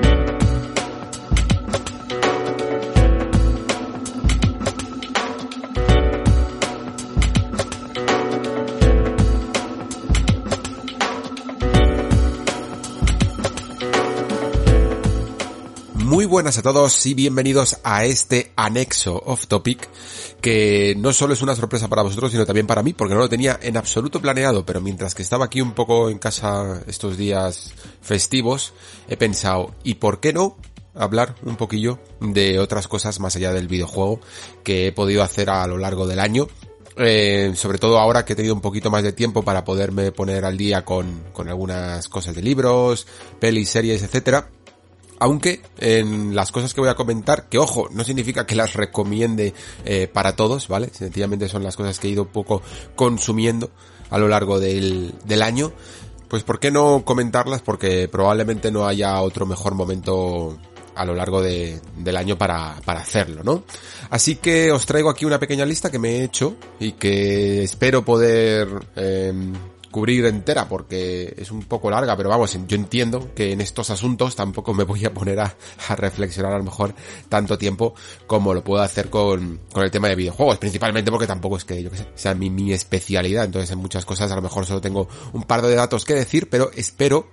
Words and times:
Thank 0.00 0.26
you. 0.26 0.31
Muy 16.12 16.26
buenas 16.26 16.58
a 16.58 16.62
todos 16.62 17.06
y 17.06 17.14
bienvenidos 17.14 17.78
a 17.84 18.04
este 18.04 18.52
anexo 18.54 19.22
off 19.24 19.46
topic 19.46 19.88
que 20.42 20.94
no 20.98 21.14
solo 21.14 21.32
es 21.32 21.40
una 21.40 21.56
sorpresa 21.56 21.88
para 21.88 22.02
vosotros 22.02 22.30
sino 22.30 22.44
también 22.44 22.66
para 22.66 22.82
mí 22.82 22.92
porque 22.92 23.14
no 23.14 23.20
lo 23.20 23.30
tenía 23.30 23.58
en 23.62 23.78
absoluto 23.78 24.20
planeado 24.20 24.66
pero 24.66 24.82
mientras 24.82 25.14
que 25.14 25.22
estaba 25.22 25.46
aquí 25.46 25.62
un 25.62 25.72
poco 25.72 26.10
en 26.10 26.18
casa 26.18 26.82
estos 26.86 27.16
días 27.16 27.72
festivos 28.02 28.74
he 29.08 29.16
pensado 29.16 29.74
¿y 29.84 29.94
por 29.94 30.20
qué 30.20 30.34
no 30.34 30.58
hablar 30.94 31.34
un 31.44 31.56
poquillo 31.56 31.98
de 32.20 32.58
otras 32.58 32.88
cosas 32.88 33.18
más 33.18 33.34
allá 33.36 33.54
del 33.54 33.66
videojuego 33.66 34.20
que 34.64 34.88
he 34.88 34.92
podido 34.92 35.22
hacer 35.22 35.48
a 35.48 35.66
lo 35.66 35.78
largo 35.78 36.06
del 36.06 36.20
año 36.20 36.46
eh, 36.98 37.52
sobre 37.54 37.78
todo 37.78 37.98
ahora 37.98 38.26
que 38.26 38.34
he 38.34 38.36
tenido 38.36 38.54
un 38.54 38.60
poquito 38.60 38.90
más 38.90 39.02
de 39.02 39.14
tiempo 39.14 39.44
para 39.44 39.64
poderme 39.64 40.12
poner 40.12 40.44
al 40.44 40.58
día 40.58 40.84
con, 40.84 41.22
con 41.32 41.48
algunas 41.48 42.06
cosas 42.10 42.34
de 42.34 42.42
libros, 42.42 43.06
pelis, 43.40 43.70
series, 43.70 44.02
etcétera 44.02 44.50
aunque 45.22 45.60
en 45.78 46.34
las 46.34 46.50
cosas 46.50 46.74
que 46.74 46.80
voy 46.80 46.90
a 46.90 46.96
comentar, 46.96 47.48
que 47.48 47.56
ojo, 47.56 47.88
no 47.92 48.02
significa 48.02 48.44
que 48.44 48.56
las 48.56 48.74
recomiende 48.74 49.54
eh, 49.84 50.08
para 50.12 50.34
todos, 50.34 50.66
¿vale? 50.66 50.90
Sencillamente 50.92 51.48
son 51.48 51.62
las 51.62 51.76
cosas 51.76 52.00
que 52.00 52.08
he 52.08 52.10
ido 52.10 52.24
un 52.24 52.30
poco 52.30 52.60
consumiendo 52.96 53.70
a 54.10 54.18
lo 54.18 54.26
largo 54.26 54.58
del, 54.58 55.14
del 55.24 55.42
año. 55.42 55.70
Pues 56.26 56.42
¿por 56.42 56.58
qué 56.58 56.72
no 56.72 57.04
comentarlas? 57.04 57.62
Porque 57.62 58.08
probablemente 58.08 58.72
no 58.72 58.84
haya 58.84 59.22
otro 59.22 59.46
mejor 59.46 59.76
momento 59.76 60.58
a 60.96 61.04
lo 61.04 61.14
largo 61.14 61.40
de, 61.40 61.80
del 61.98 62.16
año 62.16 62.36
para, 62.36 62.74
para 62.84 62.98
hacerlo, 62.98 63.44
¿no? 63.44 63.62
Así 64.10 64.34
que 64.34 64.72
os 64.72 64.86
traigo 64.86 65.08
aquí 65.08 65.24
una 65.24 65.38
pequeña 65.38 65.64
lista 65.64 65.88
que 65.88 66.00
me 66.00 66.16
he 66.16 66.24
hecho 66.24 66.56
y 66.80 66.92
que 66.92 67.62
espero 67.62 68.04
poder 68.04 68.66
eh, 68.96 69.32
cubrir 69.92 70.24
entera 70.24 70.68
porque 70.68 71.32
es 71.36 71.52
un 71.52 71.62
poco 71.62 71.88
larga, 71.88 72.16
pero 72.16 72.28
vamos, 72.28 72.58
yo 72.66 72.76
entiendo 72.76 73.32
que 73.34 73.52
en 73.52 73.60
estos 73.60 73.90
asuntos 73.90 74.34
tampoco 74.34 74.74
me 74.74 74.82
voy 74.82 75.04
a 75.04 75.14
poner 75.14 75.38
a, 75.38 75.54
a 75.88 75.94
reflexionar 75.94 76.52
a 76.52 76.58
lo 76.58 76.64
mejor 76.64 76.92
tanto 77.28 77.56
tiempo 77.56 77.94
como 78.26 78.54
lo 78.54 78.64
puedo 78.64 78.82
hacer 78.82 79.10
con, 79.10 79.60
con 79.72 79.84
el 79.84 79.90
tema 79.92 80.08
de 80.08 80.16
videojuegos, 80.16 80.58
principalmente 80.58 81.12
porque 81.12 81.28
tampoco 81.28 81.56
es 81.56 81.64
que 81.64 81.80
yo 81.80 81.90
que 81.90 81.98
sé, 81.98 82.08
sea 82.16 82.34
mi, 82.34 82.50
mi 82.50 82.72
especialidad, 82.72 83.44
entonces 83.44 83.70
en 83.70 83.78
muchas 83.78 84.04
cosas 84.04 84.32
a 84.32 84.34
lo 84.34 84.42
mejor 84.42 84.66
solo 84.66 84.80
tengo 84.80 85.08
un 85.32 85.44
par 85.44 85.62
de 85.62 85.74
datos 85.76 86.04
que 86.04 86.14
decir, 86.14 86.48
pero 86.50 86.72
espero 86.74 87.28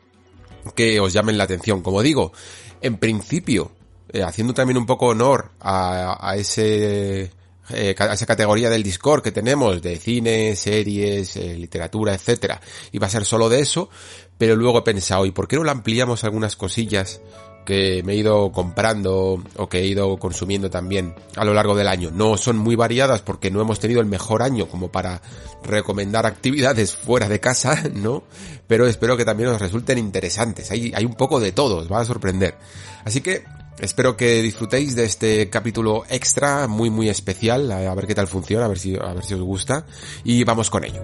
que 0.76 1.00
os 1.00 1.14
llamen 1.14 1.38
la 1.38 1.46
atención. 1.46 1.82
Como 1.82 2.02
digo, 2.02 2.34
en 2.82 2.98
principio, 2.98 3.72
eh, 4.12 4.22
haciendo 4.22 4.54
también 4.54 4.78
un 4.78 4.86
poco 4.86 5.08
honor 5.08 5.52
a, 5.60 6.18
a 6.20 6.36
ese 6.36 7.32
eh, 7.72 7.96
esa 7.98 8.26
categoría 8.26 8.70
del 8.70 8.84
Discord 8.84 9.22
que 9.22 9.32
tenemos 9.32 9.82
de 9.82 9.98
cine, 9.98 10.56
series, 10.56 11.36
eh, 11.38 11.56
literatura, 11.56 12.14
etcétera, 12.14 12.62
va 13.02 13.08
a 13.08 13.10
ser 13.10 13.26
solo 13.26 13.50
de 13.50 13.60
eso, 13.60 13.90
pero 14.38 14.56
luego 14.56 14.80
he 14.80 14.84
pensado, 14.84 15.26
¿y 15.26 15.32
por 15.32 15.48
qué 15.48 15.58
no 15.58 15.64
lo 15.64 15.72
ampliamos 15.72 16.24
algunas 16.24 16.56
cosillas 16.56 17.22
que 17.66 18.02
me 18.04 18.14
he 18.14 18.16
ido 18.16 18.52
comprando 18.52 19.44
o 19.58 19.70
que 19.70 19.80
he 19.80 19.86
ido 19.86 20.18
consumiendo 20.18 20.70
también 20.70 21.14
a 21.36 21.46
lo 21.46 21.54
largo 21.54 21.76
del 21.76 21.88
año? 21.88 22.10
No 22.12 22.38
son 22.38 22.58
muy 22.58 22.76
variadas 22.76 23.22
porque 23.22 23.52
no 23.52 23.62
hemos 23.62 23.80
tenido 23.80 24.02
el 24.02 24.08
mejor 24.08 24.42
año 24.42 24.68
como 24.68 24.92
para 24.92 25.22
recomendar 25.64 26.26
actividades 26.26 26.96
fuera 26.96 27.30
de 27.30 27.40
casa, 27.40 27.84
¿no? 27.94 28.24
Pero 28.68 28.88
espero 28.88 29.18
que 29.18 29.26
también 29.26 29.50
os 29.50 29.62
resulten 29.62 29.98
interesantes. 29.98 30.72
Hay, 30.72 30.92
hay 30.96 31.06
un 31.06 31.16
poco 31.16 31.40
de 31.40 31.52
todo, 31.52 31.88
va 31.88 32.02
a 32.02 32.06
sorprender. 32.06 32.56
Así 33.04 33.22
que 33.22 33.44
Espero 33.80 34.18
que 34.18 34.42
disfrutéis 34.42 34.94
de 34.94 35.06
este 35.06 35.50
capítulo 35.50 36.04
extra 36.10 36.68
muy 36.68 36.90
muy 36.90 37.08
especial, 37.08 37.72
a 37.72 37.96
ver 37.96 38.08
qué 38.08 38.16
tal 38.16 38.28
funciona, 38.28 38.66
a 38.66 38.68
ver 38.68 38.78
si, 38.78 38.96
a 38.96 39.14
ver 39.14 39.24
si 39.24 39.34
os 39.34 39.42
gusta. 39.42 39.86
Y 40.26 40.44
vamos 40.44 40.70
con 40.70 40.84
ello. 40.84 41.02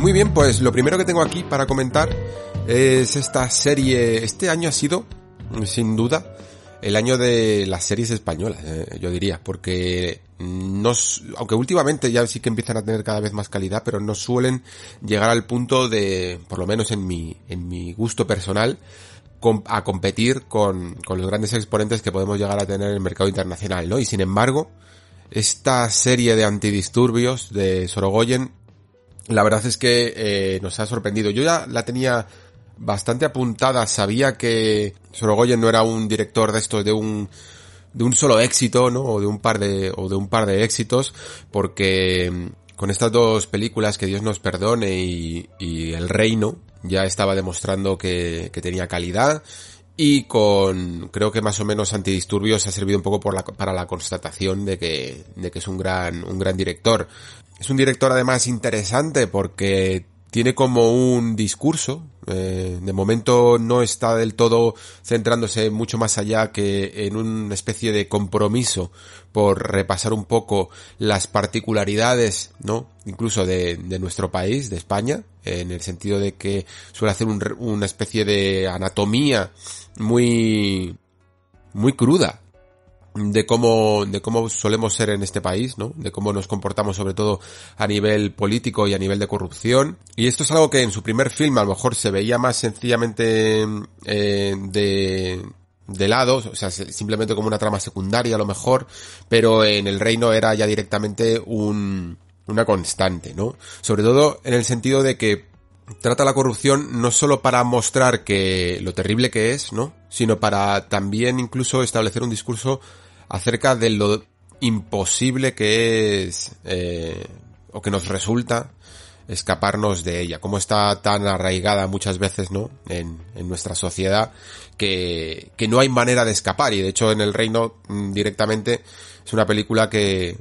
Muy 0.00 0.12
bien, 0.12 0.32
pues 0.32 0.62
lo 0.62 0.72
primero 0.72 0.96
que 0.96 1.04
tengo 1.04 1.20
aquí 1.20 1.42
para 1.42 1.66
comentar 1.66 2.08
es 2.66 3.16
esta 3.16 3.50
serie, 3.50 4.24
este 4.24 4.48
año 4.48 4.70
ha 4.70 4.72
sido 4.72 5.04
sin 5.64 5.96
duda, 5.96 6.36
el 6.82 6.96
año 6.96 7.16
de 7.16 7.66
las 7.66 7.84
series 7.84 8.10
españolas, 8.10 8.58
eh, 8.64 8.98
yo 9.00 9.10
diría, 9.10 9.40
porque 9.42 10.20
no, 10.38 10.92
aunque 11.36 11.54
últimamente 11.54 12.12
ya 12.12 12.26
sí 12.26 12.40
que 12.40 12.48
empiezan 12.48 12.76
a 12.76 12.84
tener 12.84 13.02
cada 13.02 13.20
vez 13.20 13.32
más 13.32 13.48
calidad, 13.48 13.82
pero 13.84 14.00
no 14.00 14.14
suelen 14.14 14.62
llegar 15.04 15.30
al 15.30 15.46
punto 15.46 15.88
de, 15.88 16.38
por 16.48 16.58
lo 16.58 16.66
menos 16.66 16.90
en 16.90 17.06
mi, 17.06 17.36
en 17.48 17.68
mi 17.68 17.92
gusto 17.92 18.26
personal, 18.26 18.78
a 19.66 19.84
competir 19.84 20.42
con, 20.42 20.94
con 20.94 21.18
los 21.18 21.26
grandes 21.28 21.52
exponentes 21.52 22.02
que 22.02 22.10
podemos 22.10 22.38
llegar 22.38 22.60
a 22.60 22.66
tener 22.66 22.88
en 22.88 22.94
el 22.94 23.00
mercado 23.00 23.28
internacional, 23.28 23.88
¿no? 23.88 23.98
Y 23.98 24.04
sin 24.04 24.20
embargo, 24.20 24.70
esta 25.30 25.88
serie 25.90 26.36
de 26.36 26.44
antidisturbios 26.44 27.52
de 27.52 27.88
Sorogoyen, 27.88 28.52
la 29.28 29.42
verdad 29.42 29.64
es 29.66 29.76
que 29.76 30.12
eh, 30.16 30.60
nos 30.62 30.80
ha 30.80 30.86
sorprendido. 30.86 31.30
Yo 31.30 31.42
ya 31.42 31.66
la 31.68 31.84
tenía 31.84 32.26
bastante 32.76 33.24
apuntada. 33.24 33.86
Sabía 33.86 34.36
que 34.36 34.94
Sorogoyen 35.12 35.60
no 35.60 35.68
era 35.68 35.82
un 35.82 36.08
director 36.08 36.52
de 36.52 36.58
estos 36.58 36.84
de 36.84 36.92
un 36.92 37.28
de 37.92 38.04
un 38.04 38.14
solo 38.14 38.40
éxito, 38.40 38.90
¿no? 38.90 39.02
O 39.02 39.20
de 39.20 39.26
un 39.26 39.38
par 39.38 39.58
de 39.58 39.92
o 39.96 40.08
de 40.08 40.16
un 40.16 40.28
par 40.28 40.46
de 40.46 40.64
éxitos, 40.64 41.14
porque 41.50 42.30
mm, 42.30 42.76
con 42.76 42.90
estas 42.90 43.10
dos 43.10 43.46
películas 43.46 43.96
que 43.96 44.06
Dios 44.06 44.22
nos 44.22 44.38
perdone 44.38 44.98
y, 44.98 45.48
El 45.94 46.08
Reino 46.08 46.56
ya 46.82 47.04
estaba 47.04 47.34
demostrando 47.34 47.96
que, 47.96 48.50
tenía 48.62 48.86
calidad 48.86 49.42
y 49.96 50.24
con 50.24 51.08
creo 51.08 51.32
que 51.32 51.40
más 51.40 51.58
o 51.58 51.64
menos 51.64 51.94
antidisturbios 51.94 52.66
ha 52.66 52.70
servido 52.70 52.98
un 52.98 53.02
poco 53.02 53.32
la, 53.32 53.42
para 53.42 53.72
la 53.72 53.86
constatación 53.86 54.66
de 54.66 54.78
que 54.78 55.24
de 55.36 55.50
que 55.50 55.58
es 55.58 55.68
un 55.68 55.78
gran 55.78 56.22
un 56.22 56.38
gran 56.38 56.54
director 56.54 57.08
es 57.58 57.70
un 57.70 57.78
director 57.78 58.12
además 58.12 58.46
interesante 58.46 59.26
porque 59.26 60.04
tiene 60.36 60.54
como 60.54 60.92
un 60.92 61.34
discurso, 61.34 62.04
eh, 62.26 62.78
de 62.80 62.92
momento 62.92 63.58
no 63.58 63.82
está 63.82 64.16
del 64.16 64.34
todo 64.34 64.74
centrándose 65.04 65.70
mucho 65.70 65.98
más 65.98 66.18
allá 66.18 66.50
que 66.50 67.06
en 67.06 67.16
una 67.16 67.54
especie 67.54 67.92
de 67.92 68.08
compromiso 68.08 68.90
por 69.32 69.70
repasar 69.70 70.12
un 70.12 70.24
poco 70.24 70.70
las 70.98 71.26
particularidades, 71.26 72.52
¿no? 72.58 72.88
Incluso 73.04 73.46
de, 73.46 73.76
nuestro 74.00 74.30
país, 74.30 74.70
de 74.70 74.76
España, 74.76 75.22
en 75.44 75.70
el 75.70 75.82
sentido 75.82 76.18
de 76.18 76.34
que 76.34 76.66
suele 76.92 77.12
hacer 77.12 77.28
un, 77.28 77.40
una 77.58 77.86
especie 77.86 78.24
de 78.24 78.66
anatomía 78.66 79.52
muy, 79.98 80.96
muy 81.74 81.92
cruda 81.92 82.40
de 83.16 83.46
cómo, 83.46 84.04
de 84.06 84.20
cómo 84.20 84.48
solemos 84.48 84.94
ser 84.94 85.10
en 85.10 85.22
este 85.22 85.40
país, 85.40 85.78
¿no? 85.78 85.92
De 85.96 86.12
cómo 86.12 86.32
nos 86.32 86.46
comportamos 86.46 86.96
sobre 86.96 87.14
todo 87.14 87.40
a 87.76 87.86
nivel 87.86 88.32
político 88.32 88.86
y 88.86 88.94
a 88.94 88.98
nivel 88.98 89.18
de 89.18 89.26
corrupción. 89.26 89.98
Y 90.16 90.26
esto 90.26 90.42
es 90.42 90.50
algo 90.50 90.70
que 90.70 90.82
en 90.82 90.92
su 90.92 91.02
primer 91.02 91.30
film 91.30 91.58
a 91.58 91.64
lo 91.64 91.70
mejor 91.70 91.94
se 91.94 92.10
veía 92.10 92.38
más 92.38 92.56
sencillamente 92.56 93.66
eh, 94.04 94.54
de, 94.58 95.42
de 95.86 96.08
lado, 96.08 96.36
o 96.36 96.54
sea, 96.54 96.70
simplemente 96.70 97.34
como 97.34 97.48
una 97.48 97.58
trama 97.58 97.80
secundaria 97.80 98.34
a 98.34 98.38
lo 98.38 98.46
mejor, 98.46 98.86
pero 99.28 99.64
en 99.64 99.86
el 99.86 100.00
reino 100.00 100.32
era 100.32 100.54
ya 100.54 100.66
directamente 100.66 101.40
un, 101.44 102.18
una 102.46 102.64
constante, 102.64 103.34
¿no? 103.34 103.56
Sobre 103.80 104.02
todo 104.02 104.40
en 104.44 104.54
el 104.54 104.64
sentido 104.64 105.02
de 105.02 105.16
que 105.16 105.46
trata 106.00 106.24
la 106.24 106.34
corrupción 106.34 107.00
no 107.00 107.10
solo 107.10 107.42
para 107.42 107.62
mostrar 107.64 108.24
que 108.24 108.80
lo 108.82 108.92
terrible 108.92 109.30
que 109.30 109.52
es, 109.52 109.72
¿no? 109.72 109.94
Sino 110.08 110.40
para 110.40 110.88
también 110.88 111.38
incluso 111.38 111.82
establecer 111.82 112.22
un 112.22 112.30
discurso 112.30 112.80
acerca 113.28 113.76
de 113.76 113.90
lo 113.90 114.24
imposible 114.60 115.54
que 115.54 116.24
es 116.24 116.52
eh, 116.64 117.26
o 117.72 117.82
que 117.82 117.90
nos 117.90 118.08
resulta 118.08 118.72
escaparnos 119.28 120.04
de 120.04 120.20
ella, 120.20 120.40
cómo 120.40 120.56
está 120.56 121.02
tan 121.02 121.26
arraigada 121.26 121.88
muchas 121.88 122.18
veces, 122.18 122.52
¿no? 122.52 122.70
En, 122.88 123.18
en 123.34 123.48
nuestra 123.48 123.74
sociedad 123.74 124.32
que, 124.76 125.50
que 125.56 125.68
no 125.68 125.80
hay 125.80 125.88
manera 125.88 126.24
de 126.24 126.32
escapar 126.32 126.72
y 126.74 126.82
de 126.82 126.88
hecho 126.88 127.10
en 127.10 127.20
el 127.20 127.34
reino 127.34 127.76
mm, 127.88 128.12
directamente 128.12 128.82
es 129.24 129.32
una 129.32 129.46
película 129.46 129.90
que, 129.90 130.36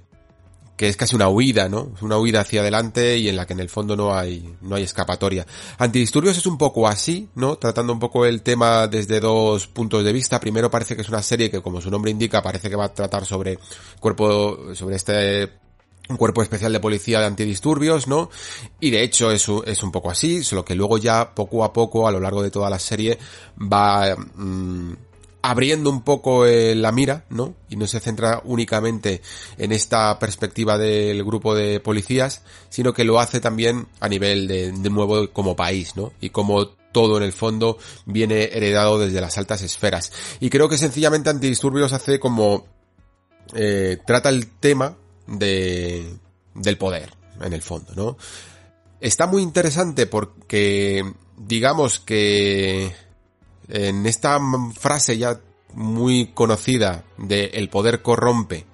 que 0.76 0.90
es 0.90 0.98
casi 0.98 1.16
una 1.16 1.30
huida, 1.30 1.70
¿no? 1.70 1.92
Es 1.96 2.02
una 2.02 2.18
huida 2.18 2.42
hacia 2.42 2.62
adelante 2.62 3.18
y 3.18 3.30
en 3.30 3.36
la 3.36 3.46
que 3.46 3.54
en 3.54 3.62
el 3.62 3.70
fondo 3.70 3.96
no 3.96 4.14
hay, 4.14 4.56
no 4.62 4.76
hay 4.76 4.84
escapatoria. 4.84 5.46
Antidisturbios 5.78 6.38
es 6.38 6.46
un 6.46 6.58
poco 6.58 6.88
así, 6.88 7.30
¿no? 7.36 7.58
Tratando 7.58 7.94
un 7.94 8.00
poco 8.00 8.26
el 8.26 8.42
tema 8.42 8.88
desde 8.88 9.20
dos 9.20 9.68
puntos 9.68 10.04
de 10.04 10.12
vista. 10.12 10.40
Primero 10.40 10.70
parece 10.70 10.96
que 10.96 11.02
es 11.02 11.10
una 11.10 11.22
serie 11.22 11.50
que, 11.50 11.62
como 11.62 11.80
su 11.80 11.90
nombre 11.90 12.12
indica, 12.12 12.42
parece 12.42 12.70
que 12.70 12.76
va 12.76 12.86
a 12.86 12.94
tratar 12.94 13.26
sobre 13.26 13.58
cuerpo, 14.00 14.76
sobre 14.76 14.98
este 14.98 15.66
un 16.08 16.18
cuerpo 16.18 16.42
especial 16.42 16.72
de 16.72 16.80
policía 16.80 17.20
de 17.20 17.26
antidisturbios, 17.26 18.08
¿no? 18.08 18.30
Y 18.80 18.92
de 18.92 19.04
hecho 19.04 19.32
es, 19.32 19.48
es 19.66 19.84
un 19.84 19.92
poco 19.92 20.12
así, 20.12 20.44
solo 20.44 20.64
que 20.64 20.76
luego 20.76 20.98
ya 20.98 21.34
poco 21.34 21.64
a 21.64 21.74
poco, 21.74 22.08
a 22.08 22.12
lo 22.12 22.20
largo 22.20 22.44
de 22.44 22.52
toda 22.52 22.70
la 22.70 22.80
serie, 22.80 23.18
va 23.60 24.16
mm, 24.16 24.94
abriendo 25.46 25.92
un 25.92 26.02
poco 26.02 26.48
eh, 26.48 26.74
la 26.74 26.92
mira, 26.92 27.24
¿no? 27.30 27.54
Y 27.70 27.76
no 27.76 27.86
se 27.86 28.00
centra 28.00 28.42
únicamente 28.46 29.22
en 29.60 29.72
esta 29.72 30.18
perspectiva 30.18 30.80
del 30.80 31.24
grupo 31.24 31.54
de 31.54 31.80
policías, 31.80 32.42
sino 32.70 32.94
que 32.94 33.04
lo 33.04 33.20
hace 33.20 33.40
también 33.40 33.88
a 34.00 34.10
nivel 34.10 34.48
de, 34.48 34.72
nuevo 34.72 35.32
como 35.32 35.56
país, 35.56 35.96
¿no? 35.96 36.14
Y 36.20 36.32
como 36.32 36.70
todo 36.70 37.18
en 37.18 37.24
el 37.24 37.32
fondo 37.32 37.78
viene 38.08 38.46
heredado 38.54 38.98
desde 38.98 39.22
las 39.22 39.38
altas 39.38 39.62
esferas. 39.62 40.12
Y 40.40 40.50
creo 40.50 40.68
que 40.68 40.80
sencillamente 40.80 41.30
Antidisturbios 41.30 41.94
hace 41.94 42.20
como 42.20 42.66
eh, 43.54 44.00
trata 44.04 44.30
el 44.30 44.48
tema 44.48 44.98
de, 45.28 46.12
del 46.56 46.78
poder, 46.80 47.14
en 47.40 47.54
el 47.54 47.62
fondo, 47.62 47.94
¿no? 47.96 48.18
Está 49.00 49.28
muy 49.28 49.44
interesante 49.44 50.08
porque, 50.08 51.04
digamos 51.38 52.00
que 52.00 53.05
en 53.70 54.06
esta 54.06 54.40
frase 54.78 55.18
ya 55.18 55.40
muy 55.74 56.28
conocida 56.34 57.04
de 57.18 57.46
el 57.54 57.70
poder 57.70 58.02
corrompe, 58.02 58.66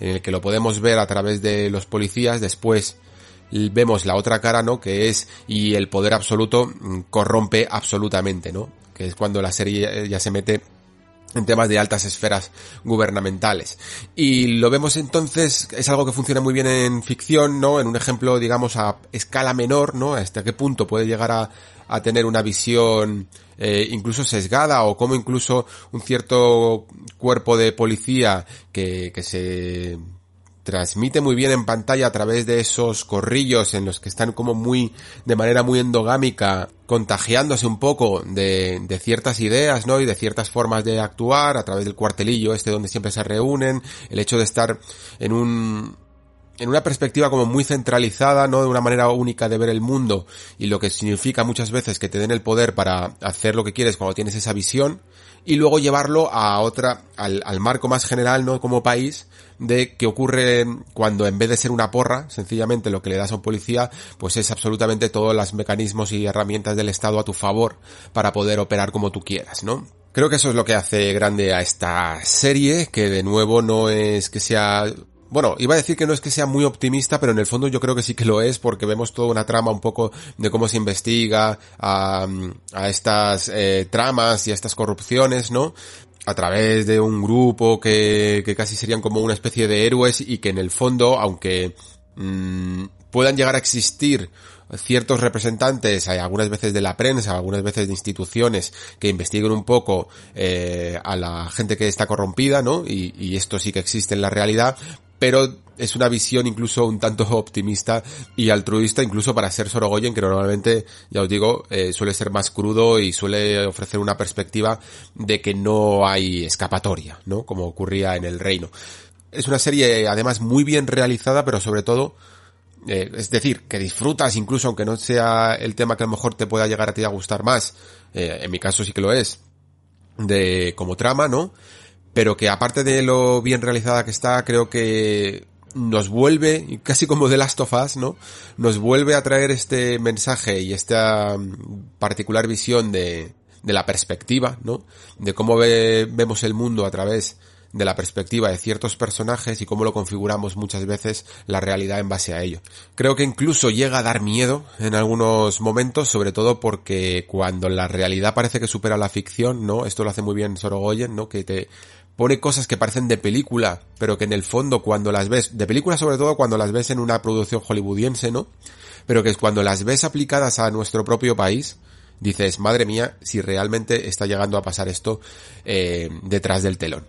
en 0.00 0.16
el 0.16 0.22
que 0.22 0.30
lo 0.30 0.40
podemos 0.40 0.80
ver 0.80 0.98
a 0.98 1.06
través 1.06 1.40
de 1.42 1.70
los 1.70 1.86
policías, 1.86 2.40
después 2.40 2.96
vemos 3.50 4.04
la 4.04 4.16
otra 4.16 4.40
cara, 4.40 4.62
¿no? 4.62 4.80
Que 4.80 5.08
es, 5.08 5.28
y 5.46 5.74
el 5.74 5.88
poder 5.88 6.14
absoluto 6.14 6.72
corrompe 7.10 7.66
absolutamente, 7.70 8.52
¿no? 8.52 8.68
Que 8.92 9.06
es 9.06 9.14
cuando 9.14 9.40
la 9.40 9.52
serie 9.52 10.08
ya 10.08 10.20
se 10.20 10.30
mete 10.30 10.60
en 11.34 11.46
temas 11.46 11.68
de 11.68 11.78
altas 11.78 12.04
esferas 12.04 12.50
gubernamentales. 12.84 13.78
Y 14.14 14.58
lo 14.58 14.70
vemos 14.70 14.96
entonces, 14.96 15.68
es 15.72 15.88
algo 15.88 16.06
que 16.06 16.12
funciona 16.12 16.40
muy 16.40 16.54
bien 16.54 16.66
en 16.66 17.02
ficción, 17.02 17.60
¿no? 17.60 17.80
En 17.80 17.88
un 17.88 17.96
ejemplo, 17.96 18.38
digamos, 18.38 18.76
a 18.76 18.96
escala 19.12 19.54
menor, 19.54 19.94
¿no? 19.94 20.14
Hasta 20.14 20.44
qué 20.44 20.52
punto 20.52 20.86
puede 20.86 21.06
llegar 21.06 21.30
a, 21.32 21.50
a 21.88 22.02
tener 22.02 22.26
una 22.26 22.42
visión 22.42 23.28
eh, 23.58 23.88
incluso 23.90 24.24
sesgada 24.24 24.84
o 24.84 24.96
como 24.96 25.14
incluso 25.14 25.66
un 25.92 26.00
cierto 26.00 26.86
cuerpo 27.18 27.56
de 27.56 27.72
policía 27.72 28.46
que, 28.72 29.12
que 29.14 29.22
se 29.22 29.98
transmite 30.64 31.20
muy 31.20 31.36
bien 31.36 31.52
en 31.52 31.66
pantalla 31.66 32.08
a 32.08 32.12
través 32.12 32.46
de 32.46 32.58
esos 32.58 33.04
corrillos 33.04 33.74
en 33.74 33.84
los 33.84 34.00
que 34.00 34.08
están 34.08 34.32
como 34.32 34.54
muy, 34.54 34.92
de 35.26 35.36
manera 35.36 35.62
muy 35.62 35.78
endogámica, 35.78 36.70
contagiándose 36.86 37.66
un 37.66 37.78
poco 37.78 38.22
de, 38.26 38.80
de 38.82 38.98
ciertas 38.98 39.40
ideas, 39.40 39.86
¿no? 39.86 40.00
Y 40.00 40.06
de 40.06 40.14
ciertas 40.14 40.50
formas 40.50 40.82
de 40.82 41.00
actuar 41.00 41.58
a 41.58 41.64
través 41.64 41.84
del 41.84 41.94
cuartelillo 41.94 42.54
este 42.54 42.70
donde 42.70 42.88
siempre 42.88 43.12
se 43.12 43.22
reúnen, 43.22 43.82
el 44.08 44.18
hecho 44.18 44.38
de 44.38 44.44
estar 44.44 44.80
en 45.18 45.32
un, 45.32 45.96
en 46.58 46.68
una 46.68 46.82
perspectiva 46.82 47.30
como 47.30 47.46
muy 47.46 47.64
centralizada, 47.64 48.46
no 48.46 48.62
de 48.62 48.68
una 48.68 48.80
manera 48.80 49.08
única 49.10 49.48
de 49.48 49.58
ver 49.58 49.68
el 49.68 49.80
mundo 49.80 50.26
y 50.58 50.66
lo 50.66 50.78
que 50.78 50.90
significa 50.90 51.44
muchas 51.44 51.70
veces 51.70 51.98
que 51.98 52.08
te 52.08 52.18
den 52.18 52.30
el 52.30 52.42
poder 52.42 52.74
para 52.74 53.16
hacer 53.20 53.54
lo 53.56 53.64
que 53.64 53.72
quieres 53.72 53.96
cuando 53.96 54.14
tienes 54.14 54.34
esa 54.34 54.52
visión 54.52 55.00
y 55.44 55.56
luego 55.56 55.78
llevarlo 55.78 56.32
a 56.32 56.60
otra, 56.60 57.02
al, 57.16 57.60
marco 57.60 57.88
más 57.88 58.06
general, 58.06 58.44
¿no? 58.44 58.60
Como 58.60 58.82
país, 58.82 59.26
de 59.58 59.96
qué 59.96 60.06
ocurre 60.06 60.64
cuando 60.94 61.26
en 61.26 61.38
vez 61.38 61.50
de 61.50 61.56
ser 61.56 61.70
una 61.70 61.90
porra, 61.90 62.30
sencillamente 62.30 62.90
lo 62.90 63.02
que 63.02 63.10
le 63.10 63.16
das 63.16 63.32
a 63.32 63.36
un 63.36 63.42
policía, 63.42 63.90
pues 64.16 64.36
es 64.36 64.50
absolutamente 64.50 65.10
todos 65.10 65.34
los 65.34 65.54
mecanismos 65.54 66.12
y 66.12 66.26
herramientas 66.26 66.76
del 66.76 66.88
Estado 66.88 67.18
a 67.18 67.24
tu 67.24 67.34
favor 67.34 67.76
para 68.12 68.32
poder 68.32 68.58
operar 68.58 68.90
como 68.90 69.12
tú 69.12 69.20
quieras, 69.20 69.64
¿no? 69.64 69.86
Creo 70.12 70.30
que 70.30 70.36
eso 70.36 70.48
es 70.48 70.54
lo 70.54 70.64
que 70.64 70.74
hace 70.74 71.12
grande 71.12 71.52
a 71.52 71.60
esta 71.60 72.24
serie, 72.24 72.86
que 72.86 73.10
de 73.10 73.22
nuevo 73.22 73.62
no 73.62 73.90
es 73.90 74.30
que 74.30 74.38
sea 74.38 74.86
bueno, 75.30 75.54
iba 75.58 75.74
a 75.74 75.76
decir 75.76 75.96
que 75.96 76.06
no 76.06 76.12
es 76.12 76.20
que 76.20 76.30
sea 76.30 76.46
muy 76.46 76.64
optimista, 76.64 77.20
pero 77.20 77.32
en 77.32 77.38
el 77.38 77.46
fondo 77.46 77.68
yo 77.68 77.80
creo 77.80 77.94
que 77.94 78.02
sí 78.02 78.14
que 78.14 78.24
lo 78.24 78.40
es, 78.40 78.58
porque 78.58 78.86
vemos 78.86 79.12
toda 79.12 79.28
una 79.28 79.46
trama 79.46 79.70
un 79.70 79.80
poco 79.80 80.12
de 80.36 80.50
cómo 80.50 80.68
se 80.68 80.76
investiga 80.76 81.58
a, 81.78 82.26
estas 82.88 83.50
eh, 83.52 83.88
tramas 83.90 84.46
y 84.46 84.50
a 84.50 84.54
estas 84.54 84.74
corrupciones, 84.74 85.50
¿no? 85.50 85.74
a 86.26 86.34
través 86.34 86.86
de 86.86 87.00
un 87.00 87.22
grupo 87.22 87.78
que, 87.78 88.42
que 88.46 88.56
casi 88.56 88.76
serían 88.76 89.02
como 89.02 89.20
una 89.20 89.34
especie 89.34 89.68
de 89.68 89.86
héroes 89.86 90.22
y 90.22 90.38
que 90.38 90.48
en 90.48 90.58
el 90.58 90.70
fondo, 90.70 91.18
aunque 91.18 91.76
mmm, 92.16 92.84
puedan 93.10 93.36
llegar 93.36 93.54
a 93.54 93.58
existir 93.58 94.30
ciertos 94.76 95.20
representantes, 95.20 96.08
algunas 96.08 96.48
veces 96.48 96.72
de 96.72 96.80
la 96.80 96.96
prensa, 96.96 97.36
algunas 97.36 97.62
veces 97.62 97.86
de 97.86 97.92
instituciones 97.92 98.72
que 98.98 99.08
investiguen 99.08 99.52
un 99.52 99.64
poco 99.64 100.08
eh, 100.34 100.98
a 101.02 101.16
la 101.16 101.48
gente 101.50 101.76
que 101.76 101.88
está 101.88 102.06
corrompida, 102.06 102.62
¿no? 102.62 102.84
Y, 102.86 103.36
esto 103.36 103.58
sí 103.58 103.72
que 103.72 103.80
existe 103.80 104.14
en 104.14 104.20
la 104.20 104.30
realidad, 104.30 104.76
pero 105.24 105.48
es 105.78 105.96
una 105.96 106.10
visión 106.10 106.46
incluso 106.46 106.84
un 106.84 106.98
tanto 106.98 107.26
optimista 107.30 108.02
y 108.36 108.50
altruista, 108.50 109.02
incluso 109.02 109.34
para 109.34 109.50
ser 109.50 109.70
Sorogoyen, 109.70 110.12
que 110.12 110.20
normalmente, 110.20 110.84
ya 111.08 111.22
os 111.22 111.28
digo, 111.30 111.64
eh, 111.70 111.94
suele 111.94 112.12
ser 112.12 112.28
más 112.28 112.50
crudo 112.50 113.00
y 113.00 113.10
suele 113.14 113.64
ofrecer 113.64 114.00
una 114.00 114.18
perspectiva 114.18 114.78
de 115.14 115.40
que 115.40 115.54
no 115.54 116.06
hay 116.06 116.44
escapatoria, 116.44 117.18
¿no? 117.24 117.44
Como 117.44 117.64
ocurría 117.64 118.16
en 118.16 118.26
el 118.26 118.38
reino. 118.38 118.68
Es 119.32 119.48
una 119.48 119.58
serie 119.58 120.06
además 120.08 120.42
muy 120.42 120.62
bien 120.62 120.86
realizada, 120.86 121.42
pero 121.42 121.58
sobre 121.58 121.82
todo, 121.82 122.16
eh, 122.86 123.10
es 123.16 123.30
decir, 123.30 123.62
que 123.62 123.78
disfrutas 123.78 124.36
incluso 124.36 124.68
aunque 124.68 124.84
no 124.84 124.98
sea 124.98 125.54
el 125.54 125.74
tema 125.74 125.96
que 125.96 126.02
a 126.02 126.06
lo 126.06 126.10
mejor 126.10 126.34
te 126.34 126.46
pueda 126.46 126.66
llegar 126.66 126.90
a 126.90 126.92
ti 126.92 127.02
a 127.02 127.08
gustar 127.08 127.44
más, 127.44 127.76
eh, 128.12 128.40
en 128.42 128.50
mi 128.50 128.58
caso 128.58 128.84
sí 128.84 128.92
que 128.92 129.00
lo 129.00 129.10
es, 129.10 129.40
de 130.18 130.74
como 130.76 130.96
trama, 130.96 131.28
¿no? 131.28 131.54
Pero 132.14 132.36
que 132.36 132.48
aparte 132.48 132.84
de 132.84 133.02
lo 133.02 133.42
bien 133.42 133.60
realizada 133.60 134.04
que 134.04 134.10
está, 134.10 134.44
creo 134.44 134.70
que 134.70 135.46
nos 135.74 136.08
vuelve, 136.08 136.80
casi 136.82 137.06
como 137.06 137.28
The 137.28 137.36
Last 137.36 137.60
of 137.60 137.72
Us, 137.72 137.96
¿no? 137.96 138.16
Nos 138.56 138.78
vuelve 138.78 139.14
a 139.14 139.22
traer 139.22 139.50
este 139.50 139.98
mensaje 139.98 140.60
y 140.60 140.72
esta 140.72 141.36
mm, 141.36 141.98
particular 141.98 142.46
visión 142.46 142.92
de, 142.92 143.34
de 143.62 143.72
la 143.72 143.84
perspectiva, 143.84 144.58
¿no? 144.62 144.84
De 145.18 145.34
cómo 145.34 145.56
ve, 145.56 146.06
vemos 146.10 146.44
el 146.44 146.54
mundo 146.54 146.86
a 146.86 146.90
través 146.90 147.36
de 147.74 147.84
la 147.84 147.96
perspectiva 147.96 148.50
de 148.50 148.56
ciertos 148.56 148.94
personajes 148.94 149.60
y 149.60 149.66
cómo 149.66 149.82
lo 149.82 149.92
configuramos 149.92 150.56
muchas 150.56 150.86
veces 150.86 151.26
la 151.46 151.58
realidad 151.58 151.98
en 151.98 152.08
base 152.08 152.32
a 152.32 152.40
ello. 152.40 152.60
Creo 152.94 153.16
que 153.16 153.24
incluso 153.24 153.68
llega 153.68 153.98
a 153.98 154.02
dar 154.04 154.20
miedo 154.20 154.64
en 154.78 154.94
algunos 154.94 155.60
momentos, 155.60 156.08
sobre 156.08 156.30
todo 156.30 156.60
porque 156.60 157.26
cuando 157.26 157.68
la 157.68 157.88
realidad 157.88 158.32
parece 158.32 158.60
que 158.60 158.68
supera 158.68 158.96
la 158.96 159.08
ficción, 159.08 159.66
¿no? 159.66 159.86
Esto 159.86 160.04
lo 160.04 160.10
hace 160.10 160.22
muy 160.22 160.36
bien 160.36 160.56
Sorogoyen, 160.56 161.16
¿no? 161.16 161.28
Que 161.28 161.42
te 161.42 161.68
pone 162.16 162.40
cosas 162.40 162.66
que 162.66 162.76
parecen 162.76 163.08
de 163.08 163.18
película, 163.18 163.80
pero 163.98 164.18
que 164.18 164.24
en 164.24 164.32
el 164.32 164.42
fondo 164.42 164.82
cuando 164.82 165.12
las 165.12 165.28
ves, 165.28 165.56
de 165.56 165.66
película 165.66 165.96
sobre 165.96 166.16
todo 166.16 166.36
cuando 166.36 166.56
las 166.56 166.72
ves 166.72 166.90
en 166.90 167.00
una 167.00 167.22
producción 167.22 167.60
hollywoodiense, 167.60 168.30
¿no? 168.30 168.46
Pero 169.06 169.22
que 169.22 169.34
cuando 169.34 169.62
las 169.62 169.84
ves 169.84 170.04
aplicadas 170.04 170.58
a 170.58 170.70
nuestro 170.70 171.04
propio 171.04 171.36
país, 171.36 171.76
dices, 172.20 172.58
madre 172.58 172.86
mía, 172.86 173.16
si 173.22 173.40
realmente 173.40 174.08
está 174.08 174.26
llegando 174.26 174.56
a 174.56 174.62
pasar 174.62 174.88
esto 174.88 175.20
eh, 175.64 176.08
detrás 176.22 176.62
del 176.62 176.78
telón. 176.78 177.06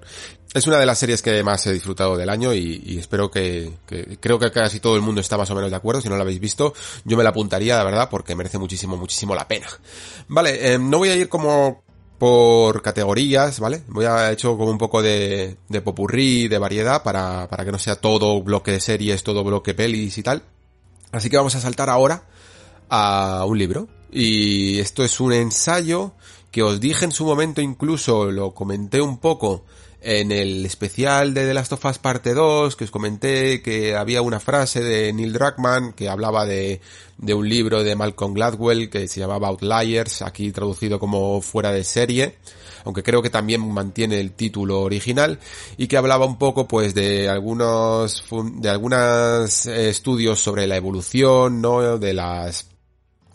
Es 0.54 0.68
una 0.68 0.78
de 0.78 0.86
las 0.86 0.98
series 0.98 1.22
que 1.22 1.44
más 1.44 1.66
he 1.68 1.74
disfrutado 1.74 2.16
del 2.16 2.30
año 2.30 2.54
y, 2.54 2.98
espero 2.98 3.30
que, 3.30 3.74
que, 3.86 4.18
creo 4.22 4.40
que 4.40 4.52
casi 4.52 4.80
todo 4.80 4.96
el 4.96 5.02
mundo 5.02 5.20
está 5.20 5.38
más 5.38 5.52
o 5.52 5.56
menos 5.56 5.70
de 5.70 5.76
acuerdo. 5.76 6.00
Si 6.00 6.08
no 6.08 6.16
la 6.16 6.22
habéis 6.22 6.40
visto, 6.40 6.74
yo 7.04 7.18
me 7.18 7.24
la 7.24 7.32
apuntaría, 7.32 7.76
la 7.78 7.84
verdad, 7.84 8.10
porque 8.10 8.36
merece 8.36 8.58
muchísimo, 8.58 8.96
muchísimo 8.96 9.36
la 9.36 9.50
pena. 9.50 9.68
Vale, 10.30 10.74
eh, 10.74 10.80
no 10.80 11.00
voy 11.00 11.10
a 11.10 11.16
ir 11.16 11.28
como 11.28 11.84
por 12.18 12.82
categorías, 12.82 13.60
¿vale? 13.60 13.84
Voy 13.88 14.06
a 14.06 14.32
hecho 14.32 14.58
como 14.58 14.72
un 14.72 14.78
poco 14.78 15.02
de, 15.02 15.58
de 15.68 15.82
popurrí, 15.82 16.48
de 16.48 16.58
variedad, 16.58 17.04
para, 17.04 17.48
para 17.50 17.66
que 17.66 17.72
no 17.72 17.80
sea 17.80 17.96
todo 17.96 18.42
bloque 18.42 18.72
de 18.72 18.80
series, 18.80 19.24
todo 19.24 19.44
bloque 19.44 19.74
pelis 19.74 20.18
y 20.18 20.24
tal. 20.24 20.44
Así 21.12 21.30
que 21.30 21.38
vamos 21.38 21.56
a 21.56 21.62
saltar 21.62 21.90
ahora 21.90 22.24
a 22.90 23.46
un 23.46 23.58
libro. 23.58 23.88
Y 24.12 24.80
esto 24.80 25.04
es 25.04 25.20
un 25.20 25.34
ensayo 25.34 26.14
que 26.52 26.64
os 26.64 26.80
dije 26.80 27.04
en 27.04 27.12
su 27.12 27.26
momento, 27.26 27.62
incluso 27.62 28.32
lo 28.32 28.54
comenté 28.54 29.02
un 29.02 29.18
poco 29.18 29.66
en 30.06 30.32
el 30.32 30.64
especial 30.68 31.34
de 31.34 31.48
The 31.48 31.54
Last 31.56 31.74
of 31.74 31.84
Us 31.84 31.98
parte 31.98 32.36
2, 32.36 32.76
que 32.76 32.84
os 32.84 32.92
comenté 32.92 33.64
que 33.64 33.96
había 33.96 34.22
una 34.22 34.40
frase 34.40 34.84
de 34.84 35.12
Neil 35.12 35.34
Druckmann 35.34 35.94
que 35.94 36.10
hablaba 36.10 36.46
de, 36.46 36.80
de 37.18 37.34
un 37.34 37.50
libro 37.50 37.84
de 37.84 37.96
Malcolm 37.96 38.36
Gladwell 38.36 38.92
que 38.92 39.08
se 39.08 39.20
llamaba 39.20 39.48
Outliers, 39.48 40.22
aquí 40.22 40.52
traducido 40.52 41.00
como 41.00 41.42
fuera 41.42 41.72
de 41.72 41.84
serie, 41.84 42.36
aunque 42.84 43.02
creo 43.02 43.24
que 43.24 43.32
también 43.32 43.68
mantiene 43.68 44.20
el 44.20 44.34
título 44.34 44.82
original 44.82 45.40
y 45.76 45.88
que 45.88 45.98
hablaba 45.98 46.28
un 46.28 46.38
poco 46.38 46.68
pues 46.68 46.94
de 46.94 47.28
algunos 47.28 48.24
de 48.58 48.70
algunos 48.70 49.66
estudios 49.66 50.40
sobre 50.40 50.68
la 50.68 50.76
evolución, 50.76 51.62
¿no? 51.62 51.98
de 51.98 52.14
las 52.14 52.62
eh, 52.62 52.75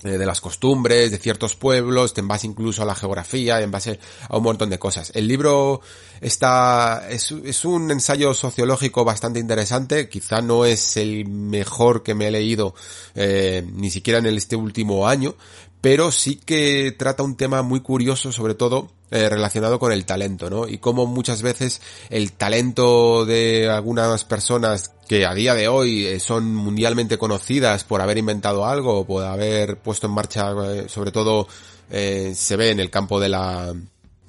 de 0.02 0.26
las 0.26 0.40
costumbres 0.40 1.10
de 1.10 1.18
ciertos 1.18 1.56
pueblos, 1.56 2.14
en 2.16 2.28
base 2.28 2.46
incluso 2.46 2.82
a 2.82 2.86
la 2.86 2.94
geografía, 2.94 3.60
en 3.60 3.70
base 3.70 3.98
a 4.28 4.36
un 4.36 4.42
montón 4.42 4.70
de 4.70 4.78
cosas. 4.78 5.12
El 5.14 5.28
libro 5.28 5.80
está, 6.20 7.06
es, 7.08 7.32
es, 7.44 7.64
un 7.64 7.90
ensayo 7.90 8.32
sociológico 8.34 9.04
bastante 9.04 9.40
interesante, 9.40 10.08
quizá 10.08 10.40
no 10.40 10.64
es 10.64 10.96
el 10.96 11.26
mejor 11.26 12.02
que 12.02 12.14
me 12.14 12.28
he 12.28 12.30
leído, 12.30 12.74
eh, 13.14 13.66
ni 13.74 13.90
siquiera 13.90 14.18
en 14.20 14.26
este 14.26 14.56
último 14.56 15.06
año, 15.06 15.34
pero 15.80 16.12
sí 16.12 16.36
que 16.36 16.94
trata 16.96 17.22
un 17.22 17.36
tema 17.36 17.62
muy 17.62 17.80
curioso, 17.80 18.32
sobre 18.32 18.54
todo 18.54 18.90
eh, 19.10 19.28
relacionado 19.28 19.78
con 19.78 19.92
el 19.92 20.04
talento, 20.04 20.50
¿no? 20.50 20.68
Y 20.68 20.78
cómo 20.78 21.06
muchas 21.06 21.42
veces 21.42 21.80
el 22.10 22.32
talento 22.32 23.24
de 23.24 23.68
algunas 23.68 24.24
personas 24.24 24.92
que 25.08 25.26
a 25.26 25.34
día 25.34 25.54
de 25.54 25.68
hoy 25.68 26.06
eh, 26.06 26.20
son 26.20 26.54
mundialmente 26.54 27.18
conocidas 27.18 27.82
por 27.82 28.00
haber 28.02 28.18
inventado 28.18 28.66
algo 28.66 29.04
por 29.04 29.24
haber 29.24 29.78
puesto 29.78 30.06
en 30.06 30.12
marcha, 30.12 30.52
eh, 30.64 30.88
sobre 30.88 31.10
todo 31.10 31.48
se 31.90 32.56
ve 32.56 32.70
en 32.70 32.78
el 32.78 32.88
campo 32.88 33.18
de 33.18 33.28
la 33.28 33.74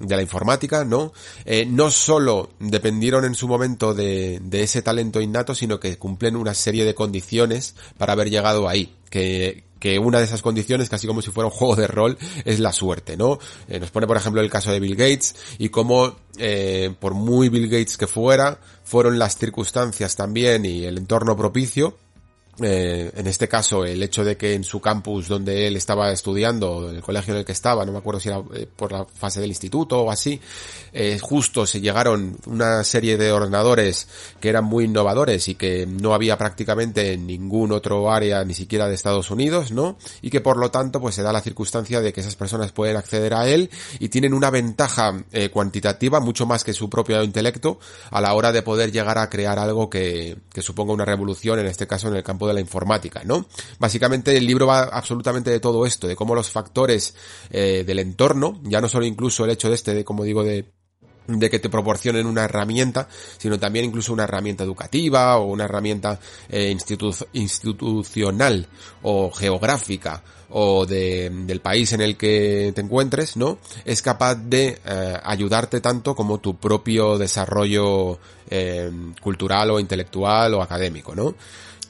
de 0.00 0.16
la 0.16 0.22
informática, 0.22 0.84
¿no? 0.84 1.12
no 1.68 1.90
solo 1.92 2.50
dependieron 2.58 3.24
en 3.24 3.36
su 3.36 3.46
momento 3.46 3.94
de, 3.94 4.40
de 4.42 4.64
ese 4.64 4.82
talento 4.82 5.20
innato, 5.20 5.54
sino 5.54 5.78
que 5.78 5.96
cumplen 5.96 6.34
una 6.34 6.54
serie 6.54 6.84
de 6.84 6.96
condiciones 6.96 7.76
para 7.98 8.14
haber 8.14 8.30
llegado 8.30 8.68
ahí, 8.68 8.96
que, 9.10 9.62
que 9.82 9.98
una 9.98 10.18
de 10.18 10.26
esas 10.26 10.42
condiciones, 10.42 10.88
casi 10.88 11.08
como 11.08 11.22
si 11.22 11.32
fuera 11.32 11.48
un 11.48 11.52
juego 11.52 11.74
de 11.74 11.88
rol, 11.88 12.16
es 12.44 12.60
la 12.60 12.72
suerte, 12.72 13.16
¿no? 13.16 13.40
Eh, 13.66 13.80
nos 13.80 13.90
pone, 13.90 14.06
por 14.06 14.16
ejemplo, 14.16 14.40
el 14.40 14.48
caso 14.48 14.70
de 14.70 14.78
Bill 14.78 14.94
Gates 14.94 15.34
y 15.58 15.70
cómo, 15.70 16.14
eh, 16.38 16.94
por 17.00 17.14
muy 17.14 17.48
Bill 17.48 17.68
Gates 17.68 17.96
que 17.96 18.06
fuera, 18.06 18.60
fueron 18.84 19.18
las 19.18 19.36
circunstancias 19.36 20.14
también 20.14 20.64
y 20.64 20.84
el 20.84 20.98
entorno 20.98 21.36
propicio 21.36 21.96
eh, 22.60 23.10
en 23.16 23.26
este 23.26 23.48
caso, 23.48 23.86
el 23.86 24.02
hecho 24.02 24.24
de 24.24 24.36
que 24.36 24.52
en 24.52 24.62
su 24.62 24.78
campus 24.78 25.26
donde 25.26 25.66
él 25.66 25.76
estaba 25.76 26.12
estudiando, 26.12 26.90
en 26.90 26.96
el 26.96 27.02
colegio 27.02 27.32
en 27.32 27.40
el 27.40 27.46
que 27.46 27.52
estaba, 27.52 27.86
no 27.86 27.92
me 27.92 27.98
acuerdo 27.98 28.20
si 28.20 28.28
era 28.28 28.42
eh, 28.54 28.66
por 28.76 28.92
la 28.92 29.06
fase 29.06 29.40
del 29.40 29.48
instituto 29.48 30.02
o 30.02 30.10
así, 30.10 30.38
eh, 30.92 31.18
justo 31.18 31.64
se 31.64 31.80
llegaron 31.80 32.36
una 32.46 32.84
serie 32.84 33.16
de 33.16 33.32
ordenadores 33.32 34.06
que 34.38 34.50
eran 34.50 34.64
muy 34.64 34.84
innovadores 34.84 35.48
y 35.48 35.54
que 35.54 35.86
no 35.86 36.12
había 36.12 36.36
prácticamente 36.36 37.14
en 37.14 37.26
ningún 37.26 37.72
otro 37.72 38.12
área, 38.12 38.44
ni 38.44 38.52
siquiera 38.52 38.86
de 38.86 38.94
Estados 38.94 39.30
Unidos, 39.30 39.72
¿no? 39.72 39.96
Y 40.20 40.28
que 40.28 40.42
por 40.42 40.58
lo 40.58 40.70
tanto, 40.70 41.00
pues 41.00 41.14
se 41.14 41.22
da 41.22 41.32
la 41.32 41.40
circunstancia 41.40 42.02
de 42.02 42.12
que 42.12 42.20
esas 42.20 42.36
personas 42.36 42.70
pueden 42.72 42.96
acceder 42.96 43.32
a 43.32 43.48
él 43.48 43.70
y 43.98 44.10
tienen 44.10 44.34
una 44.34 44.50
ventaja 44.50 45.24
eh, 45.32 45.48
cuantitativa 45.48 46.20
mucho 46.20 46.44
más 46.44 46.64
que 46.64 46.74
su 46.74 46.90
propio 46.90 47.22
intelecto 47.22 47.78
a 48.10 48.20
la 48.20 48.34
hora 48.34 48.52
de 48.52 48.60
poder 48.62 48.92
llegar 48.92 49.16
a 49.16 49.30
crear 49.30 49.58
algo 49.58 49.88
que, 49.88 50.36
que 50.52 50.60
suponga 50.60 50.92
una 50.92 51.06
revolución, 51.06 51.58
en 51.58 51.66
este 51.66 51.86
caso 51.86 52.08
en 52.08 52.16
el 52.16 52.22
campo 52.22 52.41
de 52.46 52.54
la 52.54 52.60
informática, 52.60 53.22
¿no? 53.24 53.46
Básicamente 53.78 54.36
el 54.36 54.46
libro 54.46 54.66
va 54.66 54.82
absolutamente 54.82 55.50
de 55.50 55.60
todo 55.60 55.86
esto, 55.86 56.06
de 56.06 56.16
cómo 56.16 56.34
los 56.34 56.50
factores 56.50 57.14
eh, 57.50 57.84
del 57.86 57.98
entorno, 57.98 58.60
ya 58.64 58.80
no 58.80 58.88
solo 58.88 59.04
incluso 59.06 59.44
el 59.44 59.50
hecho 59.50 59.68
de 59.68 59.74
este, 59.74 59.94
de 59.94 60.04
como 60.04 60.24
digo, 60.24 60.42
de 60.44 60.72
de 61.26 61.50
que 61.50 61.58
te 61.58 61.68
proporcionen 61.68 62.26
una 62.26 62.44
herramienta, 62.44 63.08
sino 63.38 63.58
también 63.58 63.84
incluso 63.84 64.12
una 64.12 64.24
herramienta 64.24 64.64
educativa 64.64 65.36
o 65.38 65.46
una 65.46 65.64
herramienta 65.64 66.18
eh, 66.48 66.74
institucional 67.32 68.66
o 69.02 69.30
geográfica 69.30 70.22
o 70.50 70.84
de, 70.84 71.30
del 71.30 71.60
país 71.60 71.92
en 71.92 72.02
el 72.02 72.16
que 72.16 72.72
te 72.74 72.80
encuentres, 72.82 73.36
¿no? 73.36 73.58
Es 73.84 74.02
capaz 74.02 74.34
de 74.34 74.80
eh, 74.84 75.16
ayudarte 75.22 75.80
tanto 75.80 76.14
como 76.14 76.38
tu 76.38 76.56
propio 76.58 77.18
desarrollo 77.18 78.18
cultural 79.22 79.70
o 79.70 79.80
intelectual 79.80 80.52
o 80.52 80.60
académico, 80.60 81.14
¿no? 81.14 81.34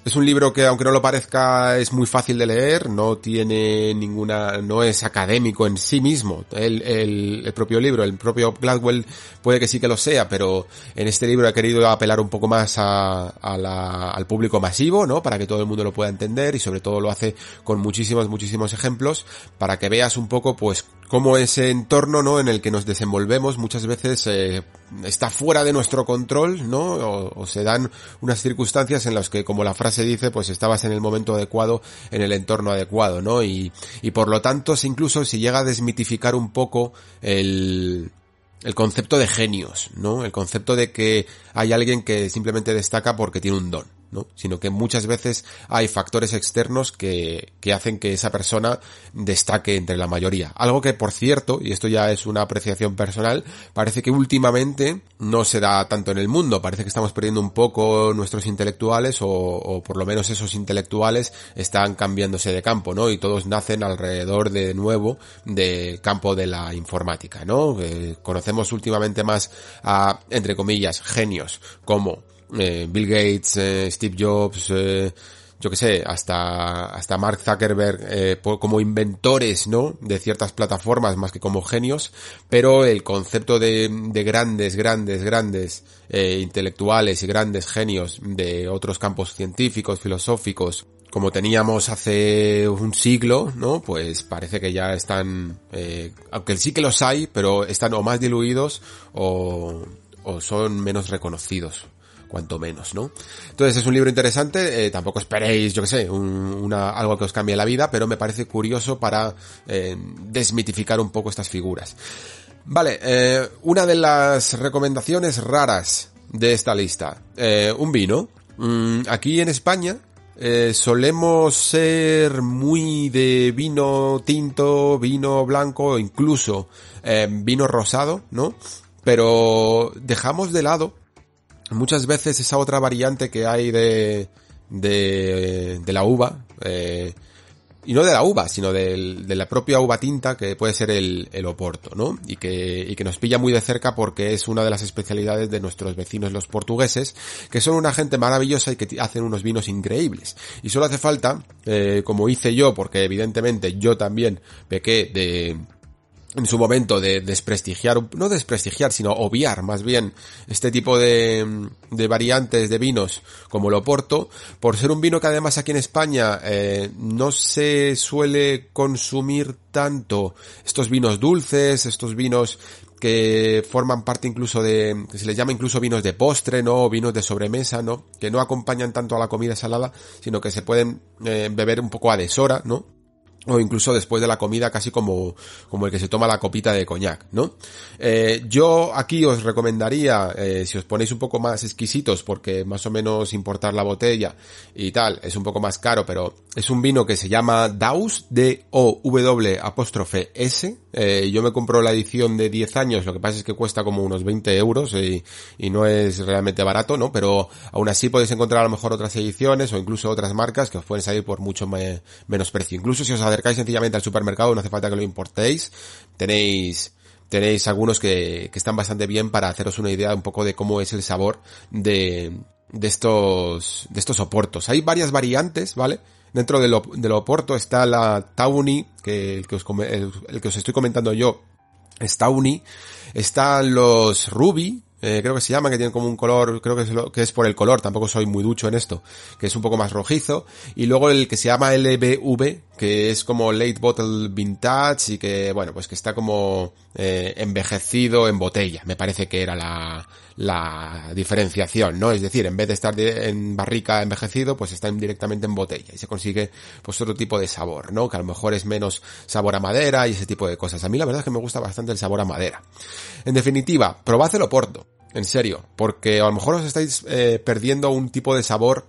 Es 0.04 0.16
un 0.16 0.26
libro 0.26 0.52
que, 0.52 0.66
aunque 0.66 0.82
no 0.82 0.90
lo 0.90 1.00
parezca, 1.00 1.78
es 1.78 1.92
muy 1.92 2.06
fácil 2.06 2.36
de 2.36 2.46
leer, 2.46 2.90
no 2.90 3.18
tiene 3.18 3.94
ninguna, 3.94 4.58
no 4.58 4.82
es 4.82 5.04
académico 5.04 5.64
en 5.64 5.76
sí 5.76 6.00
mismo. 6.00 6.44
El, 6.50 6.82
el, 6.82 7.52
propio 7.52 7.78
libro, 7.78 8.02
el 8.02 8.14
propio 8.14 8.52
Gladwell 8.52 9.06
puede 9.42 9.60
que 9.60 9.68
sí 9.68 9.78
que 9.78 9.86
lo 9.86 9.96
sea, 9.96 10.28
pero 10.28 10.66
en 10.96 11.06
este 11.06 11.28
libro 11.28 11.46
he 11.46 11.54
querido 11.54 11.88
apelar 11.88 12.18
un 12.18 12.28
poco 12.28 12.48
más 12.48 12.78
a, 12.78 13.28
al 13.28 14.26
público 14.26 14.60
masivo, 14.60 15.06
¿no? 15.06 15.22
Para 15.22 15.38
que 15.38 15.46
todo 15.46 15.60
el 15.60 15.66
mundo 15.66 15.84
lo 15.84 15.92
pueda 15.92 16.10
entender 16.10 16.56
y 16.56 16.58
sobre 16.58 16.80
todo 16.80 17.00
lo 17.00 17.08
hace 17.08 17.36
con 17.62 17.78
muchísimos, 17.78 18.28
muchísimos 18.28 18.72
ejemplos 18.72 19.24
para 19.56 19.78
que 19.78 19.88
veas 19.88 20.16
un 20.16 20.26
poco, 20.26 20.56
pues, 20.56 20.84
cómo 21.12 21.36
ese 21.36 21.68
entorno, 21.68 22.22
¿no? 22.22 22.40
En 22.40 22.48
el 22.48 22.62
que 22.62 22.70
nos 22.70 22.86
desenvolvemos 22.86 23.58
muchas 23.58 23.86
veces 23.86 24.26
eh, 24.28 24.62
está 25.04 25.28
fuera 25.28 25.62
de 25.62 25.74
nuestro 25.74 26.06
control, 26.06 26.70
¿no? 26.70 26.94
O, 26.94 27.42
o, 27.42 27.46
se 27.46 27.62
dan 27.64 27.90
unas 28.22 28.40
circunstancias 28.40 29.04
en 29.04 29.14
las 29.14 29.28
que, 29.28 29.44
como 29.44 29.62
la 29.62 29.74
frase 29.74 30.04
dice, 30.04 30.30
pues 30.30 30.48
estabas 30.48 30.84
en 30.84 30.92
el 30.92 31.02
momento 31.02 31.34
adecuado, 31.34 31.82
en 32.10 32.22
el 32.22 32.32
entorno 32.32 32.70
adecuado, 32.70 33.20
¿no? 33.20 33.42
Y, 33.42 33.70
y 34.00 34.12
por 34.12 34.28
lo 34.28 34.40
tanto, 34.40 34.74
incluso 34.84 35.26
si 35.26 35.38
llega 35.38 35.58
a 35.58 35.64
desmitificar 35.64 36.34
un 36.34 36.50
poco 36.50 36.94
el, 37.20 38.10
el 38.62 38.74
concepto 38.74 39.18
de 39.18 39.26
genios, 39.26 39.90
¿no? 39.94 40.24
El 40.24 40.32
concepto 40.32 40.76
de 40.76 40.92
que 40.92 41.26
hay 41.52 41.74
alguien 41.74 42.04
que 42.04 42.30
simplemente 42.30 42.72
destaca 42.72 43.16
porque 43.16 43.42
tiene 43.42 43.58
un 43.58 43.70
don. 43.70 44.01
¿No? 44.12 44.28
Sino 44.36 44.60
que 44.60 44.70
muchas 44.70 45.06
veces 45.06 45.44
hay 45.68 45.88
factores 45.88 46.34
externos 46.34 46.92
que, 46.92 47.52
que 47.60 47.72
hacen 47.72 47.98
que 47.98 48.12
esa 48.12 48.30
persona 48.30 48.78
destaque 49.12 49.76
entre 49.76 49.96
la 49.96 50.06
mayoría. 50.06 50.52
Algo 50.54 50.80
que, 50.80 50.92
por 50.94 51.10
cierto, 51.10 51.58
y 51.60 51.72
esto 51.72 51.88
ya 51.88 52.12
es 52.12 52.26
una 52.26 52.42
apreciación 52.42 52.94
personal, 52.94 53.42
parece 53.72 54.02
que 54.02 54.10
últimamente 54.10 55.00
no 55.18 55.44
se 55.44 55.60
da 55.60 55.88
tanto 55.88 56.10
en 56.12 56.18
el 56.18 56.28
mundo. 56.28 56.62
Parece 56.62 56.84
que 56.84 56.88
estamos 56.88 57.12
perdiendo 57.12 57.40
un 57.40 57.50
poco 57.50 58.12
nuestros 58.14 58.46
intelectuales 58.46 59.22
o, 59.22 59.28
o 59.28 59.82
por 59.82 59.96
lo 59.96 60.06
menos 60.06 60.28
esos 60.30 60.54
intelectuales 60.54 61.32
están 61.56 61.94
cambiándose 61.94 62.52
de 62.52 62.62
campo, 62.62 62.94
¿no? 62.94 63.10
Y 63.10 63.18
todos 63.18 63.46
nacen 63.46 63.82
alrededor 63.82 64.50
de 64.50 64.74
nuevo 64.74 65.18
del 65.44 66.00
campo 66.00 66.34
de 66.34 66.46
la 66.46 66.74
informática, 66.74 67.44
¿no? 67.44 67.80
Eh, 67.80 68.16
conocemos 68.22 68.72
últimamente 68.72 69.24
más 69.24 69.50
a, 69.82 70.20
entre 70.30 70.54
comillas, 70.54 71.00
genios 71.00 71.60
como 71.84 72.31
eh, 72.58 72.86
Bill 72.88 73.06
Gates, 73.06 73.56
eh, 73.56 73.90
Steve 73.90 74.16
Jobs, 74.18 74.66
eh, 74.70 75.12
yo 75.60 75.70
que 75.70 75.76
sé, 75.76 76.02
hasta, 76.04 76.86
hasta 76.86 77.18
Mark 77.18 77.38
Zuckerberg, 77.38 78.40
como 78.42 78.80
inventores, 78.80 79.68
¿no? 79.68 79.96
De 80.00 80.18
ciertas 80.18 80.52
plataformas 80.52 81.16
más 81.16 81.30
que 81.30 81.38
como 81.38 81.62
genios, 81.62 82.12
pero 82.48 82.84
el 82.84 83.04
concepto 83.04 83.60
de, 83.60 83.88
de 83.88 84.24
grandes, 84.24 84.74
grandes, 84.74 85.22
grandes 85.22 85.84
intelectuales 86.10 87.22
y 87.22 87.28
grandes 87.28 87.68
genios 87.68 88.18
de 88.24 88.68
otros 88.68 88.98
campos 88.98 89.34
científicos, 89.34 90.00
filosóficos, 90.00 90.84
como 91.12 91.30
teníamos 91.30 91.90
hace 91.90 92.66
un 92.66 92.94
siglo, 92.94 93.52
¿no? 93.54 93.82
Pues 93.82 94.22
parece 94.22 94.60
que 94.60 94.72
ya 94.72 94.94
están, 94.94 95.60
eh, 95.70 96.10
aunque 96.30 96.56
sí 96.56 96.72
que 96.72 96.80
los 96.80 97.02
hay, 97.02 97.26
pero 97.26 97.66
están 97.66 97.92
o 97.92 98.02
más 98.02 98.18
diluidos 98.18 98.80
o, 99.12 99.84
o 100.22 100.40
son 100.40 100.80
menos 100.80 101.10
reconocidos 101.10 101.86
cuanto 102.32 102.58
menos, 102.58 102.94
¿no? 102.94 103.12
Entonces 103.50 103.76
es 103.76 103.86
un 103.86 103.94
libro 103.94 104.08
interesante, 104.08 104.86
eh, 104.86 104.90
tampoco 104.90 105.20
esperéis, 105.20 105.74
yo 105.74 105.82
que 105.82 105.88
sé, 105.88 106.10
un, 106.10 106.24
una, 106.26 106.90
algo 106.90 107.16
que 107.18 107.24
os 107.24 107.32
cambie 107.32 107.54
la 107.54 107.66
vida, 107.66 107.90
pero 107.90 108.06
me 108.06 108.16
parece 108.16 108.46
curioso 108.46 108.98
para 108.98 109.34
eh, 109.68 109.96
desmitificar 110.28 110.98
un 110.98 111.10
poco 111.10 111.28
estas 111.28 111.48
figuras. 111.48 111.94
Vale, 112.64 112.98
eh, 113.02 113.48
una 113.62 113.86
de 113.86 113.96
las 113.96 114.58
recomendaciones 114.58 115.44
raras 115.44 116.10
de 116.30 116.54
esta 116.54 116.74
lista, 116.74 117.22
eh, 117.36 117.72
un 117.76 117.92
vino. 117.92 118.28
Mm, 118.56 119.02
aquí 119.08 119.40
en 119.40 119.48
España 119.48 119.98
eh, 120.36 120.72
solemos 120.74 121.54
ser 121.54 122.40
muy 122.40 123.10
de 123.10 123.52
vino 123.54 124.22
tinto, 124.24 124.98
vino 124.98 125.44
blanco, 125.44 125.98
incluso 125.98 126.68
eh, 127.02 127.28
vino 127.30 127.66
rosado, 127.66 128.22
¿no? 128.30 128.54
Pero 129.04 129.92
dejamos 129.96 130.52
de 130.52 130.62
lado 130.62 130.94
muchas 131.74 132.06
veces 132.06 132.38
esa 132.40 132.58
otra 132.58 132.78
variante 132.78 133.30
que 133.30 133.46
hay 133.46 133.70
de, 133.70 134.28
de, 134.70 135.80
de 135.84 135.92
la 135.92 136.04
uva, 136.04 136.44
eh, 136.60 137.14
y 137.84 137.94
no 137.94 138.04
de 138.04 138.12
la 138.12 138.22
uva, 138.22 138.48
sino 138.48 138.72
de 138.72 139.34
la 139.34 139.48
propia 139.48 139.80
uva 139.80 139.98
tinta 139.98 140.36
que 140.36 140.54
puede 140.54 140.72
ser 140.72 140.90
el, 140.90 141.28
el 141.32 141.46
oporto, 141.46 141.90
¿no? 141.96 142.16
Y 142.28 142.36
que, 142.36 142.78
y 142.88 142.94
que 142.94 143.02
nos 143.02 143.18
pilla 143.18 143.38
muy 143.38 143.52
de 143.52 143.60
cerca 143.60 143.94
porque 143.96 144.34
es 144.34 144.46
una 144.46 144.62
de 144.62 144.70
las 144.70 144.82
especialidades 144.82 145.50
de 145.50 145.58
nuestros 145.58 145.96
vecinos 145.96 146.32
los 146.32 146.46
portugueses, 146.46 147.16
que 147.50 147.60
son 147.60 147.74
una 147.74 147.92
gente 147.92 148.18
maravillosa 148.18 148.72
y 148.72 148.76
que 148.76 149.00
hacen 149.00 149.24
unos 149.24 149.42
vinos 149.42 149.66
increíbles. 149.68 150.36
Y 150.62 150.68
solo 150.68 150.86
hace 150.86 150.98
falta, 150.98 151.42
eh, 151.66 152.02
como 152.04 152.28
hice 152.28 152.54
yo, 152.54 152.72
porque 152.72 153.02
evidentemente 153.02 153.76
yo 153.76 153.96
también 153.96 154.40
pequé 154.68 155.10
de, 155.12 155.56
en 156.34 156.46
su 156.46 156.58
momento 156.58 157.00
de 157.00 157.20
desprestigiar, 157.20 158.00
no 158.16 158.28
desprestigiar, 158.28 158.92
sino 158.92 159.12
obviar 159.12 159.62
más 159.62 159.82
bien 159.82 160.14
este 160.48 160.70
tipo 160.70 160.98
de, 160.98 161.68
de 161.90 162.08
variantes 162.08 162.70
de 162.70 162.78
vinos 162.78 163.22
como 163.50 163.68
el 163.68 163.74
Oporto, 163.74 164.30
por 164.58 164.76
ser 164.76 164.90
un 164.90 165.00
vino 165.00 165.20
que 165.20 165.26
además 165.26 165.58
aquí 165.58 165.72
en 165.72 165.76
España 165.76 166.40
eh, 166.42 166.90
no 166.96 167.32
se 167.32 167.96
suele 167.96 168.68
consumir 168.72 169.56
tanto 169.70 170.34
estos 170.64 170.88
vinos 170.88 171.20
dulces, 171.20 171.86
estos 171.86 172.14
vinos 172.14 172.58
que 172.98 173.66
forman 173.68 174.04
parte 174.04 174.28
incluso 174.28 174.62
de, 174.62 175.06
que 175.10 175.18
se 175.18 175.26
les 175.26 175.36
llama 175.36 175.50
incluso 175.50 175.80
vinos 175.80 176.04
de 176.04 176.12
postre, 176.12 176.62
¿no? 176.62 176.84
O 176.84 176.88
vinos 176.88 177.12
de 177.12 177.20
sobremesa, 177.20 177.82
¿no? 177.82 178.04
Que 178.20 178.30
no 178.30 178.40
acompañan 178.40 178.92
tanto 178.92 179.16
a 179.16 179.18
la 179.18 179.26
comida 179.26 179.56
salada, 179.56 179.92
sino 180.20 180.40
que 180.40 180.52
se 180.52 180.62
pueden 180.62 181.00
eh, 181.24 181.50
beber 181.52 181.80
un 181.80 181.90
poco 181.90 182.12
a 182.12 182.16
deshora, 182.16 182.62
¿no? 182.64 182.86
O 183.46 183.58
incluso 183.58 183.92
después 183.92 184.20
de 184.20 184.28
la 184.28 184.38
comida 184.38 184.70
casi 184.70 184.90
como, 184.90 185.34
como 185.68 185.86
el 185.86 185.92
que 185.92 185.98
se 185.98 186.08
toma 186.08 186.26
la 186.26 186.38
copita 186.38 186.72
de 186.72 186.86
coñac, 186.86 187.26
¿no? 187.32 187.54
Eh, 187.98 188.44
yo 188.48 188.92
aquí 188.94 189.24
os 189.24 189.42
recomendaría, 189.42 190.32
eh, 190.36 190.64
si 190.66 190.78
os 190.78 190.84
ponéis 190.84 191.10
un 191.12 191.18
poco 191.18 191.40
más 191.40 191.64
exquisitos, 191.64 192.22
porque 192.22 192.64
más 192.64 192.86
o 192.86 192.90
menos 192.90 193.32
importar 193.32 193.74
la 193.74 193.82
botella 193.82 194.36
y 194.74 194.92
tal, 194.92 195.18
es 195.22 195.34
un 195.36 195.42
poco 195.42 195.60
más 195.60 195.78
caro, 195.78 196.06
pero 196.06 196.34
es 196.54 196.70
un 196.70 196.82
vino 196.82 197.04
que 197.04 197.16
se 197.16 197.28
llama 197.28 197.68
Daus, 197.68 198.26
D-O-W 198.30 199.58
apóstrofe 199.60 200.30
S, 200.34 200.76
eh, 200.92 201.30
yo 201.32 201.42
me 201.42 201.52
compro 201.52 201.80
la 201.82 201.92
edición 201.92 202.36
de 202.36 202.50
10 202.50 202.76
años, 202.76 203.06
lo 203.06 203.12
que 203.12 203.20
pasa 203.20 203.38
es 203.38 203.44
que 203.44 203.54
cuesta 203.54 203.82
como 203.84 204.02
unos 204.02 204.24
20 204.24 204.56
euros 204.56 204.94
y, 204.94 205.24
no 205.70 205.86
es 205.86 206.18
realmente 206.18 206.62
barato, 206.62 206.96
¿no? 206.96 207.10
Pero 207.12 207.48
aún 207.72 207.88
así 207.88 208.10
podéis 208.10 208.30
encontrar 208.30 208.60
a 208.60 208.64
lo 208.64 208.70
mejor 208.70 208.92
otras 208.92 209.14
ediciones 209.16 209.72
o 209.72 209.78
incluso 209.78 210.10
otras 210.10 210.34
marcas 210.34 210.68
que 210.68 210.78
os 210.78 210.84
pueden 210.84 211.02
salir 211.02 211.24
por 211.24 211.40
mucho 211.40 211.66
menos 211.66 212.50
precio. 212.50 212.76
Incluso 212.78 213.04
si 213.04 213.12
os 213.12 213.20
acercáis 213.22 213.56
sencillamente 213.56 213.96
al 213.96 214.02
supermercado, 214.02 214.54
no 214.54 214.60
hace 214.60 214.68
falta 214.68 214.90
que 214.90 214.96
lo 214.96 215.02
importéis. 215.02 215.72
Tenéis, 216.16 216.94
tenéis 217.30 217.66
algunos 217.68 217.98
que, 217.98 218.50
que 218.52 218.58
están 218.58 218.76
bastante 218.76 219.06
bien 219.06 219.30
para 219.30 219.48
haceros 219.48 219.78
una 219.78 219.90
idea 219.90 220.14
un 220.14 220.22
poco 220.22 220.44
de 220.44 220.54
cómo 220.54 220.80
es 220.82 220.92
el 220.92 221.02
sabor 221.02 221.40
de, 221.70 222.32
de 222.72 222.88
estos, 222.88 223.86
de 223.90 224.00
estos 224.00 224.20
oportos. 224.20 224.68
Hay 224.68 224.80
varias 224.80 225.10
variantes, 225.10 225.74
¿vale? 225.74 226.00
Dentro 226.32 226.60
del, 226.60 226.74
del 226.96 227.12
oporto 227.12 227.54
está 227.54 227.84
la 227.84 228.32
Tawny, 228.34 228.86
que 229.02 229.36
el 229.38 229.46
que 229.46 229.56
os, 229.56 229.64
el, 229.88 230.40
que 230.40 230.48
os 230.48 230.56
estoy 230.56 230.72
comentando 230.72 231.12
yo 231.12 231.42
es 232.00 232.16
Tawny. 232.16 232.62
Están 233.14 233.74
los 233.74 234.30
Ruby, 234.30 234.82
eh, 235.02 235.18
creo 235.20 235.34
que 235.34 235.40
se 235.40 235.52
llama, 235.52 235.68
que 235.68 235.76
tiene 235.76 235.92
como 235.92 236.06
un 236.06 236.16
color, 236.16 236.62
creo 236.62 236.76
que 236.76 236.82
es, 236.82 236.90
lo, 236.90 237.10
que 237.10 237.22
es 237.22 237.32
por 237.32 237.46
el 237.46 237.56
color, 237.56 237.80
tampoco 237.80 238.06
soy 238.06 238.24
muy 238.24 238.44
ducho 238.44 238.68
en 238.68 238.74
esto, 238.74 239.02
que 239.36 239.48
es 239.48 239.56
un 239.56 239.60
poco 239.60 239.76
más 239.76 239.92
rojizo, 239.92 240.46
y 240.76 240.86
luego 240.86 241.10
el 241.10 241.26
que 241.26 241.36
se 241.36 241.48
llama 241.48 241.76
LBV, 241.76 242.60
que 242.82 243.12
es 243.12 243.22
como 243.22 243.52
Late 243.52 243.76
Bottle 243.78 244.26
Vintage 244.28 245.12
y 245.12 245.18
que, 245.18 245.52
bueno, 245.52 245.72
pues 245.72 245.86
que 245.86 245.94
está 245.94 246.16
como 246.16 246.74
eh, 246.96 247.32
envejecido 247.36 248.26
en 248.26 248.40
botella, 248.40 248.82
me 248.86 248.96
parece 248.96 249.28
que 249.28 249.40
era 249.40 249.54
la, 249.54 250.04
la 250.34 251.12
diferenciación, 251.14 252.00
¿no? 252.00 252.10
Es 252.10 252.22
decir, 252.22 252.44
en 252.44 252.56
vez 252.56 252.66
de 252.66 252.74
estar 252.74 252.98
en 252.98 253.54
barrica 253.54 254.02
envejecido, 254.02 254.56
pues 254.56 254.72
está 254.72 254.90
directamente 254.90 255.46
en 255.46 255.54
botella 255.54 255.94
y 255.94 255.96
se 255.96 256.08
consigue 256.08 256.50
pues 256.82 257.00
otro 257.00 257.14
tipo 257.14 257.38
de 257.38 257.46
sabor, 257.46 257.92
¿no? 257.92 258.08
Que 258.08 258.16
a 258.16 258.18
lo 258.18 258.26
mejor 258.26 258.52
es 258.52 258.64
menos 258.64 259.00
sabor 259.26 259.54
a 259.54 259.60
madera 259.60 260.08
y 260.08 260.10
ese 260.10 260.26
tipo 260.26 260.48
de 260.48 260.56
cosas. 260.56 260.82
A 260.82 260.88
mí 260.88 260.98
la 260.98 261.04
verdad 261.04 261.20
es 261.20 261.24
que 261.24 261.30
me 261.30 261.38
gusta 261.38 261.60
bastante 261.60 261.92
el 261.92 261.98
sabor 261.98 262.20
a 262.20 262.24
madera. 262.24 262.64
En 263.24 263.34
definitiva, 263.34 263.96
probad 264.02 264.34
el 264.34 264.42
Oporto. 264.42 264.88
En 265.14 265.24
serio, 265.24 265.64
porque 265.76 266.18
a 266.18 266.24
lo 266.24 266.32
mejor 266.32 266.56
os 266.56 266.64
estáis 266.64 267.04
eh, 267.06 267.40
perdiendo 267.44 267.90
un 267.90 268.10
tipo 268.10 268.34
de 268.34 268.42
sabor 268.42 268.86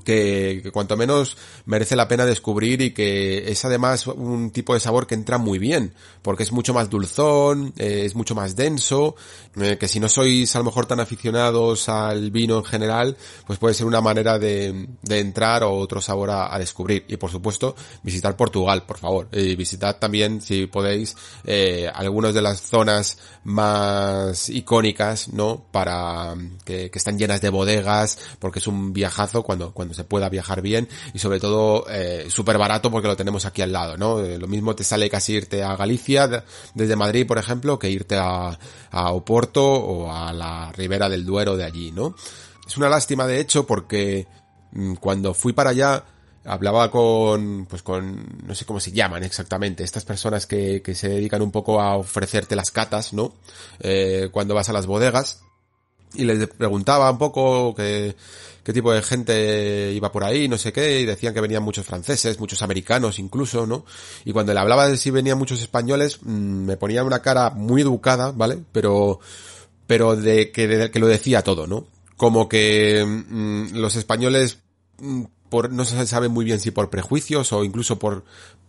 que, 0.00 0.70
cuanto 0.72 0.96
menos 0.96 1.36
merece 1.66 1.96
la 1.96 2.08
pena 2.08 2.24
descubrir 2.24 2.80
y 2.80 2.92
que 2.92 3.50
es 3.50 3.64
además 3.64 4.06
un 4.06 4.50
tipo 4.50 4.74
de 4.74 4.80
sabor 4.80 5.06
que 5.06 5.14
entra 5.14 5.38
muy 5.38 5.58
bien, 5.58 5.94
porque 6.22 6.42
es 6.42 6.52
mucho 6.52 6.72
más 6.72 6.88
dulzón, 6.88 7.72
eh, 7.76 8.02
es 8.04 8.14
mucho 8.14 8.34
más 8.34 8.56
denso, 8.56 9.16
eh, 9.60 9.76
que 9.78 9.88
si 9.88 10.00
no 10.00 10.08
sois 10.08 10.54
a 10.56 10.58
lo 10.58 10.64
mejor 10.64 10.86
tan 10.86 11.00
aficionados 11.00 11.88
al 11.88 12.30
vino 12.30 12.58
en 12.58 12.64
general, 12.64 13.16
pues 13.46 13.58
puede 13.58 13.74
ser 13.74 13.86
una 13.86 14.00
manera 14.00 14.38
de, 14.38 14.88
de 15.02 15.18
entrar 15.18 15.62
o 15.64 15.72
otro 15.74 16.00
sabor 16.00 16.30
a, 16.30 16.54
a, 16.54 16.58
descubrir. 16.58 17.04
Y 17.08 17.16
por 17.16 17.30
supuesto, 17.30 17.74
visitar 18.02 18.36
Portugal, 18.36 18.84
por 18.86 18.98
favor. 18.98 19.28
Y 19.32 19.56
visitad 19.56 19.98
también, 19.98 20.40
si 20.40 20.66
podéis, 20.66 21.16
eh, 21.44 21.90
algunas 21.92 22.34
de 22.34 22.42
las 22.42 22.62
zonas 22.62 23.18
más 23.44 24.48
icónicas, 24.48 25.28
¿no? 25.28 25.64
Para, 25.70 26.34
que, 26.64 26.90
que 26.90 26.98
están 26.98 27.18
llenas 27.18 27.40
de 27.40 27.50
bodegas, 27.50 28.18
porque 28.38 28.58
es 28.58 28.66
un 28.66 28.92
viajazo 28.92 29.42
cuando 29.42 29.72
cuando 29.72 29.81
se 29.92 30.04
pueda 30.04 30.28
viajar 30.28 30.62
bien 30.62 30.88
y 31.14 31.18
sobre 31.18 31.40
todo 31.40 31.86
eh, 31.90 32.26
súper 32.28 32.58
barato 32.58 32.90
porque 32.90 33.08
lo 33.08 33.16
tenemos 33.16 33.44
aquí 33.44 33.62
al 33.62 33.72
lado, 33.72 33.96
¿no? 33.96 34.20
Eh, 34.20 34.38
lo 34.38 34.46
mismo 34.46 34.74
te 34.74 34.84
sale 34.84 35.10
casi 35.10 35.34
irte 35.34 35.62
a 35.62 35.76
Galicia 35.76 36.44
desde 36.74 36.96
Madrid, 36.96 37.26
por 37.26 37.38
ejemplo, 37.38 37.78
que 37.78 37.90
irte 37.90 38.16
a, 38.16 38.58
a 38.90 39.12
Oporto 39.12 39.64
o 39.64 40.12
a 40.12 40.32
la 40.32 40.72
ribera 40.72 41.08
del 41.08 41.24
Duero 41.24 41.56
de 41.56 41.64
allí, 41.64 41.92
¿no? 41.92 42.14
Es 42.66 42.76
una 42.76 42.88
lástima 42.88 43.26
de 43.26 43.40
hecho 43.40 43.66
porque 43.66 44.26
mm, 44.72 44.94
cuando 44.94 45.34
fui 45.34 45.52
para 45.52 45.70
allá 45.70 46.04
hablaba 46.44 46.90
con, 46.90 47.66
pues 47.66 47.82
con, 47.82 48.26
no 48.44 48.54
sé 48.54 48.64
cómo 48.64 48.80
se 48.80 48.92
llaman 48.92 49.22
exactamente, 49.24 49.84
estas 49.84 50.04
personas 50.04 50.46
que, 50.46 50.82
que 50.82 50.94
se 50.94 51.08
dedican 51.08 51.42
un 51.42 51.50
poco 51.52 51.80
a 51.80 51.96
ofrecerte 51.96 52.56
las 52.56 52.70
catas, 52.70 53.12
¿no? 53.12 53.34
Eh, 53.80 54.28
cuando 54.32 54.54
vas 54.54 54.68
a 54.68 54.72
las 54.72 54.86
bodegas 54.86 55.42
y 56.14 56.24
les 56.24 56.46
preguntaba 56.48 57.10
un 57.10 57.18
poco 57.18 57.74
que, 57.74 58.16
qué 58.62 58.72
tipo 58.72 58.92
de 58.92 59.02
gente 59.02 59.92
iba 59.92 60.12
por 60.12 60.24
ahí, 60.24 60.48
no 60.48 60.58
sé 60.58 60.72
qué, 60.72 61.00
y 61.00 61.04
decían 61.04 61.34
que 61.34 61.40
venían 61.40 61.62
muchos 61.62 61.84
franceses, 61.84 62.38
muchos 62.38 62.62
americanos 62.62 63.18
incluso, 63.18 63.66
¿no? 63.66 63.84
Y 64.24 64.32
cuando 64.32 64.54
le 64.54 64.60
hablaba 64.60 64.88
de 64.88 64.96
si 64.96 65.10
venían 65.10 65.38
muchos 65.38 65.60
españoles, 65.60 66.20
mmm, 66.22 66.64
me 66.64 66.76
ponía 66.76 67.04
una 67.04 67.20
cara 67.20 67.50
muy 67.50 67.82
educada, 67.82 68.32
¿vale? 68.32 68.58
Pero, 68.72 69.20
pero 69.86 70.16
de 70.16 70.52
que, 70.52 70.68
de, 70.68 70.90
que 70.90 71.00
lo 71.00 71.06
decía 71.06 71.42
todo, 71.42 71.66
¿no? 71.66 71.86
Como 72.16 72.48
que 72.48 73.04
mmm, 73.04 73.74
los 73.74 73.96
españoles, 73.96 74.58
mmm, 74.98 75.24
por, 75.48 75.70
no 75.70 75.84
se 75.84 76.06
sabe 76.06 76.28
muy 76.28 76.44
bien 76.44 76.60
si 76.60 76.70
por 76.70 76.88
prejuicios 76.88 77.52
o 77.52 77.64
incluso 77.64 77.98
por, 77.98 78.24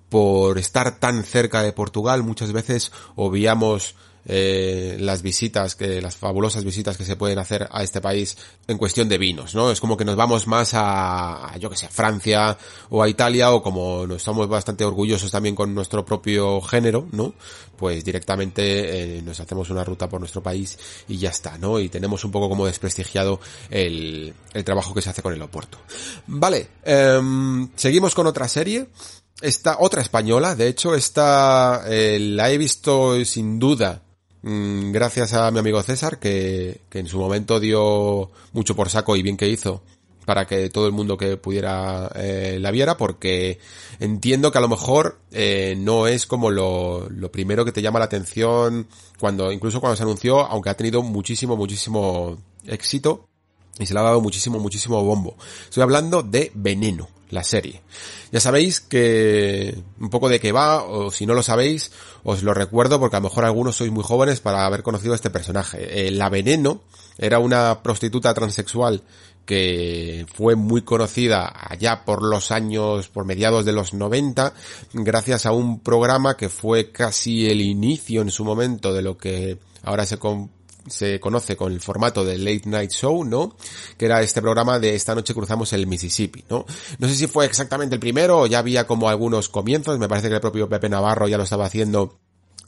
por 0.09 0.57
estar 0.57 0.99
tan 0.99 1.23
cerca 1.23 1.61
de 1.63 1.71
Portugal, 1.71 2.23
muchas 2.23 2.51
veces 2.51 2.91
obviamos 3.15 3.95
eh, 4.25 4.97
las 4.99 5.21
visitas 5.21 5.75
que 5.75 6.01
las 6.01 6.15
fabulosas 6.15 6.63
visitas 6.63 6.97
que 6.97 7.05
se 7.05 7.15
pueden 7.15 7.39
hacer 7.39 7.67
a 7.71 7.83
este 7.83 8.01
país 8.01 8.37
en 8.67 8.77
cuestión 8.77 9.09
de 9.09 9.17
vinos, 9.17 9.53
¿no? 9.55 9.71
Es 9.71 9.81
como 9.81 9.97
que 9.97 10.05
nos 10.05 10.15
vamos 10.15 10.47
más 10.47 10.71
a, 10.73 11.55
yo 11.59 11.69
que 11.69 11.77
sé, 11.77 11.87
a 11.87 11.89
Francia 11.89 12.57
o 12.89 13.03
a 13.03 13.09
Italia 13.09 13.51
o 13.51 13.61
como 13.61 14.07
nos 14.07 14.17
estamos 14.17 14.47
bastante 14.47 14.85
orgullosos 14.85 15.31
también 15.31 15.55
con 15.55 15.73
nuestro 15.75 16.05
propio 16.05 16.61
género, 16.61 17.07
¿no? 17.11 17.33
Pues 17.77 18.03
directamente 18.05 19.17
eh, 19.17 19.21
nos 19.21 19.39
hacemos 19.39 19.69
una 19.69 19.83
ruta 19.83 20.07
por 20.07 20.19
nuestro 20.19 20.41
país 20.41 20.77
y 21.07 21.17
ya 21.17 21.29
está, 21.29 21.57
¿no? 21.57 21.79
Y 21.79 21.89
tenemos 21.89 22.23
un 22.23 22.31
poco 22.31 22.49
como 22.49 22.65
desprestigiado 22.65 23.39
el, 23.69 24.33
el 24.53 24.63
trabajo 24.63 24.93
que 24.93 25.01
se 25.01 25.09
hace 25.09 25.21
con 25.21 25.33
el 25.33 25.41
Oporto. 25.41 25.79
Vale, 26.27 26.69
eh, 26.83 27.19
seguimos 27.75 28.15
con 28.15 28.27
otra 28.27 28.47
serie 28.47 28.87
esta 29.41 29.77
otra 29.79 30.01
española, 30.01 30.55
de 30.55 30.69
hecho, 30.69 30.95
esta 30.95 31.83
eh, 31.87 32.17
la 32.17 32.49
he 32.49 32.57
visto 32.57 33.23
sin 33.25 33.59
duda 33.59 34.01
gracias 34.43 35.33
a 35.33 35.49
mi 35.51 35.59
amigo 35.59 35.81
César, 35.81 36.19
que, 36.19 36.81
que 36.89 36.99
en 36.99 37.07
su 37.07 37.17
momento 37.17 37.59
dio 37.59 38.29
mucho 38.51 38.75
por 38.75 38.89
saco 38.89 39.15
y 39.15 39.23
bien 39.23 39.37
que 39.37 39.47
hizo 39.47 39.81
para 40.25 40.45
que 40.45 40.69
todo 40.69 40.87
el 40.87 40.93
mundo 40.93 41.17
que 41.17 41.37
pudiera 41.37 42.11
eh, 42.15 42.57
la 42.59 42.71
viera, 42.71 42.97
porque 42.97 43.59
entiendo 43.99 44.51
que 44.51 44.57
a 44.57 44.61
lo 44.61 44.69
mejor 44.69 45.19
eh, 45.31 45.75
no 45.77 46.07
es 46.07 46.25
como 46.25 46.51
lo, 46.51 47.09
lo 47.09 47.31
primero 47.31 47.65
que 47.65 47.71
te 47.71 47.81
llama 47.81 47.99
la 47.99 48.05
atención 48.05 48.87
cuando, 49.19 49.51
incluso 49.51 49.79
cuando 49.79 49.95
se 49.95 50.03
anunció, 50.03 50.41
aunque 50.41 50.69
ha 50.69 50.77
tenido 50.77 51.01
muchísimo, 51.01 51.55
muchísimo 51.55 52.37
éxito 52.65 53.27
y 53.79 53.85
se 53.85 53.93
le 53.93 53.99
ha 53.99 54.03
dado 54.03 54.21
muchísimo, 54.21 54.59
muchísimo 54.59 55.03
bombo. 55.03 55.35
Estoy 55.65 55.83
hablando 55.83 56.23
de 56.23 56.51
Veneno 56.53 57.09
la 57.33 57.43
serie. 57.43 57.81
Ya 58.31 58.39
sabéis 58.39 58.79
que 58.79 59.75
un 59.99 60.09
poco 60.09 60.29
de 60.29 60.39
qué 60.39 60.51
va, 60.51 60.83
o 60.83 61.11
si 61.11 61.25
no 61.25 61.33
lo 61.33 61.43
sabéis, 61.43 61.91
os 62.23 62.43
lo 62.43 62.53
recuerdo 62.53 62.99
porque 62.99 63.17
a 63.17 63.19
lo 63.19 63.29
mejor 63.29 63.45
algunos 63.45 63.75
sois 63.75 63.91
muy 63.91 64.03
jóvenes 64.03 64.39
para 64.39 64.65
haber 64.65 64.83
conocido 64.83 65.13
a 65.13 65.15
este 65.15 65.29
personaje. 65.29 66.07
Eh, 66.07 66.11
la 66.11 66.29
Veneno 66.29 66.81
era 67.17 67.39
una 67.39 67.81
prostituta 67.83 68.33
transexual 68.33 69.03
que 69.45 70.25
fue 70.33 70.55
muy 70.55 70.83
conocida 70.83 71.51
allá 71.53 72.05
por 72.05 72.23
los 72.23 72.51
años, 72.51 73.09
por 73.09 73.25
mediados 73.25 73.65
de 73.65 73.73
los 73.73 73.93
90, 73.93 74.53
gracias 74.93 75.45
a 75.45 75.51
un 75.51 75.81
programa 75.81 76.37
que 76.37 76.49
fue 76.49 76.91
casi 76.91 77.49
el 77.49 77.61
inicio 77.61 78.21
en 78.21 78.31
su 78.31 78.45
momento 78.45 78.93
de 78.93 79.01
lo 79.01 79.17
que 79.17 79.57
ahora 79.83 80.05
se, 80.05 80.17
se 80.87 81.19
conoce 81.19 81.55
con 81.55 81.71
el 81.71 81.81
formato 81.81 82.25
de 82.25 82.37
Late 82.37 82.63
Night 82.65 82.91
Show, 82.91 83.23
¿no? 83.23 83.55
Que 83.97 84.05
era 84.05 84.21
este 84.21 84.41
programa 84.41 84.79
de 84.79 84.95
Esta 84.95 85.15
noche 85.15 85.33
cruzamos 85.33 85.73
el 85.73 85.87
Mississippi, 85.87 86.43
¿no? 86.49 86.65
No 86.99 87.07
sé 87.07 87.15
si 87.15 87.27
fue 87.27 87.45
exactamente 87.45 87.95
el 87.95 87.99
primero 87.99 88.39
o 88.39 88.47
ya 88.47 88.59
había 88.59 88.85
como 88.85 89.09
algunos 89.09 89.49
comienzos, 89.49 89.99
me 89.99 90.07
parece 90.07 90.29
que 90.29 90.35
el 90.35 90.41
propio 90.41 90.69
Pepe 90.69 90.89
Navarro 90.89 91.27
ya 91.27 91.37
lo 91.37 91.43
estaba 91.43 91.65
haciendo 91.65 92.19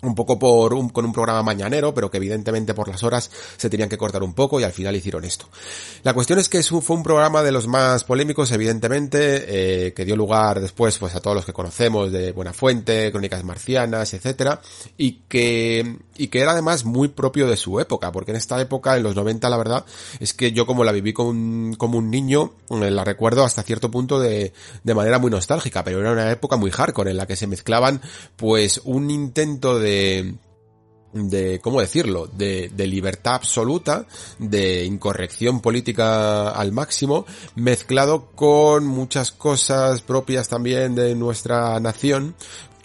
un 0.08 0.16
poco 0.16 0.40
por 0.40 0.74
un, 0.74 0.90
con 0.90 1.06
un 1.06 1.14
programa 1.14 1.44
mañanero, 1.44 1.94
pero 1.94 2.10
que 2.10 2.18
evidentemente 2.18 2.74
por 2.74 2.88
las 2.88 3.04
horas 3.04 3.32
se 3.58 3.70
tenían 3.70 3.90
que 3.90 3.98
cortar 3.98 4.24
un 4.24 4.34
poco 4.34 4.60
y 4.60 4.64
al 4.64 4.72
final 4.72 4.96
hicieron 4.96 5.26
esto. 5.26 5.48
La 6.04 6.14
cuestión 6.14 6.40
es 6.40 6.50
que 6.50 6.62
fue 6.64 6.96
un 6.96 7.04
programa 7.04 7.44
de 7.44 7.52
los 7.52 7.68
más 7.68 8.04
polémicos, 8.04 8.52
evidentemente, 8.52 9.88
eh, 9.88 9.94
que 9.94 10.06
dio 10.06 10.16
lugar 10.16 10.60
después 10.60 10.98
pues 10.98 11.16
a 11.16 11.22
todos 11.22 11.36
los 11.36 11.46
que 11.46 11.54
conocemos 11.54 12.12
de 12.12 12.32
Buena 12.32 12.54
Fuente, 12.54 13.12
Crónicas 13.12 13.44
Marcianas, 13.44 14.14
etcétera, 14.14 14.62
y 14.98 15.24
que 15.28 15.98
y 16.18 16.28
que 16.28 16.40
era 16.40 16.52
además 16.52 16.86
muy 16.86 17.10
propio 17.10 17.48
de 17.48 17.58
su 17.58 17.80
época, 17.80 18.12
porque 18.12 18.32
en 18.32 18.38
esta 18.38 18.60
época, 18.62 18.96
en 18.96 19.04
los 19.04 19.16
90, 19.16 19.50
la 19.50 19.58
verdad, 19.58 19.86
es 20.20 20.34
que 20.34 20.52
yo 20.52 20.66
como 20.66 20.84
la 20.84 20.92
viví 20.92 21.14
como 21.14 21.30
un, 21.30 21.76
como 21.78 21.98
un 21.98 22.10
niño, 22.10 22.54
eh, 22.70 22.92
la 22.92 23.04
recuerdo 23.04 23.44
hasta 23.44 23.64
cierto 23.64 23.92
punto 23.92 24.20
de, 24.20 24.54
de 24.84 24.94
manera 24.94 25.20
muy 25.20 25.32
nostálgica, 25.32 25.84
pero 25.84 26.00
era 26.00 26.12
una 26.12 26.32
época 26.32 26.56
muy 26.58 26.72
hardcore 26.72 27.12
en 27.12 27.18
la 27.18 27.28
que 27.28 27.36
se 27.36 27.48
mezclaban 27.48 28.02
pues 28.36 28.82
un 28.86 29.12
intento 29.12 29.80
de 29.80 29.95
de, 31.14 31.60
¿cómo 31.62 31.80
decirlo?, 31.80 32.28
de, 32.28 32.70
de, 32.76 32.88
libertad 32.88 33.36
absoluta, 33.36 34.06
de 34.38 34.84
incorrección 34.86 35.62
política 35.62 36.50
al 36.50 36.72
máximo, 36.72 37.26
mezclado 37.56 38.32
con 38.32 38.86
muchas 38.86 39.32
cosas 39.32 40.02
propias 40.02 40.50
también 40.50 40.94
de 40.96 41.16
nuestra 41.16 41.80
nación, 41.80 42.36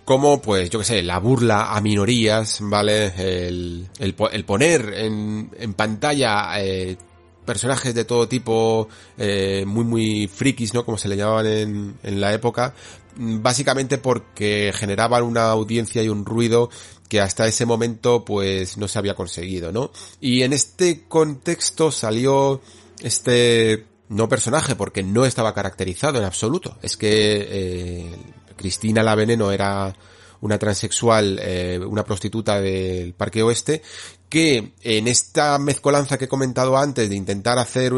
como, 0.04 0.40
pues, 0.40 0.70
yo 0.70 0.78
que 0.80 0.84
sé, 0.84 1.02
la 1.02 1.18
burla 1.18 1.74
a 1.74 1.80
minorías, 1.80 2.58
¿vale? 2.62 3.12
El 3.16 4.44
poner 4.46 4.94
en, 4.94 5.50
en 5.58 5.74
pantalla 5.74 6.60
eh, 6.60 6.96
personajes 7.44 7.94
de 7.94 8.04
todo 8.04 8.26
tipo, 8.28 8.88
eh, 9.18 9.64
muy, 9.66 9.84
muy 9.84 10.26
frikis, 10.28 10.74
¿no? 10.74 10.84
Como 10.84 10.98
se 10.98 11.08
le 11.08 11.16
llamaban 11.16 11.46
en, 11.46 11.94
en 12.02 12.20
la 12.20 12.32
época, 12.32 12.74
básicamente 13.16 13.98
porque 13.98 14.72
generaban 14.74 15.22
una 15.22 15.50
audiencia 15.50 16.02
y 16.02 16.08
un 16.08 16.24
ruido 16.24 16.70
que 17.10 17.20
hasta 17.20 17.48
ese 17.48 17.66
momento 17.66 18.24
pues 18.24 18.78
no 18.78 18.86
se 18.86 18.96
había 18.96 19.16
conseguido, 19.16 19.72
¿no? 19.72 19.90
Y 20.20 20.42
en 20.42 20.52
este 20.52 21.08
contexto 21.08 21.90
salió 21.90 22.62
este 23.00 23.84
no 24.08 24.28
personaje 24.28 24.76
porque 24.76 25.02
no 25.02 25.26
estaba 25.26 25.52
caracterizado 25.52 26.18
en 26.18 26.24
absoluto. 26.24 26.78
Es 26.82 26.96
que 26.96 27.48
eh, 27.50 28.16
Cristina 28.56 29.02
la 29.02 29.16
Veneno 29.16 29.50
era 29.50 29.92
una 30.40 30.56
transexual, 30.56 31.40
eh, 31.42 31.80
una 31.84 32.04
prostituta 32.04 32.60
del 32.60 33.12
Parque 33.14 33.42
Oeste, 33.42 33.82
que 34.30 34.72
en 34.82 35.08
esta 35.08 35.58
mezcolanza 35.58 36.16
que 36.16 36.26
he 36.26 36.28
comentado 36.28 36.78
antes 36.78 37.10
de 37.10 37.16
intentar 37.16 37.58
hacer 37.58 37.92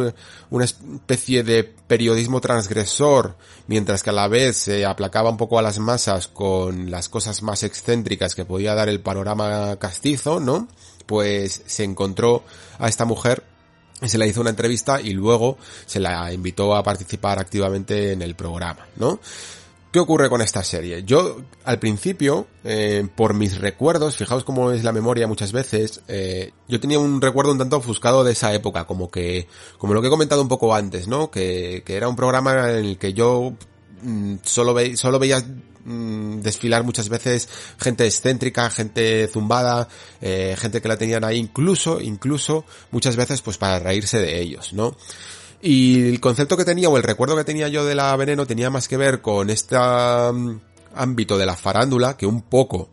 una 0.51 0.65
especie 0.65 1.45
de 1.45 1.63
periodismo 1.63 2.41
transgresor, 2.41 3.37
mientras 3.67 4.03
que 4.03 4.11
a 4.11 4.15
la 4.15 4.29
vez 4.29 4.57
se 4.57 4.87
aplacaba 4.87 5.31
un 5.31 5.37
poco 5.37 5.59
a 5.59 5.63
las 5.63 5.79
masas 5.79 6.29
con 6.29 6.91
las 6.91 7.11
cosas 7.11 7.43
más 7.43 7.63
excéntricas 7.63 8.35
que 8.35 8.47
podía 8.47 8.75
dar 8.75 8.89
el 8.89 9.01
panorama 9.01 9.77
castizo, 9.77 10.41
¿no? 10.41 10.69
Pues 11.07 11.63
se 11.67 11.85
encontró 11.85 12.43
a 12.79 12.89
esta 12.89 13.05
mujer 13.05 13.45
se 14.09 14.19
le 14.19 14.27
hizo 14.27 14.41
una 14.41 14.51
entrevista 14.51 15.01
y 15.01 15.13
luego 15.13 15.59
se 15.87 16.01
la 16.01 16.33
invitó 16.33 16.75
a 16.75 16.83
participar 16.83 17.39
activamente 17.39 18.13
en 18.13 18.23
el 18.23 18.35
programa, 18.35 18.87
¿no? 18.97 19.21
¿Qué 19.93 19.99
ocurre 19.99 20.31
con 20.31 20.41
esta 20.41 20.65
serie? 20.65 21.05
Yo, 21.05 21.43
al 21.65 21.79
principio, 21.79 22.47
eh, 22.65 23.07
por 23.15 23.35
mis 23.35 23.59
recuerdos, 23.59 24.17
fijaos 24.17 24.43
cómo 24.43 24.73
es 24.73 24.85
la 24.85 24.93
memoria 24.93 25.27
muchas 25.27 25.53
veces, 25.53 26.01
eh, 26.09 26.53
yo 26.67 26.81
tenía 26.81 26.99
un 26.99 27.21
recuerdo 27.21 27.53
un 27.53 27.59
tanto 27.59 27.77
ofuscado 27.77 28.25
de 28.25 28.33
esa 28.33 28.55
época, 28.55 28.87
como 28.87 29.11
que, 29.11 29.49
como 29.77 29.93
lo 29.93 30.01
que 30.01 30.07
he 30.07 30.11
comentado 30.11 30.41
un 30.41 30.49
poco 30.49 30.75
antes, 30.75 31.09
¿no? 31.09 31.31
Que, 31.31 31.85
era 31.87 32.09
un 32.09 32.17
programa 32.17 32.71
en 32.71 32.87
el 32.87 32.97
que 32.97 33.13
yo 33.13 33.53
mm, 34.01 34.37
solo, 34.43 34.73
ve, 34.73 34.97
solo 34.97 35.19
veía 35.19 35.45
mm, 35.85 36.41
desfilar 36.41 36.85
muchas 36.85 37.11
veces 37.11 37.51
gente 37.79 38.07
excéntrica, 38.07 38.71
gente 38.71 39.29
zumbada, 39.29 39.89
eh, 40.23 40.57
gente 40.59 40.81
que 40.81 40.89
la 40.89 40.97
tenían 40.97 41.23
ahí 41.23 41.37
incluso, 41.37 42.01
incluso 42.01 42.65
muchas 42.93 43.17
veces 43.17 43.43
pues 43.43 43.59
para 43.59 43.79
reírse 43.79 44.19
de 44.21 44.41
ellos, 44.41 44.73
¿no? 44.73 44.97
Y 45.63 46.09
el 46.09 46.21
concepto 46.21 46.57
que 46.57 46.65
tenía 46.65 46.89
o 46.89 46.97
el 46.97 47.05
recuerdo 47.05 47.37
que 47.37 47.45
tenía 47.45 47.69
yo 47.69 47.85
de 47.85 47.95
la 47.95 48.15
veneno 48.17 48.47
tenía 48.47 48.69
más 48.69 48.89
que 48.89 48.97
ver 48.97 49.23
con 49.23 49.49
este 49.49 49.77
ámbito 50.95 51.39
de 51.39 51.47
la 51.47 51.57
farándula, 51.57 52.17
que 52.17 52.27
un 52.27 52.43
poco 52.43 52.91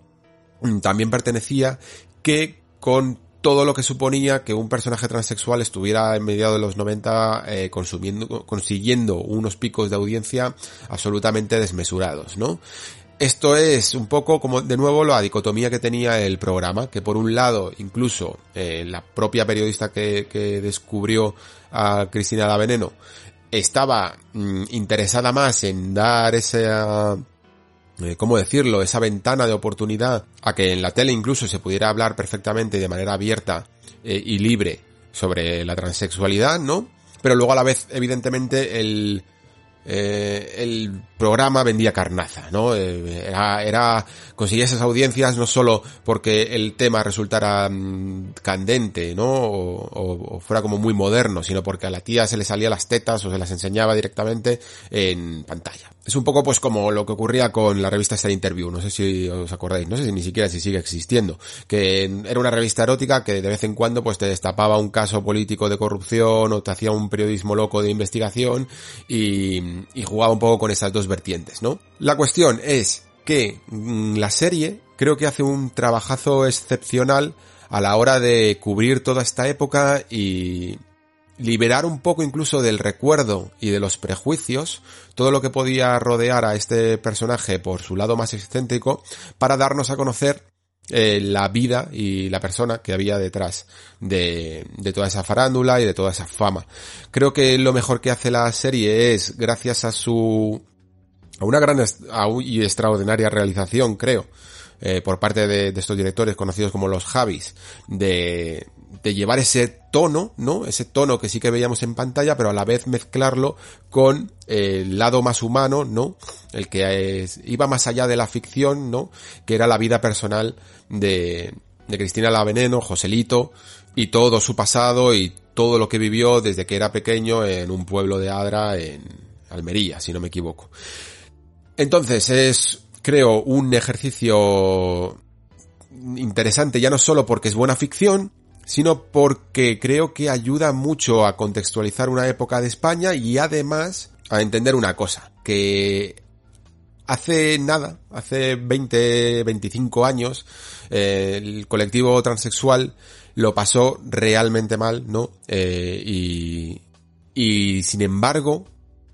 mm, 0.61 0.77
también 0.79 1.09
pertenecía, 1.09 1.79
que 2.21 2.61
con 2.79 3.17
todo 3.41 3.65
lo 3.65 3.73
que 3.73 3.83
suponía 3.83 4.43
que 4.43 4.53
un 4.53 4.69
personaje 4.69 5.07
transexual 5.07 5.61
estuviera 5.61 6.15
en 6.15 6.23
mediados 6.23 6.55
de 6.55 6.61
los 6.61 6.77
90 6.77 7.45
eh, 7.47 7.69
consumiendo, 7.69 8.45
consiguiendo 8.45 9.15
unos 9.15 9.55
picos 9.55 9.89
de 9.89 9.95
audiencia 9.95 10.55
absolutamente 10.89 11.59
desmesurados, 11.59 12.37
¿no? 12.37 12.59
Esto 13.17 13.57
es 13.57 13.95
un 13.95 14.07
poco 14.07 14.39
como 14.39 14.61
de 14.61 14.77
nuevo 14.77 15.03
la 15.03 15.19
dicotomía 15.19 15.69
que 15.69 15.79
tenía 15.79 16.21
el 16.21 16.39
programa, 16.39 16.89
que 16.89 17.01
por 17.01 17.17
un 17.17 17.35
lado 17.35 17.73
incluso 17.77 18.39
eh, 18.55 18.85
la 18.87 19.03
propia 19.03 19.45
periodista 19.45 19.91
que, 19.91 20.27
que, 20.31 20.61
descubrió 20.61 21.35
a 21.71 22.07
Cristina 22.09 22.47
la 22.47 22.57
Veneno 22.57 22.91
estaba 23.51 24.15
mm, 24.33 24.63
interesada 24.71 25.31
más 25.31 25.63
en 25.63 25.93
dar 25.93 26.35
esa, 26.35 27.17
eh, 27.99 28.15
¿cómo 28.17 28.37
decirlo?, 28.37 28.81
esa 28.81 28.99
ventana 28.99 29.47
de 29.47 29.53
oportunidad 29.53 30.25
a 30.41 30.53
que 30.53 30.73
en 30.73 30.81
la 30.81 30.91
tele 30.91 31.11
incluso 31.11 31.47
se 31.47 31.59
pudiera 31.59 31.89
hablar 31.89 32.15
perfectamente 32.15 32.79
de 32.79 32.87
manera 32.87 33.13
abierta 33.13 33.65
eh, 34.03 34.21
y 34.23 34.39
libre 34.39 34.79
sobre 35.11 35.65
la 35.65 35.75
transexualidad, 35.75 36.59
¿no? 36.59 36.87
Pero 37.21 37.35
luego 37.35 37.51
a 37.51 37.55
la 37.55 37.63
vez, 37.63 37.87
evidentemente, 37.89 38.79
el, 38.79 39.23
eh, 39.85 40.55
el 40.57 41.01
programa 41.17 41.63
vendía 41.63 41.93
carnaza, 41.93 42.51
¿no? 42.51 42.75
Eh, 42.75 43.27
era, 43.27 43.63
era, 43.63 44.05
conseguía 44.35 44.65
esas 44.65 44.81
audiencias 44.81 45.37
no 45.37 45.47
solo 45.47 45.81
porque 46.03 46.55
el 46.55 46.75
tema 46.75 47.01
resultara 47.01 47.67
mm, 47.69 48.33
candente, 48.41 49.15
¿no? 49.15 49.25
O, 49.25 50.35
o, 50.35 50.39
fuera 50.39 50.61
como 50.61 50.77
muy 50.77 50.93
moderno, 50.93 51.43
sino 51.43 51.63
porque 51.63 51.87
a 51.87 51.89
la 51.89 52.01
tía 52.01 52.27
se 52.27 52.37
le 52.37 52.43
salía 52.43 52.69
las 52.69 52.87
tetas 52.87 53.23
o 53.25 53.31
se 53.31 53.37
las 53.37 53.51
enseñaba 53.51 53.95
directamente 53.95 54.59
en 54.91 55.43
pantalla. 55.43 55.89
Es 56.09 56.15
un 56.15 56.23
poco 56.23 56.41
pues 56.41 56.59
como 56.59 56.89
lo 56.89 57.05
que 57.05 57.11
ocurría 57.11 57.51
con 57.51 57.83
la 57.83 57.89
revista 57.91 58.15
esta 58.15 58.31
Interview, 58.31 58.71
no 58.71 58.81
sé 58.81 58.89
si 58.89 59.29
os 59.29 59.51
acordáis, 59.51 59.87
no 59.87 59.95
sé 59.95 60.05
si 60.05 60.11
ni 60.11 60.23
siquiera 60.23 60.49
si 60.49 60.59
sigue 60.59 60.79
existiendo, 60.79 61.37
que 61.67 62.05
era 62.25 62.39
una 62.39 62.49
revista 62.49 62.81
erótica 62.81 63.23
que 63.23 63.43
de 63.43 63.47
vez 63.47 63.63
en 63.63 63.75
cuando 63.75 64.03
pues 64.03 64.17
te 64.17 64.25
destapaba 64.25 64.79
un 64.79 64.89
caso 64.89 65.23
político 65.23 65.69
de 65.69 65.77
corrupción 65.77 66.51
o 66.51 66.63
te 66.63 66.71
hacía 66.71 66.89
un 66.89 67.09
periodismo 67.09 67.53
loco 67.53 67.83
de 67.83 67.91
investigación 67.91 68.67
y, 69.07 69.61
y 69.93 70.03
jugaba 70.03 70.33
un 70.33 70.39
poco 70.39 70.57
con 70.57 70.71
esas 70.71 70.91
dos 70.91 71.05
vertientes, 71.05 71.61
¿no? 71.61 71.77
La 71.99 72.17
cuestión 72.17 72.59
es 72.63 73.03
que 73.23 73.59
mm, 73.67 74.15
la 74.15 74.31
serie 74.31 74.79
creo 74.97 75.15
que 75.15 75.27
hace 75.27 75.43
un 75.43 75.69
trabajazo 75.69 76.47
excepcional 76.47 77.35
a 77.69 77.81
la 77.81 77.95
hora 77.97 78.19
de 78.19 78.57
cubrir 78.59 79.03
toda 79.03 79.21
esta 79.21 79.47
época 79.47 80.03
y, 80.09 80.79
liberar 81.39 81.85
un 81.85 81.99
poco 81.99 82.21
incluso 82.21 82.61
del 82.61 82.77
recuerdo 82.77 83.51
y 83.59 83.69
de 83.69 83.79
los 83.79 83.97
prejuicios 83.97 84.81
todo 85.15 85.31
lo 85.31 85.41
que 85.41 85.49
podía 85.49 85.97
rodear 85.99 86.45
a 86.45 86.55
este 86.55 86.97
personaje 86.97 87.59
por 87.59 87.81
su 87.81 87.95
lado 87.95 88.15
más 88.15 88.33
excéntrico 88.33 89.03
para 89.37 89.57
darnos 89.57 89.89
a 89.89 89.97
conocer 89.97 90.43
eh, 90.91 91.19
la 91.21 91.47
vida 91.49 91.87
y 91.91 92.29
la 92.29 92.39
persona 92.39 92.79
que 92.79 92.93
había 92.93 93.17
detrás 93.17 93.67
de, 93.99 94.65
toda 94.93 95.07
esa 95.07 95.23
farándula 95.23 95.79
y 95.79 95.85
de 95.85 95.93
toda 95.93 96.11
esa 96.11 96.25
fama. 96.25 96.65
Creo 97.11 97.31
que 97.31 97.57
lo 97.59 97.73
mejor 97.73 98.01
que 98.01 98.09
hace 98.09 98.31
la 98.31 98.51
serie 98.51 99.13
es, 99.13 99.37
gracias 99.37 99.85
a 99.85 99.91
su, 99.91 100.59
a 101.39 101.45
una 101.45 101.59
gran 101.59 101.77
y 102.41 102.63
extraordinaria 102.63 103.29
realización, 103.29 103.97
creo, 103.97 104.25
eh, 104.81 105.01
por 105.01 105.19
parte 105.19 105.45
de, 105.45 105.71
de, 105.71 105.79
estos 105.79 105.95
directores 105.95 106.35
conocidos 106.35 106.71
como 106.71 106.87
los 106.87 107.05
Javis, 107.05 107.53
de, 107.87 108.65
de 109.03 109.13
llevar 109.13 109.39
ese 109.39 109.67
tono, 109.91 110.33
¿no? 110.37 110.65
Ese 110.65 110.85
tono 110.85 111.19
que 111.19 111.29
sí 111.29 111.39
que 111.39 111.51
veíamos 111.51 111.83
en 111.83 111.95
pantalla, 111.95 112.35
pero 112.35 112.49
a 112.49 112.53
la 112.53 112.65
vez 112.65 112.87
mezclarlo 112.87 113.55
con 113.89 114.31
el 114.47 114.97
lado 114.97 115.21
más 115.21 115.43
humano, 115.43 115.85
¿no? 115.85 116.17
El 116.51 116.67
que 116.67 117.27
iba 117.45 117.67
más 117.67 117.87
allá 117.87 118.07
de 118.07 118.17
la 118.17 118.27
ficción, 118.27 118.91
¿no? 118.91 119.11
Que 119.45 119.55
era 119.55 119.67
la 119.67 119.77
vida 119.77 120.01
personal 120.01 120.55
de, 120.89 121.53
de 121.87 121.97
Cristina 121.97 122.29
La 122.31 122.43
Veneno, 122.43 122.81
Joselito, 122.81 123.51
y 123.95 124.07
todo 124.07 124.39
su 124.39 124.55
pasado 124.55 125.13
y 125.13 125.33
todo 125.53 125.77
lo 125.77 125.89
que 125.89 125.97
vivió 125.97 126.41
desde 126.41 126.65
que 126.65 126.75
era 126.75 126.91
pequeño 126.91 127.45
en 127.45 127.69
un 127.69 127.85
pueblo 127.85 128.17
de 128.17 128.29
Adra 128.29 128.77
en 128.77 129.03
Almería, 129.49 129.99
si 129.99 130.13
no 130.13 130.19
me 130.19 130.27
equivoco. 130.27 130.69
Entonces 131.77 132.29
es, 132.29 132.83
creo, 133.01 133.41
un 133.41 133.73
ejercicio 133.73 135.17
interesante 136.15 136.79
ya 136.79 136.89
no 136.89 136.97
solo 136.97 137.25
porque 137.25 137.49
es 137.49 137.55
buena 137.55 137.75
ficción, 137.75 138.31
sino 138.69 139.01
porque 139.05 139.79
creo 139.79 140.13
que 140.13 140.29
ayuda 140.29 140.73
mucho 140.73 141.25
a 141.25 141.35
contextualizar 141.35 142.07
una 142.07 142.27
época 142.27 142.61
de 142.61 142.67
España 142.67 143.15
y 143.15 143.39
además 143.39 144.11
a 144.29 144.43
entender 144.43 144.75
una 144.75 144.95
cosa, 144.95 145.31
que 145.43 146.21
hace 147.07 147.57
nada, 147.57 147.97
hace 148.11 148.57
20, 148.57 149.43
25 149.43 150.05
años, 150.05 150.45
eh, 150.91 151.41
el 151.43 151.67
colectivo 151.67 152.21
transexual 152.21 152.93
lo 153.33 153.55
pasó 153.55 153.99
realmente 154.05 154.77
mal, 154.77 155.03
¿no? 155.07 155.31
Eh, 155.47 156.03
y, 156.05 156.79
y 157.33 157.81
sin 157.81 158.03
embargo, 158.03 158.67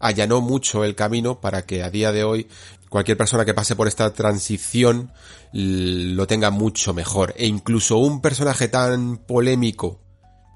allanó 0.06 0.41
mucho 0.41 0.84
el 0.84 0.96
camino 0.96 1.41
para 1.41 1.63
que 1.63 1.84
a 1.84 1.89
día 1.89 2.12
de 2.12 2.24
hoy 2.24 2.48
cualquier 2.89 3.18
persona 3.18 3.44
que 3.44 3.54
pase 3.54 3.76
por 3.76 3.88
esta 3.88 4.13
transición 4.13 5.12
lo 5.52 6.28
tenga 6.28 6.52
mucho 6.52 6.94
mejor. 6.94 7.34
E 7.38 7.48
incluso 7.48 7.98
un 7.98 8.22
personaje 8.22 8.68
tan 8.68 9.18
polémico 9.18 10.00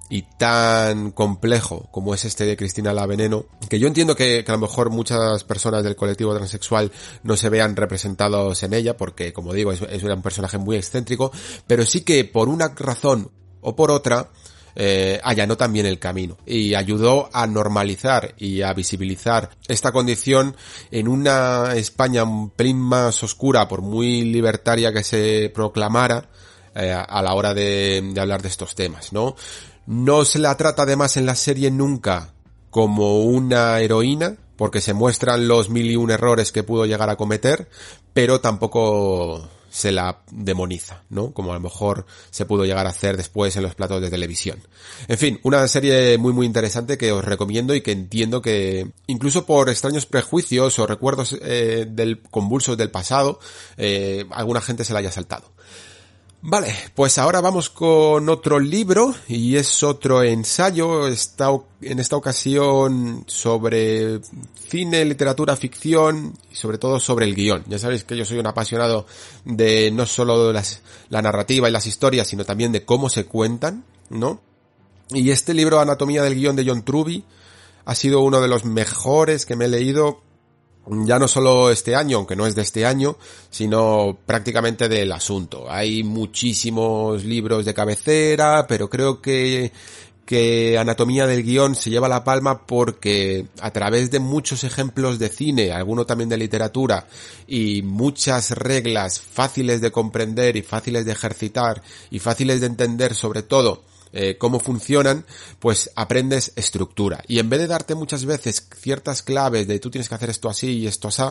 y 0.10 0.24
tan 0.38 1.12
complejo 1.12 1.88
como 1.92 2.14
es 2.14 2.26
este 2.26 2.46
de 2.46 2.58
Cristina 2.58 2.94
la 2.94 3.06
Veneno, 3.06 3.46
que 3.70 3.80
yo 3.80 3.88
entiendo 3.88 4.16
que, 4.16 4.44
a 4.48 4.52
lo 4.52 4.58
mejor 4.58 4.90
muchas 4.90 5.44
personas 5.44 5.84
del 5.84 5.96
colectivo 5.96 6.36
transexual 6.36 6.92
no 7.24 7.38
se 7.38 7.50
vean 7.50 7.76
representados 7.76 8.64
en 8.64 8.74
ella, 8.74 8.98
porque 8.98 9.34
como 9.34 9.54
digo, 9.54 9.72
es, 9.72 9.82
es 9.82 10.04
un 10.04 10.22
personaje 10.22 10.58
muy 10.58 10.78
excéntrico, 10.78 11.32
pero 11.68 11.86
sí 11.86 12.02
que 12.02 12.26
por 12.26 12.50
una 12.50 12.70
razón 12.70 13.32
o 13.62 13.76
por 13.76 13.92
otra, 13.92 14.30
eh, 14.76 15.20
allanó 15.24 15.58
también 15.58 15.86
el 15.86 16.00
camino 16.00 16.38
y 16.46 16.76
ayudó 16.76 17.30
a 17.34 17.48
normalizar 17.48 18.34
y 18.38 18.62
a 18.62 18.74
visibilizar 18.74 19.50
esta 19.68 19.92
condición 19.92 20.56
en 20.92 21.08
una 21.08 21.74
España 21.76 22.24
un 22.24 22.50
pelín 22.50 22.80
más 22.80 23.24
oscura, 23.24 23.68
por 23.68 23.82
muy 23.82 24.24
libertaria 24.24 24.94
que 24.94 25.04
se 25.04 25.52
proclamara, 25.54 26.30
eh, 26.76 26.92
a 26.92 27.22
la 27.22 27.34
hora 27.34 27.54
de, 27.54 28.02
de 28.14 28.22
hablar 28.22 28.42
de 28.42 28.50
estos 28.50 28.76
temas, 28.76 29.12
¿no? 29.12 29.36
No 29.88 30.24
se 30.24 30.40
la 30.40 30.56
trata 30.56 30.84
además 30.84 31.18
en 31.18 31.26
la 31.26 31.36
serie 31.36 31.72
nunca 31.72 32.34
como 32.70 33.22
una 33.22 33.80
heroína, 33.80 34.38
porque 34.56 34.82
se 34.82 34.94
muestran 34.94 35.48
los 35.48 35.70
mil 35.70 35.90
y 35.90 35.96
un 35.96 36.12
errores 36.12 36.52
que 36.52 36.64
pudo 36.64 36.86
llegar 36.86 37.10
a 37.10 37.16
cometer, 37.16 37.70
pero 38.14 38.42
tampoco 38.42 39.48
se 39.70 39.92
la 39.92 40.22
demoniza, 40.32 41.04
¿no? 41.10 41.32
Como 41.34 41.52
a 41.52 41.56
lo 41.56 41.60
mejor 41.60 42.06
se 42.32 42.46
pudo 42.46 42.66
llegar 42.66 42.88
a 42.88 42.90
hacer 42.90 43.18
después 43.18 43.56
en 43.56 43.64
los 43.64 43.76
platos 43.76 44.02
de 44.02 44.10
televisión. 44.10 44.60
En 45.08 45.18
fin, 45.18 45.40
una 45.44 45.68
serie 45.68 46.18
muy 46.18 46.34
muy 46.34 46.46
interesante 46.46 46.98
que 46.98 47.12
os 47.12 47.24
recomiendo 47.24 47.76
y 47.76 47.82
que 47.82 47.92
entiendo 47.92 48.42
que 48.42 48.92
incluso 49.08 49.46
por 49.46 49.70
extraños 49.70 50.06
prejuicios 50.06 50.80
o 50.80 50.88
recuerdos 50.88 51.38
eh, 51.42 51.86
del 51.90 52.22
convulsos 52.22 52.78
del 52.78 52.92
pasado, 52.92 53.40
eh, 53.78 54.26
alguna 54.32 54.62
gente 54.62 54.84
se 54.84 54.94
la 54.94 55.00
haya 55.00 55.12
saltado. 55.12 55.52
Vale, 56.42 56.74
pues 56.96 57.18
ahora 57.18 57.42
vamos 57.42 57.70
con 57.70 58.30
otro 58.30 58.60
libro 58.60 59.14
y 59.28 59.58
es 59.58 59.84
otro 59.84 60.24
ensayo, 60.24 61.06
está 61.10 61.50
en 61.82 62.00
esta 62.00 62.16
ocasión 62.16 63.26
sobre 63.28 64.22
cine, 64.70 65.04
literatura, 65.04 65.58
ficción 65.58 66.34
y 66.50 66.56
sobre 66.56 66.78
todo 66.78 66.98
sobre 67.02 67.26
el 67.26 67.36
guion. 67.36 67.66
Ya 67.68 67.78
sabéis 67.78 68.06
que 68.06 68.16
yo 68.16 68.24
soy 68.24 68.40
un 68.40 68.48
apasionado 68.48 69.06
de 69.44 69.92
no 69.92 70.06
solo 70.06 70.54
las, 70.54 70.82
la 71.10 71.22
narrativa 71.22 71.68
y 71.68 71.74
las 71.74 71.88
historias, 71.88 72.30
sino 72.30 72.46
también 72.46 72.72
de 72.72 72.86
cómo 72.86 73.10
se 73.10 73.26
cuentan, 73.26 73.84
¿no? 74.10 74.40
Y 75.10 75.32
este 75.32 75.54
libro, 75.54 75.82
Anatomía 75.82 76.24
del 76.24 76.36
guion 76.36 76.56
de 76.56 76.66
John 76.66 76.84
Truby, 76.84 77.26
ha 77.84 77.96
sido 77.96 78.22
uno 78.22 78.40
de 78.40 78.48
los 78.48 78.64
mejores 78.64 79.46
que 79.46 79.58
me 79.58 79.66
he 79.66 79.70
leído 79.70 80.22
ya 81.06 81.20
no 81.20 81.28
solo 81.28 81.72
este 81.72 81.96
año, 81.96 82.18
aunque 82.18 82.36
no 82.36 82.46
es 82.46 82.56
de 82.56 82.62
este 82.62 82.86
año, 82.86 83.18
sino 83.50 84.18
prácticamente 84.26 84.90
del 84.90 85.12
asunto. 85.12 85.70
Hay 85.70 86.04
muchísimos 86.04 87.24
libros 87.24 87.66
de 87.66 87.74
cabecera, 87.74 88.66
pero 88.68 88.90
creo 88.90 89.22
que 89.22 89.72
que 90.30 90.78
Anatomía 90.78 91.26
del 91.26 91.42
Guión 91.42 91.74
se 91.74 91.90
lleva 91.90 92.08
la 92.08 92.24
palma 92.24 92.68
porque 92.68 93.48
a 93.62 93.72
través 93.72 94.12
de 94.12 94.20
muchos 94.20 94.64
ejemplos 94.64 95.18
de 95.18 95.28
cine, 95.28 95.72
alguno 95.72 96.06
también 96.06 96.30
de 96.30 96.38
literatura, 96.38 97.08
y 97.48 97.82
muchas 97.82 98.52
reglas 98.52 99.20
fáciles 99.20 99.82
de 99.82 99.92
comprender 99.92 100.56
y 100.56 100.62
fáciles 100.62 101.06
de 101.06 101.14
ejercitar 101.14 101.82
y 102.12 102.20
fáciles 102.20 102.62
de 102.62 102.68
entender 102.68 103.16
sobre 103.16 103.42
todo, 103.42 103.82
eh, 104.14 104.38
cómo 104.38 104.60
funcionan, 104.60 105.26
pues 105.60 105.92
aprendes 105.96 106.54
estructura. 106.56 107.24
Y 107.28 107.40
en 107.40 107.50
vez 107.50 107.60
de 107.60 107.68
darte 107.68 107.96
muchas 107.96 108.26
veces 108.26 108.68
ciertas 108.76 109.24
claves 109.24 109.68
de 109.68 109.80
tú 109.80 109.90
tienes 109.90 110.10
que 110.10 110.16
hacer 110.16 110.30
esto 110.30 110.50
así 110.50 110.80
y 110.80 110.88
esto 110.88 111.08
así, 111.08 111.24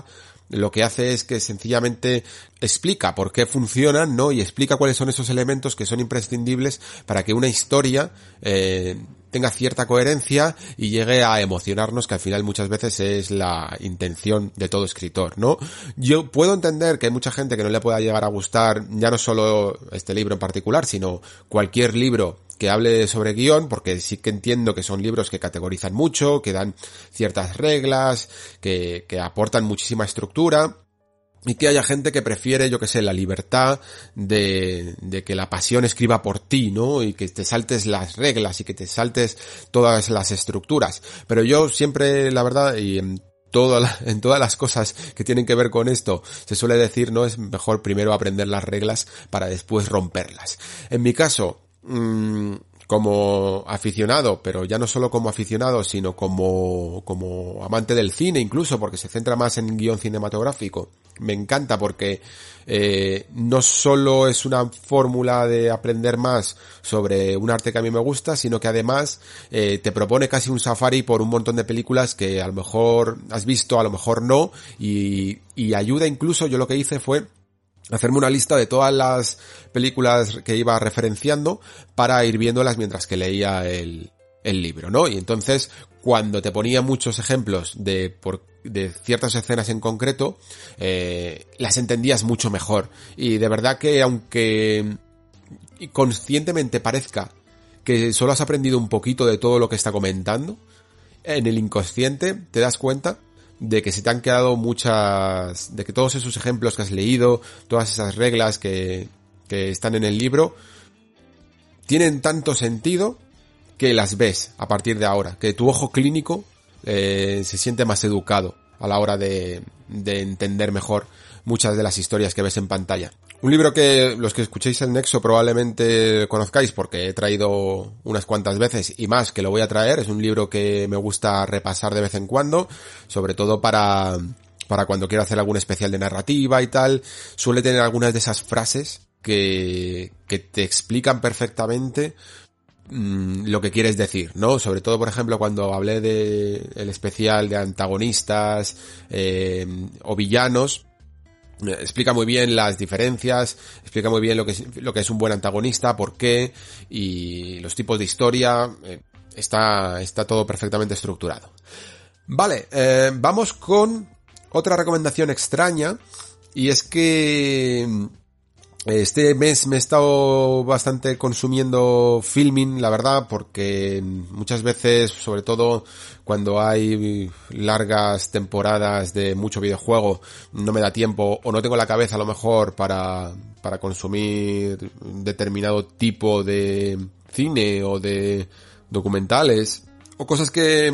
lo 0.51 0.71
que 0.71 0.83
hace 0.83 1.13
es 1.13 1.25
que 1.25 1.41
sencillamente 1.41 2.25
explica 2.61 3.15
por 3.15 3.33
qué 3.33 3.47
funcionan, 3.47 4.17
¿no? 4.17 4.33
Y 4.33 4.41
explica 4.41 4.77
cuáles 4.77 4.97
son 4.97 5.09
esos 5.09 5.29
elementos 5.31 5.77
que 5.77 5.87
son 5.87 6.01
imprescindibles 6.01 6.81
para 7.07 7.25
que 7.25 7.35
una 7.35 7.49
historia 7.49 8.11
eh, 8.41 8.97
tenga 9.31 9.51
cierta 9.51 9.87
coherencia 9.87 10.57
y 10.77 10.91
llegue 10.91 11.23
a 11.23 11.41
emocionarnos, 11.41 12.07
que 12.07 12.15
al 12.15 12.21
final 12.21 12.45
muchas 12.45 12.69
veces 12.69 12.99
es 13.01 13.31
la 13.31 13.77
intención 13.81 14.53
de 14.57 14.69
todo 14.69 14.85
escritor, 14.85 15.37
¿no? 15.37 15.59
Yo 15.97 16.31
puedo 16.31 16.55
entender 16.55 16.99
que 16.99 17.07
hay 17.07 17.13
mucha 17.13 17.31
gente 17.31 17.57
que 17.57 17.63
no 17.63 17.69
le 17.69 17.81
pueda 17.81 18.01
llegar 18.01 18.25
a 18.25 18.29
gustar 18.29 18.85
ya 18.91 19.11
no 19.11 19.19
solo 19.19 19.79
este 19.93 20.15
libro 20.15 20.35
en 20.35 20.39
particular, 20.39 20.87
sino 20.87 21.21
cualquier 21.49 21.95
libro 21.95 22.39
que 22.59 22.71
hable 22.71 23.07
sobre 23.07 23.33
guion, 23.33 23.69
porque 23.69 24.01
sí 24.01 24.19
que 24.19 24.31
entiendo 24.31 24.75
que 24.75 24.83
son 24.83 25.03
libros 25.03 25.31
que 25.31 25.41
categorizan 25.41 25.95
mucho, 25.95 26.43
que 26.43 26.53
dan 26.53 26.75
ciertas 27.11 27.57
reglas, 27.57 28.29
que, 28.61 29.07
que 29.09 29.21
aportan 29.21 29.65
muchísima 29.65 30.05
estructura, 30.05 30.77
y 31.47 31.55
que 31.55 31.69
haya 31.69 31.85
gente 31.85 32.11
que 32.11 32.21
prefiere, 32.21 32.69
yo 32.69 32.81
que 32.81 32.89
sé, 32.89 33.01
la 33.01 33.13
libertad 33.13 33.81
de, 34.17 34.97
de 35.01 35.23
que 35.23 35.37
la 35.37 35.49
pasión 35.49 35.85
escriba 35.85 36.21
por 36.21 36.41
ti, 36.41 36.73
¿no? 36.73 37.03
Y 37.03 37.15
que 37.15 37.29
te 37.29 37.45
saltes 37.45 37.87
las 37.87 38.17
reglas 38.17 38.61
y 38.61 38.65
que 38.65 38.75
te 38.75 38.89
saltes 38.89 39.39
todas 39.71 40.11
las 40.11 40.33
estructuras. 40.33 41.01
Pero 41.29 41.45
yo 41.45 41.69
siempre, 41.69 42.33
la 42.33 42.43
verdad, 42.43 42.77
y 42.77 42.99
en 42.99 43.23
en 44.05 44.21
todas 44.21 44.41
las 44.41 44.57
cosas 44.57 44.95
que 45.15 45.25
tienen 45.25 45.47
que 45.47 45.55
ver 45.55 45.71
con 45.71 45.89
esto, 45.89 46.23
se 46.45 46.55
suele 46.55 46.77
decir, 46.77 47.13
no 47.13 47.25
es 47.25 47.39
mejor 47.39 47.83
primero 47.83 48.13
aprender 48.13 48.49
las 48.49 48.65
reglas 48.65 49.07
para 49.31 49.47
después 49.47 49.89
romperlas. 49.89 50.59
En 50.91 51.03
mi 51.03 51.13
caso, 51.13 51.61
mmm, 51.89 52.55
como 52.89 53.65
aficionado, 53.67 54.41
pero 54.43 54.65
ya 54.65 54.79
no 54.79 54.87
solo 54.87 55.11
como 55.11 55.29
aficionado, 55.29 55.85
sino 55.85 56.17
como, 56.17 57.03
como 57.05 57.63
amante 57.63 57.95
del 57.95 58.13
cine 58.13 58.41
incluso, 58.41 58.81
porque 58.81 58.97
se 58.97 59.09
centra 59.09 59.37
más 59.37 59.59
en 59.59 59.77
guion 59.77 59.99
cinematográfico. 59.99 60.89
Me 61.21 61.35
encanta 61.35 61.79
porque 61.79 62.23
eh, 62.67 63.27
no 63.35 63.61
solo 63.61 64.27
es 64.27 64.47
una 64.47 64.67
fórmula 64.71 65.47
de 65.47 65.71
aprender 65.71 66.17
más 66.17 66.57
sobre 66.81 67.37
un 67.37 67.51
arte 67.51 67.73
que 67.73 67.79
a 67.79 67.83
mí 67.83 67.91
me 67.91 67.99
gusta, 67.99 68.37
sino 68.37 68.59
que 68.59 68.69
además 68.69 69.21
eh, 69.51 69.79
te 69.83 69.93
propone 69.93 70.29
casi 70.29 70.49
un 70.49 70.59
safari 70.59 71.03
por 71.03 71.21
un 71.21 71.29
montón 71.29 71.57
de 71.57 71.65
películas 71.65 72.15
que 72.15 72.41
a 72.41 72.47
lo 72.47 72.55
mejor 72.55 73.19
has 73.31 73.45
visto, 73.45 73.79
a 73.79 73.83
lo 73.83 73.91
mejor 73.91 74.23
no, 74.23 74.51
y, 74.79 75.41
y 75.55 75.75
ayuda 75.75 76.07
incluso, 76.07 76.47
yo 76.47 76.57
lo 76.57 76.67
que 76.67 76.77
hice 76.77 77.01
fue 77.01 77.27
hacerme 77.91 78.19
una 78.19 78.31
lista 78.31 78.57
de 78.57 78.67
todas 78.67 78.93
las 78.93 79.39
películas 79.73 80.41
que 80.45 80.57
iba 80.57 80.79
referenciando 80.79 81.61
para 81.95 82.25
ir 82.25 82.39
viéndolas 82.39 82.79
mientras 82.79 83.07
que 83.07 83.17
leía 83.17 83.69
el, 83.69 84.11
el 84.45 84.63
libro, 84.63 84.91
¿no? 84.91 85.09
Y 85.09 85.17
entonces, 85.17 85.71
cuando 86.03 86.43
te 86.43 86.53
ponía 86.53 86.83
muchos 86.83 87.19
ejemplos 87.19 87.75
de, 87.77 88.11
por, 88.11 88.45
de 88.65 88.91
ciertas 88.91 89.35
escenas 89.35 89.69
en 89.69 89.81
concreto, 89.81 90.39
eh, 90.79 91.47
las 91.59 91.77
entendías 91.77 92.25
mucho 92.25 92.51
mejor. 92.51 92.89
Y 93.17 93.39
de 93.39 93.49
verdad 93.49 93.79
que 93.79 94.03
aunque 94.03 94.97
conscientemente 95.93 96.81
parezca 96.81 97.31
que 97.85 98.13
solo 98.13 98.33
has 98.33 98.41
aprendido 98.41 98.79
un 98.79 98.89
poquito 98.89 99.25
de 99.27 99.39
todo 99.39 99.59
lo 99.59 99.69
que 99.69 99.77
está 99.77 99.93
comentando, 99.93 100.59
en 101.25 101.47
el 101.47 101.59
inconsciente 101.59 102.35
te 102.35 102.61
das 102.61 102.79
cuenta 102.79 103.19
de 103.61 103.83
que 103.83 103.93
se 103.93 104.03
te 104.03 104.11
han 104.11 104.21
quedado 104.21 104.57
muchas, 104.57 105.75
de 105.75 105.85
que 105.85 105.93
todos 105.93 106.15
esos 106.15 106.37
ejemplos 106.37 106.77
que 106.77 106.83
has 106.83 106.91
leído, 106.91 107.41
todas 107.67 107.91
esas 107.91 108.15
reglas 108.15 108.59
que, 108.59 109.09
que 109.49 109.71
están 109.71 109.95
en 109.95 110.05
el 110.05 110.19
libro, 110.19 110.55
tienen 111.87 112.21
tanto 112.21 112.55
sentido 112.55 113.19
que 113.77 113.95
las 113.95 114.17
ves 114.17 114.53
a 114.59 114.69
partir 114.69 114.99
de 114.99 115.07
ahora, 115.07 115.37
que 115.39 115.55
tu 115.55 115.69
ojo 115.69 115.91
clínico 115.91 116.45
eh, 116.85 117.43
se 117.45 117.59
siente 117.59 117.85
más 117.85 118.05
educado 118.05 118.55
a 118.79 118.87
la 118.87 118.99
hora 118.99 119.17
de, 119.17 119.63
de 119.89 120.21
entender 120.21 120.73
mejor 120.73 121.07
muchas 121.49 121.77
de 121.77 121.83
las 121.83 121.99
historias 121.99 122.35
que 122.35 122.43
ves 122.43 122.57
en 122.59 122.69
pantalla. 122.69 123.11
Un 123.41 123.51
libro 123.51 123.73
que 123.73 124.15
los 124.17 124.35
que 124.35 124.43
escuchéis 124.43 124.83
el 124.83 124.93
Nexo 124.93 125.21
probablemente 125.21 126.29
conozcáis 126.29 126.73
porque 126.73 127.09
he 127.09 127.13
traído 127.15 127.93
unas 128.05 128.27
cuantas 128.27 128.59
veces 128.59 128.95
y 128.97 129.09
más 129.09 129.33
que 129.33 129.43
lo 129.43 129.51
voy 129.51 129.63
a 129.63 129.69
traer. 129.69 130.01
Es 130.01 130.09
un 130.09 130.21
libro 130.21 130.49
que 130.51 130.87
me 130.89 130.97
gusta 130.97 131.47
repasar 131.47 131.95
de 131.95 132.03
vez 132.03 132.15
en 132.15 132.27
cuando, 132.27 132.69
sobre 133.07 133.35
todo 133.35 133.61
para, 133.61 134.19
para 134.69 134.87
cuando 134.87 135.09
quiero 135.09 135.23
hacer 135.23 135.39
algún 135.39 135.57
especial 135.57 135.91
de 135.91 135.99
narrativa 135.99 136.63
y 136.63 136.67
tal. 136.67 137.03
Suele 137.35 137.63
tener 137.63 137.81
algunas 137.81 138.13
de 138.13 138.19
esas 138.19 138.43
frases 138.43 139.01
que, 139.23 140.13
que 140.27 140.41
te 140.41 140.65
explican 140.65 141.21
perfectamente 141.21 142.15
mm, 142.91 143.47
lo 143.47 143.61
que 143.61 143.71
quieres 143.71 143.97
decir, 143.97 144.33
¿no? 144.35 144.59
Sobre 144.59 144.81
todo, 144.81 144.99
por 144.99 145.09
ejemplo, 145.09 145.39
cuando 145.39 145.75
hablé 145.75 146.01
de 146.01 146.69
el 146.75 146.89
especial 146.89 147.49
de 147.49 147.57
antagonistas 147.57 148.77
eh, 149.11 149.65
o 150.03 150.17
villanos, 150.17 150.88
explica 151.67 152.13
muy 152.13 152.27
bien 152.27 152.55
las 152.55 152.79
diferencias, 152.79 153.57
explica 153.83 154.11
muy 154.11 154.21
bien 154.21 154.37
lo 154.37 154.45
que 154.47 155.01
es, 155.01 155.11
un 155.11 155.19
buen 155.19 155.33
antagonista, 155.33 155.97
por 155.97 156.17
qué 156.17 156.53
y 156.91 157.61
los 157.61 157.75
tipos 157.75 157.99
de 157.99 158.05
historia. 158.05 158.71
Eh, 158.85 159.01
está, 159.35 160.01
está 160.03 160.27
todo 160.27 160.47
perfectamente 160.47 160.95
estructurado. 160.95 161.53
Vale, 162.27 162.69
eh, 162.71 163.11
vamos 163.15 163.53
con 163.53 164.09
otra 164.51 164.77
recomendación 164.77 165.31
extraña 165.31 165.99
y 166.55 166.69
es 166.69 166.83
que 166.83 168.09
Este 168.85 169.35
mes 169.35 169.67
me 169.67 169.77
he 169.77 169.79
estado 169.79 170.63
bastante 170.65 171.19
consumiendo 171.19 172.21
filming, 172.23 172.81
la 172.81 172.91
verdad, 172.91 173.27
porque 173.29 174.01
muchas 174.03 174.63
veces, 174.63 175.11
sobre 175.11 175.43
todo 175.43 175.85
cuando 176.23 176.61
hay 176.61 177.29
largas 177.51 178.31
temporadas 178.31 179.13
de 179.13 179.35
mucho 179.35 179.61
videojuego, 179.61 180.21
no 180.53 180.73
me 180.73 180.81
da 180.81 180.93
tiempo 180.93 181.41
o 181.43 181.51
no 181.51 181.61
tengo 181.61 181.77
la 181.77 181.87
cabeza 181.87 182.15
a 182.15 182.19
lo 182.19 182.27
mejor 182.27 182.75
para, 182.75 183.33
para 183.63 183.79
consumir 183.79 184.79
determinado 185.03 185.85
tipo 185.85 186.45
de 186.45 186.99
cine 187.33 187.83
o 187.83 187.99
de 187.99 188.49
documentales 188.91 189.85
o 190.19 190.27
cosas 190.27 190.51
que 190.51 190.93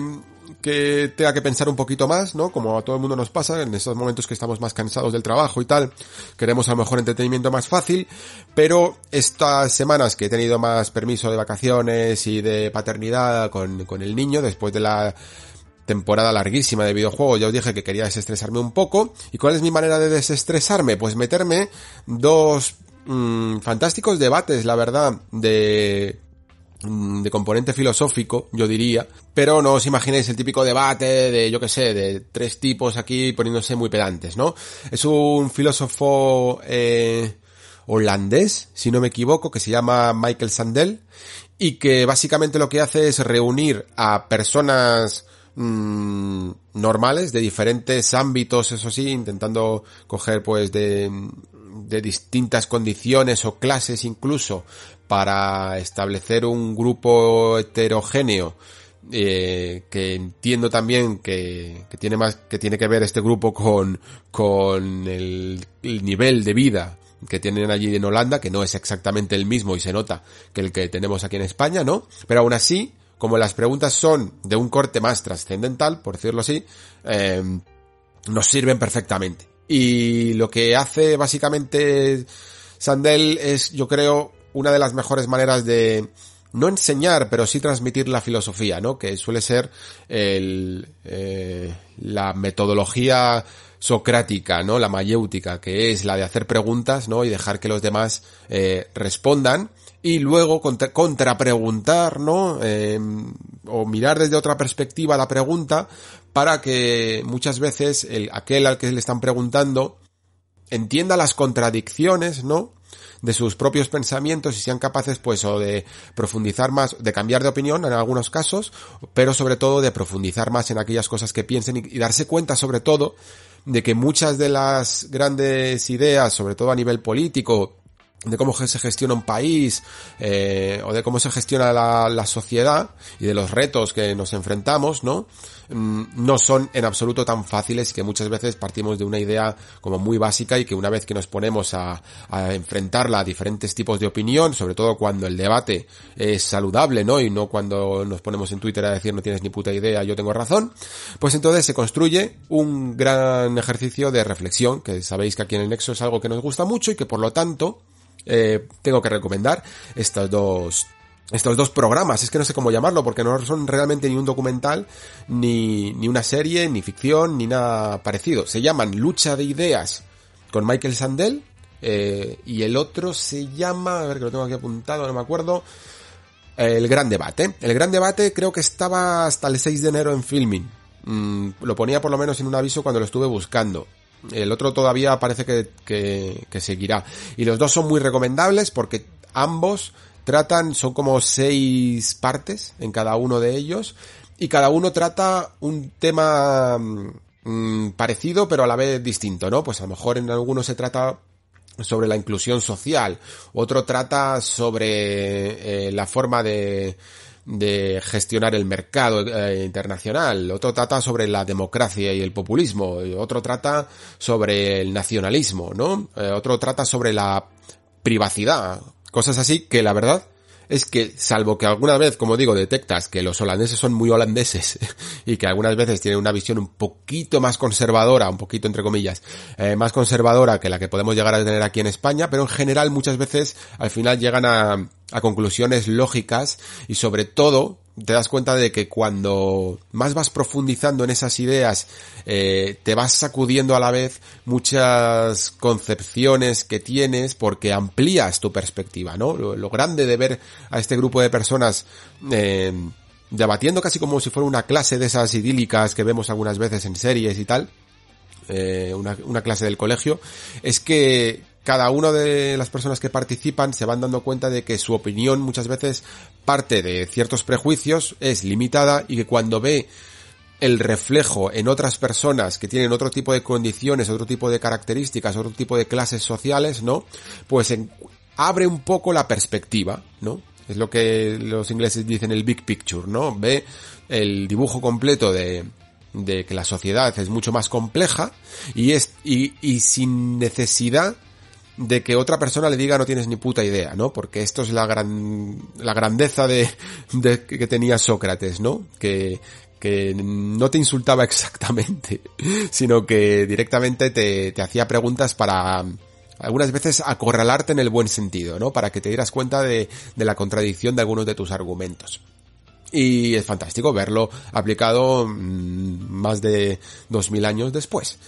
que 0.64 1.12
tenga 1.14 1.34
que 1.34 1.42
pensar 1.42 1.68
un 1.68 1.76
poquito 1.76 2.08
más, 2.08 2.34
¿no? 2.34 2.50
Como 2.50 2.78
a 2.78 2.80
todo 2.80 2.96
el 2.96 3.02
mundo 3.02 3.14
nos 3.14 3.28
pasa, 3.28 3.60
en 3.60 3.74
estos 3.74 3.94
momentos 3.94 4.26
que 4.26 4.32
estamos 4.32 4.62
más 4.62 4.72
cansados 4.72 5.12
del 5.12 5.22
trabajo 5.22 5.60
y 5.60 5.66
tal, 5.66 5.92
queremos 6.38 6.66
a 6.68 6.70
lo 6.70 6.78
mejor 6.78 6.98
entretenimiento 6.98 7.50
más 7.50 7.68
fácil, 7.68 8.08
pero 8.54 8.96
estas 9.10 9.74
semanas 9.74 10.16
que 10.16 10.24
he 10.24 10.28
tenido 10.30 10.58
más 10.58 10.90
permiso 10.90 11.30
de 11.30 11.36
vacaciones 11.36 12.26
y 12.26 12.40
de 12.40 12.70
paternidad 12.70 13.50
con, 13.50 13.84
con 13.84 14.00
el 14.00 14.16
niño, 14.16 14.40
después 14.40 14.72
de 14.72 14.80
la 14.80 15.14
temporada 15.84 16.32
larguísima 16.32 16.86
de 16.86 16.94
videojuegos, 16.94 17.40
ya 17.40 17.48
os 17.48 17.52
dije 17.52 17.74
que 17.74 17.84
quería 17.84 18.04
desestresarme 18.04 18.58
un 18.58 18.72
poco. 18.72 19.12
¿Y 19.32 19.36
cuál 19.36 19.56
es 19.56 19.60
mi 19.60 19.70
manera 19.70 19.98
de 19.98 20.08
desestresarme? 20.08 20.96
Pues 20.96 21.14
meterme 21.14 21.68
dos 22.06 22.76
mmm, 23.04 23.58
fantásticos 23.58 24.18
debates, 24.18 24.64
la 24.64 24.76
verdad, 24.76 25.20
de 25.30 26.23
Mm, 26.23 26.23
de 26.84 27.30
componente 27.30 27.72
filosófico, 27.72 28.48
yo 28.52 28.68
diría, 28.68 29.06
pero 29.32 29.62
no 29.62 29.74
os 29.74 29.86
imaginéis 29.86 30.28
el 30.28 30.36
típico 30.36 30.64
debate 30.64 31.30
de, 31.30 31.50
yo 31.50 31.60
que 31.60 31.68
sé, 31.68 31.94
de 31.94 32.20
tres 32.20 32.60
tipos 32.60 32.96
aquí 32.96 33.32
poniéndose 33.32 33.76
muy 33.76 33.88
pedantes, 33.88 34.36
¿no? 34.36 34.54
Es 34.90 35.04
un 35.04 35.50
filósofo 35.50 36.60
eh, 36.64 37.36
holandés, 37.86 38.68
si 38.74 38.90
no 38.90 39.00
me 39.00 39.08
equivoco, 39.08 39.50
que 39.50 39.60
se 39.60 39.70
llama 39.70 40.12
Michael 40.12 40.50
Sandel, 40.50 41.00
y 41.58 41.72
que 41.72 42.06
básicamente 42.06 42.58
lo 42.58 42.68
que 42.68 42.80
hace 42.80 43.08
es 43.08 43.20
reunir 43.20 43.86
a 43.96 44.28
personas 44.28 45.26
mmm, 45.54 46.50
normales 46.74 47.32
de 47.32 47.40
diferentes 47.40 48.14
ámbitos, 48.14 48.72
eso 48.72 48.90
sí, 48.90 49.08
intentando 49.08 49.84
coger 50.06 50.42
pues 50.42 50.72
de 50.72 51.10
de 51.74 52.00
distintas 52.00 52.66
condiciones 52.66 53.44
o 53.44 53.58
clases 53.58 54.04
incluso 54.04 54.64
para 55.06 55.78
establecer 55.78 56.44
un 56.44 56.74
grupo 56.74 57.58
heterogéneo 57.58 58.54
eh, 59.12 59.84
que 59.90 60.14
entiendo 60.14 60.70
también 60.70 61.18
que, 61.18 61.84
que, 61.90 61.96
tiene 61.98 62.16
más 62.16 62.36
que 62.36 62.58
tiene 62.58 62.78
que 62.78 62.88
ver 62.88 63.02
este 63.02 63.20
grupo 63.20 63.52
con 63.52 64.00
con 64.30 65.06
el, 65.06 65.64
el, 65.82 66.04
nivel 66.04 66.42
de 66.42 66.54
vida 66.54 66.98
que 67.28 67.38
tienen 67.38 67.70
allí 67.70 67.94
en 67.94 68.04
Holanda 68.04 68.40
que 68.40 68.50
no 68.50 68.62
es 68.62 68.74
exactamente 68.74 69.34
el 69.34 69.44
mismo 69.44 69.76
y 69.76 69.80
se 69.80 69.92
nota 69.92 70.22
que 70.54 70.62
el 70.62 70.72
que 70.72 70.88
tenemos 70.88 71.22
aquí 71.22 71.36
en 71.36 71.42
España 71.42 71.84
no 71.84 72.08
pero 72.26 72.40
aún 72.40 72.54
así 72.54 72.94
como 73.18 73.36
las 73.36 73.52
preguntas 73.52 73.92
son 73.92 74.32
de 74.42 74.56
un 74.56 74.70
corte 74.70 75.02
más 75.02 75.22
trascendental 75.22 76.00
por 76.00 76.16
decirlo 76.16 76.40
así 76.40 76.64
eh, 77.04 77.42
nos 78.28 78.46
sirven 78.46 78.78
perfectamente. 78.78 79.46
Y 79.68 80.34
lo 80.34 80.50
que 80.50 80.76
hace 80.76 81.16
básicamente 81.16 82.24
Sandel 82.78 83.38
es 83.38 83.72
yo 83.72 83.88
creo 83.88 84.32
una 84.54 84.72
de 84.72 84.78
las 84.78 84.94
mejores 84.94 85.28
maneras 85.28 85.64
de 85.66 86.08
no 86.54 86.68
enseñar, 86.68 87.28
pero 87.28 87.46
sí 87.46 87.60
transmitir 87.60 88.08
la 88.08 88.20
filosofía, 88.20 88.80
¿no? 88.80 88.96
Que 88.96 89.16
suele 89.16 89.40
ser 89.40 89.70
el, 90.08 90.88
eh, 91.04 91.74
la 91.98 92.32
metodología 92.32 93.44
socrática, 93.80 94.62
¿no? 94.62 94.78
La 94.78 94.88
mayéutica, 94.88 95.60
que 95.60 95.90
es 95.90 96.04
la 96.04 96.16
de 96.16 96.22
hacer 96.22 96.46
preguntas, 96.46 97.08
¿no? 97.08 97.24
Y 97.24 97.28
dejar 97.28 97.58
que 97.60 97.68
los 97.68 97.82
demás 97.82 98.22
eh, 98.48 98.88
respondan 98.94 99.70
y 100.00 100.20
luego 100.20 100.60
contra, 100.60 100.92
contrapreguntar, 100.92 102.20
¿no? 102.20 102.60
Eh, 102.62 103.00
o 103.66 103.84
mirar 103.84 104.18
desde 104.20 104.36
otra 104.36 104.56
perspectiva 104.56 105.16
la 105.16 105.26
pregunta 105.26 105.88
para 106.32 106.60
que 106.60 107.22
muchas 107.26 107.58
veces 107.58 108.04
el, 108.04 108.30
aquel 108.32 108.66
al 108.66 108.78
que 108.78 108.92
le 108.92 109.00
están 109.00 109.20
preguntando 109.20 109.98
entienda 110.70 111.16
las 111.16 111.34
contradicciones, 111.34 112.44
¿no? 112.44 112.72
De 113.24 113.32
sus 113.32 113.56
propios 113.56 113.88
pensamientos 113.88 114.56
y 114.56 114.60
sean 114.60 114.78
capaces 114.78 115.18
pues 115.18 115.44
o 115.46 115.58
de 115.58 115.86
profundizar 116.14 116.70
más, 116.70 116.96
de 117.00 117.12
cambiar 117.12 117.42
de 117.42 117.48
opinión 117.48 117.84
en 117.86 117.92
algunos 117.94 118.28
casos, 118.28 118.70
pero 119.14 119.32
sobre 119.32 119.56
todo 119.56 119.80
de 119.80 119.90
profundizar 119.90 120.50
más 120.50 120.70
en 120.70 120.78
aquellas 120.78 121.08
cosas 121.08 121.32
que 121.32 121.42
piensen 121.42 121.78
y, 121.78 121.98
darse 121.98 122.26
cuenta 122.26 122.54
sobre 122.54 122.80
todo 122.80 123.16
de 123.64 123.82
que 123.82 123.94
muchas 123.94 124.36
de 124.36 124.50
las 124.50 125.08
grandes 125.10 125.88
ideas, 125.88 126.34
sobre 126.34 126.54
todo 126.54 126.70
a 126.70 126.76
nivel 126.76 127.00
político, 127.00 127.78
de 128.26 128.36
cómo 128.36 128.52
se 128.54 128.78
gestiona 128.78 129.14
un 129.14 129.22
país 129.22 129.82
eh, 130.18 130.82
o 130.84 130.92
de 130.92 131.02
cómo 131.02 131.18
se 131.18 131.30
gestiona 131.30 131.72
la, 131.72 132.26
sociedad 132.26 132.90
y 133.18 133.24
de 133.24 133.32
los 133.32 133.50
retos 133.50 133.94
que 133.94 134.14
nos 134.14 134.34
enfrentamos, 134.34 135.02
¿no? 135.02 135.26
Mm, 135.68 136.02
no 136.16 136.38
son 136.38 136.68
en 136.72 136.84
absoluto 136.84 137.24
tan 137.24 137.44
fáciles 137.44 137.92
que 137.92 138.02
muchas 138.02 138.28
veces 138.28 138.56
partimos 138.56 138.98
de 138.98 139.04
una 139.04 139.18
idea 139.18 139.56
como 139.80 139.98
muy 139.98 140.18
básica 140.18 140.58
y 140.58 140.64
que 140.64 140.74
una 140.74 140.90
vez 140.90 141.06
que 141.06 141.14
nos 141.14 141.26
ponemos 141.26 141.74
a, 141.74 142.02
enfrentarla 142.52 143.20
a 143.20 143.24
diferentes 143.24 143.74
tipos 143.74 143.98
de 144.00 144.06
opinión, 144.06 144.54
sobre 144.54 144.74
todo 144.74 144.96
cuando 144.96 145.26
el 145.26 145.36
debate 145.36 145.86
es 146.16 146.42
saludable, 146.42 147.04
¿no? 147.04 147.20
Y 147.20 147.30
no 147.30 147.46
cuando 147.48 148.04
nos 148.04 148.20
ponemos 148.20 148.50
en 148.52 148.60
Twitter 148.60 148.84
a 148.84 148.92
decir 148.92 149.14
no 149.14 149.22
tienes 149.22 149.42
ni 149.42 149.50
puta 149.50 149.72
idea, 149.72 150.02
yo 150.02 150.16
tengo 150.16 150.32
razón, 150.32 150.72
pues 151.18 151.34
entonces 151.34 151.64
se 151.64 151.74
construye 151.74 152.36
un 152.48 152.96
gran 152.96 153.56
ejercicio 153.56 154.10
de 154.10 154.24
reflexión, 154.24 154.80
que 154.80 155.02
sabéis 155.02 155.36
que 155.36 155.42
aquí 155.42 155.54
en 155.54 155.62
el 155.62 155.68
Nexo 155.68 155.92
es 155.92 156.02
algo 156.02 156.20
que 156.20 156.28
nos 156.28 156.42
gusta 156.42 156.64
mucho 156.64 156.90
y 156.90 156.96
que 156.96 157.06
por 157.06 157.20
lo 157.20 157.32
tanto 157.32 157.80
eh, 158.26 158.66
tengo 158.82 159.00
que 159.00 159.08
recomendar 159.08 159.62
estos 159.94 160.30
dos 160.30 160.86
estos 161.30 161.56
dos 161.56 161.70
programas, 161.70 162.22
es 162.22 162.30
que 162.30 162.38
no 162.38 162.44
sé 162.44 162.54
cómo 162.54 162.70
llamarlo, 162.70 163.02
porque 163.02 163.24
no 163.24 163.44
son 163.44 163.66
realmente 163.66 164.08
ni 164.08 164.16
un 164.16 164.24
documental, 164.24 164.86
ni, 165.28 165.92
ni 165.94 166.08
una 166.08 166.22
serie, 166.22 166.68
ni 166.68 166.82
ficción, 166.82 167.38
ni 167.38 167.46
nada 167.46 168.02
parecido. 168.02 168.46
Se 168.46 168.60
llaman 168.60 168.96
Lucha 168.96 169.36
de 169.36 169.44
Ideas 169.44 170.04
con 170.50 170.66
Michael 170.66 170.94
Sandel, 170.94 171.42
eh, 171.80 172.38
y 172.46 172.62
el 172.62 172.76
otro 172.76 173.12
se 173.12 173.48
llama, 173.48 174.00
a 174.00 174.06
ver 174.06 174.18
que 174.18 174.24
lo 174.24 174.30
tengo 174.30 174.44
aquí 174.44 174.54
apuntado, 174.54 175.06
no 175.06 175.12
me 175.12 175.20
acuerdo, 175.20 175.64
El 176.56 176.88
Gran 176.88 177.08
Debate. 177.08 177.54
El 177.60 177.74
Gran 177.74 177.90
Debate 177.90 178.32
creo 178.32 178.52
que 178.52 178.60
estaba 178.60 179.26
hasta 179.26 179.48
el 179.48 179.58
6 179.58 179.82
de 179.82 179.88
enero 179.88 180.12
en 180.12 180.22
filming. 180.22 180.68
Mm, 181.04 181.50
lo 181.62 181.74
ponía 181.74 182.00
por 182.00 182.10
lo 182.10 182.18
menos 182.18 182.40
en 182.40 182.46
un 182.46 182.54
aviso 182.54 182.82
cuando 182.82 183.00
lo 183.00 183.06
estuve 183.06 183.26
buscando. 183.26 183.86
El 184.32 184.50
otro 184.52 184.72
todavía 184.72 185.18
parece 185.18 185.44
que, 185.44 185.70
que, 185.84 186.46
que, 186.48 186.60
seguirá. 186.60 187.04
Y 187.36 187.44
los 187.44 187.58
dos 187.58 187.72
son 187.72 187.86
muy 187.86 188.00
recomendables 188.00 188.70
porque 188.70 189.04
ambos 189.34 189.92
tratan, 190.24 190.74
son 190.74 190.94
como 190.94 191.20
seis 191.20 192.14
partes 192.14 192.74
en 192.78 192.92
cada 192.92 193.16
uno 193.16 193.40
de 193.40 193.56
ellos. 193.56 193.94
Y 194.38 194.48
cada 194.48 194.68
uno 194.68 194.92
trata 194.92 195.52
un 195.60 195.92
tema 195.98 196.76
mmm, 196.78 197.90
parecido 197.90 198.48
pero 198.48 198.64
a 198.64 198.66
la 198.66 198.76
vez 198.76 199.02
distinto, 199.02 199.48
¿no? 199.50 199.62
Pues 199.62 199.80
a 199.80 199.84
lo 199.84 199.90
mejor 199.90 200.18
en 200.18 200.30
algunos 200.30 200.66
se 200.66 200.74
trata 200.74 201.18
sobre 201.80 202.06
la 202.08 202.16
inclusión 202.16 202.60
social, 202.60 203.18
otro 203.52 203.84
trata 203.84 204.40
sobre 204.40 205.88
eh, 205.88 205.92
la 205.92 206.06
forma 206.06 206.42
de 206.42 206.96
de 207.46 208.00
gestionar 208.02 208.54
el 208.54 208.64
mercado 208.64 209.20
eh, 209.20 209.64
internacional, 209.64 210.50
otro 210.50 210.72
trata 210.72 211.00
sobre 211.00 211.28
la 211.28 211.44
democracia 211.44 212.12
y 212.12 212.22
el 212.22 212.32
populismo, 212.32 212.98
otro 213.18 213.42
trata 213.42 213.88
sobre 214.18 214.80
el 214.80 214.92
nacionalismo, 214.92 215.72
¿no? 215.74 216.08
Eh, 216.16 216.30
otro 216.34 216.58
trata 216.58 216.84
sobre 216.84 217.12
la 217.12 217.44
privacidad, 218.02 218.80
cosas 219.14 219.38
así 219.38 219.60
que 219.60 219.84
la 219.84 219.92
verdad 219.92 220.26
es 220.68 220.86
que, 220.86 221.14
salvo 221.16 221.56
que 221.56 221.66
alguna 221.66 221.96
vez, 221.98 222.16
como 222.16 222.36
digo, 222.36 222.52
detectas 222.52 223.08
que 223.08 223.22
los 223.22 223.40
holandeses 223.40 223.78
son 223.78 223.94
muy 223.94 224.10
holandeses 224.10 224.80
y 225.24 225.36
que 225.36 225.46
algunas 225.46 225.76
veces 225.76 226.00
tienen 226.00 226.18
una 226.18 226.32
visión 226.32 226.58
un 226.58 226.66
poquito 226.66 227.40
más 227.40 227.56
conservadora, 227.56 228.28
un 228.28 228.38
poquito 228.38 228.66
entre 228.66 228.82
comillas, 228.82 229.22
eh, 229.56 229.76
más 229.76 229.92
conservadora 229.92 230.58
que 230.58 230.68
la 230.68 230.80
que 230.80 230.88
podemos 230.88 231.14
llegar 231.14 231.32
a 231.32 231.44
tener 231.44 231.62
aquí 231.62 231.78
en 231.78 231.86
España, 231.86 232.28
pero 232.28 232.42
en 232.42 232.48
general 232.48 232.90
muchas 232.90 233.16
veces 233.16 233.56
al 233.78 233.90
final 233.90 234.18
llegan 234.18 234.44
a, 234.46 234.88
a 235.12 235.20
conclusiones 235.20 235.86
lógicas 235.86 236.58
y 236.88 236.96
sobre 236.96 237.24
todo 237.24 237.78
te 238.02 238.12
das 238.12 238.28
cuenta 238.28 238.56
de 238.56 238.72
que 238.72 238.88
cuando 238.88 239.78
más 239.92 240.14
vas 240.14 240.30
profundizando 240.30 241.04
en 241.04 241.10
esas 241.10 241.38
ideas, 241.38 241.86
eh, 242.26 242.78
te 242.82 242.94
vas 242.94 243.12
sacudiendo 243.12 243.76
a 243.76 243.80
la 243.80 243.90
vez 243.90 244.20
muchas 244.44 245.52
concepciones 245.52 246.64
que 246.64 246.80
tienes 246.80 247.34
porque 247.34 247.72
amplías 247.72 248.40
tu 248.40 248.52
perspectiva, 248.52 249.16
¿no? 249.16 249.36
Lo, 249.36 249.70
grande 249.70 250.06
de 250.06 250.16
ver 250.16 250.40
a 250.70 250.78
este 250.78 250.96
grupo 250.96 251.20
de 251.20 251.30
personas 251.30 251.86
eh, 252.30 252.72
debatiendo 253.30 253.80
casi 253.80 253.98
como 253.98 254.20
si 254.20 254.30
fuera 254.30 254.46
una 254.46 254.64
clase 254.64 254.98
de 254.98 255.06
esas 255.06 255.32
idílicas 255.34 255.94
que 255.94 256.04
vemos 256.04 256.30
algunas 256.30 256.58
veces 256.58 256.84
en 256.84 256.96
series 256.96 257.38
y 257.38 257.44
tal, 257.44 257.68
eh, 258.48 258.92
una 258.94 259.40
clase 259.42 259.64
del 259.64 259.76
colegio, 259.76 260.20
es 260.62 260.80
que 260.80 261.53
cada 261.64 261.90
una 261.90 262.12
de 262.12 262.56
las 262.56 262.70
personas 262.70 263.00
que 263.00 263.10
participan 263.10 263.72
se 263.72 263.86
van 263.86 264.00
dando 264.00 264.22
cuenta 264.22 264.50
de 264.50 264.64
que 264.64 264.78
su 264.78 264.92
opinión 264.92 265.40
muchas 265.40 265.66
veces 265.66 266.04
parte 266.44 266.82
de 266.82 267.06
ciertos 267.06 267.42
prejuicios, 267.42 268.16
es 268.20 268.44
limitada 268.44 269.04
y 269.08 269.16
que 269.16 269.26
cuando 269.26 269.60
ve 269.60 269.88
el 270.60 270.78
reflejo 270.78 271.50
en 271.52 271.68
otras 271.68 271.98
personas 271.98 272.58
que 272.58 272.68
tienen 272.68 272.92
otro 272.92 273.10
tipo 273.10 273.32
de 273.32 273.42
condiciones, 273.42 274.10
otro 274.10 274.26
tipo 274.26 274.50
de 274.50 274.60
características, 274.60 275.36
otro 275.36 275.50
tipo 275.50 275.76
de 275.76 275.86
clases 275.86 276.22
sociales, 276.22 276.82
¿no? 276.82 277.06
Pues 277.48 277.70
en, 277.70 277.90
abre 278.36 278.66
un 278.66 278.80
poco 278.80 279.12
la 279.12 279.26
perspectiva, 279.26 280.02
¿no? 280.20 280.42
Es 280.68 280.76
lo 280.76 280.88
que 280.88 281.38
los 281.40 281.70
ingleses 281.70 282.06
dicen 282.06 282.30
el 282.30 282.44
big 282.44 282.64
picture, 282.64 283.06
¿no? 283.06 283.34
Ve 283.38 283.64
el 284.08 284.46
dibujo 284.48 284.80
completo 284.80 285.32
de, 285.32 285.64
de 286.12 286.44
que 286.44 286.54
la 286.54 286.64
sociedad 286.64 287.18
es 287.18 287.28
mucho 287.28 287.52
más 287.52 287.68
compleja 287.68 288.32
y 288.74 288.92
es, 288.92 289.12
y, 289.24 289.54
y 289.60 289.80
sin 289.80 290.38
necesidad 290.38 291.16
de 291.76 292.02
que 292.02 292.16
otra 292.16 292.38
persona 292.38 292.70
le 292.70 292.76
diga 292.76 292.98
no 292.98 293.06
tienes 293.06 293.26
ni 293.26 293.36
puta 293.36 293.64
idea, 293.64 293.94
¿no? 293.94 294.12
Porque 294.12 294.42
esto 294.42 294.62
es 294.62 294.70
la 294.70 294.86
gran, 294.86 295.58
la 295.78 295.94
grandeza 295.94 296.46
de, 296.46 296.68
de 297.12 297.44
que 297.44 297.66
tenía 297.66 297.98
Sócrates, 297.98 298.60
¿no? 298.60 298.86
Que, 298.98 299.40
que 299.78 300.14
no 300.14 300.70
te 300.70 300.78
insultaba 300.78 301.24
exactamente, 301.24 302.20
sino 302.70 303.04
que 303.04 303.46
directamente 303.46 304.10
te, 304.10 304.52
te 304.52 304.62
hacía 304.62 304.88
preguntas 304.88 305.34
para, 305.34 305.84
algunas 306.38 306.72
veces 306.72 307.02
acorralarte 307.04 307.72
en 307.72 307.78
el 307.78 307.90
buen 307.90 308.08
sentido, 308.08 308.58
¿no? 308.58 308.72
Para 308.72 308.90
que 308.90 309.00
te 309.00 309.08
dieras 309.08 309.30
cuenta 309.30 309.62
de, 309.62 309.88
de 310.16 310.24
la 310.24 310.34
contradicción 310.34 310.96
de 310.96 311.02
algunos 311.02 311.26
de 311.26 311.34
tus 311.34 311.50
argumentos. 311.50 312.20
Y 312.92 313.34
es 313.34 313.44
fantástico 313.44 313.92
verlo 313.92 314.30
aplicado 314.52 315.26
mmm, 315.26 316.06
más 316.08 316.40
de 316.40 316.78
dos 317.08 317.30
mil 317.30 317.44
años 317.44 317.72
después. 317.72 318.18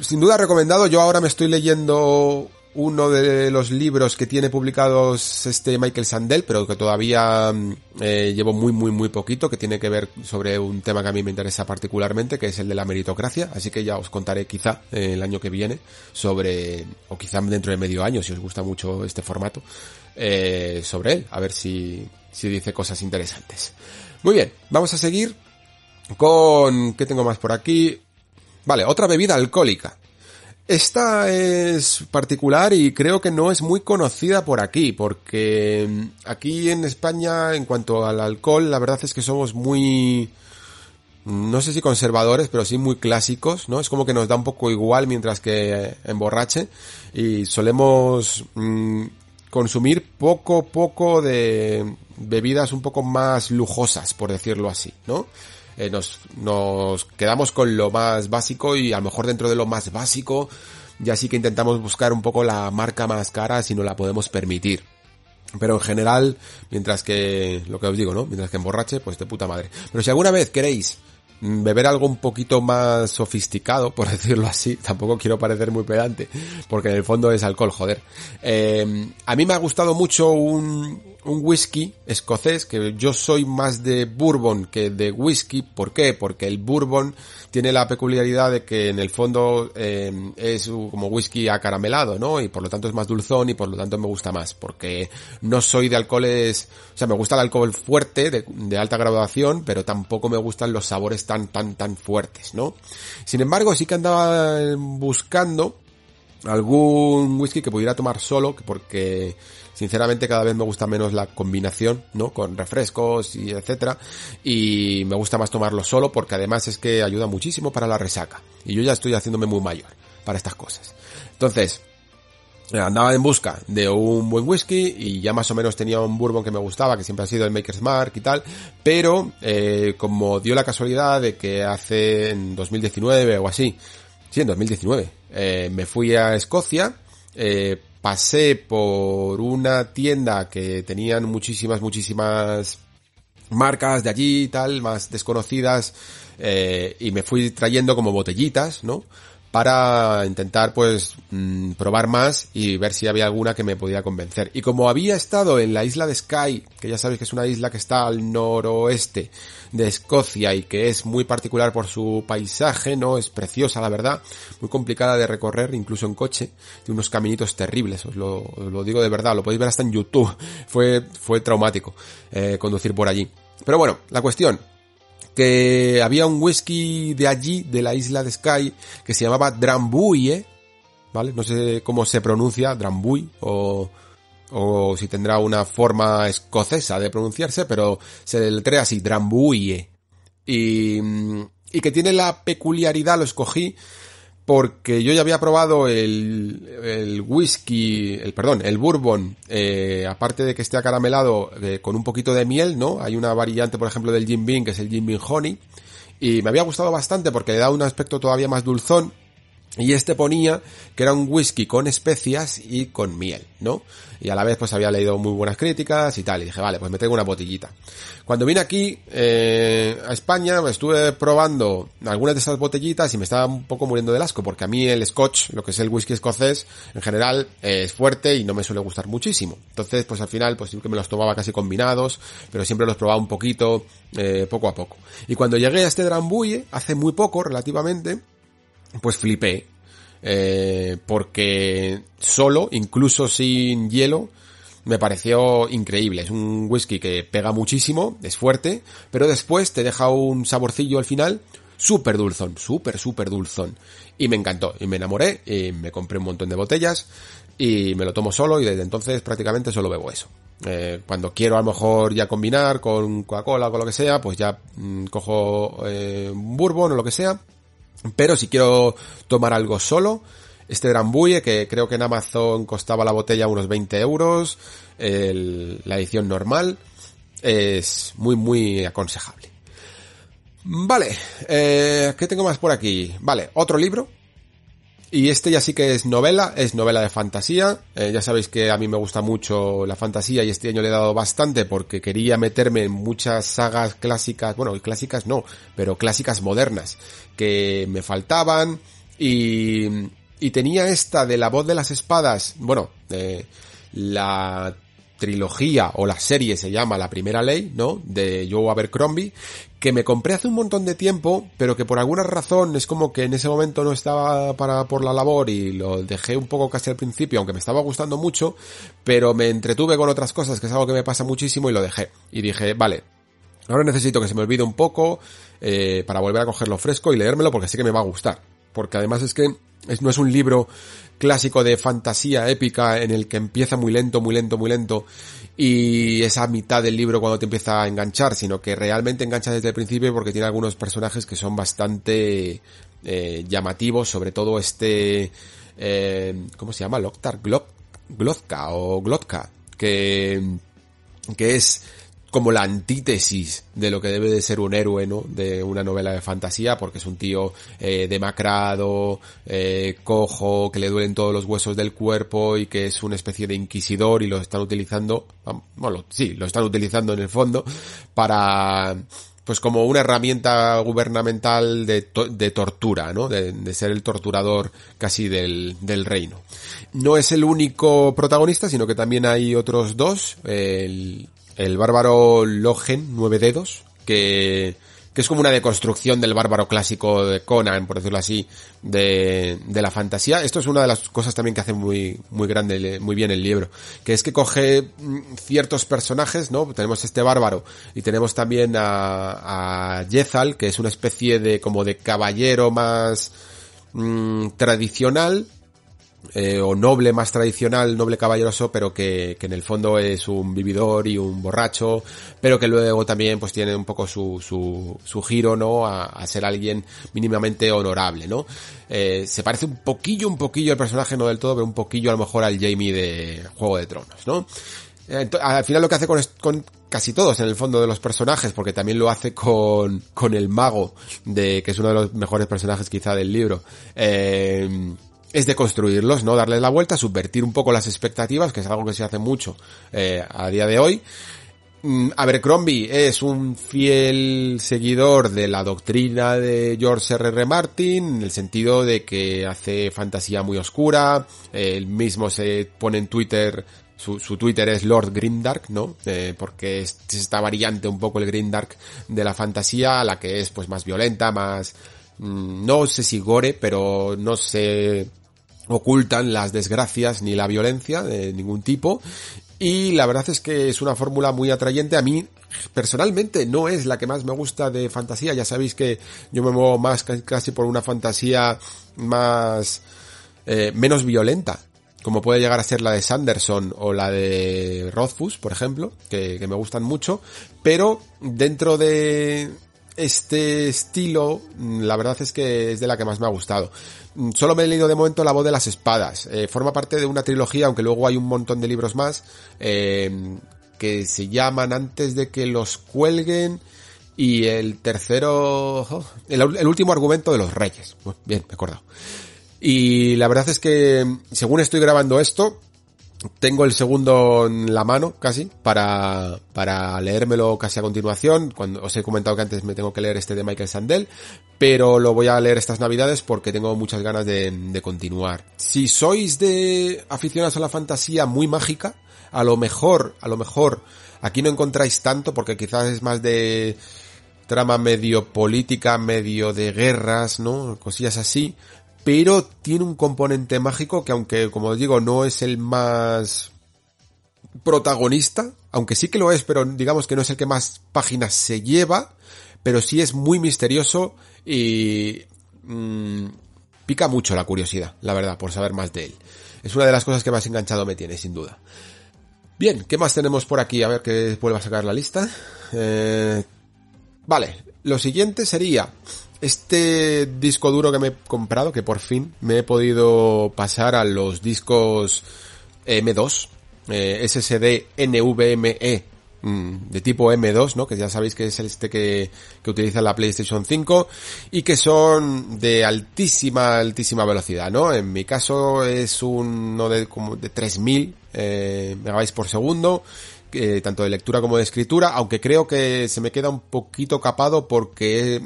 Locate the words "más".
27.22-27.38, 53.02-53.50, 57.90-58.30, 59.66-59.92, 63.06-63.30, 72.60-73.10, 83.44-83.82, 92.94-93.06, 94.32-94.54, 115.38-115.50, 125.32-125.50, 144.82-145.10, 152.08-152.48, 208.48-208.64, 282.44-282.56, 402.70-403.30, 407.12-407.30, 460.68-460.84, 461.32-461.74, 474.06-474.24, 476.78-477.04, 478.96-479.82, 493.04-493.20, 498.94-499.24, 533.02-533.22, 542.58-543.52, 547.46-547.82, 555.74-555.92, 557.30-557.46, 559.98-560.14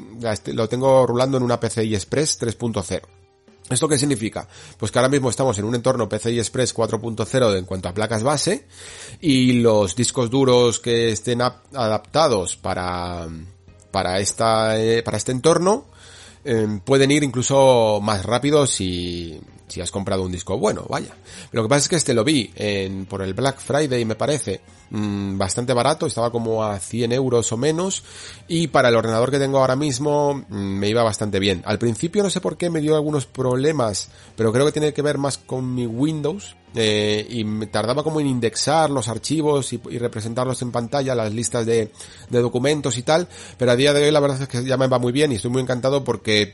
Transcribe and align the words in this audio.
lo 0.53 0.69
tengo 0.69 1.05
rulando 1.05 1.37
en 1.37 1.43
una 1.43 1.59
PCI 1.59 1.95
Express 1.95 2.39
3.0. 2.39 3.01
¿Esto 3.69 3.87
qué 3.87 3.97
significa? 3.97 4.47
Pues 4.77 4.91
que 4.91 4.97
ahora 4.97 5.09
mismo 5.09 5.29
estamos 5.29 5.57
en 5.59 5.65
un 5.65 5.75
entorno 5.75 6.09
PCI 6.09 6.39
Express 6.39 6.75
4.0 6.75 7.57
en 7.57 7.65
cuanto 7.65 7.87
a 7.87 7.93
placas 7.93 8.23
base 8.23 8.65
y 9.21 9.53
los 9.53 9.95
discos 9.95 10.29
duros 10.29 10.79
que 10.79 11.11
estén 11.11 11.41
adaptados 11.41 12.55
para, 12.55 13.27
para, 13.91 14.19
esta, 14.19 14.79
eh, 14.81 15.03
para 15.03 15.17
este 15.17 15.31
entorno 15.31 15.85
eh, 16.43 16.79
pueden 16.83 17.11
ir 17.11 17.23
incluso 17.23 17.99
más 18.01 18.25
rápido 18.25 18.65
si, 18.65 19.39
si 19.69 19.81
has 19.81 19.91
comprado 19.91 20.23
un 20.23 20.31
disco 20.31 20.57
bueno, 20.57 20.85
vaya. 20.89 21.15
Lo 21.51 21.63
que 21.63 21.69
pasa 21.69 21.83
es 21.83 21.89
que 21.89 21.95
este 21.95 22.13
lo 22.13 22.23
vi 22.23 22.51
en, 22.55 23.05
por 23.05 23.21
el 23.21 23.33
Black 23.33 23.59
Friday, 23.59 24.03
me 24.03 24.15
parece, 24.15 24.61
mmm, 24.89 25.37
bastante 25.37 25.73
barato, 25.73 26.05
estaba 26.05 26.31
como 26.31 26.63
a 26.63 26.79
100 26.79 27.11
euros 27.11 27.51
o 27.51 27.57
menos, 27.57 28.03
y 28.47 28.67
para 28.67 28.89
el 28.89 28.95
ordenador 28.95 29.31
que 29.31 29.39
tengo 29.39 29.59
ahora 29.59 29.75
mismo 29.75 30.33
mmm, 30.33 30.55
me 30.55 30.89
iba 30.89 31.03
bastante 31.03 31.39
bien. 31.39 31.61
Al 31.65 31.79
principio 31.79 32.23
no 32.23 32.29
sé 32.29 32.41
por 32.41 32.57
qué 32.57 32.69
me 32.69 32.81
dio 32.81 32.95
algunos 32.95 33.25
problemas, 33.25 34.09
pero 34.35 34.51
creo 34.51 34.65
que 34.65 34.71
tiene 34.71 34.93
que 34.93 35.01
ver 35.01 35.17
más 35.17 35.37
con 35.37 35.73
mi 35.73 35.85
Windows, 35.85 36.55
eh, 36.75 37.25
y 37.29 37.43
me 37.43 37.65
tardaba 37.65 38.03
como 38.03 38.19
en 38.19 38.27
indexar 38.27 38.91
los 38.91 39.07
archivos 39.07 39.73
y, 39.73 39.77
representarlos 39.97 40.61
en 40.61 40.71
pantalla, 40.71 41.15
las 41.15 41.33
listas 41.33 41.65
de, 41.65 41.91
de, 42.29 42.41
documentos 42.41 42.97
y 42.97 43.01
tal, 43.01 43.27
pero 43.57 43.71
a 43.71 43.75
día 43.75 43.91
de 43.91 44.03
hoy 44.03 44.11
la 44.11 44.19
verdad 44.19 44.41
es 44.43 44.47
que 44.47 44.63
ya 44.63 44.77
me 44.77 44.87
va 44.87 44.99
muy 44.99 45.11
bien 45.11 45.31
y 45.31 45.35
estoy 45.35 45.49
muy 45.49 45.63
encantado 45.63 46.03
porque 46.03 46.53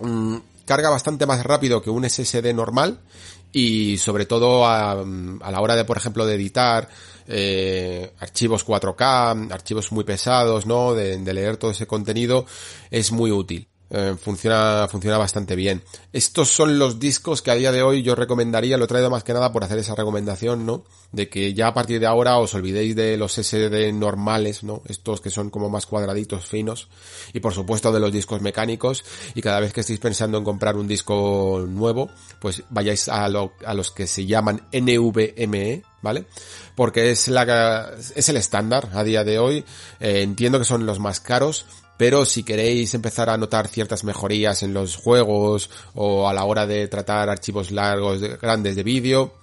mmm, 0.00 0.36
carga 0.66 0.90
bastante 0.90 1.24
más 1.24 1.42
rápido 1.44 1.80
que 1.80 1.88
un 1.88 2.08
SSD 2.08 2.52
normal 2.52 3.00
y 3.52 3.96
sobre 3.96 4.26
todo 4.26 4.66
a, 4.66 4.92
a 4.92 5.50
la 5.50 5.60
hora 5.60 5.76
de, 5.76 5.86
por 5.86 5.96
ejemplo, 5.96 6.26
de 6.26 6.34
editar 6.34 6.88
eh, 7.26 8.12
archivos 8.18 8.66
4K, 8.66 9.50
archivos 9.52 9.92
muy 9.92 10.04
pesados, 10.04 10.66
¿no? 10.66 10.92
De, 10.92 11.16
de 11.16 11.34
leer 11.34 11.56
todo 11.56 11.70
ese 11.70 11.86
contenido, 11.86 12.44
es 12.90 13.12
muy 13.12 13.30
útil. 13.30 13.68
Eh, 13.88 14.16
funciona, 14.20 14.88
funciona 14.88 15.16
bastante 15.16 15.54
bien. 15.54 15.82
Estos 16.12 16.48
son 16.48 16.78
los 16.78 16.98
discos 16.98 17.40
que 17.40 17.52
a 17.52 17.54
día 17.54 17.70
de 17.70 17.82
hoy 17.82 18.02
yo 18.02 18.16
recomendaría, 18.16 18.76
lo 18.76 18.84
he 18.84 18.88
traído 18.88 19.10
más 19.10 19.22
que 19.22 19.32
nada 19.32 19.52
por 19.52 19.62
hacer 19.62 19.78
esa 19.78 19.94
recomendación, 19.94 20.66
¿no? 20.66 20.84
De 21.12 21.28
que 21.28 21.54
ya 21.54 21.68
a 21.68 21.74
partir 21.74 22.00
de 22.00 22.06
ahora 22.06 22.38
os 22.38 22.54
olvidéis 22.54 22.96
de 22.96 23.16
los 23.16 23.34
SD 23.34 23.92
normales, 23.92 24.64
¿no? 24.64 24.82
Estos 24.86 25.20
que 25.20 25.30
son 25.30 25.50
como 25.50 25.70
más 25.70 25.86
cuadraditos, 25.86 26.46
finos. 26.46 26.88
Y 27.32 27.40
por 27.40 27.54
supuesto 27.54 27.92
de 27.92 28.00
los 28.00 28.12
discos 28.12 28.40
mecánicos. 28.40 29.04
Y 29.34 29.42
cada 29.42 29.60
vez 29.60 29.72
que 29.72 29.82
estéis 29.82 30.00
pensando 30.00 30.38
en 30.38 30.44
comprar 30.44 30.76
un 30.76 30.88
disco 30.88 31.64
nuevo, 31.68 32.10
pues 32.40 32.64
vayáis 32.70 33.08
a, 33.08 33.28
lo, 33.28 33.52
a 33.64 33.72
los 33.74 33.92
que 33.92 34.08
se 34.08 34.26
llaman 34.26 34.62
NVMe, 34.72 35.84
¿vale? 36.02 36.26
Porque 36.74 37.10
es 37.10 37.28
la, 37.28 37.94
es 38.14 38.28
el 38.28 38.36
estándar 38.36 38.90
a 38.94 39.04
día 39.04 39.24
de 39.24 39.38
hoy. 39.38 39.64
Eh, 40.00 40.22
entiendo 40.22 40.58
que 40.58 40.64
son 40.64 40.86
los 40.86 40.98
más 40.98 41.20
caros, 41.20 41.66
pero 41.96 42.24
si 42.24 42.42
queréis 42.42 42.94
empezar 42.94 43.30
a 43.30 43.36
notar 43.36 43.68
ciertas 43.68 44.04
mejorías 44.04 44.62
en 44.62 44.74
los 44.74 44.96
juegos 44.96 45.70
o 45.94 46.28
a 46.28 46.34
la 46.34 46.44
hora 46.44 46.66
de 46.66 46.88
tratar 46.88 47.28
archivos 47.28 47.70
largos, 47.70 48.20
de, 48.20 48.36
grandes 48.36 48.76
de 48.76 48.82
vídeo, 48.82 49.34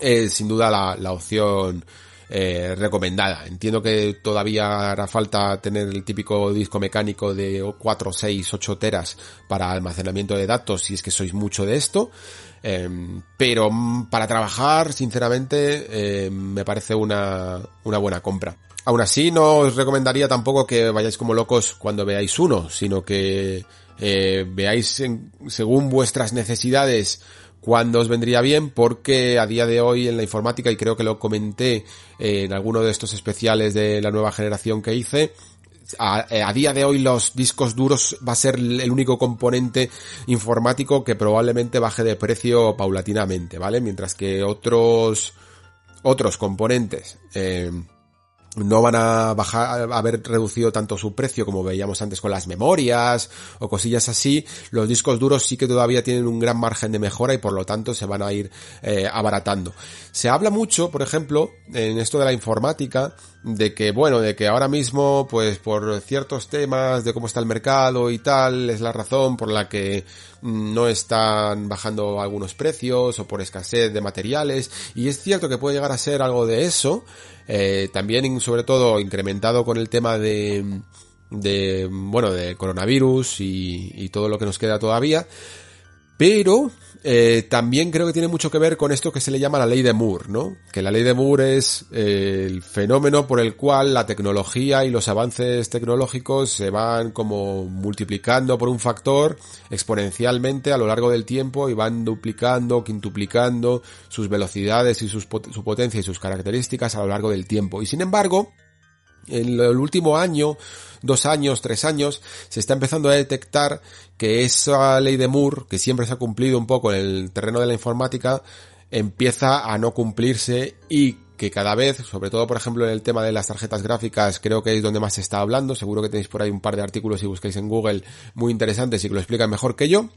es 0.00 0.34
sin 0.34 0.48
duda 0.48 0.70
la, 0.70 0.96
la 0.96 1.12
opción 1.12 1.84
eh, 2.28 2.74
recomendada. 2.76 3.46
Entiendo 3.46 3.82
que 3.82 4.18
todavía 4.22 4.92
hará 4.92 5.06
falta 5.06 5.60
tener 5.60 5.88
el 5.88 6.04
típico 6.04 6.52
disco 6.52 6.80
mecánico 6.80 7.34
de 7.34 7.74
4, 7.78 8.12
6, 8.12 8.54
8 8.54 8.78
teras 8.78 9.16
para 9.48 9.70
almacenamiento 9.70 10.36
de 10.36 10.46
datos 10.46 10.82
si 10.82 10.94
es 10.94 11.02
que 11.02 11.10
sois 11.10 11.32
mucho 11.32 11.64
de 11.64 11.76
esto. 11.76 12.10
Eh, 12.62 12.88
pero 13.36 13.70
para 14.10 14.26
trabajar, 14.26 14.92
sinceramente, 14.92 15.86
eh, 16.26 16.30
me 16.30 16.64
parece 16.64 16.94
una, 16.94 17.60
una 17.84 17.98
buena 17.98 18.20
compra. 18.20 18.56
Aún 18.86 19.00
así, 19.00 19.30
no 19.30 19.56
os 19.58 19.74
recomendaría 19.74 20.28
tampoco 20.28 20.66
que 20.66 20.90
vayáis 20.90 21.18
como 21.18 21.34
locos 21.34 21.74
cuando 21.74 22.04
veáis 22.04 22.38
uno, 22.38 22.70
sino 22.70 23.04
que 23.04 23.64
eh, 23.98 24.46
veáis 24.48 25.02
según 25.48 25.88
vuestras 25.88 26.32
necesidades 26.32 27.20
cuándo 27.66 27.98
os 27.98 28.06
vendría 28.06 28.42
bien, 28.42 28.70
porque 28.70 29.40
a 29.40 29.46
día 29.48 29.66
de 29.66 29.80
hoy 29.80 30.06
en 30.06 30.16
la 30.16 30.22
informática, 30.22 30.70
y 30.70 30.76
creo 30.76 30.96
que 30.96 31.02
lo 31.02 31.18
comenté 31.18 31.84
eh, 32.16 32.44
en 32.44 32.52
alguno 32.52 32.80
de 32.80 32.92
estos 32.92 33.12
especiales 33.12 33.74
de 33.74 34.00
la 34.00 34.12
nueva 34.12 34.30
generación 34.30 34.80
que 34.80 34.94
hice, 34.94 35.32
a, 35.98 36.26
a, 36.46 36.52
día 36.52 36.72
de 36.72 36.84
hoy 36.84 37.00
los 37.00 37.34
discos 37.34 37.74
duros 37.74 38.18
va 38.26 38.34
a 38.34 38.36
ser 38.36 38.54
el 38.54 38.88
único 38.88 39.18
componente 39.18 39.90
informático 40.28 41.02
que 41.02 41.16
probablemente 41.16 41.80
baje 41.80 42.04
de 42.04 42.14
precio 42.14 42.76
paulatinamente, 42.76 43.58
¿vale? 43.58 43.80
Mientras 43.80 44.14
que 44.14 44.44
otros, 44.44 45.34
otros 46.04 46.38
componentes, 46.38 47.18
eh, 47.34 47.72
no 48.56 48.80
van 48.82 48.94
a 48.94 49.34
bajar, 49.34 49.92
haber 49.92 50.22
reducido 50.22 50.72
tanto 50.72 50.96
su 50.96 51.14
precio 51.14 51.44
como 51.44 51.62
veíamos 51.62 52.00
antes 52.02 52.20
con 52.20 52.30
las 52.30 52.46
memorias 52.46 53.30
o 53.58 53.68
cosillas 53.68 54.08
así. 54.08 54.46
Los 54.70 54.88
discos 54.88 55.18
duros 55.18 55.44
sí 55.44 55.56
que 55.56 55.68
todavía 55.68 56.02
tienen 56.02 56.26
un 56.26 56.38
gran 56.38 56.58
margen 56.58 56.92
de 56.92 56.98
mejora 56.98 57.34
y 57.34 57.38
por 57.38 57.52
lo 57.52 57.64
tanto 57.64 57.94
se 57.94 58.06
van 58.06 58.22
a 58.22 58.32
ir 58.32 58.50
eh, 58.82 59.08
abaratando. 59.12 59.74
Se 60.10 60.28
habla 60.28 60.50
mucho, 60.50 60.90
por 60.90 61.02
ejemplo, 61.02 61.50
en 61.72 61.98
esto 61.98 62.18
de 62.18 62.24
la 62.24 62.32
informática, 62.32 63.14
de 63.42 63.74
que 63.74 63.92
bueno, 63.92 64.20
de 64.20 64.34
que 64.34 64.48
ahora 64.48 64.68
mismo, 64.68 65.28
pues 65.30 65.58
por 65.58 66.00
ciertos 66.00 66.48
temas 66.48 67.04
de 67.04 67.12
cómo 67.12 67.26
está 67.26 67.40
el 67.40 67.46
mercado 67.46 68.10
y 68.10 68.18
tal, 68.18 68.70
es 68.70 68.80
la 68.80 68.92
razón 68.92 69.36
por 69.36 69.50
la 69.50 69.68
que 69.68 70.04
no 70.42 70.88
están 70.88 71.68
bajando 71.68 72.20
algunos 72.20 72.54
precios 72.54 73.18
o 73.18 73.26
por 73.26 73.40
escasez 73.40 73.92
de 73.92 74.00
materiales 74.00 74.70
y 74.94 75.08
es 75.08 75.20
cierto 75.20 75.48
que 75.48 75.58
puede 75.58 75.76
llegar 75.76 75.92
a 75.92 75.98
ser 75.98 76.22
algo 76.22 76.46
de 76.46 76.64
eso, 76.64 77.04
eh, 77.48 77.88
también 77.92 78.40
sobre 78.40 78.64
todo 78.64 79.00
incrementado 79.00 79.64
con 79.64 79.76
el 79.76 79.88
tema 79.88 80.18
de, 80.18 80.80
de 81.30 81.88
bueno, 81.90 82.32
de 82.32 82.56
coronavirus 82.56 83.40
y, 83.40 83.92
y 83.94 84.08
todo 84.08 84.28
lo 84.28 84.38
que 84.38 84.46
nos 84.46 84.58
queda 84.58 84.78
todavía, 84.78 85.26
pero 86.16 86.70
eh, 87.08 87.44
también 87.48 87.92
creo 87.92 88.04
que 88.04 88.12
tiene 88.12 88.26
mucho 88.26 88.50
que 88.50 88.58
ver 88.58 88.76
con 88.76 88.90
esto 88.90 89.12
que 89.12 89.20
se 89.20 89.30
le 89.30 89.38
llama 89.38 89.60
la 89.60 89.66
ley 89.66 89.80
de 89.80 89.92
Moore, 89.92 90.24
¿no? 90.28 90.56
Que 90.72 90.82
la 90.82 90.90
ley 90.90 91.04
de 91.04 91.14
Moore 91.14 91.56
es 91.56 91.84
eh, 91.92 92.46
el 92.50 92.62
fenómeno 92.64 93.28
por 93.28 93.38
el 93.38 93.54
cual 93.54 93.94
la 93.94 94.06
tecnología 94.06 94.84
y 94.84 94.90
los 94.90 95.06
avances 95.06 95.70
tecnológicos 95.70 96.50
se 96.50 96.68
van 96.70 97.12
como 97.12 97.66
multiplicando 97.66 98.58
por 98.58 98.68
un 98.68 98.80
factor 98.80 99.38
exponencialmente 99.70 100.72
a 100.72 100.78
lo 100.78 100.88
largo 100.88 101.08
del 101.08 101.24
tiempo 101.24 101.68
y 101.68 101.74
van 101.74 102.04
duplicando, 102.04 102.82
quintuplicando 102.82 103.82
sus 104.08 104.28
velocidades 104.28 105.00
y 105.02 105.08
sus, 105.08 105.28
su 105.52 105.62
potencia 105.62 106.00
y 106.00 106.02
sus 106.02 106.18
características 106.18 106.96
a 106.96 107.02
lo 107.02 107.06
largo 107.06 107.30
del 107.30 107.46
tiempo. 107.46 107.82
Y 107.82 107.86
sin 107.86 108.00
embargo, 108.00 108.52
en 109.28 109.60
el 109.60 109.76
último 109.76 110.16
año, 110.16 110.56
dos 111.02 111.26
años, 111.26 111.60
tres 111.60 111.84
años, 111.84 112.22
se 112.48 112.60
está 112.60 112.74
empezando 112.74 113.08
a 113.08 113.14
detectar 113.14 113.80
que 114.16 114.44
esa 114.44 115.00
ley 115.00 115.16
de 115.16 115.28
Moore, 115.28 115.62
que 115.68 115.78
siempre 115.78 116.06
se 116.06 116.12
ha 116.12 116.16
cumplido 116.16 116.58
un 116.58 116.66
poco 116.66 116.92
en 116.92 117.00
el 117.00 117.30
terreno 117.32 117.60
de 117.60 117.66
la 117.66 117.74
informática, 117.74 118.42
empieza 118.90 119.72
a 119.72 119.78
no 119.78 119.92
cumplirse 119.92 120.76
y 120.88 121.18
que 121.36 121.50
cada 121.50 121.74
vez, 121.74 121.98
sobre 121.98 122.30
todo 122.30 122.46
por 122.46 122.56
ejemplo 122.56 122.84
en 122.84 122.90
el 122.90 123.02
tema 123.02 123.22
de 123.22 123.32
las 123.32 123.46
tarjetas 123.46 123.82
gráficas, 123.82 124.40
creo 124.40 124.62
que 124.62 124.74
es 124.74 124.82
donde 124.82 125.00
más 125.00 125.14
se 125.14 125.20
está 125.20 125.40
hablando, 125.40 125.74
seguro 125.74 126.02
que 126.02 126.08
tenéis 126.08 126.28
por 126.28 126.42
ahí 126.42 126.50
un 126.50 126.60
par 126.60 126.76
de 126.76 126.82
artículos 126.82 127.20
si 127.20 127.26
buscáis 127.26 127.56
en 127.56 127.68
Google 127.68 128.02
muy 128.34 128.52
interesantes 128.52 129.04
y 129.04 129.08
que 129.08 129.14
lo 129.14 129.20
explican 129.20 129.50
mejor 129.50 129.76
que 129.76 129.88
yo, 129.88 130.08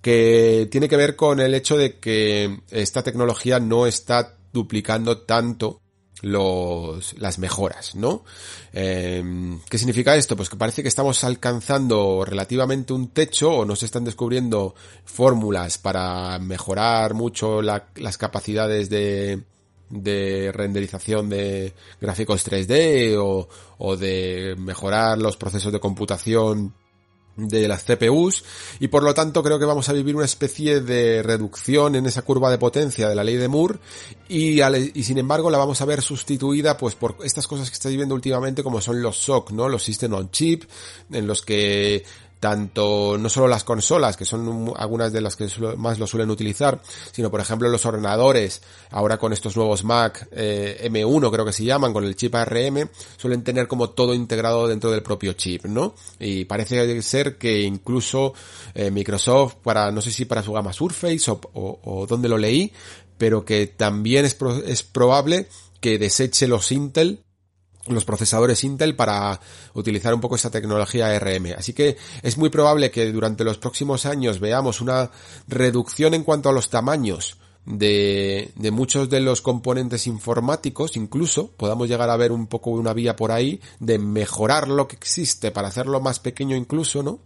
que 0.00 0.68
tiene 0.70 0.88
que 0.88 0.96
ver 0.96 1.16
con 1.16 1.40
el 1.40 1.54
hecho 1.54 1.76
de 1.76 1.98
que 1.98 2.60
esta 2.70 3.02
tecnología 3.02 3.60
no 3.60 3.86
está 3.86 4.36
duplicando 4.52 5.18
tanto 5.18 5.80
las 6.22 7.38
mejoras, 7.38 7.94
¿no? 7.94 8.24
Eh, 8.72 9.22
¿Qué 9.68 9.78
significa 9.78 10.16
esto? 10.16 10.36
Pues 10.36 10.48
que 10.48 10.56
parece 10.56 10.82
que 10.82 10.88
estamos 10.88 11.22
alcanzando 11.24 12.24
relativamente 12.24 12.92
un 12.92 13.08
techo 13.08 13.52
o 13.52 13.64
nos 13.64 13.82
están 13.82 14.04
descubriendo 14.04 14.74
fórmulas 15.04 15.78
para 15.78 16.38
mejorar 16.38 17.14
mucho 17.14 17.62
la, 17.62 17.88
las 17.96 18.18
capacidades 18.18 18.90
de, 18.90 19.42
de 19.90 20.50
renderización 20.52 21.28
de 21.28 21.74
gráficos 22.00 22.46
3D 22.46 23.16
o, 23.18 23.48
o 23.78 23.96
de 23.96 24.54
mejorar 24.58 25.18
los 25.18 25.36
procesos 25.36 25.72
de 25.72 25.80
computación 25.80 26.74
de 27.38 27.68
las 27.68 27.84
CPUs 27.84 28.44
y 28.80 28.88
por 28.88 29.04
lo 29.04 29.14
tanto 29.14 29.44
creo 29.44 29.60
que 29.60 29.64
vamos 29.64 29.88
a 29.88 29.92
vivir 29.92 30.16
una 30.16 30.24
especie 30.24 30.80
de 30.80 31.22
reducción 31.22 31.94
en 31.94 32.06
esa 32.06 32.22
curva 32.22 32.50
de 32.50 32.58
potencia 32.58 33.08
de 33.08 33.14
la 33.14 33.22
ley 33.22 33.36
de 33.36 33.46
Moore 33.46 33.78
y, 34.28 34.60
sin 35.04 35.18
embargo 35.18 35.48
la 35.48 35.56
vamos 35.56 35.80
a 35.80 35.84
ver 35.84 36.02
sustituida 36.02 36.76
pues 36.76 36.96
por 36.96 37.16
estas 37.22 37.46
cosas 37.46 37.70
que 37.70 37.74
está 37.74 37.88
viendo 37.90 38.14
últimamente 38.14 38.64
como 38.64 38.80
son 38.80 39.00
los 39.00 39.18
SOC, 39.18 39.52
¿no? 39.52 39.68
Los 39.68 39.84
System 39.84 40.14
on 40.14 40.30
Chip 40.32 40.64
en 41.12 41.28
los 41.28 41.42
que 41.42 42.04
tanto 42.40 43.16
no 43.18 43.28
solo 43.28 43.48
las 43.48 43.64
consolas, 43.64 44.16
que 44.16 44.24
son 44.24 44.72
algunas 44.76 45.12
de 45.12 45.20
las 45.20 45.36
que 45.36 45.48
más 45.76 45.98
lo 45.98 46.06
suelen 46.06 46.30
utilizar, 46.30 46.80
sino 47.12 47.30
por 47.30 47.40
ejemplo 47.40 47.68
los 47.68 47.84
ordenadores, 47.86 48.62
ahora 48.90 49.18
con 49.18 49.32
estos 49.32 49.56
nuevos 49.56 49.84
Mac 49.84 50.28
eh, 50.30 50.88
M1 50.90 51.30
creo 51.30 51.44
que 51.44 51.52
se 51.52 51.64
llaman, 51.64 51.92
con 51.92 52.04
el 52.04 52.16
chip 52.16 52.34
ARM, 52.34 52.88
suelen 53.16 53.42
tener 53.42 53.66
como 53.66 53.90
todo 53.90 54.14
integrado 54.14 54.68
dentro 54.68 54.90
del 54.90 55.02
propio 55.02 55.32
chip, 55.32 55.66
¿no? 55.66 55.94
Y 56.18 56.44
parece 56.44 57.02
ser 57.02 57.38
que 57.38 57.62
incluso 57.62 58.34
eh, 58.74 58.90
Microsoft, 58.90 59.56
para 59.62 59.90
no 59.90 60.00
sé 60.00 60.10
si 60.10 60.24
para 60.24 60.42
su 60.42 60.52
gama 60.52 60.72
Surface 60.72 61.30
o, 61.30 61.40
o, 61.52 62.06
donde 62.06 62.28
lo 62.28 62.38
leí, 62.38 62.72
pero 63.16 63.44
que 63.44 63.66
también 63.66 64.24
es, 64.24 64.34
pro, 64.34 64.56
es 64.56 64.82
probable 64.82 65.48
que 65.80 65.98
deseche 65.98 66.46
los 66.46 66.72
Intel 66.72 67.24
los 67.86 68.04
procesadores 68.04 68.64
Intel 68.64 68.96
para 68.96 69.40
utilizar 69.74 70.12
un 70.14 70.20
poco 70.20 70.36
esta 70.36 70.50
tecnología 70.50 71.08
ARM. 71.08 71.54
Así 71.56 71.72
que 71.72 71.96
es 72.22 72.36
muy 72.36 72.50
probable 72.50 72.90
que 72.90 73.10
durante 73.12 73.44
los 73.44 73.58
próximos 73.58 74.06
años 74.06 74.40
veamos 74.40 74.80
una 74.80 75.10
reducción 75.46 76.14
en 76.14 76.24
cuanto 76.24 76.48
a 76.48 76.52
los 76.52 76.68
tamaños 76.68 77.38
de, 77.64 78.50
de, 78.56 78.70
muchos 78.70 79.10
de 79.10 79.20
los 79.20 79.42
componentes 79.42 80.06
informáticos, 80.06 80.96
incluso 80.96 81.50
podamos 81.50 81.88
llegar 81.88 82.08
a 82.08 82.16
ver 82.16 82.32
un 82.32 82.46
poco 82.46 82.70
una 82.70 82.94
vía 82.94 83.14
por 83.14 83.30
ahí 83.30 83.60
de 83.78 83.98
mejorar 83.98 84.68
lo 84.68 84.88
que 84.88 84.96
existe 84.96 85.50
para 85.50 85.68
hacerlo 85.68 86.00
más 86.00 86.18
pequeño 86.18 86.56
incluso, 86.56 87.02
¿no? 87.02 87.20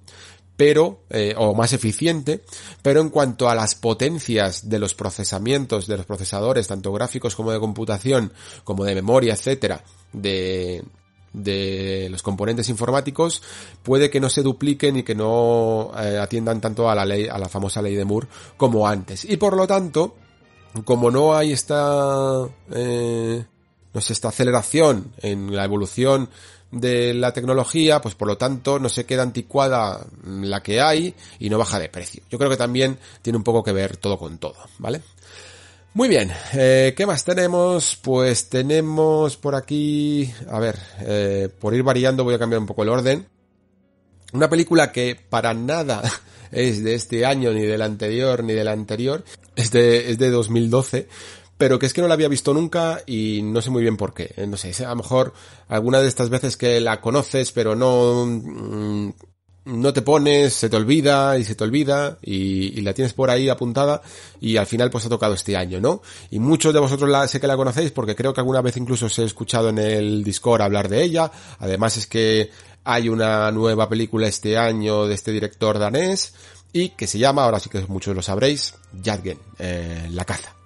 pero 0.56 1.00
eh, 1.10 1.34
o 1.36 1.54
más 1.54 1.72
eficiente, 1.72 2.44
pero 2.82 3.00
en 3.00 3.10
cuanto 3.10 3.48
a 3.48 3.54
las 3.54 3.74
potencias 3.74 4.68
de 4.68 4.78
los 4.78 4.94
procesamientos 4.94 5.86
de 5.86 5.96
los 5.96 6.06
procesadores, 6.06 6.68
tanto 6.68 6.92
gráficos 6.92 7.34
como 7.34 7.52
de 7.52 7.58
computación, 7.58 8.32
como 8.64 8.84
de 8.84 8.94
memoria, 8.94 9.34
etcétera, 9.34 9.82
de 10.12 10.84
de 11.32 12.08
los 12.10 12.22
componentes 12.22 12.68
informáticos 12.68 13.42
puede 13.82 14.10
que 14.10 14.20
no 14.20 14.28
se 14.28 14.42
dupliquen 14.42 14.98
y 14.98 15.02
que 15.02 15.14
no 15.14 15.90
eh, 15.98 16.18
atiendan 16.18 16.60
tanto 16.60 16.90
a 16.90 16.94
la 16.94 17.06
ley 17.06 17.26
a 17.26 17.38
la 17.38 17.48
famosa 17.48 17.80
ley 17.80 17.94
de 17.94 18.04
Moore 18.04 18.28
como 18.58 18.86
antes 18.86 19.24
y 19.24 19.38
por 19.38 19.56
lo 19.56 19.66
tanto 19.66 20.14
como 20.84 21.10
no 21.10 21.34
hay 21.34 21.52
esta 21.52 22.46
eh, 22.74 23.44
no 23.94 24.00
sé 24.00 24.12
esta 24.12 24.28
aceleración 24.28 25.12
en 25.22 25.54
la 25.54 25.64
evolución 25.64 26.28
de 26.72 27.12
la 27.12 27.32
tecnología, 27.32 28.00
pues 28.00 28.14
por 28.14 28.26
lo 28.26 28.38
tanto 28.38 28.78
no 28.78 28.88
se 28.88 29.04
queda 29.04 29.22
anticuada 29.22 30.06
la 30.24 30.62
que 30.62 30.80
hay 30.80 31.14
y 31.38 31.50
no 31.50 31.58
baja 31.58 31.78
de 31.78 31.90
precio. 31.90 32.22
Yo 32.30 32.38
creo 32.38 32.50
que 32.50 32.56
también 32.56 32.98
tiene 33.20 33.36
un 33.36 33.44
poco 33.44 33.62
que 33.62 33.72
ver 33.72 33.98
todo 33.98 34.18
con 34.18 34.38
todo, 34.38 34.56
¿vale? 34.78 35.02
Muy 35.94 36.08
bien, 36.08 36.32
eh, 36.54 36.94
¿qué 36.96 37.04
más 37.04 37.22
tenemos? 37.22 37.98
Pues 38.00 38.48
tenemos 38.48 39.36
por 39.36 39.54
aquí, 39.54 40.32
a 40.48 40.58
ver, 40.58 40.78
eh, 41.00 41.50
por 41.60 41.74
ir 41.74 41.82
variando 41.82 42.24
voy 42.24 42.34
a 42.34 42.38
cambiar 42.38 42.60
un 42.60 42.66
poco 42.66 42.82
el 42.82 42.88
orden. 42.88 43.28
Una 44.32 44.48
película 44.48 44.90
que 44.90 45.20
para 45.28 45.52
nada 45.52 46.02
es 46.50 46.82
de 46.82 46.94
este 46.94 47.26
año, 47.26 47.52
ni 47.52 47.66
del 47.66 47.82
anterior, 47.82 48.42
ni 48.42 48.54
del 48.54 48.68
anterior, 48.68 49.22
es 49.54 49.70
de, 49.70 50.10
es 50.10 50.16
de 50.16 50.30
2012, 50.30 51.08
pero 51.58 51.78
que 51.78 51.84
es 51.84 51.92
que 51.92 52.00
no 52.00 52.08
la 52.08 52.14
había 52.14 52.28
visto 52.28 52.54
nunca 52.54 53.02
y 53.06 53.42
no 53.42 53.60
sé 53.60 53.68
muy 53.68 53.82
bien 53.82 53.98
por 53.98 54.14
qué. 54.14 54.32
Eh, 54.38 54.46
no 54.46 54.56
sé, 54.56 54.72
a 54.86 54.88
lo 54.88 54.96
mejor 54.96 55.34
alguna 55.68 56.00
de 56.00 56.08
estas 56.08 56.30
veces 56.30 56.56
que 56.56 56.80
la 56.80 57.02
conoces, 57.02 57.52
pero 57.52 57.76
no, 57.76 58.24
mm, 58.24 59.10
no 59.64 59.92
te 59.92 60.02
pones, 60.02 60.54
se 60.54 60.68
te 60.68 60.76
olvida 60.76 61.38
y 61.38 61.44
se 61.44 61.54
te 61.54 61.64
olvida 61.64 62.18
y, 62.20 62.80
la 62.80 62.94
tienes 62.94 63.12
por 63.12 63.30
ahí 63.30 63.48
apuntada 63.48 64.02
y 64.40 64.56
al 64.56 64.66
final 64.66 64.90
pues 64.90 65.06
ha 65.06 65.08
tocado 65.08 65.34
este 65.34 65.56
año, 65.56 65.80
¿no? 65.80 66.02
Y 66.30 66.40
muchos 66.40 66.74
de 66.74 66.80
vosotros 66.80 67.08
la, 67.08 67.28
sé 67.28 67.40
que 67.40 67.46
la 67.46 67.56
conocéis 67.56 67.92
porque 67.92 68.16
creo 68.16 68.34
que 68.34 68.40
alguna 68.40 68.60
vez 68.60 68.76
incluso 68.76 69.06
os 69.06 69.18
he 69.18 69.24
escuchado 69.24 69.68
en 69.68 69.78
el 69.78 70.24
Discord 70.24 70.62
hablar 70.62 70.88
de 70.88 71.02
ella. 71.02 71.30
Además 71.60 71.96
es 71.96 72.06
que 72.06 72.50
hay 72.84 73.08
una 73.08 73.50
nueva 73.52 73.88
película 73.88 74.26
este 74.26 74.58
año 74.58 75.06
de 75.06 75.14
este 75.14 75.30
director 75.30 75.78
danés 75.78 76.34
y 76.72 76.90
que 76.90 77.06
se 77.06 77.18
llama, 77.18 77.44
ahora 77.44 77.60
sí 77.60 77.70
que 77.70 77.80
muchos 77.86 78.16
lo 78.16 78.22
sabréis, 78.22 78.74
Jadgen, 79.02 79.38
eh, 79.58 80.08
La 80.10 80.24
caza. 80.24 80.56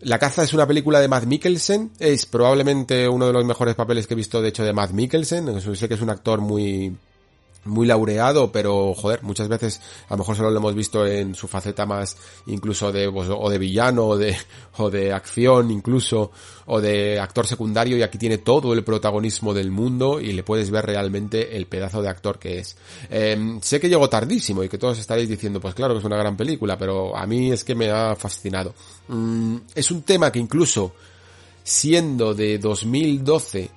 La 0.00 0.18
caza 0.18 0.42
es 0.42 0.54
una 0.54 0.66
película 0.66 0.98
de 0.98 1.08
Matt 1.08 1.26
Mikkelsen, 1.26 1.92
es 1.98 2.24
probablemente 2.24 3.06
uno 3.06 3.26
de 3.26 3.34
los 3.34 3.44
mejores 3.44 3.74
papeles 3.74 4.06
que 4.06 4.14
he 4.14 4.16
visto 4.16 4.40
de 4.40 4.48
hecho 4.48 4.64
de 4.64 4.72
Matt 4.72 4.92
Mikkelsen, 4.92 5.60
sé 5.76 5.88
que 5.88 5.94
es 5.94 6.00
un 6.00 6.08
actor 6.08 6.40
muy 6.40 6.96
muy 7.64 7.86
laureado, 7.86 8.50
pero 8.50 8.94
joder, 8.94 9.22
muchas 9.22 9.48
veces 9.48 9.80
a 10.08 10.14
lo 10.14 10.18
mejor 10.18 10.36
solo 10.36 10.50
lo 10.50 10.58
hemos 10.58 10.74
visto 10.74 11.06
en 11.06 11.34
su 11.34 11.46
faceta 11.46 11.84
más 11.84 12.16
incluso 12.46 12.90
de 12.90 13.10
pues, 13.10 13.28
o 13.30 13.50
de 13.50 13.58
villano 13.58 14.06
o 14.06 14.16
de 14.16 14.36
o 14.78 14.90
de 14.90 15.12
acción 15.12 15.70
incluso 15.70 16.30
o 16.66 16.80
de 16.80 17.20
actor 17.20 17.46
secundario 17.46 17.96
y 17.96 18.02
aquí 18.02 18.16
tiene 18.16 18.38
todo 18.38 18.72
el 18.72 18.82
protagonismo 18.82 19.52
del 19.52 19.70
mundo 19.70 20.20
y 20.20 20.32
le 20.32 20.42
puedes 20.42 20.70
ver 20.70 20.86
realmente 20.86 21.56
el 21.56 21.66
pedazo 21.66 22.00
de 22.00 22.08
actor 22.08 22.38
que 22.38 22.60
es. 22.60 22.76
Eh, 23.10 23.58
sé 23.60 23.78
que 23.78 23.88
llegó 23.88 24.08
tardísimo 24.08 24.64
y 24.64 24.68
que 24.68 24.78
todos 24.78 24.98
estaréis 24.98 25.28
diciendo 25.28 25.60
pues 25.60 25.74
claro 25.74 25.94
que 25.94 25.98
es 25.98 26.04
una 26.04 26.16
gran 26.16 26.36
película, 26.36 26.78
pero 26.78 27.16
a 27.16 27.26
mí 27.26 27.52
es 27.52 27.64
que 27.64 27.74
me 27.74 27.90
ha 27.90 28.16
fascinado. 28.16 28.74
Mm, 29.08 29.56
es 29.74 29.90
un 29.90 30.02
tema 30.02 30.32
que 30.32 30.38
incluso 30.38 30.94
siendo 31.62 32.34
de 32.34 32.58
2012 32.58 33.70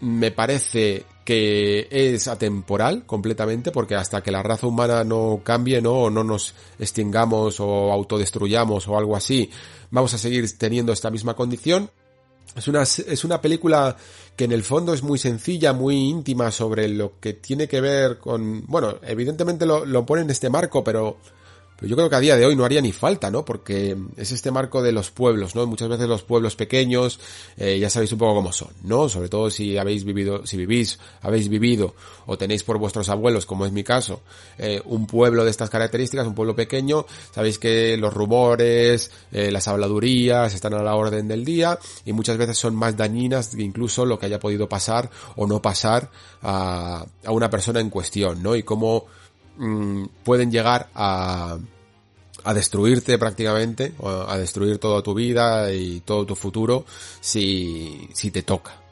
me 0.00 0.30
parece 0.30 1.04
que 1.26 1.88
es 1.90 2.28
atemporal 2.28 3.04
completamente, 3.04 3.72
porque 3.72 3.96
hasta 3.96 4.22
que 4.22 4.30
la 4.30 4.44
raza 4.44 4.68
humana 4.68 5.02
no 5.02 5.40
cambie, 5.42 5.82
¿no? 5.82 5.94
O 6.02 6.10
no 6.10 6.22
nos 6.22 6.54
extingamos 6.78 7.58
o 7.58 7.92
autodestruyamos 7.92 8.86
o 8.86 8.96
algo 8.96 9.16
así, 9.16 9.50
vamos 9.90 10.14
a 10.14 10.18
seguir 10.18 10.46
teniendo 10.56 10.92
esta 10.92 11.10
misma 11.10 11.34
condición. 11.34 11.90
Es 12.54 12.68
una, 12.68 12.82
es 12.82 13.24
una 13.24 13.40
película 13.40 13.96
que 14.36 14.44
en 14.44 14.52
el 14.52 14.62
fondo 14.62 14.94
es 14.94 15.02
muy 15.02 15.18
sencilla, 15.18 15.72
muy 15.72 15.96
íntima 15.96 16.52
sobre 16.52 16.86
lo 16.86 17.18
que 17.18 17.32
tiene 17.32 17.66
que 17.66 17.80
ver 17.80 18.18
con, 18.18 18.64
bueno, 18.68 18.94
evidentemente 19.02 19.66
lo, 19.66 19.84
lo 19.84 20.06
pone 20.06 20.22
en 20.22 20.30
este 20.30 20.48
marco, 20.48 20.84
pero 20.84 21.18
pero 21.76 21.90
yo 21.90 21.96
creo 21.96 22.08
que 22.08 22.16
a 22.16 22.20
día 22.20 22.36
de 22.36 22.46
hoy 22.46 22.56
no 22.56 22.64
haría 22.64 22.80
ni 22.80 22.92
falta, 22.92 23.30
¿no? 23.30 23.44
Porque 23.44 23.96
es 24.16 24.32
este 24.32 24.50
marco 24.50 24.82
de 24.82 24.92
los 24.92 25.10
pueblos, 25.10 25.54
¿no? 25.54 25.66
Muchas 25.66 25.88
veces 25.88 26.08
los 26.08 26.22
pueblos 26.22 26.56
pequeños, 26.56 27.20
eh, 27.58 27.78
ya 27.78 27.90
sabéis 27.90 28.12
un 28.12 28.18
poco 28.18 28.34
cómo 28.34 28.52
son, 28.52 28.70
¿no? 28.82 29.08
Sobre 29.08 29.28
todo 29.28 29.50
si 29.50 29.76
habéis 29.76 30.04
vivido, 30.04 30.46
si 30.46 30.56
vivís, 30.56 30.98
habéis 31.20 31.48
vivido 31.48 31.94
o 32.26 32.38
tenéis 32.38 32.64
por 32.64 32.78
vuestros 32.78 33.08
abuelos, 33.10 33.44
como 33.44 33.66
es 33.66 33.72
mi 33.72 33.84
caso, 33.84 34.22
eh, 34.58 34.80
un 34.86 35.06
pueblo 35.06 35.44
de 35.44 35.50
estas 35.50 35.68
características, 35.68 36.26
un 36.26 36.34
pueblo 36.34 36.56
pequeño, 36.56 37.04
sabéis 37.32 37.58
que 37.58 37.96
los 37.98 38.12
rumores, 38.12 39.10
eh, 39.32 39.50
las 39.50 39.68
habladurías 39.68 40.54
están 40.54 40.74
a 40.74 40.82
la 40.82 40.94
orden 40.96 41.28
del 41.28 41.44
día 41.44 41.78
y 42.04 42.12
muchas 42.12 42.38
veces 42.38 42.56
son 42.56 42.74
más 42.74 42.96
dañinas 42.96 43.54
que 43.54 43.62
incluso 43.62 44.06
lo 44.06 44.18
que 44.18 44.26
haya 44.26 44.40
podido 44.40 44.68
pasar 44.68 45.10
o 45.36 45.46
no 45.46 45.60
pasar 45.60 46.10
a, 46.42 47.04
a 47.24 47.30
una 47.32 47.50
persona 47.50 47.80
en 47.80 47.90
cuestión, 47.90 48.42
¿no? 48.42 48.56
Y 48.56 48.62
cómo 48.62 49.06
Mm, 49.58 50.04
pueden 50.24 50.50
llegar 50.50 50.90
a, 50.94 51.58
a 52.46 52.54
destruirte 52.54 53.18
prácticamente, 53.18 53.92
a 54.02 54.38
destruir 54.38 54.78
toda 54.78 55.02
tu 55.02 55.14
vida 55.14 55.72
y 55.72 56.00
todo 56.00 56.24
tu 56.24 56.36
futuro 56.36 56.84
si, 57.20 58.08
si 58.14 58.30
te 58.30 58.42
toca. 58.42 58.82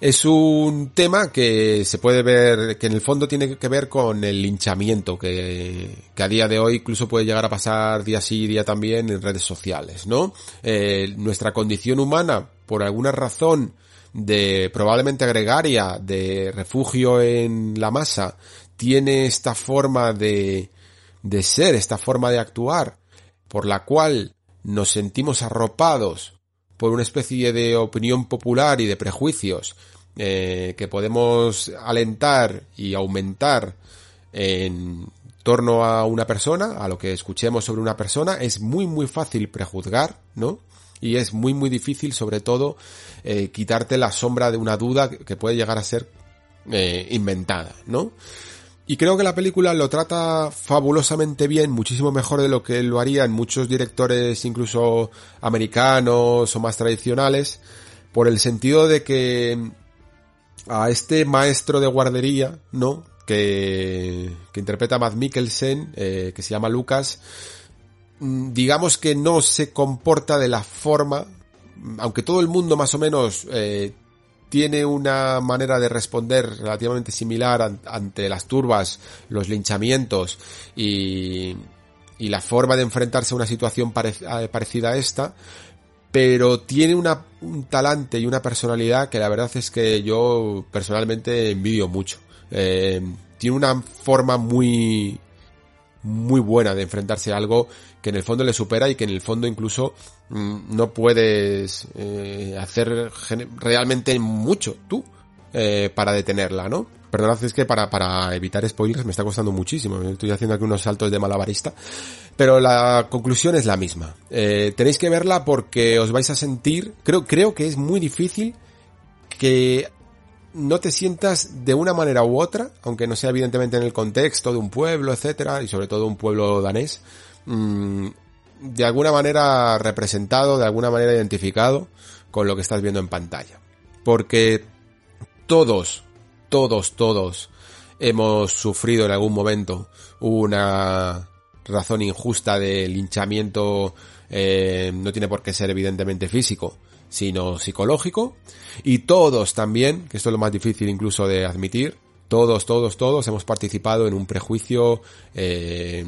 Es 0.00 0.24
un 0.24 0.90
tema 0.90 1.32
que 1.32 1.84
se 1.84 1.98
puede 1.98 2.22
ver, 2.22 2.78
que 2.78 2.86
en 2.86 2.92
el 2.92 3.00
fondo 3.00 3.26
tiene 3.26 3.56
que 3.56 3.68
ver 3.68 3.88
con 3.88 4.22
el 4.22 4.40
linchamiento 4.40 5.18
que, 5.18 6.10
que 6.14 6.22
a 6.22 6.28
día 6.28 6.46
de 6.46 6.58
hoy 6.58 6.76
incluso 6.76 7.08
puede 7.08 7.24
llegar 7.24 7.44
a 7.44 7.48
pasar 7.48 8.04
día 8.04 8.20
sí 8.20 8.46
día 8.46 8.62
también 8.62 9.08
en 9.10 9.22
redes 9.22 9.42
sociales, 9.42 10.06
¿no? 10.06 10.34
Eh, 10.62 11.14
nuestra 11.16 11.52
condición 11.52 11.98
humana, 11.98 12.46
por 12.66 12.82
alguna 12.82 13.10
razón 13.10 13.72
de 14.12 14.70
probablemente 14.72 15.24
agregaria, 15.24 15.98
de 16.00 16.52
refugio 16.54 17.20
en 17.20 17.74
la 17.80 17.90
masa, 17.90 18.36
tiene 18.76 19.26
esta 19.26 19.54
forma 19.54 20.12
de, 20.12 20.70
de 21.22 21.42
ser, 21.42 21.74
esta 21.74 21.98
forma 21.98 22.30
de 22.30 22.38
actuar, 22.38 22.98
por 23.48 23.66
la 23.66 23.84
cual 23.84 24.34
nos 24.62 24.90
sentimos 24.90 25.42
arropados 25.42 26.34
por 26.76 26.92
una 26.92 27.02
especie 27.02 27.52
de 27.52 27.76
opinión 27.76 28.26
popular 28.26 28.80
y 28.80 28.86
de 28.86 28.96
prejuicios 28.96 29.76
eh, 30.16 30.74
que 30.76 30.88
podemos 30.88 31.70
alentar 31.82 32.62
y 32.76 32.94
aumentar 32.94 33.74
en 34.32 35.06
torno 35.42 35.84
a 35.84 36.04
una 36.06 36.26
persona, 36.26 36.78
a 36.78 36.88
lo 36.88 36.98
que 36.98 37.12
escuchemos 37.12 37.64
sobre 37.64 37.80
una 37.80 37.96
persona, 37.96 38.34
es 38.34 38.60
muy 38.60 38.86
muy 38.86 39.06
fácil 39.06 39.48
prejuzgar, 39.48 40.18
¿no? 40.34 40.58
Y 41.00 41.16
es 41.16 41.32
muy 41.32 41.54
muy 41.54 41.70
difícil 41.70 42.12
sobre 42.12 42.40
todo 42.40 42.76
eh, 43.24 43.50
quitarte 43.50 43.98
la 43.98 44.10
sombra 44.10 44.50
de 44.50 44.56
una 44.56 44.76
duda 44.76 45.10
que 45.10 45.36
puede 45.36 45.56
llegar 45.56 45.78
a 45.78 45.84
ser 45.84 46.08
eh, 46.70 47.06
inventada, 47.10 47.74
¿no? 47.86 48.12
Y 48.88 48.96
creo 48.96 49.16
que 49.16 49.24
la 49.24 49.34
película 49.34 49.74
lo 49.74 49.88
trata 49.88 50.50
fabulosamente 50.52 51.48
bien, 51.48 51.72
muchísimo 51.72 52.12
mejor 52.12 52.40
de 52.40 52.48
lo 52.48 52.62
que 52.62 52.84
lo 52.84 53.00
harían 53.00 53.32
muchos 53.32 53.68
directores 53.68 54.44
incluso 54.44 55.10
americanos 55.40 56.54
o 56.54 56.60
más 56.60 56.76
tradicionales, 56.76 57.60
por 58.12 58.28
el 58.28 58.38
sentido 58.38 58.86
de 58.86 59.02
que 59.02 59.72
a 60.68 60.88
este 60.88 61.24
maestro 61.24 61.80
de 61.80 61.88
guardería, 61.88 62.60
¿no? 62.70 63.04
Que, 63.26 64.32
que 64.52 64.60
interpreta 64.60 64.96
a 64.96 64.98
Matt 65.00 65.14
Mikkelsen, 65.14 65.92
eh, 65.96 66.32
que 66.34 66.42
se 66.42 66.50
llama 66.50 66.68
Lucas, 66.68 67.18
mm, 68.20 68.52
digamos 68.52 68.98
que 68.98 69.16
no 69.16 69.42
se 69.42 69.72
comporta 69.72 70.38
de 70.38 70.46
la 70.46 70.62
forma, 70.62 71.26
aunque 71.98 72.22
todo 72.22 72.40
el 72.40 72.46
mundo 72.46 72.76
más 72.76 72.94
o 72.94 72.98
menos 72.98 73.48
eh, 73.50 73.92
tiene 74.56 74.86
una 74.86 75.38
manera 75.42 75.78
de 75.78 75.86
responder 75.86 76.48
relativamente 76.48 77.12
similar 77.12 77.78
ante 77.84 78.26
las 78.26 78.46
turbas, 78.46 78.98
los 79.28 79.50
linchamientos 79.50 80.38
y, 80.74 81.54
la 82.18 82.40
forma 82.40 82.74
de 82.74 82.82
enfrentarse 82.82 83.34
a 83.34 83.36
una 83.36 83.44
situación 83.44 83.92
parecida 83.92 84.92
a 84.92 84.96
esta, 84.96 85.34
pero 86.10 86.60
tiene 86.60 86.94
un 86.94 87.64
talante 87.64 88.18
y 88.18 88.24
una 88.24 88.40
personalidad 88.40 89.10
que 89.10 89.18
la 89.18 89.28
verdad 89.28 89.50
es 89.52 89.70
que 89.70 90.02
yo 90.02 90.64
personalmente 90.70 91.50
envidio 91.50 91.86
mucho. 91.86 92.16
Eh, 92.50 93.02
tiene 93.36 93.56
una 93.56 93.82
forma 93.82 94.38
muy, 94.38 95.20
muy 96.02 96.40
buena 96.40 96.74
de 96.74 96.80
enfrentarse 96.80 97.30
a 97.30 97.36
algo 97.36 97.68
que 98.06 98.10
en 98.10 98.16
el 98.16 98.22
fondo 98.22 98.44
le 98.44 98.52
supera 98.52 98.88
y 98.88 98.94
que 98.94 99.02
en 99.02 99.10
el 99.10 99.20
fondo 99.20 99.48
incluso 99.48 99.92
mm, 100.28 100.76
no 100.76 100.94
puedes 100.94 101.88
eh, 101.96 102.56
hacer 102.56 103.10
realmente 103.56 104.16
mucho 104.20 104.76
tú 104.86 105.04
eh, 105.52 105.90
para 105.92 106.12
detenerla, 106.12 106.68
¿no? 106.68 106.86
Perdonad, 107.10 107.42
es 107.42 107.52
que 107.52 107.64
para, 107.64 107.90
para 107.90 108.32
evitar 108.36 108.68
spoilers 108.68 109.04
me 109.04 109.10
está 109.10 109.24
costando 109.24 109.50
muchísimo. 109.50 110.00
Estoy 110.02 110.30
haciendo 110.30 110.54
aquí 110.54 110.62
unos 110.62 110.82
saltos 110.82 111.10
de 111.10 111.18
malabarista. 111.18 111.74
Pero 112.36 112.60
la 112.60 113.08
conclusión 113.10 113.56
es 113.56 113.66
la 113.66 113.76
misma. 113.76 114.14
Eh, 114.30 114.72
tenéis 114.76 114.98
que 114.98 115.10
verla 115.10 115.44
porque 115.44 115.98
os 115.98 116.12
vais 116.12 116.30
a 116.30 116.36
sentir, 116.36 116.94
creo, 117.02 117.26
creo 117.26 117.54
que 117.54 117.66
es 117.66 117.76
muy 117.76 117.98
difícil 117.98 118.54
que 119.36 119.90
no 120.54 120.78
te 120.78 120.92
sientas 120.92 121.64
de 121.64 121.74
una 121.74 121.92
manera 121.92 122.22
u 122.22 122.40
otra, 122.40 122.70
aunque 122.82 123.08
no 123.08 123.16
sea 123.16 123.30
evidentemente 123.30 123.76
en 123.76 123.82
el 123.82 123.92
contexto 123.92 124.52
de 124.52 124.58
un 124.58 124.70
pueblo, 124.70 125.12
etcétera, 125.12 125.60
y 125.60 125.66
sobre 125.66 125.88
todo 125.88 126.06
un 126.06 126.16
pueblo 126.16 126.62
danés, 126.62 127.00
mmm, 127.46 128.08
de 128.60 128.84
alguna 128.84 129.12
manera 129.12 129.78
representado, 129.78 130.58
de 130.58 130.64
alguna 130.64 130.90
manera 130.90 131.12
identificado 131.12 131.88
con 132.30 132.46
lo 132.46 132.54
que 132.56 132.62
estás 132.62 132.82
viendo 132.82 133.00
en 133.00 133.08
pantalla. 133.08 133.60
Porque 134.04 134.64
todos, 135.46 136.04
todos, 136.48 136.92
todos 136.92 137.50
hemos 137.98 138.52
sufrido 138.52 139.06
en 139.06 139.12
algún 139.12 139.32
momento 139.32 139.88
una 140.20 141.28
razón 141.64 142.02
injusta 142.02 142.58
de 142.58 142.88
linchamiento, 142.88 143.94
eh, 144.30 144.92
no 144.94 145.12
tiene 145.12 145.28
por 145.28 145.42
qué 145.42 145.52
ser 145.52 145.70
evidentemente 145.70 146.28
físico, 146.28 146.78
sino 147.08 147.58
psicológico. 147.58 148.36
Y 148.82 149.00
todos 149.00 149.54
también, 149.54 150.06
que 150.08 150.16
esto 150.16 150.28
es 150.30 150.32
lo 150.32 150.38
más 150.38 150.52
difícil 150.52 150.88
incluso 150.88 151.26
de 151.26 151.44
admitir, 151.44 151.96
todos, 152.28 152.66
todos, 152.66 152.96
todos 152.96 153.26
hemos 153.28 153.44
participado 153.44 154.08
en 154.08 154.14
un 154.14 154.26
prejuicio, 154.26 155.00
eh, 155.34 156.04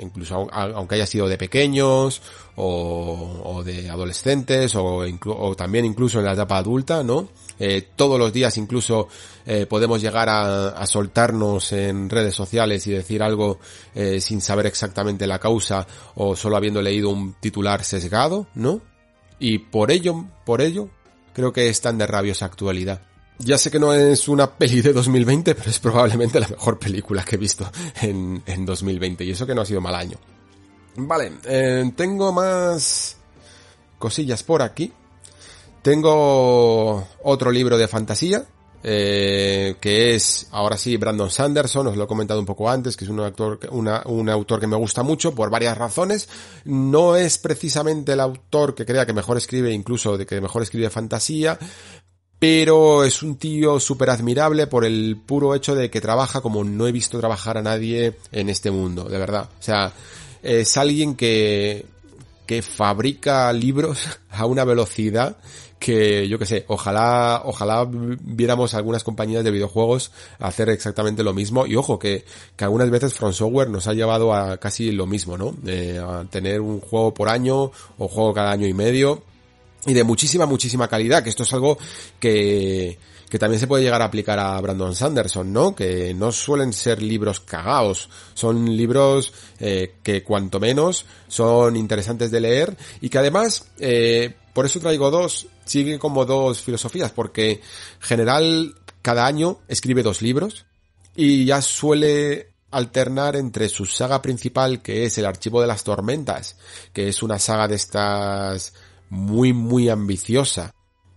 incluso 0.00 0.48
aunque 0.50 0.94
haya 0.94 1.06
sido 1.06 1.28
de 1.28 1.36
pequeños 1.36 2.22
o, 2.56 3.62
de 3.64 3.90
adolescentes 3.90 4.74
o, 4.74 5.54
también 5.56 5.84
incluso 5.84 6.18
en 6.18 6.26
la 6.26 6.32
etapa 6.32 6.58
adulta, 6.58 7.02
¿no? 7.02 7.28
Eh, 7.58 7.90
todos 7.94 8.18
los 8.18 8.32
días 8.32 8.56
incluso 8.56 9.08
eh, 9.46 9.66
podemos 9.66 10.00
llegar 10.00 10.28
a, 10.28 10.86
soltarnos 10.86 11.72
en 11.72 12.10
redes 12.10 12.34
sociales 12.34 12.86
y 12.86 12.92
decir 12.92 13.22
algo 13.22 13.58
eh, 13.94 14.20
sin 14.20 14.40
saber 14.40 14.66
exactamente 14.66 15.26
la 15.26 15.38
causa 15.38 15.86
o 16.14 16.34
solo 16.34 16.56
habiendo 16.56 16.82
leído 16.82 17.10
un 17.10 17.34
titular 17.34 17.84
sesgado, 17.84 18.46
¿no? 18.54 18.80
Y 19.38 19.58
por 19.58 19.90
ello, 19.90 20.24
por 20.44 20.60
ello, 20.60 20.88
creo 21.32 21.52
que 21.52 21.68
están 21.68 21.98
de 21.98 22.06
rabiosa 22.06 22.46
actualidad. 22.46 23.11
Ya 23.44 23.58
sé 23.58 23.70
que 23.70 23.80
no 23.80 23.92
es 23.92 24.28
una 24.28 24.50
peli 24.50 24.80
de 24.82 24.92
2020, 24.92 25.54
pero 25.54 25.70
es 25.70 25.78
probablemente 25.78 26.38
la 26.38 26.48
mejor 26.48 26.78
película 26.78 27.24
que 27.24 27.36
he 27.36 27.38
visto 27.38 27.70
en, 28.00 28.42
en 28.46 28.64
2020 28.64 29.24
y 29.24 29.30
eso 29.30 29.46
que 29.46 29.54
no 29.54 29.62
ha 29.62 29.66
sido 29.66 29.80
mal 29.80 29.94
año. 29.94 30.16
Vale, 30.96 31.32
eh, 31.44 31.90
tengo 31.96 32.32
más 32.32 33.16
cosillas 33.98 34.42
por 34.42 34.62
aquí. 34.62 34.92
Tengo 35.80 37.08
otro 37.24 37.50
libro 37.50 37.76
de 37.76 37.88
fantasía, 37.88 38.44
eh, 38.84 39.76
que 39.80 40.14
es, 40.14 40.48
ahora 40.50 40.76
sí, 40.76 40.96
Brandon 40.96 41.30
Sanderson, 41.30 41.86
os 41.86 41.96
lo 41.96 42.04
he 42.04 42.06
comentado 42.06 42.40
un 42.40 42.46
poco 42.46 42.68
antes, 42.68 42.96
que 42.96 43.04
es 43.04 43.10
un 43.10 43.20
autor, 43.20 43.60
una, 43.70 44.02
un 44.06 44.28
autor 44.28 44.60
que 44.60 44.66
me 44.66 44.76
gusta 44.76 45.02
mucho 45.02 45.34
por 45.34 45.50
varias 45.50 45.78
razones. 45.78 46.28
No 46.64 47.16
es 47.16 47.38
precisamente 47.38 48.12
el 48.12 48.20
autor 48.20 48.74
que 48.74 48.86
crea 48.86 49.06
que 49.06 49.12
mejor 49.12 49.36
escribe, 49.36 49.72
incluso 49.72 50.18
de 50.18 50.26
que 50.26 50.40
mejor 50.40 50.62
escribe 50.62 50.90
fantasía, 50.90 51.58
pero 52.42 53.04
es 53.04 53.22
un 53.22 53.36
tío 53.36 53.78
súper 53.78 54.10
admirable 54.10 54.66
por 54.66 54.84
el 54.84 55.16
puro 55.16 55.54
hecho 55.54 55.76
de 55.76 55.90
que 55.90 56.00
trabaja 56.00 56.40
como 56.40 56.64
no 56.64 56.88
he 56.88 56.90
visto 56.90 57.20
trabajar 57.20 57.56
a 57.56 57.62
nadie 57.62 58.16
en 58.32 58.48
este 58.48 58.72
mundo, 58.72 59.04
de 59.04 59.16
verdad. 59.16 59.48
O 59.60 59.62
sea, 59.62 59.92
es 60.42 60.76
alguien 60.76 61.14
que, 61.14 61.86
que 62.44 62.62
fabrica 62.62 63.52
libros 63.52 64.08
a 64.32 64.46
una 64.46 64.64
velocidad 64.64 65.36
que 65.78 66.26
yo 66.26 66.36
que 66.36 66.46
sé, 66.46 66.64
ojalá, 66.66 67.42
ojalá 67.44 67.86
viéramos 67.88 68.74
algunas 68.74 69.04
compañías 69.04 69.44
de 69.44 69.52
videojuegos 69.52 70.10
hacer 70.40 70.68
exactamente 70.68 71.22
lo 71.22 71.34
mismo. 71.34 71.64
Y 71.68 71.76
ojo, 71.76 71.96
que, 72.00 72.24
que 72.56 72.64
algunas 72.64 72.90
veces 72.90 73.14
From 73.14 73.32
Software 73.32 73.70
nos 73.70 73.86
ha 73.86 73.94
llevado 73.94 74.34
a 74.34 74.56
casi 74.56 74.90
lo 74.90 75.06
mismo, 75.06 75.38
¿no? 75.38 75.54
Eh, 75.64 76.02
a 76.04 76.24
tener 76.24 76.60
un 76.60 76.80
juego 76.80 77.14
por 77.14 77.28
año 77.28 77.70
o 77.98 78.08
juego 78.08 78.34
cada 78.34 78.50
año 78.50 78.66
y 78.66 78.74
medio 78.74 79.22
y 79.86 79.94
de 79.94 80.04
muchísima, 80.04 80.46
muchísima 80.46 80.88
calidad, 80.88 81.22
que 81.22 81.30
esto 81.30 81.42
es 81.42 81.52
algo 81.52 81.76
que, 82.20 82.98
que 83.28 83.38
también 83.38 83.58
se 83.58 83.66
puede 83.66 83.82
llegar 83.82 84.02
a 84.02 84.04
aplicar 84.04 84.38
a 84.38 84.60
Brandon 84.60 84.94
Sanderson, 84.94 85.52
¿no? 85.52 85.74
Que 85.74 86.14
no 86.14 86.30
suelen 86.30 86.72
ser 86.72 87.02
libros 87.02 87.40
cagados, 87.40 88.08
son 88.34 88.76
libros 88.76 89.32
eh, 89.58 89.94
que 90.02 90.22
cuanto 90.22 90.60
menos 90.60 91.06
son 91.28 91.76
interesantes 91.76 92.30
de 92.30 92.40
leer 92.40 92.76
y 93.00 93.08
que 93.08 93.18
además, 93.18 93.70
eh, 93.78 94.34
por 94.52 94.66
eso 94.66 94.80
traigo 94.80 95.10
dos, 95.10 95.46
sigue 95.64 95.98
como 95.98 96.24
dos 96.26 96.60
filosofías, 96.60 97.10
porque 97.10 97.60
general 98.00 98.74
cada 99.00 99.26
año 99.26 99.58
escribe 99.66 100.02
dos 100.02 100.22
libros 100.22 100.66
y 101.16 101.44
ya 101.44 101.60
suele 101.60 102.52
alternar 102.70 103.36
entre 103.36 103.68
su 103.68 103.84
saga 103.84 104.22
principal 104.22 104.80
que 104.80 105.04
es 105.04 105.18
el 105.18 105.26
Archivo 105.26 105.60
de 105.60 105.66
las 105.66 105.84
Tormentas, 105.84 106.56
que 106.92 107.08
es 107.08 107.22
una 107.22 107.38
saga 107.38 107.66
de 107.66 107.76
estas 107.76 108.74
muy 109.12 109.52
muy 109.52 109.88
ambiciosa 109.88 110.74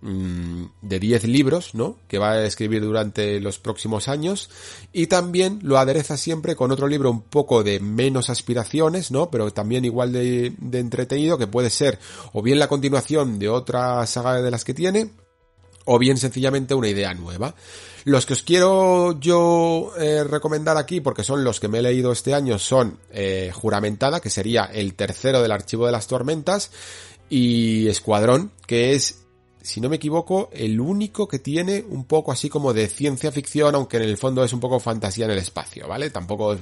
Mm, 0.08 0.66
de 0.84 1.00
10 1.00 1.24
libros, 1.24 1.74
¿no? 1.74 1.98
Que 2.08 2.20
va 2.20 2.34
a 2.34 2.46
escribir 2.46 2.84
durante 2.84 3.40
los 3.40 3.58
próximos 3.58 4.08
años 4.08 4.52
y 4.94 5.08
también 5.08 5.62
lo 5.64 5.80
adereza 5.80 6.16
siempre 6.16 6.56
con 6.56 6.72
otro 6.72 6.88
libro 6.88 7.10
un 7.10 7.22
poco 7.22 7.64
de 7.64 7.80
menos 7.80 8.30
aspiraciones, 8.30 9.10
¿no? 9.10 9.32
Pero 9.32 9.52
también 9.52 9.84
igual 9.84 10.12
de, 10.12 10.54
entretenido 10.74 11.40
que 11.40 11.48
puede 11.48 11.72
ser 11.72 11.98
o 12.34 12.44
bien 12.44 12.60
la 12.60 12.68
continuación 12.68 13.40
de 13.40 13.50
otra 13.50 14.06
saga 14.06 14.40
de 14.44 14.52
las 14.52 14.64
que 14.64 14.76
tiene 14.76 15.10
o 15.86 15.98
bien 15.98 16.18
sencillamente 16.18 16.76
una 16.76 16.90
idea 16.90 17.16
nueva. 17.16 17.56
Los 18.04 18.28
que 18.28 18.34
os 18.34 18.44
quiero 18.44 19.20
yo 19.20 19.92
eh, 19.98 20.24
recomendar 20.24 20.78
aquí, 20.78 21.02
porque 21.02 21.24
son 21.24 21.44
los 21.44 21.60
que 21.60 21.68
me 21.68 21.80
he 21.80 21.82
leído 21.82 22.12
este 22.12 22.36
año, 22.36 22.60
son 22.60 23.00
eh, 23.10 23.52
Juramentada, 23.52 24.20
que 24.20 24.30
sería 24.30 24.66
el 24.66 24.94
tercero 24.94 25.42
del 25.42 25.52
Archivo 25.52 25.88
de 25.88 25.92
las 25.92 26.06
Tormentas, 26.06 26.70
y 27.30 27.88
Escuadrón, 27.88 28.52
que 28.68 28.94
es 28.94 29.26
si 29.66 29.82
no 29.82 29.90
me 29.90 29.96
equivoco, 29.96 30.50
el 30.54 30.80
único 30.80 31.28
que 31.28 31.40
tiene 31.40 31.84
un 31.90 32.06
poco 32.06 32.32
así 32.32 32.50
como 32.50 32.72
de 32.72 32.88
ciencia 32.88 33.32
ficción, 33.32 33.74
aunque 33.74 33.98
en 33.98 34.04
el 34.04 34.18
fondo 34.18 34.44
es 34.44 34.54
un 34.54 34.60
poco 34.60 34.80
fantasía 34.80 35.26
en 35.26 35.32
el 35.32 35.40
espacio, 35.40 35.88
¿vale? 35.88 36.12
Tampoco 36.12 36.56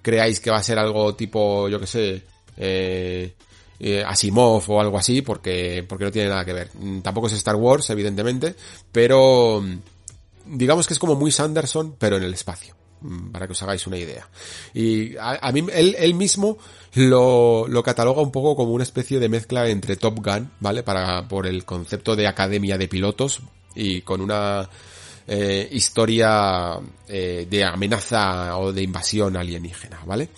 creáis 0.00 0.40
que 0.40 0.50
va 0.50 0.56
a 0.56 0.62
ser 0.62 0.78
algo 0.78 1.14
tipo, 1.14 1.68
yo 1.68 1.78
que 1.78 1.86
sé, 1.86 2.22
eh, 2.56 3.34
eh, 3.78 4.02
Asimov 4.04 4.62
o 4.70 4.80
algo 4.80 4.96
así, 4.96 5.20
porque, 5.20 5.84
porque 5.86 6.06
no 6.06 6.10
tiene 6.10 6.30
nada 6.30 6.44
que 6.44 6.54
ver. 6.54 6.70
Mm, 6.72 7.00
tampoco 7.00 7.26
es 7.26 7.34
Star 7.34 7.56
Wars, 7.56 7.90
evidentemente, 7.90 8.54
pero 8.90 9.60
mm, 9.60 10.56
digamos 10.56 10.86
que 10.86 10.94
es 10.94 10.98
como 10.98 11.16
muy 11.16 11.30
Sanderson, 11.30 11.96
pero 11.98 12.16
en 12.16 12.22
el 12.22 12.32
espacio. 12.32 12.77
Mm, 13.00 13.30
para 13.30 13.46
que 13.46 13.52
os 13.52 13.62
hagáis 13.62 13.86
una 13.86 13.96
idea. 13.96 14.28
Y 14.74 15.16
a, 15.18 15.52
mí, 15.52 15.64
él, 15.72 15.94
él 15.98 16.14
mismo 16.14 16.58
lo, 16.94 17.66
lo, 17.68 17.82
cataloga 17.82 18.22
un 18.22 18.32
poco 18.32 18.56
como 18.56 18.72
una 18.72 18.82
especie 18.82 19.20
de 19.20 19.28
mezcla 19.28 19.68
entre 19.68 19.96
Top 19.96 20.18
Gun, 20.24 20.50
¿vale? 20.60 20.82
Para, 20.82 21.28
por 21.28 21.46
el 21.46 21.64
concepto 21.64 22.16
de 22.16 22.26
academia 22.26 22.76
de 22.76 22.88
pilotos 22.88 23.40
y 23.74 24.00
con 24.00 24.20
una 24.20 24.68
eh, 25.28 25.68
historia 25.70 26.78
eh, 27.06 27.46
de 27.48 27.64
amenaza 27.64 28.58
o 28.58 28.72
de 28.72 28.82
invasión 28.82 29.36
alienígena, 29.36 30.00
¿vale? 30.04 30.30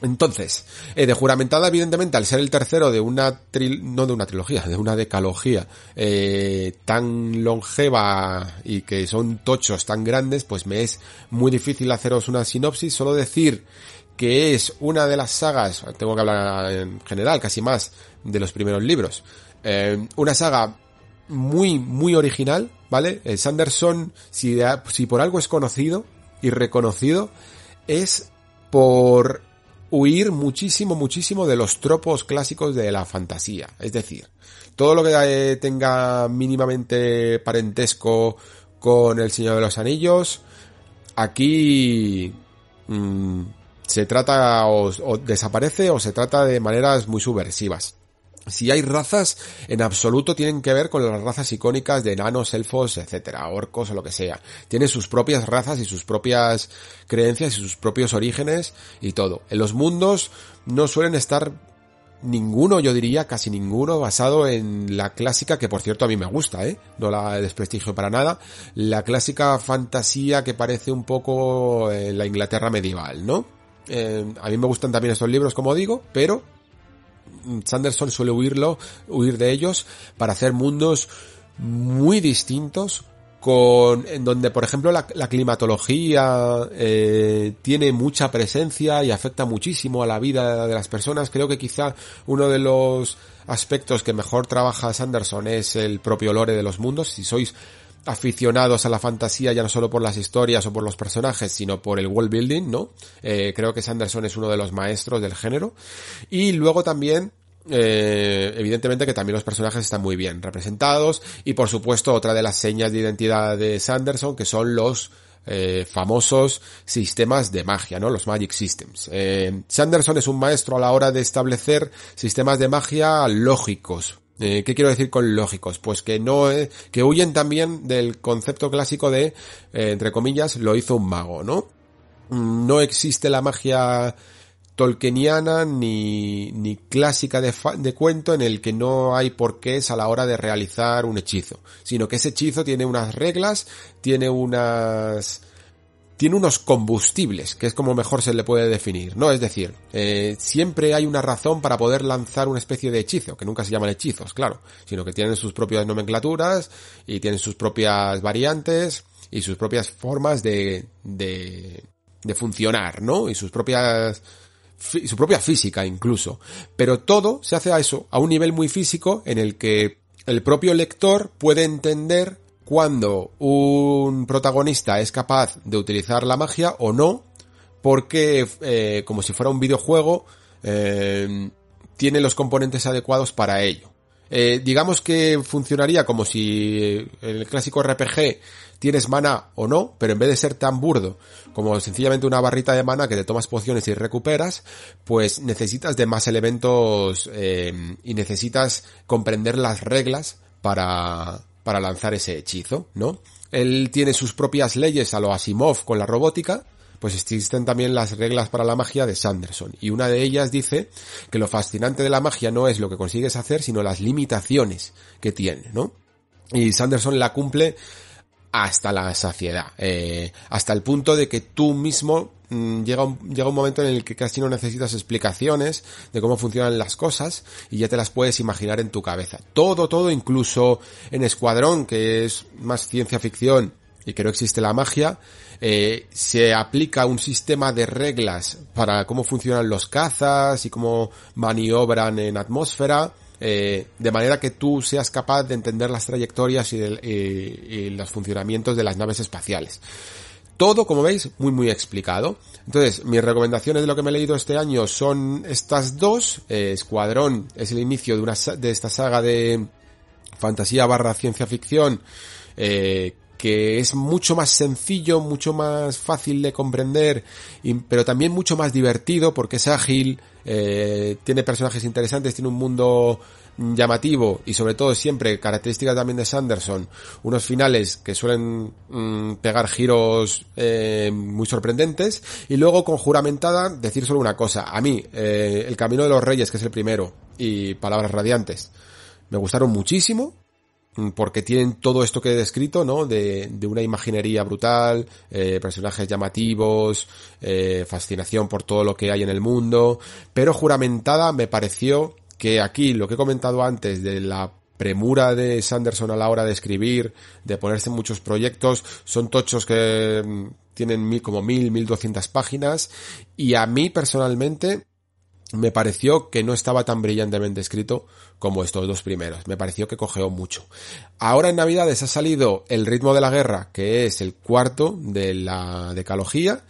Entonces, 0.00 0.64
eh, 0.94 1.06
de 1.06 1.12
juramentada, 1.12 1.68
evidentemente, 1.68 2.16
al 2.16 2.24
ser 2.24 2.38
el 2.38 2.50
tercero 2.50 2.92
de 2.92 3.00
una 3.00 3.40
no 3.82 4.06
de 4.06 4.12
una 4.12 4.26
trilogía, 4.26 4.62
de 4.62 4.76
una 4.76 4.94
decalogía 4.94 5.66
eh, 5.96 6.72
tan 6.84 7.42
longeva 7.42 8.58
y 8.62 8.82
que 8.82 9.06
son 9.08 9.38
tochos 9.38 9.84
tan 9.86 10.04
grandes, 10.04 10.44
pues 10.44 10.66
me 10.66 10.82
es 10.82 11.00
muy 11.30 11.50
difícil 11.50 11.90
haceros 11.90 12.28
una 12.28 12.44
sinopsis, 12.44 12.94
solo 12.94 13.14
decir 13.14 13.64
que 14.16 14.54
es 14.54 14.74
una 14.80 15.06
de 15.06 15.16
las 15.16 15.30
sagas, 15.30 15.84
tengo 15.96 16.14
que 16.14 16.20
hablar 16.20 16.70
en 16.72 17.00
general, 17.00 17.40
casi 17.40 17.60
más, 17.60 17.92
de 18.22 18.38
los 18.40 18.52
primeros 18.52 18.82
libros, 18.82 19.24
eh, 19.64 20.06
una 20.16 20.34
saga 20.34 20.76
muy, 21.28 21.78
muy 21.78 22.14
original, 22.14 22.70
¿vale? 22.88 23.20
El 23.24 23.38
Sanderson, 23.38 24.12
si 24.30 24.56
por 25.06 25.20
algo 25.20 25.38
es 25.38 25.48
conocido 25.48 26.04
y 26.40 26.50
reconocido, 26.50 27.30
es 27.86 28.30
por 28.70 29.42
huir 29.90 30.32
muchísimo, 30.32 30.94
muchísimo 30.94 31.46
de 31.46 31.56
los 31.56 31.78
tropos 31.78 32.24
clásicos 32.24 32.74
de 32.74 32.92
la 32.92 33.04
fantasía. 33.04 33.68
Es 33.78 33.92
decir, 33.92 34.28
todo 34.76 34.94
lo 34.94 35.02
que 35.02 35.12
eh, 35.14 35.56
tenga 35.56 36.28
mínimamente 36.28 37.38
parentesco 37.40 38.36
con 38.78 39.18
El 39.18 39.30
Señor 39.30 39.56
de 39.56 39.60
los 39.60 39.78
Anillos, 39.78 40.40
aquí 41.16 42.32
mmm, 42.86 43.42
se 43.86 44.06
trata 44.06 44.66
o, 44.66 44.90
o, 45.04 45.18
desaparece 45.18 45.90
o 45.90 45.98
se 45.98 46.12
trata 46.12 46.44
de 46.44 46.60
maneras 46.60 47.08
muy 47.08 47.20
subversivas. 47.20 47.97
Si 48.50 48.70
hay 48.70 48.82
razas, 48.82 49.36
en 49.68 49.82
absoluto 49.82 50.34
tienen 50.34 50.62
que 50.62 50.72
ver 50.72 50.90
con 50.90 51.04
las 51.04 51.20
razas 51.20 51.52
icónicas 51.52 52.04
de 52.04 52.12
enanos, 52.12 52.54
elfos, 52.54 52.98
etcétera, 52.98 53.48
orcos 53.48 53.90
o 53.90 53.94
lo 53.94 54.02
que 54.02 54.12
sea. 54.12 54.40
Tiene 54.68 54.88
sus 54.88 55.08
propias 55.08 55.46
razas 55.46 55.78
y 55.78 55.84
sus 55.84 56.04
propias 56.04 56.70
creencias 57.06 57.56
y 57.58 57.60
sus 57.60 57.76
propios 57.76 58.14
orígenes 58.14 58.74
y 59.00 59.12
todo. 59.12 59.42
En 59.50 59.58
los 59.58 59.74
mundos 59.74 60.30
no 60.66 60.88
suelen 60.88 61.14
estar 61.14 61.52
ninguno, 62.22 62.80
yo 62.80 62.92
diría 62.92 63.26
casi 63.26 63.50
ninguno, 63.50 64.00
basado 64.00 64.46
en 64.48 64.96
la 64.96 65.14
clásica, 65.14 65.58
que 65.58 65.68
por 65.68 65.80
cierto 65.80 66.04
a 66.04 66.08
mí 66.08 66.16
me 66.16 66.26
gusta, 66.26 66.66
¿eh? 66.66 66.78
No 66.98 67.10
la 67.10 67.40
desprestigio 67.40 67.94
para 67.94 68.10
nada, 68.10 68.38
la 68.74 69.02
clásica 69.02 69.58
fantasía 69.58 70.42
que 70.42 70.54
parece 70.54 70.90
un 70.90 71.04
poco 71.04 71.90
la 71.90 72.26
Inglaterra 72.26 72.70
medieval, 72.70 73.24
¿no? 73.24 73.44
Eh, 73.88 74.24
a 74.40 74.50
mí 74.50 74.58
me 74.58 74.66
gustan 74.66 74.92
también 74.92 75.12
estos 75.12 75.28
libros, 75.28 75.54
como 75.54 75.74
digo, 75.74 76.02
pero 76.12 76.42
Sanderson 77.64 78.10
suele 78.10 78.32
huirlo, 78.32 78.78
huir 79.08 79.38
de 79.38 79.50
ellos 79.50 79.86
para 80.16 80.32
hacer 80.32 80.52
mundos 80.52 81.08
muy 81.58 82.20
distintos 82.20 83.04
con 83.40 84.04
en 84.08 84.24
donde 84.24 84.50
por 84.50 84.64
ejemplo 84.64 84.90
la, 84.90 85.06
climatología 85.06 86.68
eh, 86.72 87.54
tiene 87.62 87.92
mucha 87.92 88.32
presencia 88.32 89.04
y 89.04 89.12
afecta 89.12 89.44
muchísimo 89.44 90.02
a 90.02 90.06
la 90.06 90.18
vida 90.18 90.66
de 90.66 90.74
las 90.74 90.88
personas 90.88 91.30
creo 91.30 91.46
que 91.46 91.56
quizá 91.56 91.94
uno 92.26 92.48
de 92.48 92.58
los 92.58 93.16
aspectos 93.46 94.02
que 94.02 94.12
mejor 94.12 94.48
trabaja 94.48 94.92
Sanderson 94.92 95.46
es 95.46 95.76
el 95.76 96.00
propio 96.00 96.32
lore 96.32 96.54
de 96.54 96.64
los 96.64 96.80
mundos 96.80 97.10
si 97.10 97.22
sois 97.22 97.54
aficionados 98.08 98.86
a 98.86 98.88
la 98.88 98.98
fantasía 98.98 99.52
ya 99.52 99.62
no 99.62 99.68
solo 99.68 99.90
por 99.90 100.02
las 100.02 100.16
historias 100.16 100.64
o 100.64 100.72
por 100.72 100.82
los 100.82 100.96
personajes, 100.96 101.52
sino 101.52 101.82
por 101.82 101.98
el 101.98 102.06
world 102.06 102.30
building, 102.30 102.70
¿no? 102.70 102.90
Eh, 103.22 103.52
creo 103.54 103.74
que 103.74 103.82
Sanderson 103.82 104.24
es 104.24 104.34
uno 104.36 104.48
de 104.48 104.56
los 104.56 104.72
maestros 104.72 105.20
del 105.20 105.34
género. 105.34 105.74
Y 106.30 106.52
luego 106.52 106.82
también 106.82 107.32
eh, 107.70 108.54
evidentemente 108.56 109.06
que 109.06 109.14
también 109.14 109.34
los 109.34 109.44
personajes 109.44 109.82
están 109.82 110.00
muy 110.00 110.16
bien 110.16 110.42
representados 110.42 111.22
y 111.44 111.54
por 111.54 111.68
supuesto 111.68 112.14
otra 112.14 112.34
de 112.34 112.42
las 112.42 112.56
señas 112.56 112.92
de 112.92 113.00
identidad 113.00 113.58
de 113.58 113.78
Sanderson 113.80 114.36
que 114.36 114.44
son 114.44 114.74
los 114.74 115.10
eh, 115.46 115.86
famosos 115.90 116.60
sistemas 116.84 117.52
de 117.52 117.64
magia, 117.64 117.98
¿no? 117.98 118.10
Los 118.10 118.26
Magic 118.26 118.52
Systems. 118.52 119.08
Eh, 119.12 119.62
Sanderson 119.66 120.18
es 120.18 120.28
un 120.28 120.38
maestro 120.38 120.76
a 120.76 120.80
la 120.80 120.92
hora 120.92 121.10
de 121.10 121.20
establecer 121.20 121.90
sistemas 122.14 122.58
de 122.58 122.68
magia 122.68 123.26
lógicos, 123.28 124.18
¿Qué 124.38 124.62
quiero 124.62 124.88
decir 124.88 125.10
con 125.10 125.34
lógicos? 125.34 125.80
Pues 125.80 126.00
que 126.00 126.20
no, 126.20 126.44
que 126.92 127.02
huyen 127.02 127.32
también 127.32 127.88
del 127.88 128.18
concepto 128.18 128.70
clásico 128.70 129.10
de, 129.10 129.34
entre 129.72 130.12
comillas, 130.12 130.54
lo 130.54 130.76
hizo 130.76 130.94
un 130.94 131.08
mago, 131.08 131.42
¿no? 131.42 131.66
No 132.30 132.80
existe 132.80 133.30
la 133.30 133.42
magia 133.42 134.14
tolkieniana 134.78 135.64
ni, 135.64 136.52
ni 136.52 136.76
clásica 136.76 137.40
de, 137.40 137.52
de 137.78 137.94
cuento 137.94 138.32
en 138.32 138.42
el 138.42 138.60
que 138.60 138.72
no 138.72 139.16
hay 139.16 139.30
porqués 139.30 139.90
a 139.90 139.96
la 139.96 140.06
hora 140.06 140.24
de 140.24 140.36
realizar 140.36 141.04
un 141.04 141.18
hechizo, 141.18 141.58
sino 141.82 142.06
que 142.06 142.14
ese 142.14 142.28
hechizo 142.28 142.62
tiene 142.62 142.86
unas 142.86 143.16
reglas, 143.16 143.66
tiene 144.00 144.30
unas, 144.30 145.40
tiene 146.16 146.36
unos 146.36 146.60
combustibles, 146.60 147.56
que 147.56 147.66
es 147.66 147.74
como 147.74 147.92
mejor 147.92 148.22
se 148.22 148.32
le 148.32 148.44
puede 148.44 148.68
definir, 148.68 149.16
¿no? 149.16 149.32
Es 149.32 149.40
decir, 149.40 149.74
eh, 149.92 150.36
siempre 150.38 150.94
hay 150.94 151.06
una 151.06 151.22
razón 151.22 151.60
para 151.60 151.76
poder 151.76 152.04
lanzar 152.04 152.46
una 152.46 152.60
especie 152.60 152.92
de 152.92 153.00
hechizo, 153.00 153.36
que 153.36 153.44
nunca 153.44 153.64
se 153.64 153.72
llaman 153.72 153.90
hechizos, 153.90 154.32
claro, 154.32 154.60
sino 154.84 155.04
que 155.04 155.12
tienen 155.12 155.34
sus 155.34 155.52
propias 155.52 155.84
nomenclaturas 155.88 156.70
y 157.04 157.18
tienen 157.18 157.40
sus 157.40 157.56
propias 157.56 158.22
variantes 158.22 159.02
y 159.32 159.42
sus 159.42 159.56
propias 159.56 159.90
formas 159.90 160.40
de, 160.44 160.86
de, 161.02 161.82
de 162.22 162.34
funcionar, 162.36 163.02
¿no? 163.02 163.28
Y 163.28 163.34
sus 163.34 163.50
propias 163.50 164.22
su 164.78 165.16
propia 165.16 165.40
física 165.40 165.84
incluso. 165.84 166.40
Pero 166.76 167.00
todo 167.00 167.40
se 167.42 167.56
hace 167.56 167.72
a 167.72 167.78
eso, 167.78 168.06
a 168.10 168.18
un 168.18 168.30
nivel 168.30 168.52
muy 168.52 168.68
físico 168.68 169.22
en 169.26 169.38
el 169.38 169.56
que 169.56 169.98
el 170.26 170.42
propio 170.42 170.74
lector 170.74 171.30
puede 171.38 171.64
entender 171.64 172.38
cuando 172.64 173.32
un 173.38 174.26
protagonista 174.26 175.00
es 175.00 175.10
capaz 175.10 175.58
de 175.64 175.78
utilizar 175.78 176.24
la 176.24 176.36
magia 176.36 176.74
o 176.78 176.92
no, 176.92 177.24
porque 177.80 178.46
eh, 178.60 179.04
como 179.06 179.22
si 179.22 179.32
fuera 179.32 179.48
un 179.50 179.58
videojuego, 179.58 180.26
eh, 180.62 181.50
tiene 181.96 182.20
los 182.20 182.34
componentes 182.34 182.84
adecuados 182.86 183.32
para 183.32 183.62
ello. 183.62 183.88
Eh, 184.30 184.60
digamos 184.62 185.00
que 185.00 185.40
funcionaría 185.42 186.04
como 186.04 186.26
si 186.26 187.08
el 187.22 187.46
clásico 187.46 187.82
RPG 187.82 188.38
tienes 188.78 189.08
mana 189.08 189.46
o 189.54 189.66
no, 189.66 189.94
pero 189.98 190.12
en 190.12 190.18
vez 190.18 190.28
de 190.28 190.36
ser 190.36 190.54
tan 190.54 190.80
burdo 190.80 191.18
como 191.52 191.80
sencillamente 191.80 192.26
una 192.26 192.40
barrita 192.40 192.72
de 192.72 192.84
mana 192.84 193.08
que 193.08 193.16
te 193.16 193.24
tomas 193.24 193.46
pociones 193.46 193.88
y 193.88 193.94
recuperas, 193.94 194.62
pues 195.04 195.40
necesitas 195.40 195.96
de 195.96 196.06
más 196.06 196.28
elementos 196.28 197.28
eh, 197.32 197.96
y 198.04 198.14
necesitas 198.14 198.84
comprender 199.06 199.58
las 199.58 199.82
reglas 199.82 200.38
para, 200.62 201.40
para 201.64 201.80
lanzar 201.80 202.14
ese 202.14 202.38
hechizo, 202.38 202.86
¿no? 202.94 203.20
Él 203.50 203.90
tiene 203.92 204.12
sus 204.12 204.34
propias 204.34 204.76
leyes 204.76 205.14
a 205.14 205.20
lo 205.20 205.32
Asimov 205.32 205.84
con 205.84 205.98
la 205.98 206.06
robótica, 206.06 206.64
pues 206.98 207.14
existen 207.14 207.64
también 207.64 207.94
las 207.94 208.16
reglas 208.18 208.48
para 208.48 208.64
la 208.64 208.76
magia 208.76 209.06
de 209.06 209.14
Sanderson. 209.14 209.74
Y 209.80 209.90
una 209.90 210.08
de 210.08 210.22
ellas 210.22 210.50
dice 210.50 210.90
que 211.30 211.38
lo 211.38 211.48
fascinante 211.48 212.02
de 212.02 212.10
la 212.10 212.20
magia 212.20 212.50
no 212.50 212.68
es 212.68 212.80
lo 212.80 212.88
que 212.88 212.96
consigues 212.96 213.36
hacer, 213.36 213.62
sino 213.62 213.82
las 213.82 214.00
limitaciones 214.00 214.92
que 215.20 215.32
tiene, 215.32 215.70
¿no? 215.72 215.92
Y 216.52 216.72
Sanderson 216.72 217.18
la 217.18 217.32
cumple 217.32 217.76
hasta 218.52 218.92
la 218.92 219.14
saciedad, 219.14 219.66
eh, 219.76 220.32
hasta 220.50 220.72
el 220.72 220.82
punto 220.82 221.16
de 221.16 221.28
que 221.28 221.40
tú 221.40 221.74
mismo 221.74 222.32
mm, 222.48 222.82
llega, 222.82 223.04
un, 223.04 223.18
llega 223.28 223.48
un 223.48 223.54
momento 223.54 223.82
en 223.82 223.88
el 223.88 224.04
que 224.04 224.16
casi 224.16 224.40
no 224.40 224.48
necesitas 224.48 224.94
explicaciones 224.94 225.84
de 226.12 226.20
cómo 226.20 226.36
funcionan 226.36 226.78
las 226.78 226.96
cosas 226.96 227.44
y 227.70 227.78
ya 227.78 227.88
te 227.88 227.96
las 227.96 228.10
puedes 228.10 228.40
imaginar 228.40 228.80
en 228.80 228.90
tu 228.90 229.02
cabeza. 229.02 229.38
Todo, 229.52 229.88
todo, 229.88 230.10
incluso 230.10 230.80
en 231.10 231.24
Escuadrón, 231.24 231.86
que 231.86 232.24
es 232.24 232.46
más 232.60 232.88
ciencia 232.88 233.18
ficción 233.18 233.74
y 234.06 234.14
que 234.14 234.24
no 234.24 234.30
existe 234.30 234.60
la 234.60 234.72
magia, 234.72 235.18
eh, 235.60 236.06
se 236.10 236.54
aplica 236.54 237.04
un 237.04 237.18
sistema 237.18 237.72
de 237.72 237.84
reglas 237.84 238.58
para 238.74 239.04
cómo 239.06 239.24
funcionan 239.24 239.68
los 239.68 239.86
cazas 239.86 240.64
y 240.64 240.70
cómo 240.70 241.10
maniobran 241.34 242.18
en 242.18 242.36
atmósfera, 242.36 243.12
eh, 243.40 243.86
de 243.98 244.10
manera 244.10 244.40
que 244.40 244.50
tú 244.50 244.82
seas 244.82 245.10
capaz 245.10 245.44
de 245.44 245.54
entender 245.54 245.90
las 245.90 246.06
trayectorias 246.06 246.72
y, 246.72 246.76
y, 246.76 247.90
los 247.90 248.10
funcionamientos 248.10 248.76
de 248.76 248.84
las 248.84 248.96
naves 248.96 249.20
espaciales. 249.20 249.80
Todo, 250.56 250.86
como 250.86 251.02
veis, 251.02 251.30
muy 251.38 251.52
muy 251.52 251.70
explicado. 251.70 252.36
Entonces, 252.66 253.04
mis 253.04 253.22
recomendaciones 253.22 253.82
de 253.82 253.86
lo 253.86 253.94
que 253.94 254.02
me 254.02 254.10
he 254.10 254.12
leído 254.12 254.34
este 254.34 254.56
año 254.56 254.88
son 254.88 255.44
estas 255.48 255.96
dos. 255.96 256.42
Eh, 256.48 256.72
Escuadrón 256.72 257.46
es 257.54 257.70
el 257.70 257.78
inicio 257.78 258.16
de, 258.16 258.22
una, 258.22 258.34
de 258.56 258.70
esta 258.70 258.88
saga 258.88 259.22
de 259.22 259.66
fantasía 260.36 260.86
barra 260.86 261.14
ciencia 261.14 261.46
ficción 261.46 262.00
eh, 262.56 263.14
que 263.38 263.78
es 263.78 263.94
mucho 263.94 264.36
más 264.36 264.50
sencillo, 264.50 265.20
mucho 265.20 265.54
más 265.54 265.96
fácil 265.96 266.42
de 266.42 266.52
comprender, 266.52 267.24
y, 267.62 267.72
pero 267.74 268.04
también 268.04 268.32
mucho 268.32 268.56
más 268.56 268.72
divertido 268.72 269.32
porque 269.32 269.56
es 269.56 269.68
ágil, 269.68 270.20
eh, 270.44 271.16
tiene 271.24 271.44
personajes 271.44 271.84
interesantes, 271.84 272.34
tiene 272.34 272.48
un 272.48 272.54
mundo 272.54 273.20
llamativo 273.58 274.40
y 274.44 274.54
sobre 274.54 274.74
todo 274.74 274.94
siempre 274.94 275.40
características 275.40 275.94
también 275.94 276.16
de 276.16 276.24
Sanderson, 276.24 276.88
unos 277.22 277.44
finales 277.44 277.96
que 277.96 278.14
suelen 278.14 278.72
mmm, 278.88 279.34
pegar 279.40 279.66
giros 279.68 280.46
eh, 280.56 281.10
muy 281.12 281.46
sorprendentes 281.46 282.22
y 282.48 282.56
luego 282.56 282.84
con 282.84 282.96
juramentada 282.98 283.68
decir 283.68 284.06
solo 284.06 284.20
una 284.20 284.36
cosa, 284.36 284.64
a 284.64 284.80
mí 284.80 285.04
eh, 285.12 285.64
El 285.66 285.76
Camino 285.76 286.04
de 286.04 286.08
los 286.08 286.22
Reyes 286.22 286.50
que 286.50 286.56
es 286.56 286.62
el 286.62 286.70
primero 286.70 287.12
y 287.36 287.74
Palabras 287.74 288.12
Radiantes 288.12 288.70
me 289.30 289.38
gustaron 289.38 289.70
muchísimo, 289.70 290.34
mm, 290.34 290.37
porque 291.14 291.42
tienen 291.42 291.74
todo 291.74 292.02
esto 292.02 292.20
que 292.20 292.32
he 292.32 292.36
descrito, 292.36 292.84
¿no? 292.84 293.06
De, 293.06 293.48
de 293.50 293.66
una 293.66 293.82
imaginería 293.82 294.42
brutal, 294.42 295.06
eh, 295.30 295.60
personajes 295.60 296.08
llamativos, 296.08 297.08
eh, 297.40 297.84
fascinación 297.88 298.48
por 298.48 298.62
todo 298.62 298.84
lo 298.84 298.96
que 298.96 299.12
hay 299.12 299.22
en 299.22 299.28
el 299.28 299.40
mundo, 299.40 300.00
pero 300.32 300.52
juramentada 300.52 301.32
me 301.32 301.46
pareció 301.46 302.14
que 302.36 302.60
aquí 302.60 302.94
lo 302.94 303.06
que 303.06 303.14
he 303.14 303.16
comentado 303.16 303.62
antes 303.62 304.02
de 304.02 304.20
la 304.20 304.52
premura 304.76 305.34
de 305.34 305.60
Sanderson 305.60 306.10
a 306.10 306.16
la 306.16 306.28
hora 306.28 306.44
de 306.44 306.52
escribir, 306.52 307.12
de 307.44 307.58
ponerse 307.58 307.90
en 307.90 307.96
muchos 307.96 308.20
proyectos, 308.20 308.84
son 309.04 309.28
tochos 309.28 309.66
que 309.66 310.22
mm, 310.24 310.46
tienen 310.74 311.06
mil, 311.08 311.20
como 311.22 311.42
mil, 311.42 311.70
mil 311.70 311.86
doscientas 311.86 312.28
páginas, 312.28 312.90
y 313.36 313.54
a 313.54 313.66
mí 313.66 313.90
personalmente 313.90 314.86
me 315.52 315.70
pareció 315.70 316.30
que 316.30 316.42
no 316.42 316.52
estaba 316.52 316.84
tan 316.84 317.02
brillantemente 317.02 317.60
escrito 317.60 318.06
como 318.38 318.62
estos 318.62 318.86
dos 318.86 319.02
primeros. 319.02 319.46
Me 319.46 319.56
pareció 319.56 319.88
que 319.88 319.96
cogeó 319.96 320.30
mucho. 320.30 320.66
Ahora 321.18 321.48
en 321.48 321.56
Navidades 321.56 322.02
ha 322.02 322.06
salido 322.06 322.64
El 322.68 322.86
ritmo 322.86 323.14
de 323.14 323.20
la 323.20 323.30
guerra, 323.30 323.70
que 323.72 324.06
es 324.06 324.20
el 324.20 324.34
cuarto 324.34 324.96
de 324.98 325.34
la 325.34 325.94
decalogía, 325.94 326.64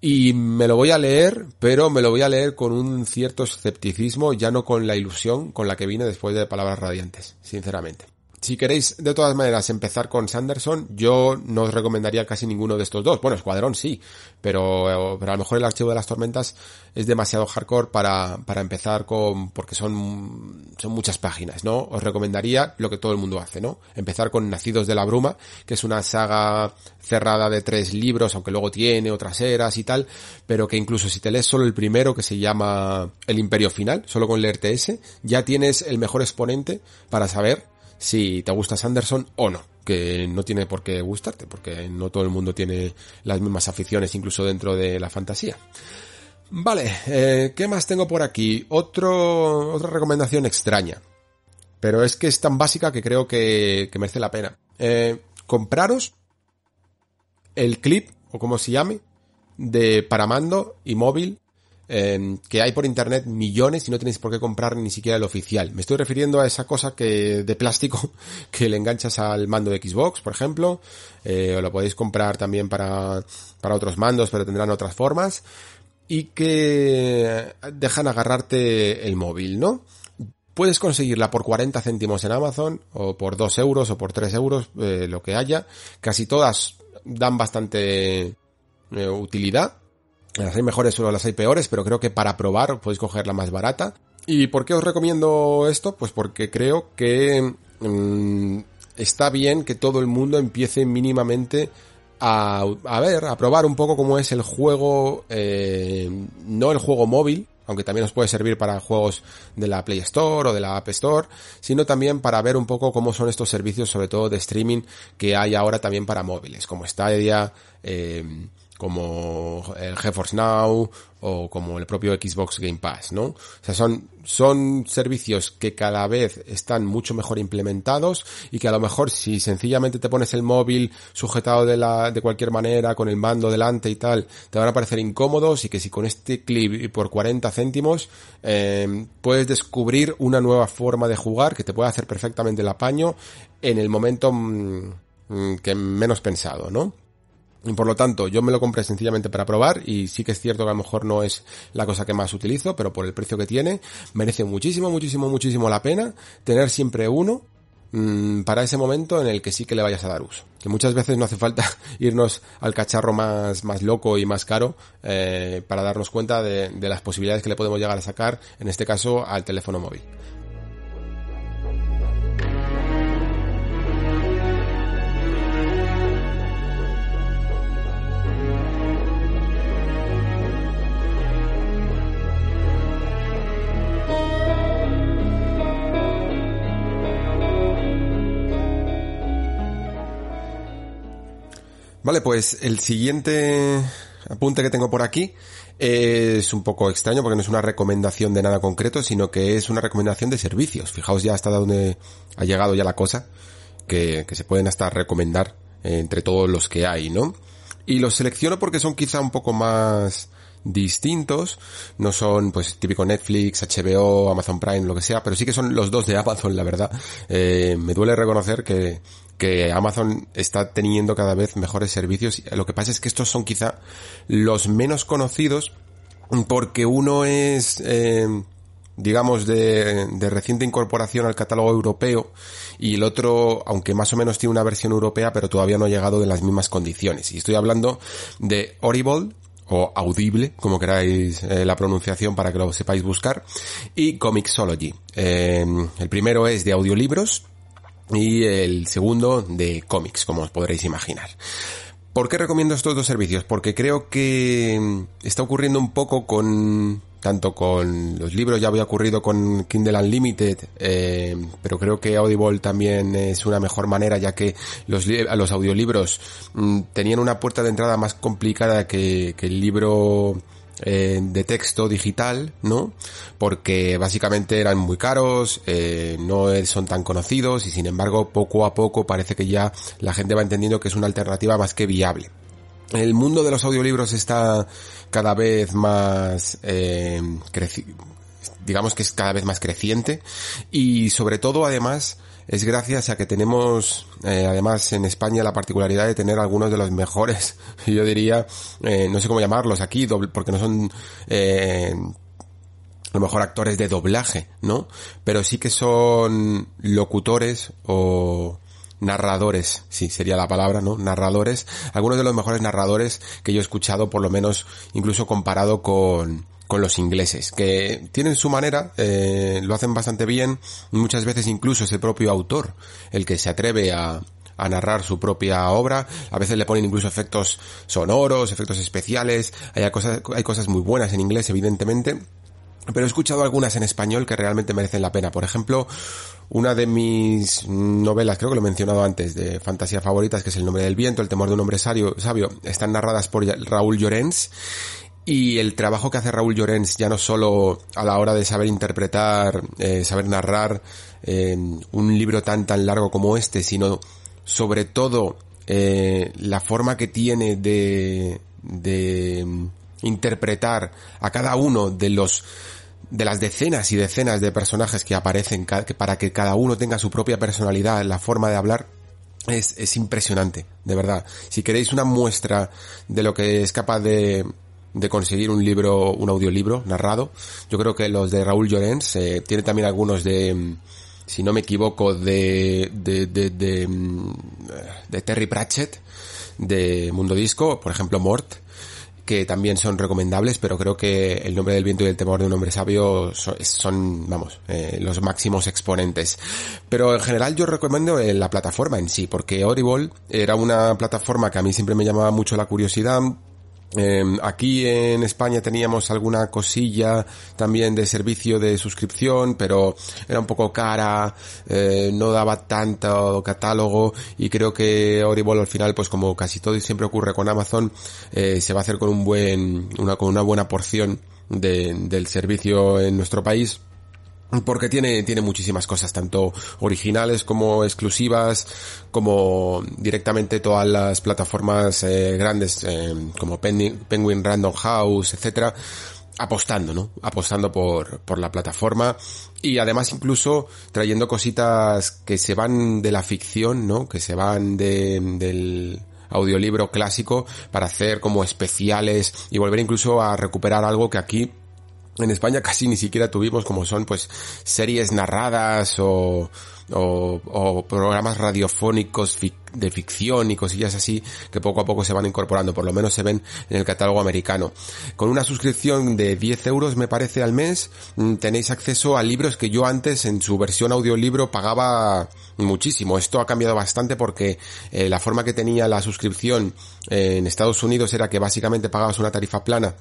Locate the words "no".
4.50-4.64, 11.46-11.62, 21.64-21.88, 23.60-23.80, 39.50-39.62, 40.28-40.42, 41.88-42.10, 63.90-63.98, 79.58-79.82, 106.46-106.72, 123.12-123.24, 146.70-147.05, 151.04-151.22, 161.18-161.24, 197.34-197.42, 207.10-207.34, 211.98-212.12, 235.78-235.84, 272.62-272.92, 276.20-276.46, 299.10-299.20, 300.52-300.58, 304.62-304.86, 310.80-310.96, 347.08-347.18, 381.42-381.52, 412.12-412.32, 436.94-437.10, 443.86-444.08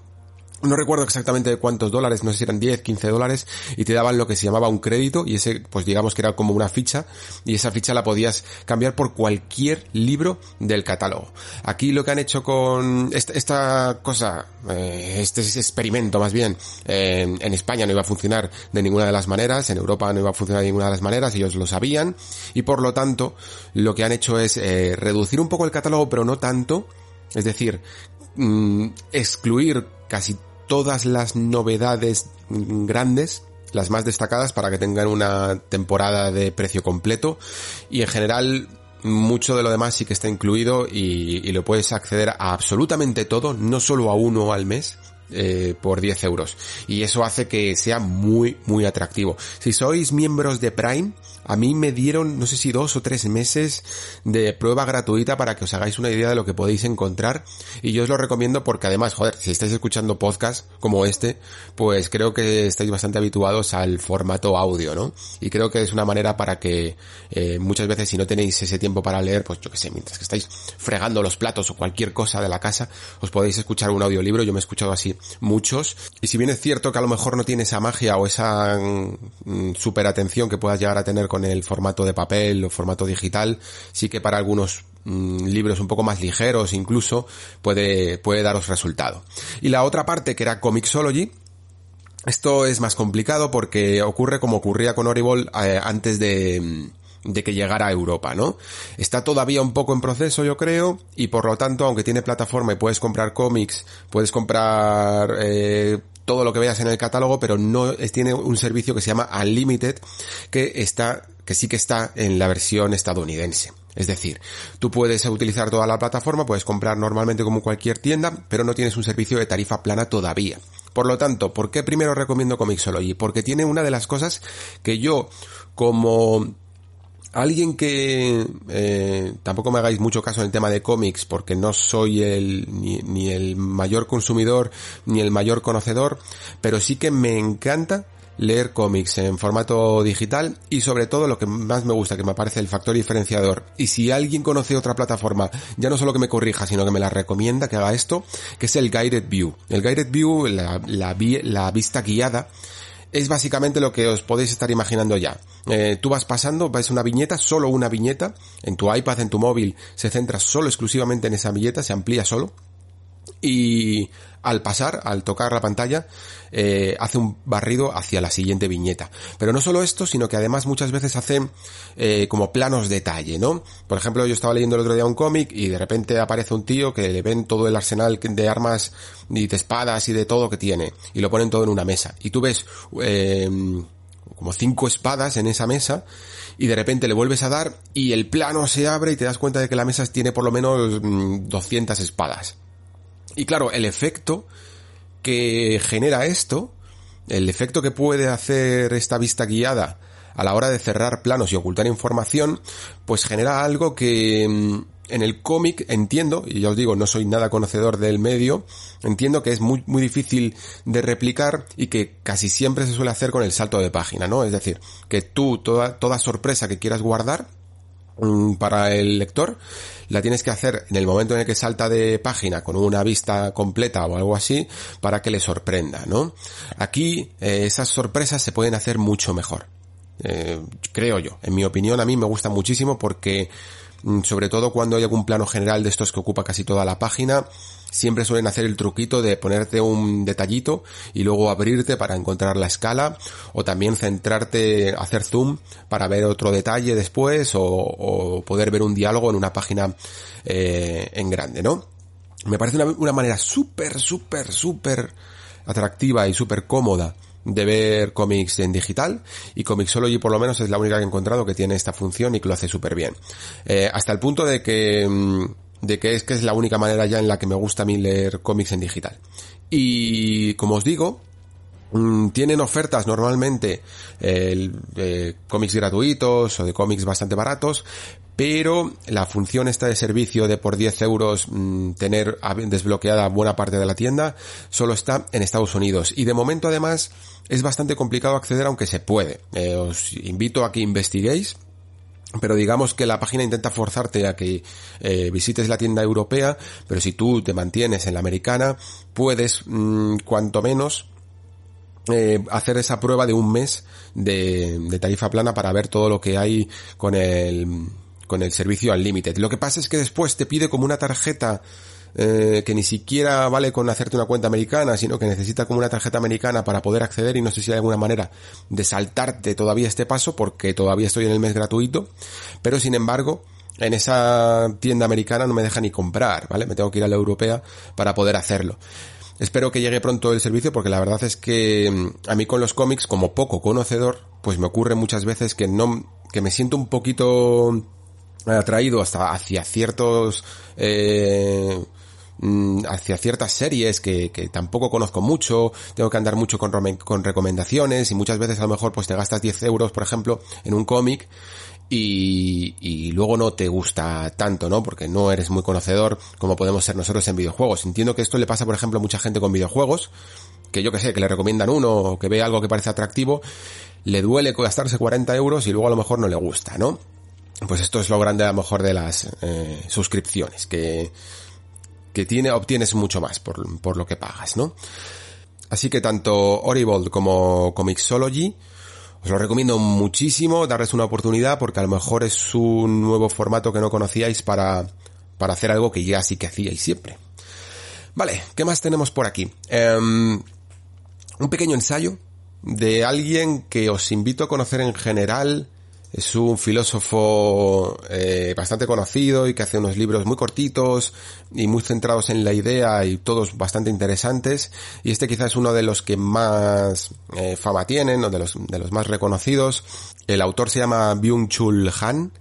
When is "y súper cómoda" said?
256.27-257.15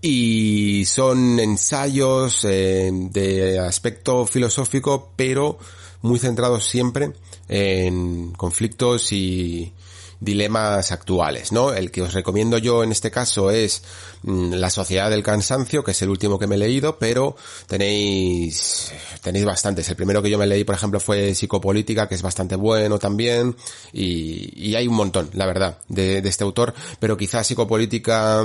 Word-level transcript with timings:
y 0.00 0.84
son 0.84 1.40
ensayos 1.40 2.44
eh, 2.44 2.90
de 2.92 3.58
aspecto 3.58 4.24
filosófico 4.24 5.10
pero 5.16 5.58
muy 6.02 6.20
centrados 6.20 6.64
siempre 6.64 7.12
en 7.48 8.30
conflictos 8.34 9.10
y, 9.10 9.72
dilemas 10.20 10.92
actuales, 10.92 11.52
¿no? 11.52 11.72
El 11.72 11.90
que 11.90 12.02
os 12.02 12.14
recomiendo 12.14 12.58
yo 12.58 12.82
en 12.82 12.92
este 12.92 13.10
caso 13.10 13.50
es 13.50 13.82
mm, 14.22 14.54
La 14.54 14.70
Sociedad 14.70 15.10
del 15.10 15.22
Cansancio, 15.22 15.84
que 15.84 15.90
es 15.90 16.02
el 16.02 16.08
último 16.08 16.38
que 16.38 16.46
me 16.46 16.54
he 16.56 16.58
leído, 16.58 16.98
pero 16.98 17.36
tenéis, 17.66 18.92
tenéis 19.22 19.44
bastantes. 19.44 19.88
El 19.88 19.96
primero 19.96 20.22
que 20.22 20.30
yo 20.30 20.38
me 20.38 20.46
leí, 20.46 20.64
por 20.64 20.74
ejemplo, 20.74 21.00
fue 21.00 21.34
Psicopolítica, 21.34 22.08
que 22.08 22.14
es 22.14 22.22
bastante 22.22 22.56
bueno 22.56 22.98
también, 22.98 23.56
y, 23.92 24.74
hay 24.74 24.86
un 24.88 24.94
montón, 24.94 25.30
la 25.32 25.46
verdad, 25.46 25.78
de, 25.88 26.18
este 26.18 26.44
autor, 26.44 26.74
pero 26.98 27.16
quizás 27.16 27.46
Psicopolítica 27.46 28.42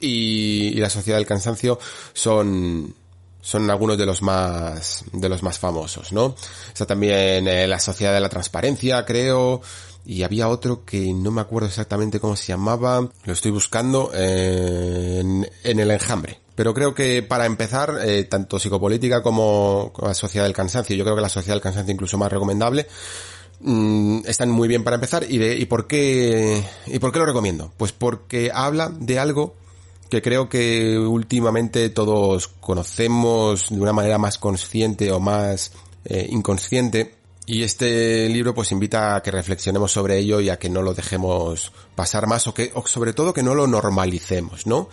y, 0.00 0.74
La 0.74 0.90
Sociedad 0.90 1.18
del 1.18 1.26
Cansancio 1.26 1.78
son, 2.12 2.94
son 3.40 3.70
algunos 3.70 3.98
de 3.98 4.06
los 4.06 4.22
más 4.22 5.04
de 5.12 5.28
los 5.28 5.42
más 5.42 5.58
famosos, 5.58 6.12
¿no? 6.12 6.34
Está 6.68 6.86
también 6.86 7.48
eh, 7.48 7.66
la 7.66 7.78
Sociedad 7.78 8.14
de 8.14 8.20
la 8.20 8.28
Transparencia, 8.28 9.04
creo, 9.04 9.60
y 10.08 10.22
había 10.22 10.48
otro 10.48 10.86
que 10.86 11.12
no 11.12 11.30
me 11.30 11.42
acuerdo 11.42 11.68
exactamente 11.68 12.18
cómo 12.18 12.34
se 12.34 12.46
llamaba, 12.46 13.06
lo 13.24 13.32
estoy 13.32 13.50
buscando 13.50 14.10
eh, 14.14 15.20
en, 15.20 15.78
el 15.78 15.90
enjambre. 15.90 16.40
Pero 16.54 16.72
creo 16.72 16.94
que 16.94 17.22
para 17.22 17.44
empezar, 17.44 17.98
eh, 18.02 18.24
tanto 18.24 18.58
psicopolítica 18.58 19.22
como, 19.22 19.92
la 20.00 20.14
sociedad 20.14 20.46
del 20.46 20.54
cansancio, 20.54 20.96
yo 20.96 21.04
creo 21.04 21.14
que 21.14 21.20
la 21.20 21.28
sociedad 21.28 21.56
del 21.56 21.62
cansancio 21.62 21.92
incluso 21.92 22.16
más 22.16 22.32
recomendable, 22.32 22.86
mm, 23.60 24.20
están 24.24 24.48
muy 24.48 24.66
bien 24.66 24.82
para 24.82 24.94
empezar. 24.94 25.26
¿Y, 25.28 25.36
de, 25.36 25.54
y, 25.58 25.66
por 25.66 25.86
qué, 25.86 26.64
¿Y 26.86 26.98
por 27.00 27.12
qué 27.12 27.18
lo 27.18 27.26
recomiendo? 27.26 27.70
Pues 27.76 27.92
porque 27.92 28.50
habla 28.52 28.88
de 28.88 29.18
algo 29.18 29.56
que 30.08 30.22
creo 30.22 30.48
que 30.48 30.98
últimamente 30.98 31.90
todos 31.90 32.48
conocemos 32.48 33.68
de 33.68 33.78
una 33.78 33.92
manera 33.92 34.16
más 34.16 34.38
consciente 34.38 35.12
o 35.12 35.20
más 35.20 35.72
eh, 36.06 36.26
inconsciente, 36.30 37.17
y 37.48 37.62
este 37.62 38.28
libro 38.28 38.54
pues 38.54 38.72
invita 38.72 39.16
a 39.16 39.22
que 39.22 39.30
reflexionemos 39.30 39.90
sobre 39.90 40.18
ello 40.18 40.38
y 40.40 40.50
a 40.50 40.58
que 40.58 40.68
no 40.68 40.82
lo 40.82 40.92
dejemos 40.92 41.72
pasar 41.94 42.26
más 42.26 42.46
o 42.46 42.52
que, 42.52 42.70
o 42.74 42.86
sobre 42.86 43.14
todo 43.14 43.32
que 43.32 43.42
no 43.42 43.54
lo 43.54 43.66
normalicemos, 43.66 44.66
¿no? 44.66 44.90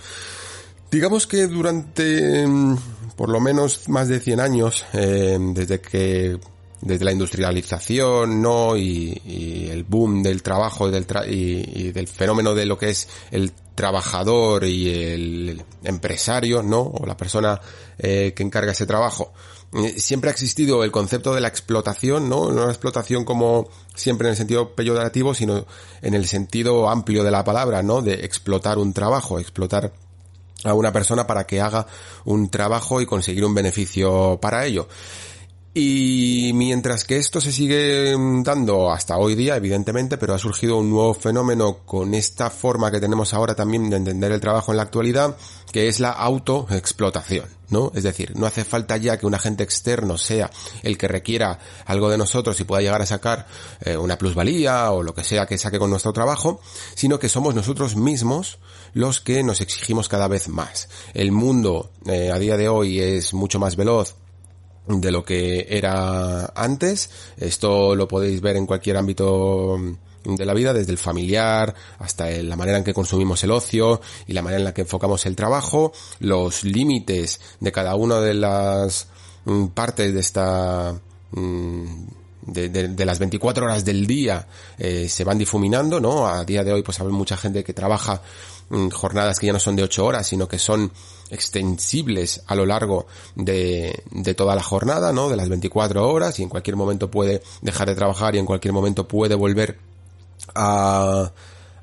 Digamos 0.90 1.28
que 1.28 1.48
durante 1.48 2.48
mm, 2.48 2.78
por 3.18 3.30
lo 3.30 3.42
menos 3.42 3.90
más 3.90 4.08
de 4.08 4.22
100 4.22 4.40
años, 4.40 4.86
eh, 4.94 5.38
desde 5.40 5.82
que 5.82 6.40
desde 6.80 7.04
la 7.04 7.12
industrialización, 7.12 8.42
¿no? 8.42 8.78
Y, 8.78 9.70
el 9.70 9.84
boom 9.84 10.24
del 10.24 10.42
trabajo 10.42 10.88
y 10.88 10.92
del, 10.92 11.06
y, 11.28 11.92
del 11.92 12.08
fenómeno 12.08 12.56
de 12.56 12.66
lo 12.66 12.78
que 12.78 12.90
es 12.90 13.10
el 13.32 13.52
trabajador 13.74 14.64
y 14.64 14.90
el 14.90 15.64
empresario, 15.84 16.64
¿no? 16.64 16.82
O 16.82 17.06
la 17.06 17.18
persona 17.18 17.60
eh, 17.98 18.34
que 18.34 18.44
encarga 18.44 18.72
ese 18.72 18.86
trabajo, 18.86 19.34
siempre 19.98 20.30
ha 20.30 20.34
existido 20.34 20.84
el 20.84 20.92
concepto 20.92 21.34
de 21.34 21.42
la 21.42 21.48
explotación, 21.48 22.30
¿no? 22.30 22.52
No 22.52 22.70
explotación 22.70 23.26
como 23.26 23.68
siempre 23.94 24.28
en 24.28 24.32
el 24.32 24.38
sentido 24.38 24.74
peyorativo, 24.74 25.34
sino 25.34 25.66
en 26.02 26.14
el 26.14 26.28
sentido 26.28 26.90
amplio 26.90 27.24
de 27.24 27.32
la 27.32 27.44
palabra, 27.44 27.84
¿no? 27.84 28.02
De 28.02 28.26
explotar 28.26 28.78
un 28.78 28.94
trabajo, 28.94 29.40
explotar 29.40 29.94
a 30.64 30.74
una 30.74 30.92
persona 30.92 31.28
para 31.28 31.46
que 31.46 31.62
haga 31.62 31.86
un 32.26 32.50
trabajo 32.50 33.02
y 33.02 33.06
conseguir 33.06 33.46
un 33.46 33.54
beneficio 33.54 34.40
para 34.42 34.66
ello. 34.66 34.88
Y 35.78 36.54
mientras 36.54 37.04
que 37.04 37.18
esto 37.18 37.42
se 37.42 37.52
sigue 37.52 38.16
dando 38.44 38.94
hasta 38.94 39.18
hoy 39.18 39.36
día, 39.36 39.58
evidentemente, 39.58 40.18
pero 40.18 40.34
ha 40.34 40.38
surgido 40.40 40.78
un 40.78 40.90
nuevo 40.90 41.14
fenómeno 41.14 41.80
con 41.86 42.14
esta 42.14 42.50
forma 42.50 42.90
que 42.92 43.02
tenemos 43.02 43.34
ahora 43.34 43.56
también 43.56 43.90
de 43.90 43.98
entender 43.98 44.32
el 44.32 44.40
trabajo 44.40 44.72
en 44.72 44.78
la 44.78 44.84
actualidad, 44.84 45.36
que 45.74 45.90
es 45.90 46.00
la 46.00 46.12
autoexplotación, 46.12 47.50
¿no? 47.72 47.92
Es 47.94 48.04
decir, 48.04 48.32
no 48.38 48.46
hace 48.46 48.64
falta 48.64 48.96
ya 48.96 49.18
que 49.18 49.26
un 49.26 49.36
agente 49.36 49.64
externo 49.64 50.18
sea 50.18 50.50
el 50.82 50.98
que 50.98 51.10
requiera 51.10 51.60
algo 51.86 52.10
de 52.10 52.18
nosotros 52.18 52.58
y 52.62 52.64
pueda 52.64 52.82
llegar 52.82 53.02
a 53.02 53.06
sacar 53.06 53.46
eh, 53.82 53.98
una 53.98 54.18
plusvalía 54.18 54.92
o 54.92 55.04
lo 55.04 55.14
que 55.14 55.26
sea 55.26 55.46
que 55.46 55.58
saque 55.58 55.78
con 55.78 55.90
nuestro 55.90 56.14
trabajo, 56.14 56.62
sino 56.94 57.20
que 57.20 57.28
somos 57.28 57.54
nosotros 57.54 57.98
mismos 57.98 58.60
los 58.94 59.20
que 59.20 59.44
nos 59.44 59.60
exigimos 59.60 60.08
cada 60.08 60.30
vez 60.30 60.48
más. 60.48 60.88
El 61.14 61.34
mundo 61.34 61.90
eh, 62.06 62.32
a 62.32 62.40
día 62.40 62.56
de 62.56 62.70
hoy 62.70 63.02
es 63.02 63.34
mucho 63.34 63.60
más 63.60 63.76
veloz, 63.76 64.16
de 64.88 65.12
lo 65.12 65.24
que 65.24 65.68
era 65.70 66.46
antes. 66.56 67.10
Esto 67.38 67.96
lo 67.96 68.08
podéis 68.08 68.42
ver 68.42 68.56
en 68.58 68.66
cualquier 68.66 68.98
ámbito 68.98 69.78
de 70.26 70.46
la 70.46 70.54
vida, 70.54 70.74
desde 70.74 70.92
el 70.92 70.98
familiar 70.98 71.74
hasta 72.00 72.30
la 72.30 72.56
manera 72.56 72.80
en 72.80 72.84
que 72.84 72.94
consumimos 72.94 73.44
el 73.44 73.52
ocio 73.52 74.02
y 74.26 74.34
la 74.34 74.42
manera 74.42 74.60
en 74.60 74.66
la 74.66 74.74
que 74.74 74.82
enfocamos 74.82 75.26
el 75.26 75.36
trabajo, 75.36 75.94
los 76.20 76.64
límites 76.64 77.40
de 77.60 77.72
cada 77.72 77.96
una 77.96 78.20
de 78.20 78.34
las 78.34 79.08
mm, 79.46 79.68
partes 79.68 80.14
de 80.14 80.20
esta 80.20 81.00
mm, 81.32 82.06
de, 82.48 83.06
las 83.06 83.20
24 83.20 83.66
horas 83.66 83.86
del 83.86 84.06
día 84.06 84.48
eh, 84.78 85.08
se 85.10 85.24
van 85.24 85.38
difuminando, 85.38 86.00
¿no? 86.00 86.28
A 86.28 86.44
día 86.46 86.64
de 86.64 86.74
hoy 86.74 86.84
pues 86.84 87.00
hay 87.00 87.08
mucha 87.08 87.38
gente 87.38 87.64
que 87.64 87.74
trabaja 87.74 88.16
mm, 88.16 88.55
jornadas 88.92 89.40
que 89.40 89.48
ya 89.48 89.54
no 89.54 89.60
son 89.60 89.76
de 89.76 89.84
8 89.84 90.06
horas, 90.06 90.28
sino 90.28 90.48
que 90.48 90.60
son 90.60 90.92
extensibles 91.30 92.42
a 92.48 92.56
lo 92.56 92.66
largo 92.66 93.08
de, 93.36 94.04
de 94.12 94.34
toda 94.34 94.56
la 94.56 94.64
jornada, 94.64 95.12
¿no? 95.12 95.30
De 95.30 95.36
las 95.36 95.50
24 95.50 96.08
horas 96.08 96.40
y 96.40 96.44
en 96.44 96.50
cualquier 96.50 96.76
momento 96.76 97.10
puede 97.10 97.42
dejar 97.62 97.88
de 97.88 97.96
trabajar 97.96 98.36
y 98.36 98.40
en 98.40 98.46
cualquier 98.46 98.74
momento 98.74 99.08
puede 99.08 99.36
volver 99.36 99.78
a, 100.54 101.32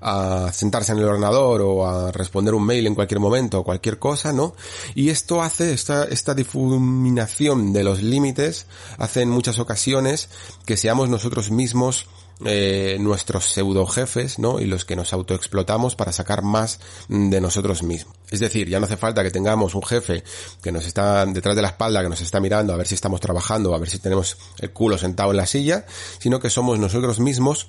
a 0.03 0.53
sentarse 0.53 0.93
en 0.93 0.99
el 0.99 1.05
ordenador 1.05 1.63
o 1.63 1.87
a 1.87 2.11
responder 2.13 2.55
un 2.55 2.67
mail 2.67 2.87
en 2.87 2.95
cualquier 2.95 3.21
momento 3.21 3.61
o 3.61 3.65
cualquier 3.65 3.99
cosa, 3.99 4.33
¿no? 4.33 4.55
Y 4.95 5.11
esto 5.11 5.43
hace, 5.43 5.73
esta, 5.73 6.05
esta 6.05 6.35
difuminación 6.35 7.73
de 7.73 7.85
los 7.85 8.03
límites, 8.03 8.67
hace 8.99 9.23
en 9.23 9.31
muchas 9.31 9.59
ocasiones 9.59 10.29
que 10.67 10.77
seamos 10.77 11.09
nosotros 11.09 11.51
mismos 11.51 12.07
eh, 12.47 12.97
nuestros 13.01 13.47
pseudo 13.47 13.87
jefes, 13.87 14.39
¿no? 14.39 14.61
Y 14.61 14.67
los 14.67 14.85
que 14.85 14.97
nos 14.97 15.13
autoexplotamos 15.13 15.95
para 15.95 16.13
sacar 16.13 16.43
más 16.43 16.81
de 17.09 17.41
nosotros 17.41 17.83
mismos. 17.83 18.17
Es 18.31 18.41
decir, 18.41 18.69
ya 18.69 18.81
no 18.81 18.87
hace 18.87 18.97
falta 18.97 19.23
que 19.23 19.31
tengamos 19.31 19.75
un 19.75 19.83
jefe 19.83 20.25
que 20.63 20.73
nos 20.73 20.87
está 20.87 21.27
detrás 21.27 21.57
de 21.57 21.63
la 21.63 21.69
espalda, 21.69 22.03
que 22.03 22.09
nos 22.09 22.21
está 22.21 22.41
mirando 22.41 22.73
a 22.73 22.77
ver 22.77 22.87
si 22.87 22.95
estamos 22.95 23.21
trabajando, 23.21 23.75
a 23.75 23.79
ver 23.79 23.91
si 23.91 23.99
tenemos 23.99 24.37
el 24.59 24.71
culo 24.71 24.99
sentado 24.99 25.31
en 25.31 25.37
la 25.37 25.47
silla, 25.47 25.85
sino 26.19 26.41
que 26.41 26.51
somos 26.51 26.79
nosotros 26.79 27.21
mismos 27.21 27.69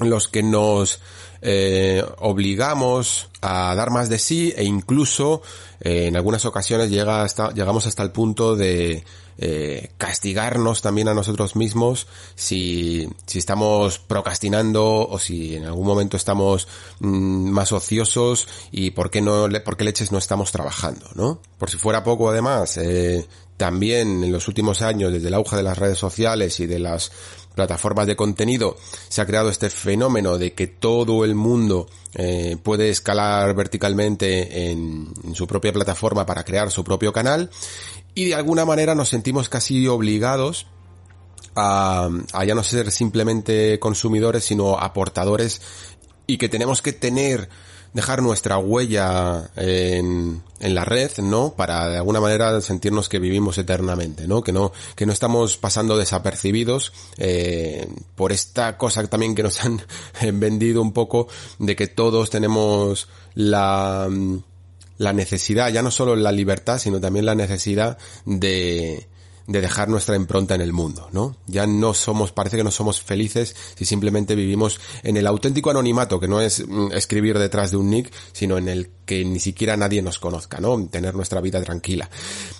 los 0.00 0.28
que 0.28 0.42
nos 0.42 1.00
eh, 1.40 2.04
obligamos 2.18 3.28
a 3.40 3.74
dar 3.74 3.90
más 3.90 4.08
de 4.08 4.18
sí 4.18 4.52
e 4.56 4.64
incluso 4.64 5.42
eh, 5.80 6.06
en 6.06 6.16
algunas 6.16 6.44
ocasiones 6.44 6.90
llega 6.90 7.22
hasta, 7.22 7.52
llegamos 7.52 7.86
hasta 7.86 8.02
el 8.02 8.10
punto 8.10 8.56
de 8.56 9.04
eh, 9.40 9.92
castigarnos 9.98 10.82
también 10.82 11.06
a 11.06 11.14
nosotros 11.14 11.54
mismos 11.54 12.08
si, 12.34 13.08
si 13.24 13.38
estamos 13.38 14.00
procrastinando 14.00 15.08
o 15.08 15.16
si 15.20 15.54
en 15.54 15.64
algún 15.64 15.86
momento 15.86 16.16
estamos 16.16 16.66
mm, 16.98 17.50
más 17.50 17.70
ociosos 17.70 18.48
y 18.72 18.90
por 18.90 19.12
qué 19.12 19.22
no, 19.22 19.46
por 19.64 19.76
qué 19.76 19.84
leches 19.84 20.10
no 20.10 20.18
estamos 20.18 20.50
trabajando, 20.50 21.06
¿no? 21.14 21.40
Por 21.56 21.70
si 21.70 21.76
fuera 21.76 22.02
poco 22.02 22.28
además, 22.30 22.78
eh, 22.78 23.28
también 23.56 24.24
en 24.24 24.32
los 24.32 24.48
últimos 24.48 24.82
años, 24.82 25.12
desde 25.12 25.28
el 25.28 25.34
auge 25.34 25.56
de 25.56 25.62
las 25.62 25.78
redes 25.78 25.98
sociales 25.98 26.58
y 26.58 26.66
de 26.66 26.80
las 26.80 27.12
plataformas 27.58 28.06
de 28.06 28.14
contenido 28.14 28.76
se 29.08 29.20
ha 29.20 29.26
creado 29.26 29.48
este 29.48 29.68
fenómeno 29.68 30.38
de 30.38 30.52
que 30.52 30.68
todo 30.68 31.24
el 31.24 31.34
mundo 31.34 31.88
eh, 32.14 32.56
puede 32.62 32.88
escalar 32.88 33.52
verticalmente 33.56 34.70
en, 34.70 35.12
su 35.34 35.48
propia 35.48 35.72
plataforma 35.72 36.24
para 36.24 36.44
crear 36.44 36.70
su 36.70 36.84
propio 36.84 37.12
canal 37.12 37.50
y 38.14 38.26
de 38.26 38.36
alguna 38.36 38.64
manera 38.64 38.94
nos 38.94 39.08
sentimos 39.08 39.48
casi 39.48 39.88
obligados 39.88 40.68
a, 41.56 42.08
a 42.32 42.44
ya 42.44 42.54
no 42.54 42.62
ser 42.62 42.92
simplemente 42.92 43.80
consumidores 43.80 44.44
sino 44.44 44.78
aportadores 44.78 45.60
y 46.28 46.38
que 46.38 46.48
tenemos 46.48 46.80
que 46.80 46.92
tener 46.92 47.48
dejar 47.92 48.22
nuestra 48.22 48.58
huella 48.58 49.50
en, 49.56 50.42
en 50.60 50.74
la 50.74 50.84
red, 50.84 51.10
¿no? 51.18 51.54
Para 51.54 51.88
de 51.88 51.96
alguna 51.96 52.20
manera 52.20 52.60
sentirnos 52.60 53.08
que 53.08 53.18
vivimos 53.18 53.58
eternamente, 53.58 54.26
¿no? 54.26 54.42
Que 54.42 54.52
no, 54.52 54.72
que 54.94 55.06
no 55.06 55.12
estamos 55.12 55.56
pasando 55.56 55.96
desapercibidos 55.96 56.92
eh, 57.16 57.88
por 58.14 58.32
esta 58.32 58.76
cosa 58.76 59.06
también 59.06 59.34
que 59.34 59.42
nos 59.42 59.64
han 59.64 59.80
vendido 60.34 60.82
un 60.82 60.92
poco 60.92 61.28
de 61.58 61.76
que 61.76 61.86
todos 61.86 62.30
tenemos 62.30 63.08
la, 63.34 64.08
la 64.98 65.12
necesidad, 65.12 65.70
ya 65.70 65.82
no 65.82 65.90
solo 65.90 66.16
la 66.16 66.32
libertad, 66.32 66.78
sino 66.78 67.00
también 67.00 67.26
la 67.26 67.34
necesidad 67.34 67.98
de, 68.24 69.06
de 69.48 69.62
dejar 69.62 69.88
nuestra 69.88 70.14
impronta 70.14 70.54
en 70.54 70.60
el 70.60 70.74
mundo, 70.74 71.08
¿no? 71.10 71.34
Ya 71.46 71.66
no 71.66 71.94
somos, 71.94 72.32
parece 72.32 72.58
que 72.58 72.64
no 72.64 72.70
somos 72.70 73.00
felices 73.00 73.56
si 73.76 73.86
simplemente 73.86 74.34
vivimos 74.34 74.78
en 75.02 75.16
el 75.16 75.26
auténtico 75.26 75.70
anonimato, 75.70 76.20
que 76.20 76.28
no 76.28 76.42
es 76.42 76.68
mm, 76.68 76.92
escribir 76.92 77.38
detrás 77.38 77.70
de 77.70 77.78
un 77.78 77.88
nick, 77.88 78.12
sino 78.32 78.58
en 78.58 78.68
el 78.68 78.90
que 79.06 79.24
ni 79.24 79.40
siquiera 79.40 79.74
nadie 79.78 80.02
nos 80.02 80.18
conozca, 80.18 80.60
¿no? 80.60 80.86
Tener 80.88 81.14
nuestra 81.14 81.40
vida 81.40 81.62
tranquila. 81.62 82.10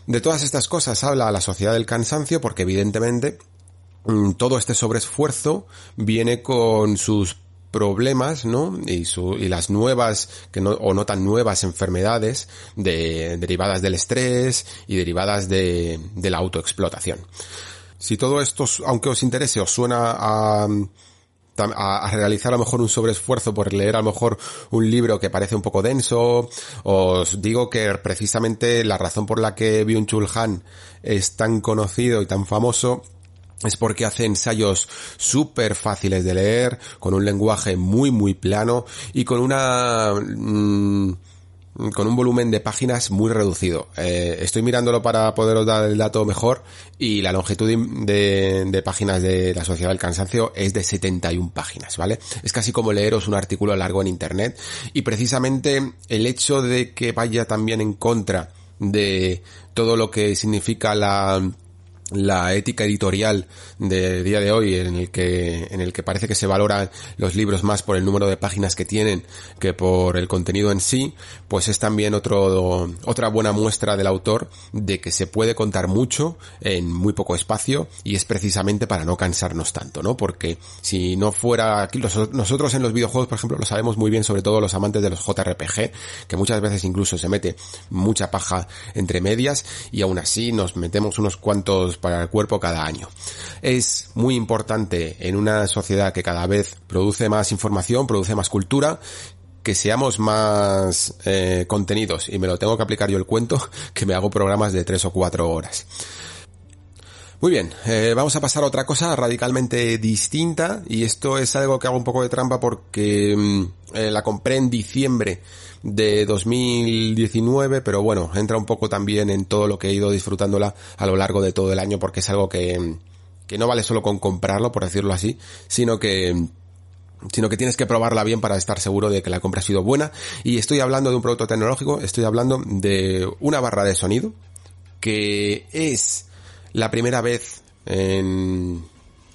De 0.07 0.23
todas 0.23 0.43
estas 0.43 0.67
cosas 0.67 1.05
habla 1.05 1.31
la 1.31 1.43
sociedad 1.43 1.75
del 1.75 1.85
cansancio 1.85 2.41
porque 2.41 2.63
evidentemente 2.63 3.37
mm, 4.07 4.33
todo 4.33 4.57
este 4.57 4.73
sobreesfuerzo 4.73 5.67
viene 5.97 6.41
con 6.41 6.97
sus 6.97 7.37
problemas, 7.71 8.45
¿no? 8.45 8.79
Y, 8.87 9.05
su, 9.05 9.35
y 9.35 9.49
las 9.49 9.71
nuevas, 9.71 10.29
que 10.51 10.61
no, 10.61 10.71
o 10.71 10.95
no 10.95 11.07
tan 11.07 11.25
nuevas 11.25 11.65
enfermedades 11.65 12.49
de, 12.77 13.37
derivadas 13.39 13.83
del 13.83 13.95
estrés 13.95 14.67
y 14.87 14.97
derivadas 14.97 15.49
de, 15.49 16.01
de 16.15 16.31
la 16.31 16.39
autoexplotación. 16.39 17.19
Si 17.99 18.17
todo 18.17 18.41
esto, 18.41 18.65
aunque 18.87 19.09
os 19.09 19.23
interese, 19.23 19.61
os 19.61 19.71
suena 19.71 20.13
a, 20.13 20.69
a, 21.75 22.11
realizar 22.13 22.53
a 22.53 22.57
lo 22.57 22.65
mejor 22.65 22.81
un 22.81 22.89
sobreesfuerzo 22.89 23.53
por 23.53 23.73
leer 23.73 23.97
a 23.97 23.99
lo 23.99 24.13
mejor 24.13 24.39
un 24.71 24.91
libro 24.91 25.19
que 25.19 25.31
parece 25.31 25.57
un 25.57 25.63
poco 25.63 25.83
denso, 25.83 26.49
os 26.85 27.43
digo 27.43 27.69
que 27.69 27.93
precisamente 27.99 28.85
la 28.85 28.99
razón 28.99 29.27
por 29.27 29.41
la 29.41 29.55
que 29.55 29.85
Byung-Chul 29.87 30.29
Han 30.35 30.63
es 31.03 31.37
tan 31.37 31.61
conocido 31.61 32.23
y 32.23 32.27
tan 32.27 32.47
famoso 32.47 33.03
es 33.65 33.77
porque 33.77 34.05
hace 34.05 34.25
ensayos 34.25 34.89
súper 35.17 35.75
fáciles 35.75 36.25
de 36.25 36.35
leer, 36.35 36.79
con 36.99 37.15
un 37.15 37.25
lenguaje 37.25 37.77
muy 37.77 38.11
muy 38.11 38.35
plano 38.35 38.85
y 39.13 39.25
con 39.25 39.41
una... 39.41 40.13
Mmm, 40.15 41.13
con 41.95 42.09
un 42.09 42.17
volumen 42.17 42.51
de 42.51 42.59
páginas 42.59 43.13
muy 43.13 43.31
reducido. 43.31 43.89
Eh, 43.97 44.39
estoy 44.41 44.63
mirándolo 44.63 45.01
para 45.01 45.33
poderos 45.35 45.65
dar 45.65 45.85
el 45.85 45.97
dato 45.97 46.25
mejor 46.25 46.65
y 46.99 47.23
la 47.23 47.31
longitud 47.31 47.69
de, 47.69 48.65
de, 48.67 48.83
páginas 48.83 49.23
de 49.23 49.55
la 49.55 49.65
Sociedad 49.65 49.91
del 49.91 49.99
Cansancio 49.99 50.53
es 50.57 50.75
de 50.75 50.83
71 50.83 51.53
páginas, 51.55 51.97
¿vale? 51.97 52.19
Es 52.43 52.53
casi 52.53 52.73
como 52.73 52.93
leeros 52.93 53.29
un 53.29 53.35
artículo 53.35 53.77
largo 53.77 54.01
en 54.03 54.09
Internet 54.09 54.59
y 54.93 55.03
precisamente 55.03 55.93
el 56.09 56.27
hecho 56.27 56.63
de 56.63 56.93
que 56.95 57.13
vaya 57.13 57.45
también 57.45 57.81
en 57.81 57.93
contra 57.93 58.51
de 58.81 59.43
todo 59.73 59.97
lo 59.97 60.11
que 60.11 60.35
significa 60.35 60.97
la 60.97 61.41
la 62.11 62.55
ética 62.55 62.85
editorial 62.85 63.47
de 63.79 64.23
día 64.23 64.41
de 64.41 64.51
hoy 64.51 64.77
en 64.77 64.97
el 64.97 65.11
que 65.11 65.69
en 65.71 65.81
el 65.81 65.93
que 65.93 66.03
parece 66.03 66.27
que 66.27 66.35
se 66.35 66.47
valoran 66.47 66.91
los 67.19 67.35
libros 67.35 67.65
más 67.65 67.83
por 67.83 67.97
el 67.97 68.05
número 68.05 68.27
de 68.27 68.37
páginas 68.37 68.75
que 68.75 68.87
tienen 68.87 69.25
que 69.59 69.75
por 69.75 70.17
el 70.17 70.27
contenido 70.27 70.73
en 70.73 70.81
sí 70.81 71.15
pues 71.49 71.69
es 71.69 71.79
también 71.79 72.15
otro 72.15 72.91
otra 73.05 73.29
buena 73.29 73.53
muestra 73.53 73.97
del 73.97 74.07
autor 74.07 74.49
de 74.73 75.01
que 75.01 75.13
se 75.13 75.27
puede 75.27 75.55
contar 75.55 75.87
mucho 75.87 76.39
en 76.63 76.91
muy 76.91 77.13
poco 77.13 77.35
espacio 77.35 77.89
y 78.05 78.15
es 78.17 78.25
precisamente 78.25 78.87
para 78.87 79.05
no 79.05 79.17
cansarnos 79.17 79.75
tanto 79.75 80.03
no 80.03 80.17
porque 80.17 80.57
si 80.81 81.17
no 81.17 81.31
fuera 81.31 81.83
aquí 81.83 81.99
nosotros 81.99 82.73
en 82.73 82.83
los 82.83 82.95
videojuegos 82.95 83.29
por 83.29 83.37
ejemplo 83.37 83.59
lo 83.59 83.67
sabemos 83.67 83.99
muy 83.99 84.11
bien 84.11 84.25
sobre 84.25 84.41
todo 84.41 84.63
los 84.63 84.73
amantes 84.73 85.03
de 85.03 85.11
los 85.11 85.25
JRPG 85.27 85.91
que 86.27 86.37
muchas 86.37 86.61
veces 86.63 86.85
incluso 86.85 87.19
se 87.19 87.29
mete 87.29 87.57
mucha 87.91 88.31
paja 88.31 88.67
entre 88.95 89.21
medias 89.21 89.67
y 89.93 90.01
aún 90.01 90.19
así 90.19 90.53
nos 90.53 90.77
metemos 90.77 91.19
unos 91.19 91.37
cuantos 91.37 91.98
para 91.99 92.23
el 92.23 92.29
cuerpo 92.29 92.61
cada 92.61 92.85
año. 92.85 93.09
Es 93.63 94.11
muy 94.15 94.35
importante 94.35 95.17
en 95.21 95.37
una 95.37 95.67
sociedad 95.67 96.13
que 96.13 96.23
cada 96.23 96.47
vez 96.47 96.77
produce 96.87 97.29
más 97.29 97.53
información, 97.53 98.07
produce 98.07 98.35
más 98.35 98.49
cultura, 98.49 99.01
que 99.63 99.75
seamos 99.75 100.19
más 100.19 101.15
eh, 101.25 101.67
contenidos 101.69 102.29
y 102.29 102.39
me 102.39 102.47
lo 102.47 102.57
tengo 102.57 102.77
que 102.77 102.83
aplicar 102.83 103.11
yo 103.11 103.19
el 103.19 103.27
cuento 103.27 103.61
que 103.93 104.07
me 104.07 104.15
hago 104.15 104.31
programas 104.31 104.73
de 104.73 104.85
tres 104.85 105.05
o 105.05 105.11
cuatro 105.11 105.51
horas. 105.51 105.87
Muy 107.41 107.53
bien, 107.53 107.73
eh, 107.87 108.15
vamos 108.17 108.35
a 108.35 108.41
pasar 108.41 108.65
a 108.65 108.67
otra 108.67 108.85
cosa 108.85 109.15
radicalmente 109.15 109.99
distinta 109.99 110.83
y 110.89 111.05
esto 111.05 111.39
es 111.39 111.55
algo 111.55 111.79
que 111.79 111.87
hago 111.87 111.97
un 111.97 112.03
poco 112.03 112.23
de 112.23 112.29
trampa 112.29 112.59
porque 112.59 113.35
mm, 113.37 113.65
eh, 113.95 114.11
la 114.11 114.23
compré 114.23 114.57
en 114.57 114.71
diciembre 114.71 115.43
de 115.83 116.27
2019, 116.27 117.81
pero 117.81 118.03
bueno, 118.03 118.31
entra 118.35 118.57
un 118.57 118.67
poco 118.67 118.89
también 118.89 119.31
en 119.31 119.45
todo 119.45 119.67
lo 119.67 119.79
que 119.79 119.89
he 119.89 119.93
ido 119.93 120.11
disfrutándola 120.11 120.75
a 120.97 121.07
lo 121.07 121.17
largo 121.17 121.41
de 121.43 121.53
todo 121.53 121.73
el 121.73 121.79
año 121.79 121.99
porque 121.99 122.21
es 122.21 122.31
algo 122.31 122.49
que, 122.49 122.97
que 123.47 123.59
no 123.59 123.67
vale 123.67 123.83
solo 123.83 124.03
con 124.03 124.19
comprarlo, 124.19 124.73
por 124.73 124.85
decirlo 124.85 125.13
así, 125.13 125.39
sino 125.69 125.99
que 125.99 126.49
sino 127.33 127.49
que 127.49 127.57
tienes 127.57 127.77
que 127.77 127.87
probarla 127.87 128.23
bien 128.23 128.41
para 128.41 128.57
estar 128.57 128.79
seguro 128.79 129.11
de 129.11 129.23
que 129.23 129.31
la 129.31 129.41
compra 129.41 129.59
ha 129.59 129.65
sido 129.65 129.83
buena. 129.83 130.13
Y 130.45 130.59
estoy 130.59 130.79
hablando 130.79 131.11
de 131.11 131.17
un 131.17 131.23
producto 131.23 131.49
tecnológico, 131.49 132.01
estoy 132.01 132.23
hablando 132.25 132.63
de 132.65 133.29
una 133.41 133.59
barra 133.59 133.83
de 133.83 133.97
sonido 133.97 134.33
que 135.01 135.67
es 135.73 136.27
la 136.73 136.91
primera 136.91 137.21
vez 137.21 137.63
en 137.87 138.85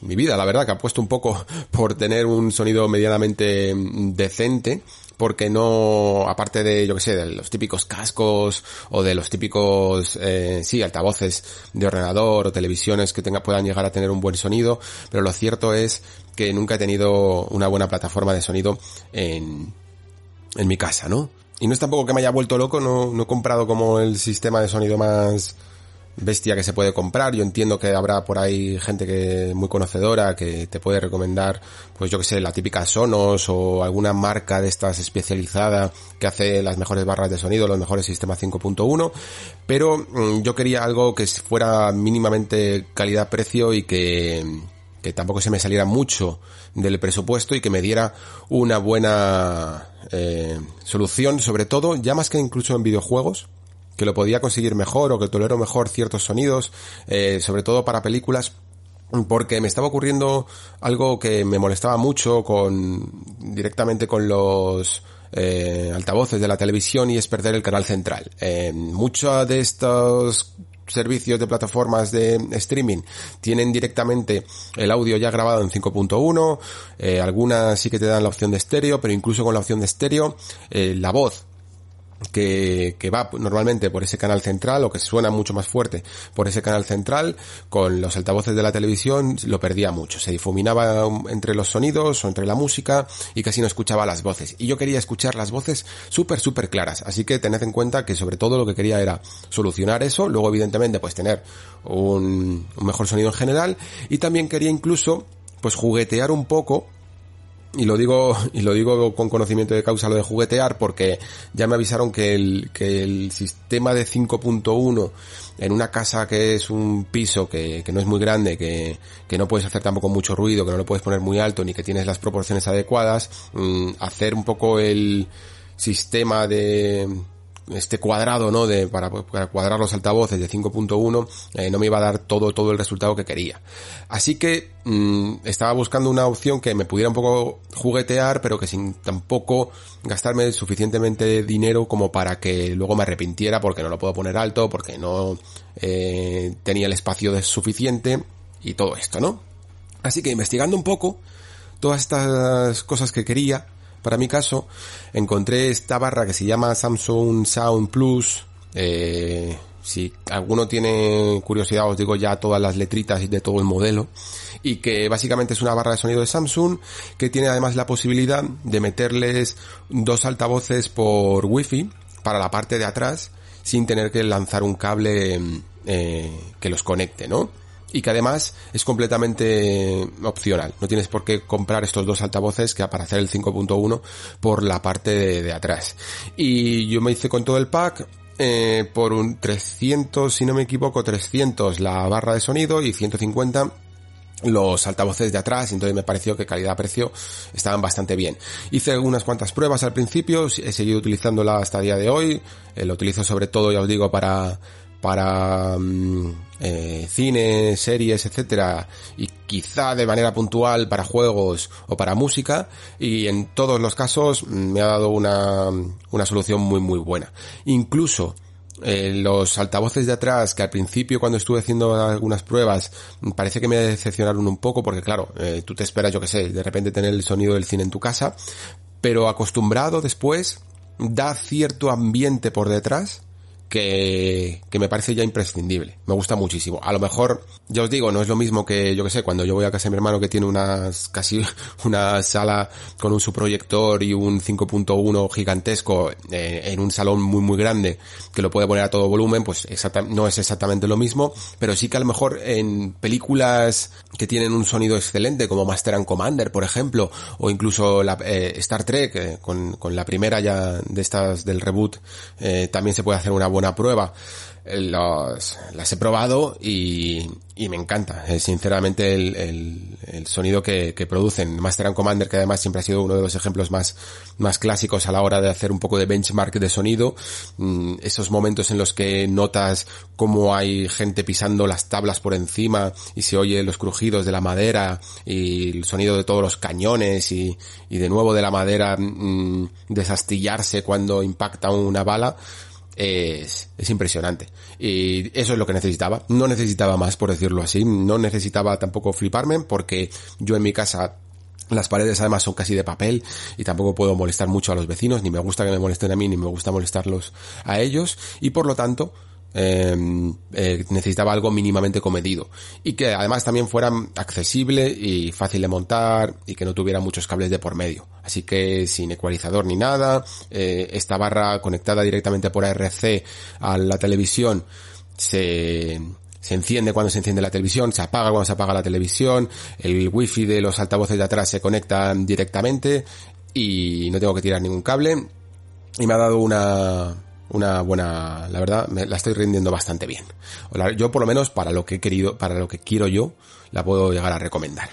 mi 0.02 0.16
vida, 0.16 0.38
la 0.38 0.46
verdad, 0.46 0.66
que 0.66 0.72
ha 0.74 0.78
puesto 0.78 1.02
un 1.02 1.08
poco 1.08 1.46
por 1.72 1.96
tener 1.96 2.26
un 2.26 2.52
sonido 2.52 2.88
medianamente 2.88 3.74
decente 3.76 4.82
porque 5.24 5.50
no, 5.50 6.26
aparte 6.28 6.66
de, 6.66 6.86
yo 6.86 6.96
que 6.96 7.00
sé, 7.00 7.16
de 7.16 7.26
los 7.28 7.50
típicos 7.50 7.86
cascos 7.86 8.62
o 8.90 9.04
de 9.04 9.16
los 9.16 9.30
típicos, 9.30 10.20
eh, 10.22 10.60
sí, 10.66 10.82
altavoces 10.82 11.46
de 11.72 11.88
ordenador 11.88 12.48
o 12.48 12.52
televisiones 12.52 13.14
que 13.14 13.22
tenga, 13.22 13.42
puedan 13.42 13.64
llegar 13.64 13.86
a 13.86 13.92
tener 13.94 14.12
un 14.12 14.20
buen 14.20 14.36
sonido, 14.36 14.82
pero 15.10 15.24
lo 15.24 15.32
cierto 15.32 15.74
es 15.74 16.04
que 16.36 16.52
nunca 16.52 16.76
he 16.76 16.78
tenido 16.78 17.46
una 17.46 17.70
buena 17.70 17.88
plataforma 17.88 18.34
de 18.34 18.42
sonido 18.42 18.78
en, 19.14 19.74
en 20.58 20.68
mi 20.68 20.76
casa, 20.76 21.08
¿no? 21.08 21.30
Y 21.62 21.68
no 21.68 21.74
es 21.74 21.80
tampoco 21.80 22.06
que 22.06 22.12
me 22.12 22.20
haya 22.20 22.32
vuelto 22.32 22.58
loco, 22.58 22.82
no, 22.82 23.14
no 23.14 23.24
he 23.24 23.26
comprado 23.26 23.66
como 23.66 24.02
el 24.02 24.18
sistema 24.18 24.60
de 24.60 24.68
sonido 24.68 24.98
más, 24.98 25.56
bestia 26.18 26.56
que 26.56 26.64
se 26.64 26.74
puede 26.74 26.94
comprar. 26.94 27.34
Yo 27.36 27.44
entiendo 27.44 27.80
que 27.80 27.94
habrá 27.94 28.24
por 28.26 28.38
ahí 28.40 28.80
gente 28.80 29.06
que 29.06 29.54
muy 29.56 29.70
conocedora 29.70 30.36
que 30.36 30.68
te 30.68 30.80
puede 30.80 31.00
recomendar, 31.00 31.62
pues 31.98 32.12
yo 32.12 32.18
que 32.18 32.24
sé, 32.24 32.40
la 32.40 32.52
típica 32.52 32.86
Sonos 32.86 33.50
o 33.50 33.84
alguna 33.84 34.14
marca 34.14 34.62
de 34.62 34.68
estas 34.68 35.00
especializada 35.00 35.92
que 36.20 36.28
hace 36.28 36.64
las 36.64 36.78
mejores 36.78 37.06
barras 37.06 37.30
de 37.30 37.38
sonido, 37.38 37.68
los 37.68 37.80
mejores 37.80 38.06
sistemas 38.06 38.42
5.1, 38.42 39.12
pero 39.66 39.98
mm, 39.98 40.42
yo 40.42 40.56
quería 40.56 40.84
algo 40.84 41.16
que 41.16 41.28
fuera 41.28 41.92
mínimamente 41.92 42.88
calidad-precio 42.94 43.74
y 43.74 43.84
que 43.84 44.44
que 45.04 45.14
tampoco 45.14 45.42
se 45.42 45.52
me 45.52 45.60
saliera 45.60 45.86
mucho 45.86 46.40
del 46.74 47.00
presupuesto 47.00 47.54
y 47.54 47.62
que 47.62 47.70
me 47.70 47.82
diera 47.82 48.16
una 48.50 48.80
buena 48.80 49.90
eh, 50.12 50.58
solución, 50.84 51.40
sobre 51.40 51.66
todo, 51.66 51.96
ya 51.98 52.16
más 52.16 52.30
que 52.30 52.40
incluso 52.40 52.76
en 52.76 52.84
videojuegos, 52.84 53.50
que 53.96 54.06
lo 54.06 54.14
podía 54.14 54.42
conseguir 54.42 54.76
mejor 54.76 55.12
o 55.12 55.20
que 55.20 55.28
tolero 55.28 55.58
mejor 55.58 55.90
ciertos 55.90 56.24
sonidos, 56.24 56.72
eh, 57.08 57.40
sobre 57.40 57.64
todo 57.64 57.86
para 57.86 58.02
películas, 58.02 58.54
porque 59.28 59.62
me 59.62 59.68
estaba 59.68 59.88
ocurriendo 59.88 60.48
algo 60.82 61.20
que 61.20 61.46
me 61.46 61.60
molestaba 61.60 61.98
mucho 61.98 62.44
con 62.44 63.12
directamente 63.40 64.08
con 64.08 64.28
los 64.28 65.04
eh, 65.32 65.92
altavoces 65.94 66.42
de 66.42 66.48
la 66.48 66.58
televisión 66.58 67.12
y 67.12 67.18
es 67.18 67.28
perder 67.28 67.56
el 67.56 67.62
canal 67.62 67.84
central. 67.84 68.30
Eh, 68.40 68.72
muchos 68.74 69.48
de 69.48 69.60
estos 69.60 70.54
servicios 70.88 71.40
de 71.40 71.48
plataformas 71.48 72.12
de 72.12 72.36
streaming 72.52 73.02
tienen 73.42 73.72
directamente 73.72 74.46
el 74.76 74.92
audio 74.92 75.18
ya 75.18 75.32
grabado 75.32 75.62
en 75.62 75.70
5.1, 75.70 76.60
eh, 77.00 77.22
algunas 77.22 77.80
sí 77.80 77.90
que 77.90 78.00
te 78.00 78.06
dan 78.06 78.24
la 78.24 78.30
opción 78.30 78.52
de 78.52 78.58
estéreo, 78.58 79.00
pero 79.00 79.14
incluso 79.14 79.44
con 79.44 79.54
la 79.54 79.60
opción 79.60 79.80
de 79.80 79.86
estéreo, 79.86 80.36
eh, 80.70 80.96
la 80.98 81.12
voz 81.12 81.46
que, 82.32 82.96
que, 82.98 83.10
va 83.10 83.30
normalmente 83.34 83.90
por 83.90 84.04
ese 84.04 84.18
canal 84.18 84.42
central 84.42 84.84
o 84.84 84.90
que 84.90 85.00
suena 85.00 85.30
mucho 85.30 85.54
más 85.54 85.68
fuerte 85.68 86.04
por 86.34 86.48
ese 86.48 86.62
canal 86.62 86.86
central, 86.86 87.36
con 87.70 88.02
los 88.02 88.16
altavoces 88.18 88.56
de 88.56 88.64
la 88.64 88.72
televisión 88.72 89.38
lo 89.46 89.60
perdía 89.60 89.92
mucho, 89.92 90.20
se 90.20 90.32
difuminaba 90.32 91.08
entre 91.30 91.56
los 91.56 91.70
sonidos 91.70 92.24
o 92.24 92.28
entre 92.28 92.46
la 92.46 92.56
música 92.56 93.08
y 93.36 93.44
casi 93.44 93.62
no 93.62 93.68
escuchaba 93.68 94.06
las 94.06 94.24
voces. 94.24 94.56
Y 94.58 94.68
yo 94.68 94.78
quería 94.78 95.00
escuchar 95.00 95.36
las 95.36 95.52
voces 95.52 95.86
súper, 96.10 96.40
súper 96.40 96.70
claras, 96.70 97.04
así 97.06 97.24
que 97.26 97.40
tened 97.40 97.62
en 97.64 97.72
cuenta 97.72 98.06
que 98.06 98.16
sobre 98.16 98.38
todo 98.38 98.58
lo 98.58 98.66
que 98.66 98.76
quería 98.76 99.02
era 99.02 99.22
solucionar 99.50 100.04
eso, 100.04 100.30
luego 100.30 100.50
evidentemente 100.50 101.00
pues 101.00 101.16
tener 101.16 101.44
un, 101.84 102.68
un 102.76 102.86
mejor 102.86 103.08
sonido 103.08 103.30
en 103.30 103.36
general 103.36 103.78
y 104.10 104.18
también 104.18 104.50
quería 104.50 104.70
incluso 104.70 105.26
pues 105.62 105.76
juguetear 105.76 106.32
un 106.32 106.46
poco 106.46 106.88
y 107.76 107.86
lo 107.86 107.98
digo 107.98 108.38
y 108.54 108.62
lo 108.62 108.74
digo 108.74 109.16
con 109.16 109.30
conocimiento 109.30 109.74
de 109.74 109.84
causa 109.84 110.10
lo 110.10 110.16
de 110.16 110.22
juguetear 110.22 110.78
porque 110.78 111.20
ya 111.54 111.68
me 111.68 111.76
avisaron 111.76 112.12
que 112.12 112.36
el 112.36 112.70
que 112.72 113.04
el 113.04 113.32
sistema 113.32 113.94
de 113.94 114.06
5.1 114.06 115.12
en 115.58 115.72
una 115.72 115.90
casa 115.90 116.28
que 116.28 116.56
es 116.56 116.70
un 116.70 117.06
piso 117.06 117.50
que, 117.50 117.84
que 117.84 117.92
no 117.92 118.00
es 118.00 118.06
muy 118.06 118.20
grande 118.20 118.58
que, 118.58 119.00
que 119.28 119.38
no 119.38 119.48
puedes 119.48 119.66
hacer 119.66 119.82
tampoco 119.82 120.10
mucho 120.10 120.36
ruido 120.36 120.66
que 120.66 120.72
no 120.72 120.78
lo 120.78 120.86
puedes 120.86 121.02
poner 121.02 121.20
muy 121.20 121.40
alto 121.40 121.64
ni 121.64 121.74
que 121.74 121.84
tienes 121.84 122.06
las 122.06 122.20
proporciones 122.20 122.68
adecuadas 122.68 123.30
mm, 123.54 123.92
hacer 124.00 124.36
un 124.36 124.44
poco 124.44 124.80
el 124.80 125.28
sistema 125.76 126.48
de 126.48 127.08
este 127.72 128.00
cuadrado, 128.00 128.52
¿no? 128.52 128.68
De, 128.68 128.88
para, 128.88 129.10
cuadrar 129.10 129.80
los 129.80 129.94
altavoces 129.94 130.40
de 130.40 130.50
5.1, 130.50 131.28
eh, 131.54 131.70
no 131.70 131.80
me 131.80 131.86
iba 131.86 131.98
a 131.98 132.02
dar 132.02 132.20
todo, 132.20 132.52
todo 132.54 132.72
el 132.72 132.78
resultado 132.78 133.16
que 133.16 133.26
quería. 133.26 133.62
Así 134.10 134.36
que 134.36 134.72
mm, 134.84 135.36
estaba 135.46 135.72
buscando 135.74 136.10
una 136.10 136.28
opción 136.28 136.60
que 136.60 136.76
me 136.76 136.86
pudiera 136.86 137.10
un 137.10 137.16
poco 137.16 137.60
juguetear, 137.76 138.42
pero 138.42 138.60
que 138.60 138.68
sin 138.68 138.94
tampoco 138.96 139.72
gastarme 140.04 140.52
suficientemente 140.52 141.44
dinero 141.44 141.88
como 141.88 142.12
para 142.12 142.40
que 142.40 142.76
luego 142.76 142.96
me 142.96 143.04
arrepintiera 143.04 143.62
porque 143.62 143.84
no 143.84 143.90
lo 143.90 143.98
puedo 143.98 144.14
poner 144.14 144.38
alto, 144.38 144.70
porque 144.70 144.98
no 144.98 145.38
eh, 145.78 146.56
tenía 146.64 146.88
el 146.88 146.94
espacio 146.94 147.42
suficiente 147.42 148.24
y 148.62 148.74
todo 148.74 148.96
esto, 148.96 149.20
¿no? 149.20 149.42
Así 150.04 150.22
que 150.22 150.32
investigando 150.32 150.76
un 150.76 150.84
poco 150.84 151.18
todas 151.80 152.02
estas 152.02 152.84
cosas 152.84 153.12
que 153.12 153.26
quería, 153.26 153.68
para 154.04 154.18
mi 154.18 154.28
caso, 154.28 154.68
encontré 155.14 155.70
esta 155.70 155.98
barra 155.98 156.26
que 156.26 156.34
se 156.34 156.46
llama 156.46 156.76
Samsung 156.76 157.48
Sound 157.48 157.90
Plus. 157.90 158.46
Eh, 158.76 159.58
si 159.82 160.14
alguno 160.30 160.68
tiene 160.68 161.42
curiosidad, 161.44 161.90
os 161.90 161.98
digo 161.98 162.16
ya 162.16 162.36
todas 162.36 162.62
las 162.62 162.76
letritas 162.78 163.28
de 163.30 163.42
todo 163.42 163.60
el 163.60 163.66
modelo. 163.66 164.08
Y 164.62 164.78
que 164.78 165.10
básicamente 165.10 165.54
es 165.54 165.62
una 165.62 165.74
barra 165.74 165.92
de 165.92 165.98
sonido 165.98 166.20
de 166.20 166.28
Samsung 166.28 166.80
que 167.18 167.30
tiene 167.30 167.48
además 167.48 167.76
la 167.76 167.86
posibilidad 167.86 168.44
de 168.44 168.80
meterles 168.80 169.58
dos 169.90 170.26
altavoces 170.26 170.90
por 170.90 171.46
wifi 171.46 171.90
para 172.24 172.40
la 172.40 172.52
parte 172.52 172.78
de 172.78 172.86
atrás 172.86 173.32
sin 173.64 173.86
tener 173.86 174.12
que 174.12 174.24
lanzar 174.24 174.64
un 174.64 174.76
cable 174.76 175.40
eh, 175.86 176.40
que 176.60 176.70
los 176.70 176.84
conecte, 176.84 177.28
¿no? 177.28 177.50
Y 177.94 178.02
que 178.02 178.10
además 178.10 178.54
es 178.74 178.84
completamente 178.84 180.06
opcional. 180.24 180.74
No 180.82 180.88
tienes 180.88 181.08
por 181.08 181.24
qué 181.24 181.42
comprar 181.42 181.84
estos 181.84 182.06
dos 182.06 182.22
altavoces 182.22 182.74
que 182.74 182.86
para 182.88 183.06
hacer 183.06 183.20
el 183.20 183.30
5.1 183.30 184.02
por 184.42 184.64
la 184.64 184.82
parte 184.82 185.42
de, 185.42 185.54
atrás. 185.54 185.96
Y 186.36 186.88
yo 186.88 187.00
me 187.00 187.12
hice 187.12 187.30
con 187.30 187.46
todo 187.46 187.58
el 187.58 187.68
pack. 187.68 188.06
Eh, 188.40 188.90
por 188.92 189.14
un 189.14 189.38
300, 189.38 190.34
si 190.34 190.44
no 190.44 190.56
me 190.56 190.64
equivoco, 190.64 191.04
300 191.04 191.80
la 191.80 192.08
barra 192.08 192.34
de 192.34 192.40
sonido 192.40 192.82
y 192.82 192.92
150 192.92 193.72
los 194.44 194.88
altavoces 194.88 195.32
de 195.32 195.38
atrás, 195.38 195.72
entonces 195.72 195.96
me 195.96 196.04
pareció 196.04 196.36
que 196.36 196.46
calidad-precio 196.46 197.12
estaban 197.54 197.80
bastante 197.80 198.16
bien. 198.16 198.36
Hice 198.72 198.98
unas 198.98 199.24
cuantas 199.24 199.52
pruebas 199.52 199.84
al 199.84 199.94
principio, 199.94 200.48
he 200.48 200.72
seguido 200.72 200.98
utilizándola 200.98 201.58
hasta 201.58 201.78
el 201.78 201.84
día 201.86 201.96
de 201.96 202.10
hoy, 202.10 202.42
eh, 202.76 202.86
lo 202.86 202.96
utilizo 202.96 203.24
sobre 203.24 203.48
todo, 203.48 203.72
ya 203.72 203.82
os 203.82 203.88
digo, 203.88 204.12
para 204.12 204.60
para 205.04 205.78
mm, 205.78 206.32
eh, 206.62 207.06
cine, 207.10 207.76
series, 207.76 208.26
etcétera, 208.26 208.88
y 209.18 209.28
quizá 209.28 209.96
de 209.96 210.08
manera 210.08 210.34
puntual 210.34 210.88
para 210.88 211.04
juegos 211.04 211.70
o 211.88 211.98
para 211.98 212.16
música, 212.16 212.70
y 212.98 213.28
en 213.28 213.48
todos 213.54 213.82
los 213.82 213.96
casos 213.96 214.48
mm, 214.48 214.72
me 214.72 214.80
ha 214.80 214.86
dado 214.86 215.10
una, 215.10 215.70
una 216.12 216.26
solución 216.26 216.62
muy 216.62 216.80
muy 216.80 217.00
buena. 217.00 217.34
Incluso 217.66 218.34
eh, 218.82 219.12
los 219.14 219.58
altavoces 219.58 220.06
de 220.06 220.14
atrás, 220.14 220.56
que 220.56 220.64
al 220.64 220.70
principio 220.70 221.20
cuando 221.20 221.38
estuve 221.38 221.60
haciendo 221.60 221.96
algunas 221.96 222.42
pruebas, 222.42 222.90
mm, 223.20 223.32
parece 223.32 223.60
que 223.60 223.68
me 223.68 223.76
decepcionaron 223.76 224.48
un 224.48 224.56
poco, 224.56 224.84
porque 224.84 225.02
claro, 225.02 225.34
eh, 225.38 225.64
tú 225.66 225.76
te 225.76 225.84
esperas, 225.84 226.14
yo 226.14 226.22
que 226.22 226.28
sé, 226.28 226.48
de 226.48 226.64
repente 226.64 226.94
tener 226.94 227.14
el 227.14 227.24
sonido 227.24 227.56
del 227.56 227.66
cine 227.66 227.84
en 227.84 227.92
tu 227.92 228.00
casa, 228.00 228.38
pero 229.02 229.28
acostumbrado 229.28 230.00
después, 230.00 230.62
da 230.98 231.36
cierto 231.36 231.92
ambiente 231.92 232.52
por 232.52 232.70
detrás, 232.70 233.24
que, 233.74 234.62
que 234.70 234.78
me 234.78 234.88
parece 234.88 235.16
ya 235.16 235.24
imprescindible. 235.24 235.98
Me 236.06 236.14
gusta 236.14 236.36
muchísimo. 236.36 236.80
A 236.84 236.94
lo 236.94 237.00
mejor, 237.00 237.44
ya 237.70 237.82
os 237.82 237.90
digo, 237.90 238.12
no 238.12 238.22
es 238.22 238.28
lo 238.28 238.36
mismo 238.36 238.68
que, 238.68 238.96
yo 238.96 239.04
que 239.04 239.10
sé, 239.10 239.24
cuando 239.24 239.46
yo 239.46 239.56
voy 239.56 239.66
a 239.66 239.72
casa 239.72 239.86
de 239.86 239.90
mi 239.90 239.96
hermano 239.96 240.20
que 240.20 240.28
tiene 240.28 240.46
unas, 240.46 241.10
casi 241.10 241.44
una 241.84 242.22
sala 242.22 242.70
con 243.00 243.12
un 243.14 243.20
subproyector 243.20 244.04
y 244.04 244.14
un 244.14 244.40
5.1 244.42 245.34
gigantesco 245.34 246.12
eh, 246.30 246.62
en 246.66 246.80
un 246.80 246.92
salón 246.92 247.20
muy 247.20 247.42
muy 247.42 247.58
grande 247.58 247.98
que 248.32 248.44
lo 248.44 248.52
puede 248.52 248.68
poner 248.68 248.84
a 248.84 248.92
todo 248.92 249.10
volumen, 249.10 249.44
pues 249.44 249.68
no 250.08 250.28
es 250.28 250.38
exactamente 250.38 250.88
lo 250.88 250.96
mismo, 250.96 251.34
pero 251.58 251.76
sí 251.76 251.90
que 251.90 251.98
a 251.98 252.00
lo 252.00 252.06
mejor 252.06 252.42
en 252.44 252.94
películas 252.94 253.92
que 254.20 254.28
tienen 254.28 254.54
un 254.54 254.66
sonido 254.66 254.98
excelente 254.98 255.48
como 255.48 255.66
Master 255.66 255.96
and 255.96 256.06
Commander, 256.06 256.52
por 256.52 256.64
ejemplo, 256.64 257.10
o 257.40 257.50
incluso 257.50 258.04
la, 258.04 258.20
eh, 258.24 258.54
Star 258.58 258.84
Trek, 258.84 259.16
eh, 259.16 259.38
con, 259.42 259.78
con 259.78 259.96
la 259.96 260.06
primera 260.06 260.40
ya 260.42 260.74
de 260.74 261.02
estas 261.02 261.44
del 261.44 261.60
reboot, 261.60 261.98
también 262.72 262.94
se 262.94 263.02
puede 263.02 263.18
hacer 263.18 263.32
una 263.32 263.48
buena 263.48 263.63
una 263.64 263.76
prueba. 263.76 264.14
Eh, 264.66 264.80
los, 264.80 265.60
las 265.74 265.92
he 265.92 265.98
probado 265.98 266.58
y, 266.62 267.30
me 267.58 267.76
encanta, 267.76 268.26
eh, 268.28 268.40
sinceramente, 268.40 269.14
el, 269.14 270.26
sonido 270.26 270.64
que, 270.64 270.94
que, 270.94 271.06
producen. 271.06 271.60
Master 271.60 271.88
and 271.88 271.96
Commander, 271.96 272.30
que 272.30 272.38
además 272.38 272.62
siempre 272.62 272.80
ha 272.80 272.84
sido 272.84 273.04
uno 273.04 273.16
de 273.16 273.22
los 273.22 273.36
ejemplos 273.36 273.72
más, 273.72 273.96
más 274.38 274.60
clásicos 274.60 275.08
a 275.08 275.12
la 275.12 275.22
hora 275.22 275.42
de 275.42 275.50
hacer 275.50 275.72
un 275.72 275.80
poco 275.80 275.98
de 275.98 276.06
benchmark 276.06 276.54
de 276.60 276.70
sonido. 276.70 277.16
Mm, 277.58 277.96
esos 278.02 278.32
momentos 278.32 278.72
en 278.72 278.78
los 278.78 278.94
que 278.94 279.28
notas 279.28 279.86
cómo 280.16 280.56
hay 280.56 280.88
gente 280.88 281.26
pisando 281.26 281.68
las 281.68 281.90
tablas 281.90 282.22
por 282.22 282.34
encima 282.34 282.94
y 283.16 283.24
se 283.24 283.38
oye 283.38 283.64
los 283.64 283.78
crujidos 283.78 284.26
de 284.26 284.32
la 284.32 284.42
madera 284.42 285.02
y 285.26 285.78
el 285.78 285.84
sonido 285.84 286.16
de 286.16 286.24
todos 286.24 286.42
los 286.42 286.56
cañones 286.56 287.32
y, 287.34 287.58
y 287.90 287.98
de 287.98 288.10
nuevo 288.10 288.34
de 288.34 288.42
la 288.42 288.52
madera 288.52 288.96
mm, 288.98 289.70
desastillarse 289.90 290.84
cuando 290.84 291.22
impacta 291.22 291.70
una 291.70 292.04
bala 292.04 292.38
es, 292.96 293.70
es 293.78 293.90
impresionante. 293.90 294.48
Y 294.80 295.38
eso 295.40 295.54
es 295.54 295.60
lo 295.60 295.66
que 295.66 295.74
necesitaba. 295.74 296.24
No 296.30 296.48
necesitaba 296.48 296.98
más, 296.98 297.18
por 297.18 297.30
decirlo 297.32 297.62
así. 297.62 297.86
No 297.86 298.18
necesitaba 298.18 298.78
tampoco 298.78 299.14
fliparme 299.14 299.60
porque 299.62 300.10
yo 300.40 300.56
en 300.56 300.62
mi 300.62 300.74
casa 300.74 301.16
las 301.70 301.88
paredes 301.88 302.20
además 302.20 302.44
son 302.44 302.54
casi 302.54 302.76
de 302.76 302.84
papel 302.84 303.24
y 303.58 303.64
tampoco 303.64 303.96
puedo 303.96 304.16
molestar 304.16 304.48
mucho 304.48 304.72
a 304.72 304.76
los 304.76 304.88
vecinos, 304.88 305.24
ni 305.24 305.32
me 305.32 305.40
gusta 305.40 305.66
que 305.66 305.72
me 305.72 305.80
molesten 305.80 306.12
a 306.12 306.16
mí, 306.16 306.28
ni 306.28 306.38
me 306.38 306.48
gusta 306.48 306.72
molestarlos 306.72 307.34
a 307.64 307.80
ellos. 307.80 308.18
Y 308.42 308.52
por 308.52 308.66
lo 308.66 308.76
tanto, 308.76 309.14
Em, 309.56 310.34
eh, 310.54 310.84
necesitaba 310.90 311.32
algo 311.32 311.52
mínimamente 311.52 312.02
comedido 312.02 312.50
y 312.84 312.94
que 312.94 313.14
además 313.14 313.44
también 313.44 313.68
fuera 313.68 313.92
accesible 314.16 314.88
y 314.90 315.32
fácil 315.32 315.62
de 315.62 315.68
montar 315.68 316.34
y 316.48 316.56
que 316.56 316.66
no 316.66 316.74
tuviera 316.74 317.00
muchos 317.00 317.28
cables 317.28 317.52
de 317.52 317.60
por 317.60 317.76
medio. 317.76 318.08
Así 318.24 318.42
que 318.42 318.88
sin 318.88 319.12
ecualizador 319.12 319.64
ni 319.66 319.76
nada, 319.76 320.26
eh, 320.50 320.90
esta 320.94 321.18
barra 321.18 321.62
conectada 321.62 322.02
directamente 322.02 322.50
por 322.50 322.66
ARC 322.66 323.24
a 323.60 323.78
la 323.78 324.00
televisión 324.00 324.64
se, 325.16 326.02
se 326.40 326.54
enciende 326.56 326.92
cuando 326.92 327.12
se 327.12 327.20
enciende 327.20 327.42
la 327.42 327.52
televisión, 327.52 327.94
se 327.94 328.02
apaga 328.02 328.32
cuando 328.32 328.46
se 328.46 328.54
apaga 328.54 328.74
la 328.74 328.82
televisión, 328.82 329.48
el 329.78 330.10
wifi 330.12 330.46
de 330.46 330.62
los 330.62 330.80
altavoces 330.80 331.20
de 331.20 331.26
atrás 331.26 331.50
se 331.50 331.62
conecta 331.62 332.12
directamente 332.16 333.06
y 333.54 334.10
no 334.10 334.20
tengo 334.20 334.34
que 334.34 334.42
tirar 334.42 334.64
ningún 334.64 334.82
cable 334.82 335.28
y 336.00 336.08
me 336.08 336.14
ha 336.16 336.18
dado 336.18 336.40
una 336.40 337.16
una 337.54 337.82
buena, 337.82 338.48
la 338.50 338.60
verdad, 338.60 338.88
me, 338.90 339.06
la 339.06 339.18
estoy 339.18 339.34
rindiendo 339.34 339.72
bastante 339.72 340.06
bien. 340.06 340.26
Yo 340.98 341.12
por 341.12 341.22
lo 341.22 341.28
menos 341.28 341.50
para 341.50 341.72
lo 341.72 341.86
que 341.86 341.96
he 341.96 342.00
querido, 342.00 342.38
para 342.38 342.56
lo 342.56 342.68
que 342.68 342.80
quiero 342.80 343.08
yo, 343.08 343.34
la 343.72 343.84
puedo 343.84 344.12
llegar 344.12 344.32
a 344.32 344.40
recomendar. 344.40 344.90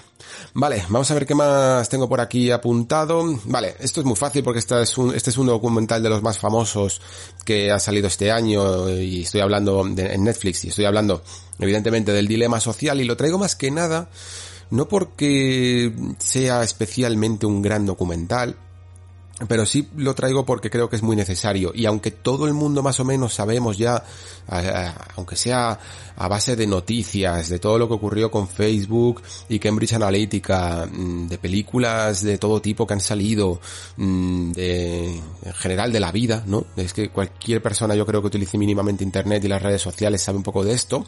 Vale, 0.53 0.83
vamos 0.89 1.09
a 1.11 1.13
ver 1.13 1.25
qué 1.25 1.35
más 1.35 1.87
tengo 1.89 2.09
por 2.09 2.21
aquí 2.21 2.51
apuntado. 2.51 3.39
Vale, 3.45 3.75
esto 3.79 3.99
es 4.01 4.05
muy 4.05 4.15
fácil 4.15 4.43
porque 4.43 4.59
este 4.59 4.81
es 4.81 4.97
un, 4.97 5.13
este 5.13 5.29
es 5.29 5.37
un 5.37 5.47
documental 5.47 6.01
de 6.01 6.09
los 6.09 6.21
más 6.21 6.37
famosos 6.37 7.01
que 7.45 7.71
ha 7.71 7.79
salido 7.79 8.07
este 8.07 8.31
año 8.31 8.89
y 8.89 9.23
estoy 9.23 9.41
hablando 9.41 9.85
en 9.85 10.23
Netflix 10.23 10.65
y 10.65 10.69
estoy 10.69 10.85
hablando 10.85 11.21
evidentemente 11.59 12.11
del 12.11 12.27
dilema 12.27 12.59
social 12.59 12.99
y 13.01 13.03
lo 13.05 13.17
traigo 13.17 13.37
más 13.37 13.55
que 13.55 13.71
nada 13.71 14.09
no 14.71 14.87
porque 14.87 15.93
sea 16.17 16.63
especialmente 16.63 17.45
un 17.45 17.61
gran 17.61 17.85
documental, 17.85 18.55
pero 19.47 19.65
sí 19.65 19.87
lo 19.95 20.13
traigo 20.13 20.45
porque 20.45 20.69
creo 20.69 20.89
que 20.89 20.95
es 20.95 21.03
muy 21.03 21.15
necesario 21.15 21.71
y 21.73 21.85
aunque 21.85 22.11
todo 22.11 22.47
el 22.47 22.53
mundo 22.53 22.83
más 22.83 22.99
o 22.99 23.05
menos 23.05 23.33
sabemos 23.33 23.77
ya, 23.77 24.03
aunque 25.15 25.35
sea 25.35 25.79
a 26.15 26.27
base 26.27 26.55
de 26.55 26.67
noticias, 26.67 27.49
de 27.49 27.59
todo 27.59 27.79
lo 27.79 27.87
que 27.87 27.95
ocurrió 27.95 28.29
con 28.29 28.47
Facebook 28.47 29.23
y 29.49 29.59
Cambridge 29.59 29.93
Analytica, 29.93 30.87
mm, 30.91 31.27
de 31.27 31.37
películas 31.37 32.21
de 32.21 32.37
todo 32.37 32.61
tipo 32.61 32.85
que 32.85 32.93
han 32.93 32.99
salido, 32.99 33.59
mm, 33.97 34.51
de, 34.51 35.15
en 35.15 35.53
general 35.55 35.91
de 35.91 35.99
la 35.99 36.11
vida, 36.11 36.43
¿no? 36.45 36.65
Es 36.75 36.93
que 36.93 37.09
cualquier 37.09 37.61
persona 37.61 37.95
yo 37.95 38.05
creo 38.05 38.21
que 38.21 38.27
utilice 38.27 38.57
mínimamente 38.57 39.03
Internet 39.03 39.43
y 39.45 39.47
las 39.47 39.61
redes 39.61 39.81
sociales 39.81 40.21
sabe 40.21 40.37
un 40.37 40.43
poco 40.43 40.63
de 40.63 40.73
esto, 40.73 41.05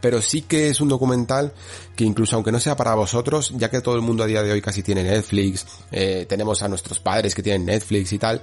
pero 0.00 0.20
sí 0.20 0.42
que 0.42 0.68
es 0.70 0.80
un 0.80 0.88
documental 0.88 1.52
que 1.94 2.04
incluso 2.04 2.36
aunque 2.36 2.52
no 2.52 2.58
sea 2.58 2.76
para 2.76 2.94
vosotros, 2.94 3.52
ya 3.56 3.70
que 3.70 3.80
todo 3.80 3.94
el 3.94 4.02
mundo 4.02 4.24
a 4.24 4.26
día 4.26 4.42
de 4.42 4.52
hoy 4.52 4.60
casi 4.60 4.82
tiene 4.82 5.04
Netflix, 5.04 5.66
eh, 5.92 6.26
tenemos 6.28 6.62
a 6.62 6.68
nuestros 6.68 6.98
padres 6.98 7.34
que 7.34 7.42
tienen 7.42 7.66
Netflix 7.66 7.75
y 7.90 8.18
tal, 8.18 8.42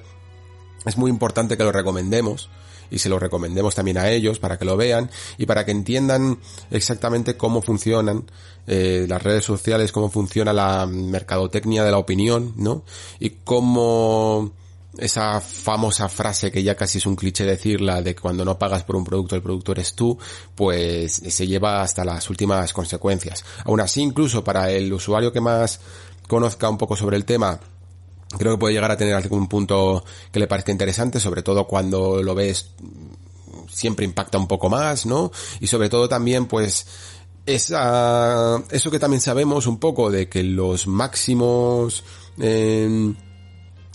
es 0.86 0.98
muy 0.98 1.10
importante 1.10 1.58
que 1.58 1.64
lo 1.64 1.72
recomendemos 1.72 2.50
y 2.92 3.00
se 3.00 3.10
lo 3.10 3.18
recomendemos 3.18 3.76
también 3.76 3.98
a 3.98 4.10
ellos 4.10 4.40
para 4.40 4.58
que 4.58 4.66
lo 4.66 4.78
vean 4.78 5.10
y 5.38 5.46
para 5.46 5.66
que 5.66 5.72
entiendan 5.72 6.38
exactamente 6.70 7.36
cómo 7.36 7.62
funcionan 7.62 8.26
eh, 8.68 9.06
las 9.10 9.24
redes 9.24 9.44
sociales, 9.44 9.92
cómo 9.92 10.10
funciona 10.10 10.54
la 10.54 10.86
mercadotecnia 10.86 11.84
de 11.84 11.92
la 11.92 11.98
opinión, 11.98 12.54
¿no? 12.56 12.84
Y 13.20 13.32
cómo 13.44 14.52
esa 14.98 15.42
famosa 15.42 16.08
frase 16.08 16.52
que 16.52 16.62
ya 16.62 16.76
casi 16.76 17.00
es 17.00 17.06
un 17.08 17.16
cliché 17.16 17.46
decirla 17.46 18.02
de 18.02 18.14
que 18.14 18.22
cuando 18.22 18.46
no 18.46 18.60
pagas 18.60 18.84
por 18.84 18.96
un 18.96 19.04
producto 19.04 19.36
el 19.36 19.42
producto 19.42 19.72
eres 19.72 19.96
tú, 19.96 20.18
pues 20.54 21.14
se 21.14 21.48
lleva 21.48 21.82
hasta 21.82 22.06
las 22.06 22.30
últimas 22.30 22.74
consecuencias. 22.74 23.44
Aún 23.66 23.82
así, 23.82 24.02
incluso 24.02 24.44
para 24.44 24.70
el 24.70 24.94
usuario 24.94 25.34
que 25.34 25.42
más 25.42 25.80
conozca 26.28 26.70
un 26.70 26.78
poco 26.78 26.96
sobre 26.96 27.18
el 27.18 27.26
tema, 27.26 27.60
creo 28.38 28.54
que 28.54 28.60
puede 28.60 28.74
llegar 28.74 28.92
a 28.92 28.98
tener 28.98 29.14
algún 29.14 29.48
punto 29.48 30.04
que 30.32 30.40
le 30.40 30.48
parezca 30.48 30.72
interesante, 30.72 31.20
sobre 31.20 31.44
todo 31.44 31.66
cuando 31.68 32.22
lo 32.22 32.36
ves 32.36 32.72
siempre 33.72 34.06
impacta 34.06 34.38
un 34.38 34.48
poco 34.48 34.70
más, 34.70 35.06
¿no? 35.06 35.32
Y 35.60 35.68
sobre 35.68 35.90
todo 35.90 36.08
también, 36.08 36.46
pues, 36.46 36.86
esa, 37.46 38.62
eso 38.70 38.92
que 38.92 39.00
también 39.00 39.22
sabemos 39.22 39.68
un 39.68 39.80
poco 39.80 40.10
de 40.10 40.30
que 40.30 40.44
los 40.44 40.88
máximos, 40.88 42.04
eh, 42.40 43.14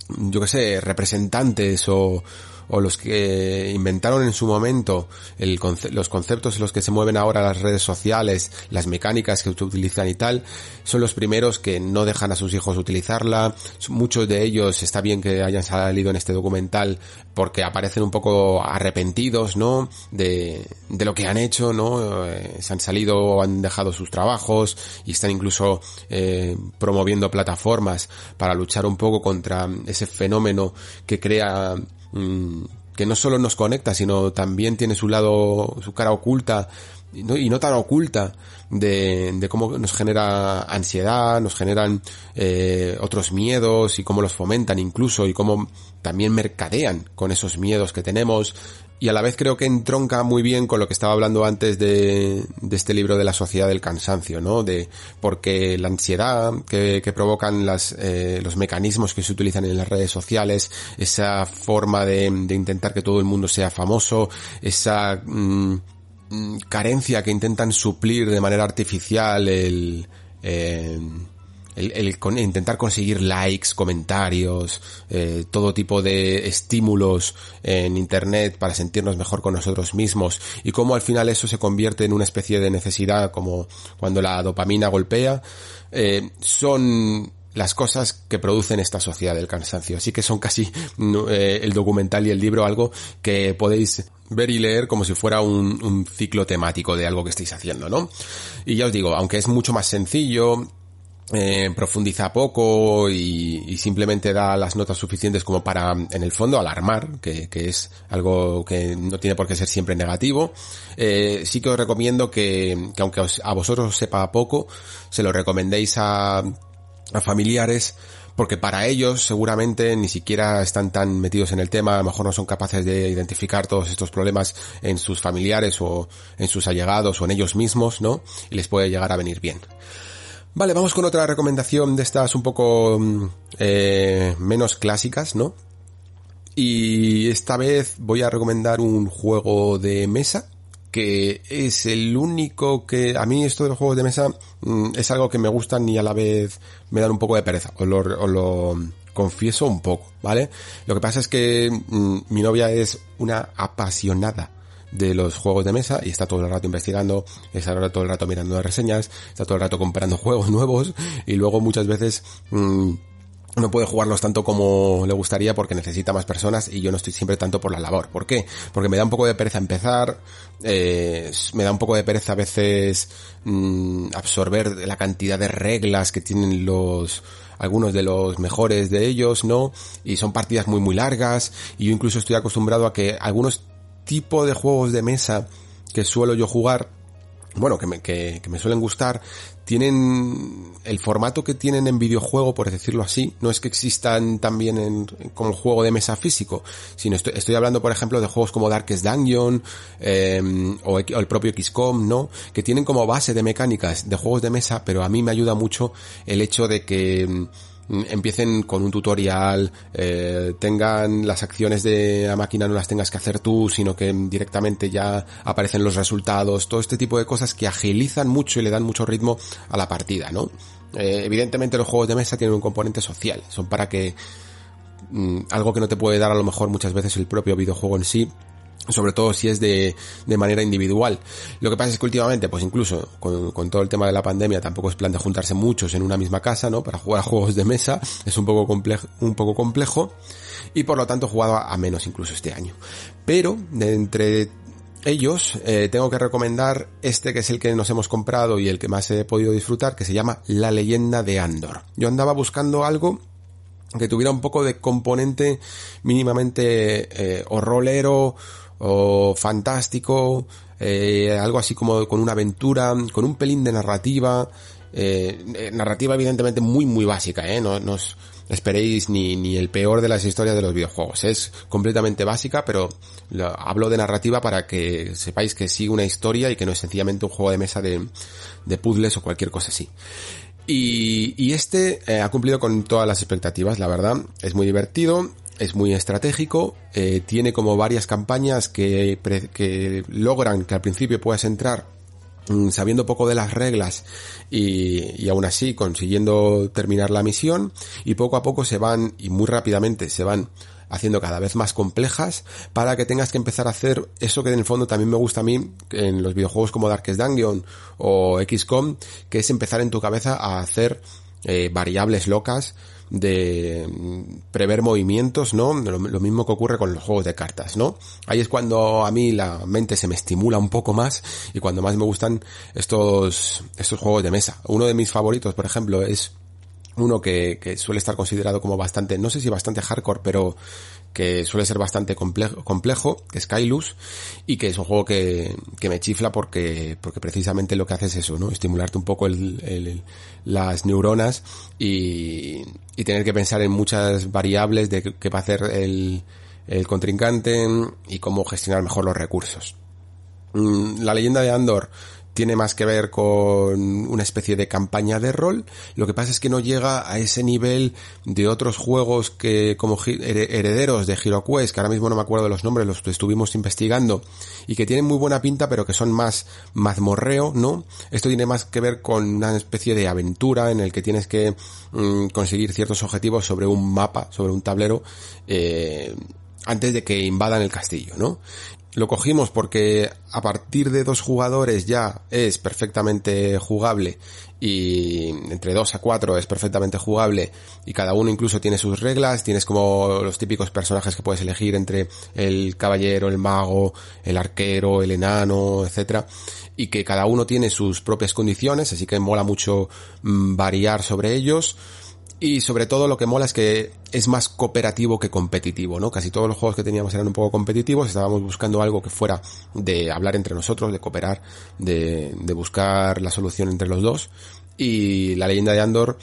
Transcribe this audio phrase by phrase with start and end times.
[0.09, 2.23] yo qué sé, representantes o,
[2.69, 5.09] o los que inventaron en su momento
[5.39, 5.59] el
[5.91, 10.09] los conceptos en los que se mueven ahora las redes sociales, las mecánicas que utilizan
[10.09, 10.45] y tal,
[10.85, 13.55] son los primeros que no dejan a sus hijos utilizarla.
[13.89, 16.99] Muchos de ellos está bien que hayan salido en este documental
[17.35, 19.89] porque aparecen un poco arrepentidos, ¿no?
[20.11, 22.27] De, de lo que han hecho, ¿no?
[22.27, 25.81] Eh, se han salido han dejado sus trabajos y están incluso
[26.11, 30.75] eh, promoviendo plataformas para luchar un poco contra ese fenómeno
[31.07, 31.77] que crea
[32.13, 32.65] Mm,
[32.97, 36.69] que no solo nos conecta, sino también tiene su lado, su cara oculta,
[37.13, 38.33] y no, tan oculta,
[38.71, 42.03] de, de, cómo nos genera ansiedad, nos generan
[42.35, 45.71] eh, otros miedos y cómo los fomentan incluso y cómo
[46.03, 48.55] también mercadean con esos miedos que tenemos,
[49.01, 51.79] y a la vez creo que entronca muy bien con lo que estaba hablando antes
[51.79, 54.63] de, de este libro de la sociedad del cansancio, ¿no?
[54.63, 54.89] De,
[55.21, 57.67] porque la ansiedad que, que provocan
[57.99, 62.93] eh, los mecanismos que se utilizan en las redes sociales, esa forma de, de intentar
[62.93, 64.31] que todo el mundo sea famoso,
[64.61, 65.81] esa mm,
[66.31, 70.09] mm, carencia que intentan suplir de manera artificial el,
[70.43, 70.99] eh,
[71.79, 74.81] el, intentar conseguir likes, comentarios,
[75.11, 80.95] eh, todo tipo de estímulos en internet para sentirnos mejor con nosotros mismos y cómo
[80.95, 83.69] al final eso se convierte en una especie de necesidad como
[83.99, 85.43] cuando la dopamina golpea,
[85.93, 89.97] eh, son las cosas que producen esta sociedad del cansancio.
[89.97, 90.71] Así que son casi
[91.29, 95.41] eh, el documental y el libro algo que podéis ver y leer como si fuera
[95.41, 98.11] un, un, ciclo temático de algo que estáis haciendo, ¿no?
[98.67, 100.69] Y ya os digo, aunque es mucho más sencillo,
[101.33, 107.21] eh, profundiza poco y, simplemente da las notas suficientes como para, en el fondo, alarmar,
[107.21, 110.53] que, es algo que no tiene por qué ser siempre negativo.
[110.97, 114.69] Eh, sí que os recomiendo que, aunque a vosotros sepa poco,
[115.11, 117.95] se lo recomendéis a, a familiares,
[118.35, 122.25] porque para ellos seguramente ni siquiera están tan metidos en el tema, a lo mejor
[122.25, 127.21] no son capaces de identificar todos estos problemas en sus familiares o en sus allegados
[127.21, 128.23] o en ellos mismos, ¿no?
[128.49, 129.61] Y les puede llegar a venir bien.
[130.59, 133.29] Vale, vamos con otra recomendación de estas un poco mm,
[133.61, 135.55] eh, menos clásicas, ¿no?
[136.57, 140.51] Y esta vez voy a recomendar un juego de mesa
[140.91, 144.31] que es el único que a mí esto de los juegos de mesa
[144.63, 146.59] mm, es algo que me gustan y a la vez
[146.91, 148.77] me dan un poco de pereza, os lo, lo
[149.15, 150.51] confieso un poco, ¿vale?
[150.87, 154.58] Lo que pasa es que mm, mi novia es una apasionada
[154.93, 158.27] de los juegos de mesa y está todo el rato investigando, está todo el rato
[158.27, 160.95] mirando las reseñas, está todo el rato comprando juegos nuevos
[161.27, 162.95] y luego muchas veces mmm,
[163.57, 167.13] no puede jugarlos tanto como le gustaría porque necesita más personas y yo no estoy
[167.13, 168.09] siempre tanto por la labor.
[168.09, 168.47] ¿Por qué?
[168.73, 170.19] Porque me da un poco de pereza empezar,
[170.63, 173.09] eh, me da un poco de pereza a veces
[173.45, 177.23] mmm, absorber la cantidad de reglas que tienen los
[177.59, 179.73] algunos de los mejores de ellos, ¿no?
[180.05, 183.63] Y son partidas muy muy largas y yo incluso estoy acostumbrado a que algunos
[184.09, 185.49] tipo de juegos de mesa
[185.93, 186.89] que suelo yo jugar,
[187.57, 189.21] bueno, que me, que, me suelen gustar,
[189.67, 194.79] tienen el formato que tienen en videojuego, por decirlo así, no es que existan también
[194.79, 196.65] en, como juego de mesa físico,
[196.97, 199.63] sino estoy, estoy hablando, por ejemplo, de juegos como Darkest Dungeon
[200.01, 200.41] eh,
[200.85, 202.31] o, o, el propio XCOM, ¿no?
[202.55, 205.53] Que tienen como base de mecánicas de juegos de mesa, pero a mí me ayuda
[205.53, 205.93] mucho
[206.25, 207.49] el hecho de que
[207.89, 213.17] empiecen con un tutorial, eh, tengan las acciones de la máquina no las tengas que
[213.17, 217.67] hacer tú, sino que directamente ya aparecen los resultados, todo este tipo de cosas que
[217.67, 219.39] agilizan mucho y le dan mucho ritmo
[219.71, 220.51] a la partida, ¿no?
[220.95, 224.15] Eh, evidentemente los juegos de mesa tienen un componente social, son para que
[225.11, 227.97] mm, algo que no te puede dar a lo mejor muchas veces el propio videojuego
[227.97, 228.31] en sí,
[228.89, 229.95] sobre todo si es de,
[230.27, 231.19] de manera individual.
[231.61, 234.61] Lo que pasa es que últimamente, pues incluso con, todo el tema de la pandemia,
[234.61, 236.83] tampoco es plan de juntarse muchos en una misma casa, ¿no?
[236.83, 240.13] Para jugar a juegos de mesa, es un poco complejo, un poco complejo,
[240.75, 242.75] y por lo tanto he jugado a menos incluso este año.
[243.25, 244.51] Pero, de entre
[245.05, 248.79] ellos, eh, tengo que recomendar este que es el que nos hemos comprado y el
[248.79, 251.83] que más he podido disfrutar, que se llama La leyenda de Andor.
[251.97, 253.21] Yo andaba buscando algo
[253.99, 255.61] que tuviera un poco de componente
[256.03, 257.09] mínimamente
[257.39, 258.35] eh, horrolero
[258.79, 260.47] o fantástico,
[260.81, 264.49] eh, algo así como con una aventura, con un pelín de narrativa,
[264.93, 267.61] eh, eh narrativa evidentemente muy muy básica, ¿eh?
[267.61, 268.17] no, no os
[268.49, 272.89] esperéis ni, ni el peor de las historias de los videojuegos, es completamente básica, pero
[273.59, 277.27] hablo de narrativa para que sepáis que sigue una historia y que no es sencillamente
[277.27, 278.07] un juego de mesa de,
[278.65, 279.89] de puzzles o cualquier cosa así.
[280.69, 284.19] Y, y este eh, ha cumplido con todas las expectativas, la verdad.
[284.43, 289.19] Es muy divertido, es muy estratégico, eh, tiene como varias campañas que,
[289.53, 291.87] que logran que al principio puedas entrar
[292.49, 294.05] mm, sabiendo poco de las reglas
[294.51, 297.73] y, y aún así consiguiendo terminar la misión
[298.05, 300.49] y poco a poco se van y muy rápidamente se van
[300.91, 304.59] haciendo cada vez más complejas para que tengas que empezar a hacer eso que en
[304.59, 307.65] el fondo también me gusta a mí en los videojuegos como Darkest Dungeon
[307.99, 308.97] o XCOM,
[309.29, 311.01] que es empezar en tu cabeza a hacer
[311.45, 312.75] eh, variables locas
[313.11, 315.75] de mm, prever movimientos, ¿no?
[315.75, 317.97] Lo, mismo que ocurre con los juegos de cartas, ¿no?
[318.27, 321.23] Ahí es cuando a mí la mente se me estimula un poco más
[321.53, 322.45] y cuando más me gustan
[322.75, 324.61] estos, estos juegos de mesa.
[324.67, 326.33] Uno de mis favoritos, por ejemplo, es
[326.97, 330.57] uno que, que, suele estar considerado como bastante, no sé si bastante hardcore, pero
[331.19, 333.97] que suele ser bastante complejo, complejo que es Skylus,
[334.47, 338.07] y que es un juego que, que me chifla porque, porque precisamente lo que hace
[338.07, 338.53] es eso, ¿no?
[338.53, 340.05] Estimularte un poco el, el,
[340.45, 341.43] las neuronas
[341.77, 342.63] y,
[342.95, 346.23] y tener que pensar en muchas variables de qué va a hacer el,
[346.69, 347.67] el contrincante
[348.07, 349.75] y cómo gestionar mejor los recursos.
[350.53, 351.91] Mm, la leyenda de Andor
[352.39, 355.65] tiene más que ver con una especie de campaña de rol.
[355.97, 357.95] Lo que pasa es que no llega a ese nivel
[358.25, 362.51] de otros juegos que como herederos de HeroQuest, que ahora mismo no me acuerdo de
[362.51, 364.23] los nombres, los estuvimos investigando,
[364.69, 367.83] y que tienen muy buena pinta, pero que son más mazmorreo, ¿no?
[368.13, 371.57] Esto tiene más que ver con una especie de aventura en el que tienes que
[371.91, 375.03] mmm, conseguir ciertos objetivos sobre un mapa, sobre un tablero,
[375.49, 376.15] eh,
[376.67, 378.39] antes de que invadan el castillo, ¿no?
[378.99, 384.19] Lo cogimos porque a partir de dos jugadores ya es perfectamente jugable
[384.59, 387.53] y entre dos a cuatro es perfectamente jugable
[387.87, 391.77] y cada uno incluso tiene sus reglas, tienes como los típicos personajes que puedes elegir
[391.77, 393.95] entre el caballero, el mago,
[394.25, 396.27] el arquero, el enano, etcétera
[396.79, 399.89] y que cada uno tiene sus propias condiciones, así que mola mucho
[400.23, 401.77] mmm, variar sobre ellos.
[402.41, 406.11] Y sobre todo lo que mola es que es más cooperativo que competitivo, ¿no?
[406.11, 409.43] Casi todos los juegos que teníamos eran un poco competitivos, estábamos buscando algo que fuera
[409.75, 411.43] de hablar entre nosotros, de cooperar,
[411.79, 414.31] de, de buscar la solución entre los dos.
[414.77, 416.17] Y la leyenda de Andor,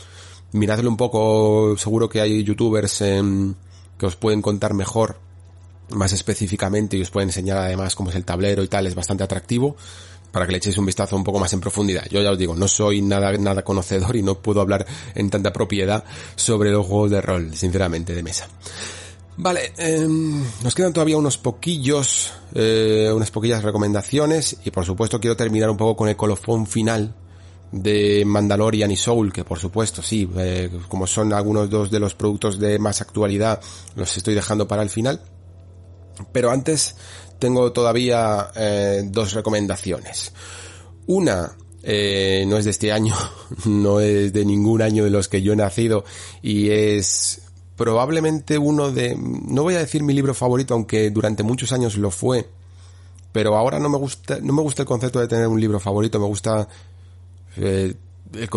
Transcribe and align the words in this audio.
miradlo 0.54 0.90
un 0.90 0.96
poco, 0.96 1.76
seguro 1.78 2.08
que 2.08 2.22
hay 2.22 2.44
youtubers 2.46 3.02
eh, 3.02 3.22
que 3.98 4.06
os 4.06 4.16
pueden 4.16 4.42
contar 4.42 4.74
mejor, 4.74 5.20
más 5.90 6.14
específicamente, 6.14 6.96
y 6.96 7.02
os 7.02 7.12
pueden 7.12 7.28
enseñar 7.28 7.58
además 7.58 7.94
cómo 7.94 8.10
es 8.10 8.16
el 8.16 8.24
tablero 8.24 8.64
y 8.64 8.70
tal, 8.70 8.88
es 8.88 8.96
bastante 8.96 9.26
atractivo 9.26 9.76
para 10.36 10.46
que 10.46 10.52
le 10.52 10.58
echéis 10.58 10.78
un 10.78 10.86
vistazo 10.86 11.16
un 11.16 11.24
poco 11.24 11.40
más 11.40 11.54
en 11.54 11.62
profundidad. 11.62 12.04
Yo 12.12 12.22
ya 12.22 12.32
os 12.32 12.38
digo, 12.38 12.54
no 12.58 12.68
soy 12.68 13.02
nada, 13.02 13.32
nada 13.38 13.64
conocedor 13.64 14.18
y 14.18 14.22
no 14.22 14.36
puedo 14.36 14.60
hablar 14.60 14.86
en 15.16 15.30
tanta 15.30 15.54
propiedad 15.54 16.04
sobre 16.36 16.72
los 16.72 16.86
juegos 16.86 17.12
de 17.12 17.22
rol, 17.22 17.56
sinceramente, 17.56 18.14
de 18.14 18.22
mesa. 18.22 18.50
Vale, 19.38 19.72
eh, 19.78 20.06
nos 20.06 20.76
quedan 20.76 20.92
todavía 20.92 21.16
unos 21.16 21.38
poquillos, 21.38 22.34
eh, 22.54 23.10
unas 23.16 23.32
poquillas 23.32 23.64
recomendaciones 23.64 24.58
y 24.66 24.72
por 24.72 24.84
supuesto 24.84 25.22
quiero 25.22 25.38
terminar 25.38 25.70
un 25.70 25.78
poco 25.78 25.96
con 25.96 26.10
el 26.10 26.18
colofón 26.18 26.68
final 26.68 27.16
de 27.72 28.26
Mandalorian 28.26 28.92
y 28.92 28.98
Soul, 28.98 29.32
que 29.32 29.46
por 29.46 29.60
supuesto 29.60 30.02
sí, 30.02 30.30
eh, 30.36 30.70
como 30.90 31.08
son 31.08 31.32
algunos 31.32 31.70
dos 31.70 31.90
de 31.90 32.02
los 32.02 32.14
productos 32.14 32.60
de 32.60 32.78
más 32.78 33.00
actualidad, 33.00 33.62
los 33.96 34.18
estoy 34.18 34.36
dejando 34.36 34.68
para 34.68 34.84
el 34.84 34.90
final. 34.90 35.22
Pero 36.32 36.52
antes 36.52 36.96
tengo 37.40 37.72
todavía 37.72 38.52
eh, 38.56 39.04
dos 39.06 39.34
recomendaciones. 39.34 40.34
Una 41.08 41.56
eh, 41.88 42.46
no 42.48 42.58
es 42.58 42.66
de 42.66 42.72
este 42.72 42.92
año, 42.92 43.16
no 43.66 44.00
es 44.00 44.34
de 44.34 44.44
ningún 44.44 44.82
año 44.82 45.04
de 45.04 45.12
los 45.12 45.28
que 45.28 45.42
yo 45.44 45.54
he 45.54 45.56
nacido 45.56 46.04
y 46.42 46.70
es 46.72 47.44
probablemente 47.76 48.58
uno 48.58 48.92
de, 48.92 49.16
no 49.16 49.64
voy 49.64 49.76
a 49.76 49.80
decir 49.80 50.02
mi 50.02 50.14
libro 50.14 50.34
favorito, 50.34 50.74
aunque 50.74 51.12
durante 51.12 51.44
muchos 51.44 51.72
años 51.74 51.98
lo 51.98 52.10
fue, 52.10 52.50
pero 53.32 53.56
ahora 53.56 53.80
no 53.80 53.90
me 53.90 53.98
gusta, 53.98 54.40
no 54.42 54.54
me 54.54 54.62
gusta 54.62 54.82
el 54.82 54.88
concepto 54.88 55.20
de 55.20 55.28
tener 55.28 55.48
un 55.48 55.60
libro 55.60 55.80
favorito, 55.80 56.20
me 56.20 56.26
gusta 56.26 56.68
eh, 57.58 57.94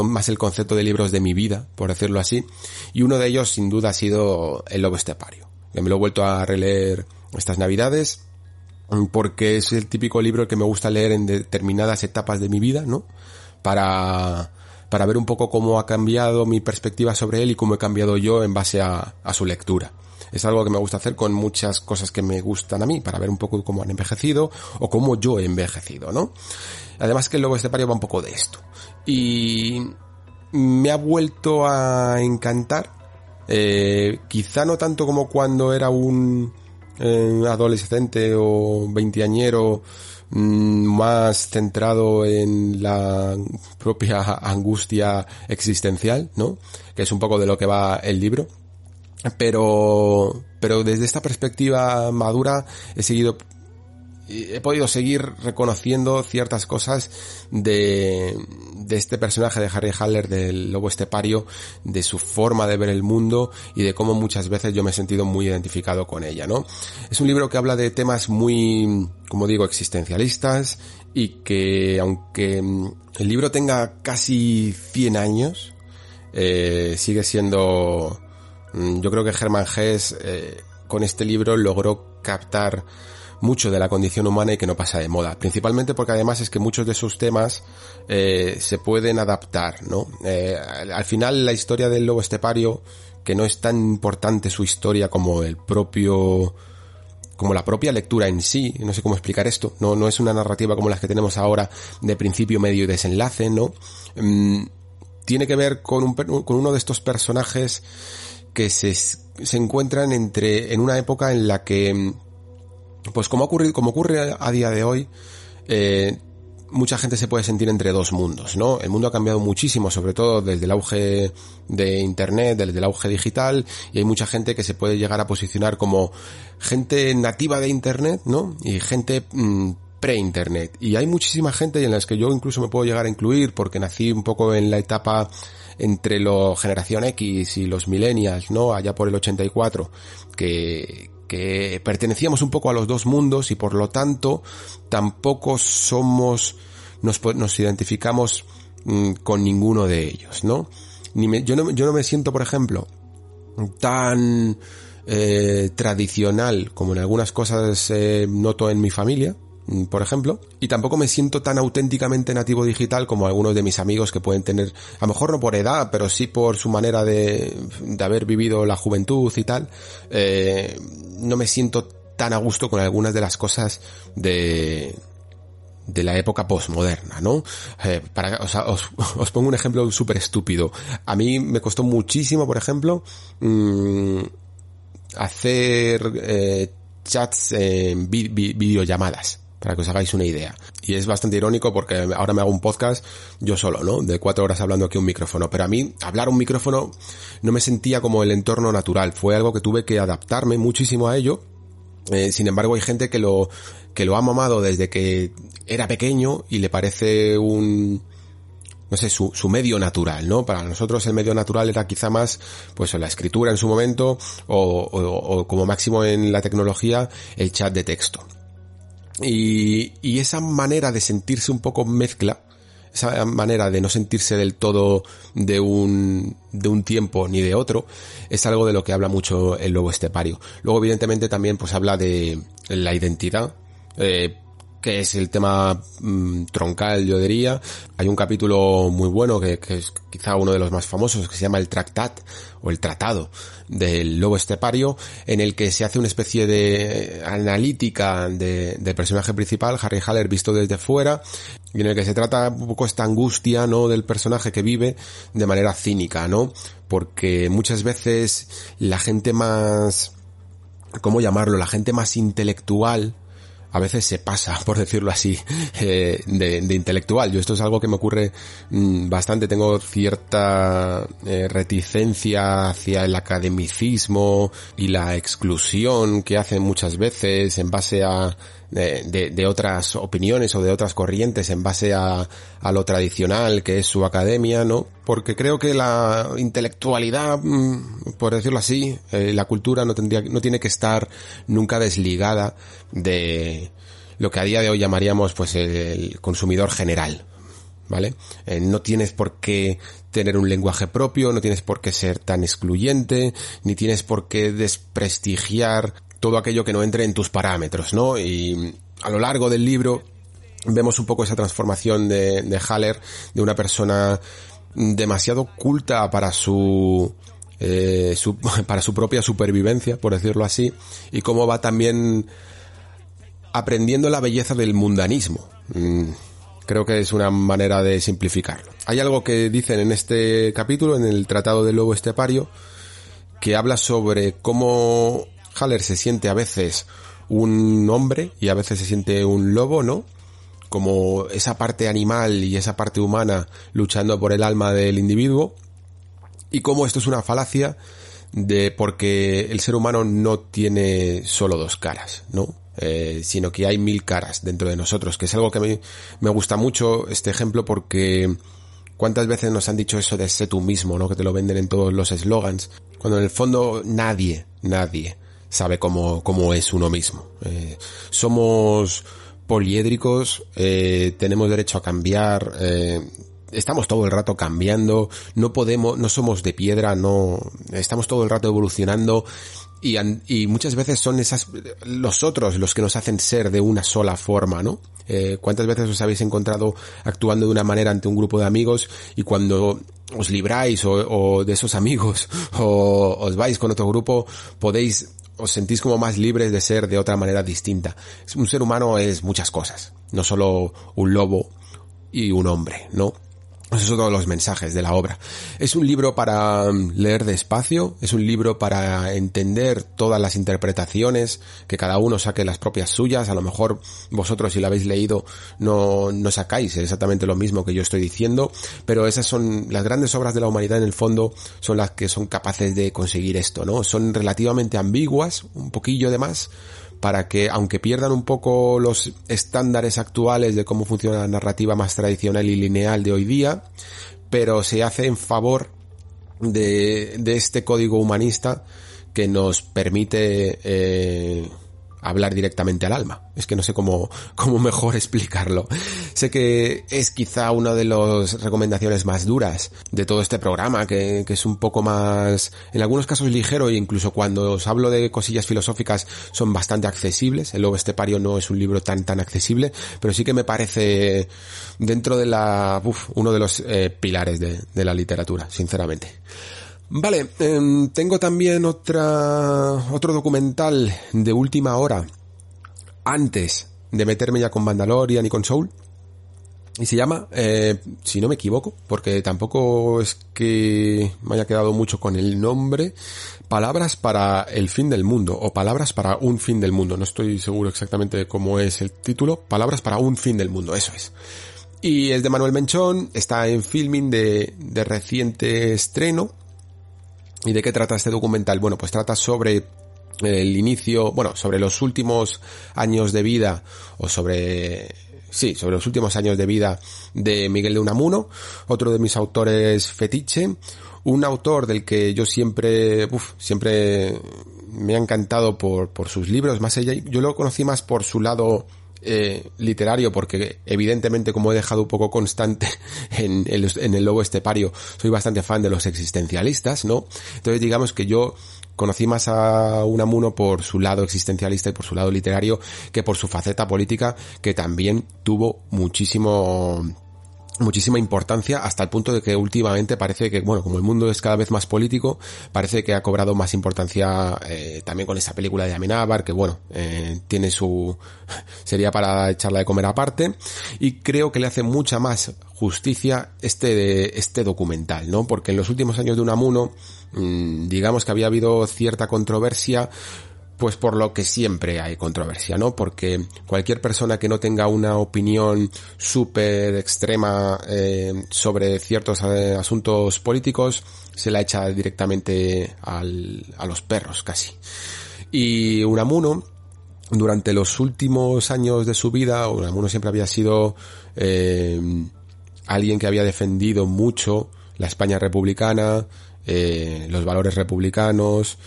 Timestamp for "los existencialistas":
525.70-526.84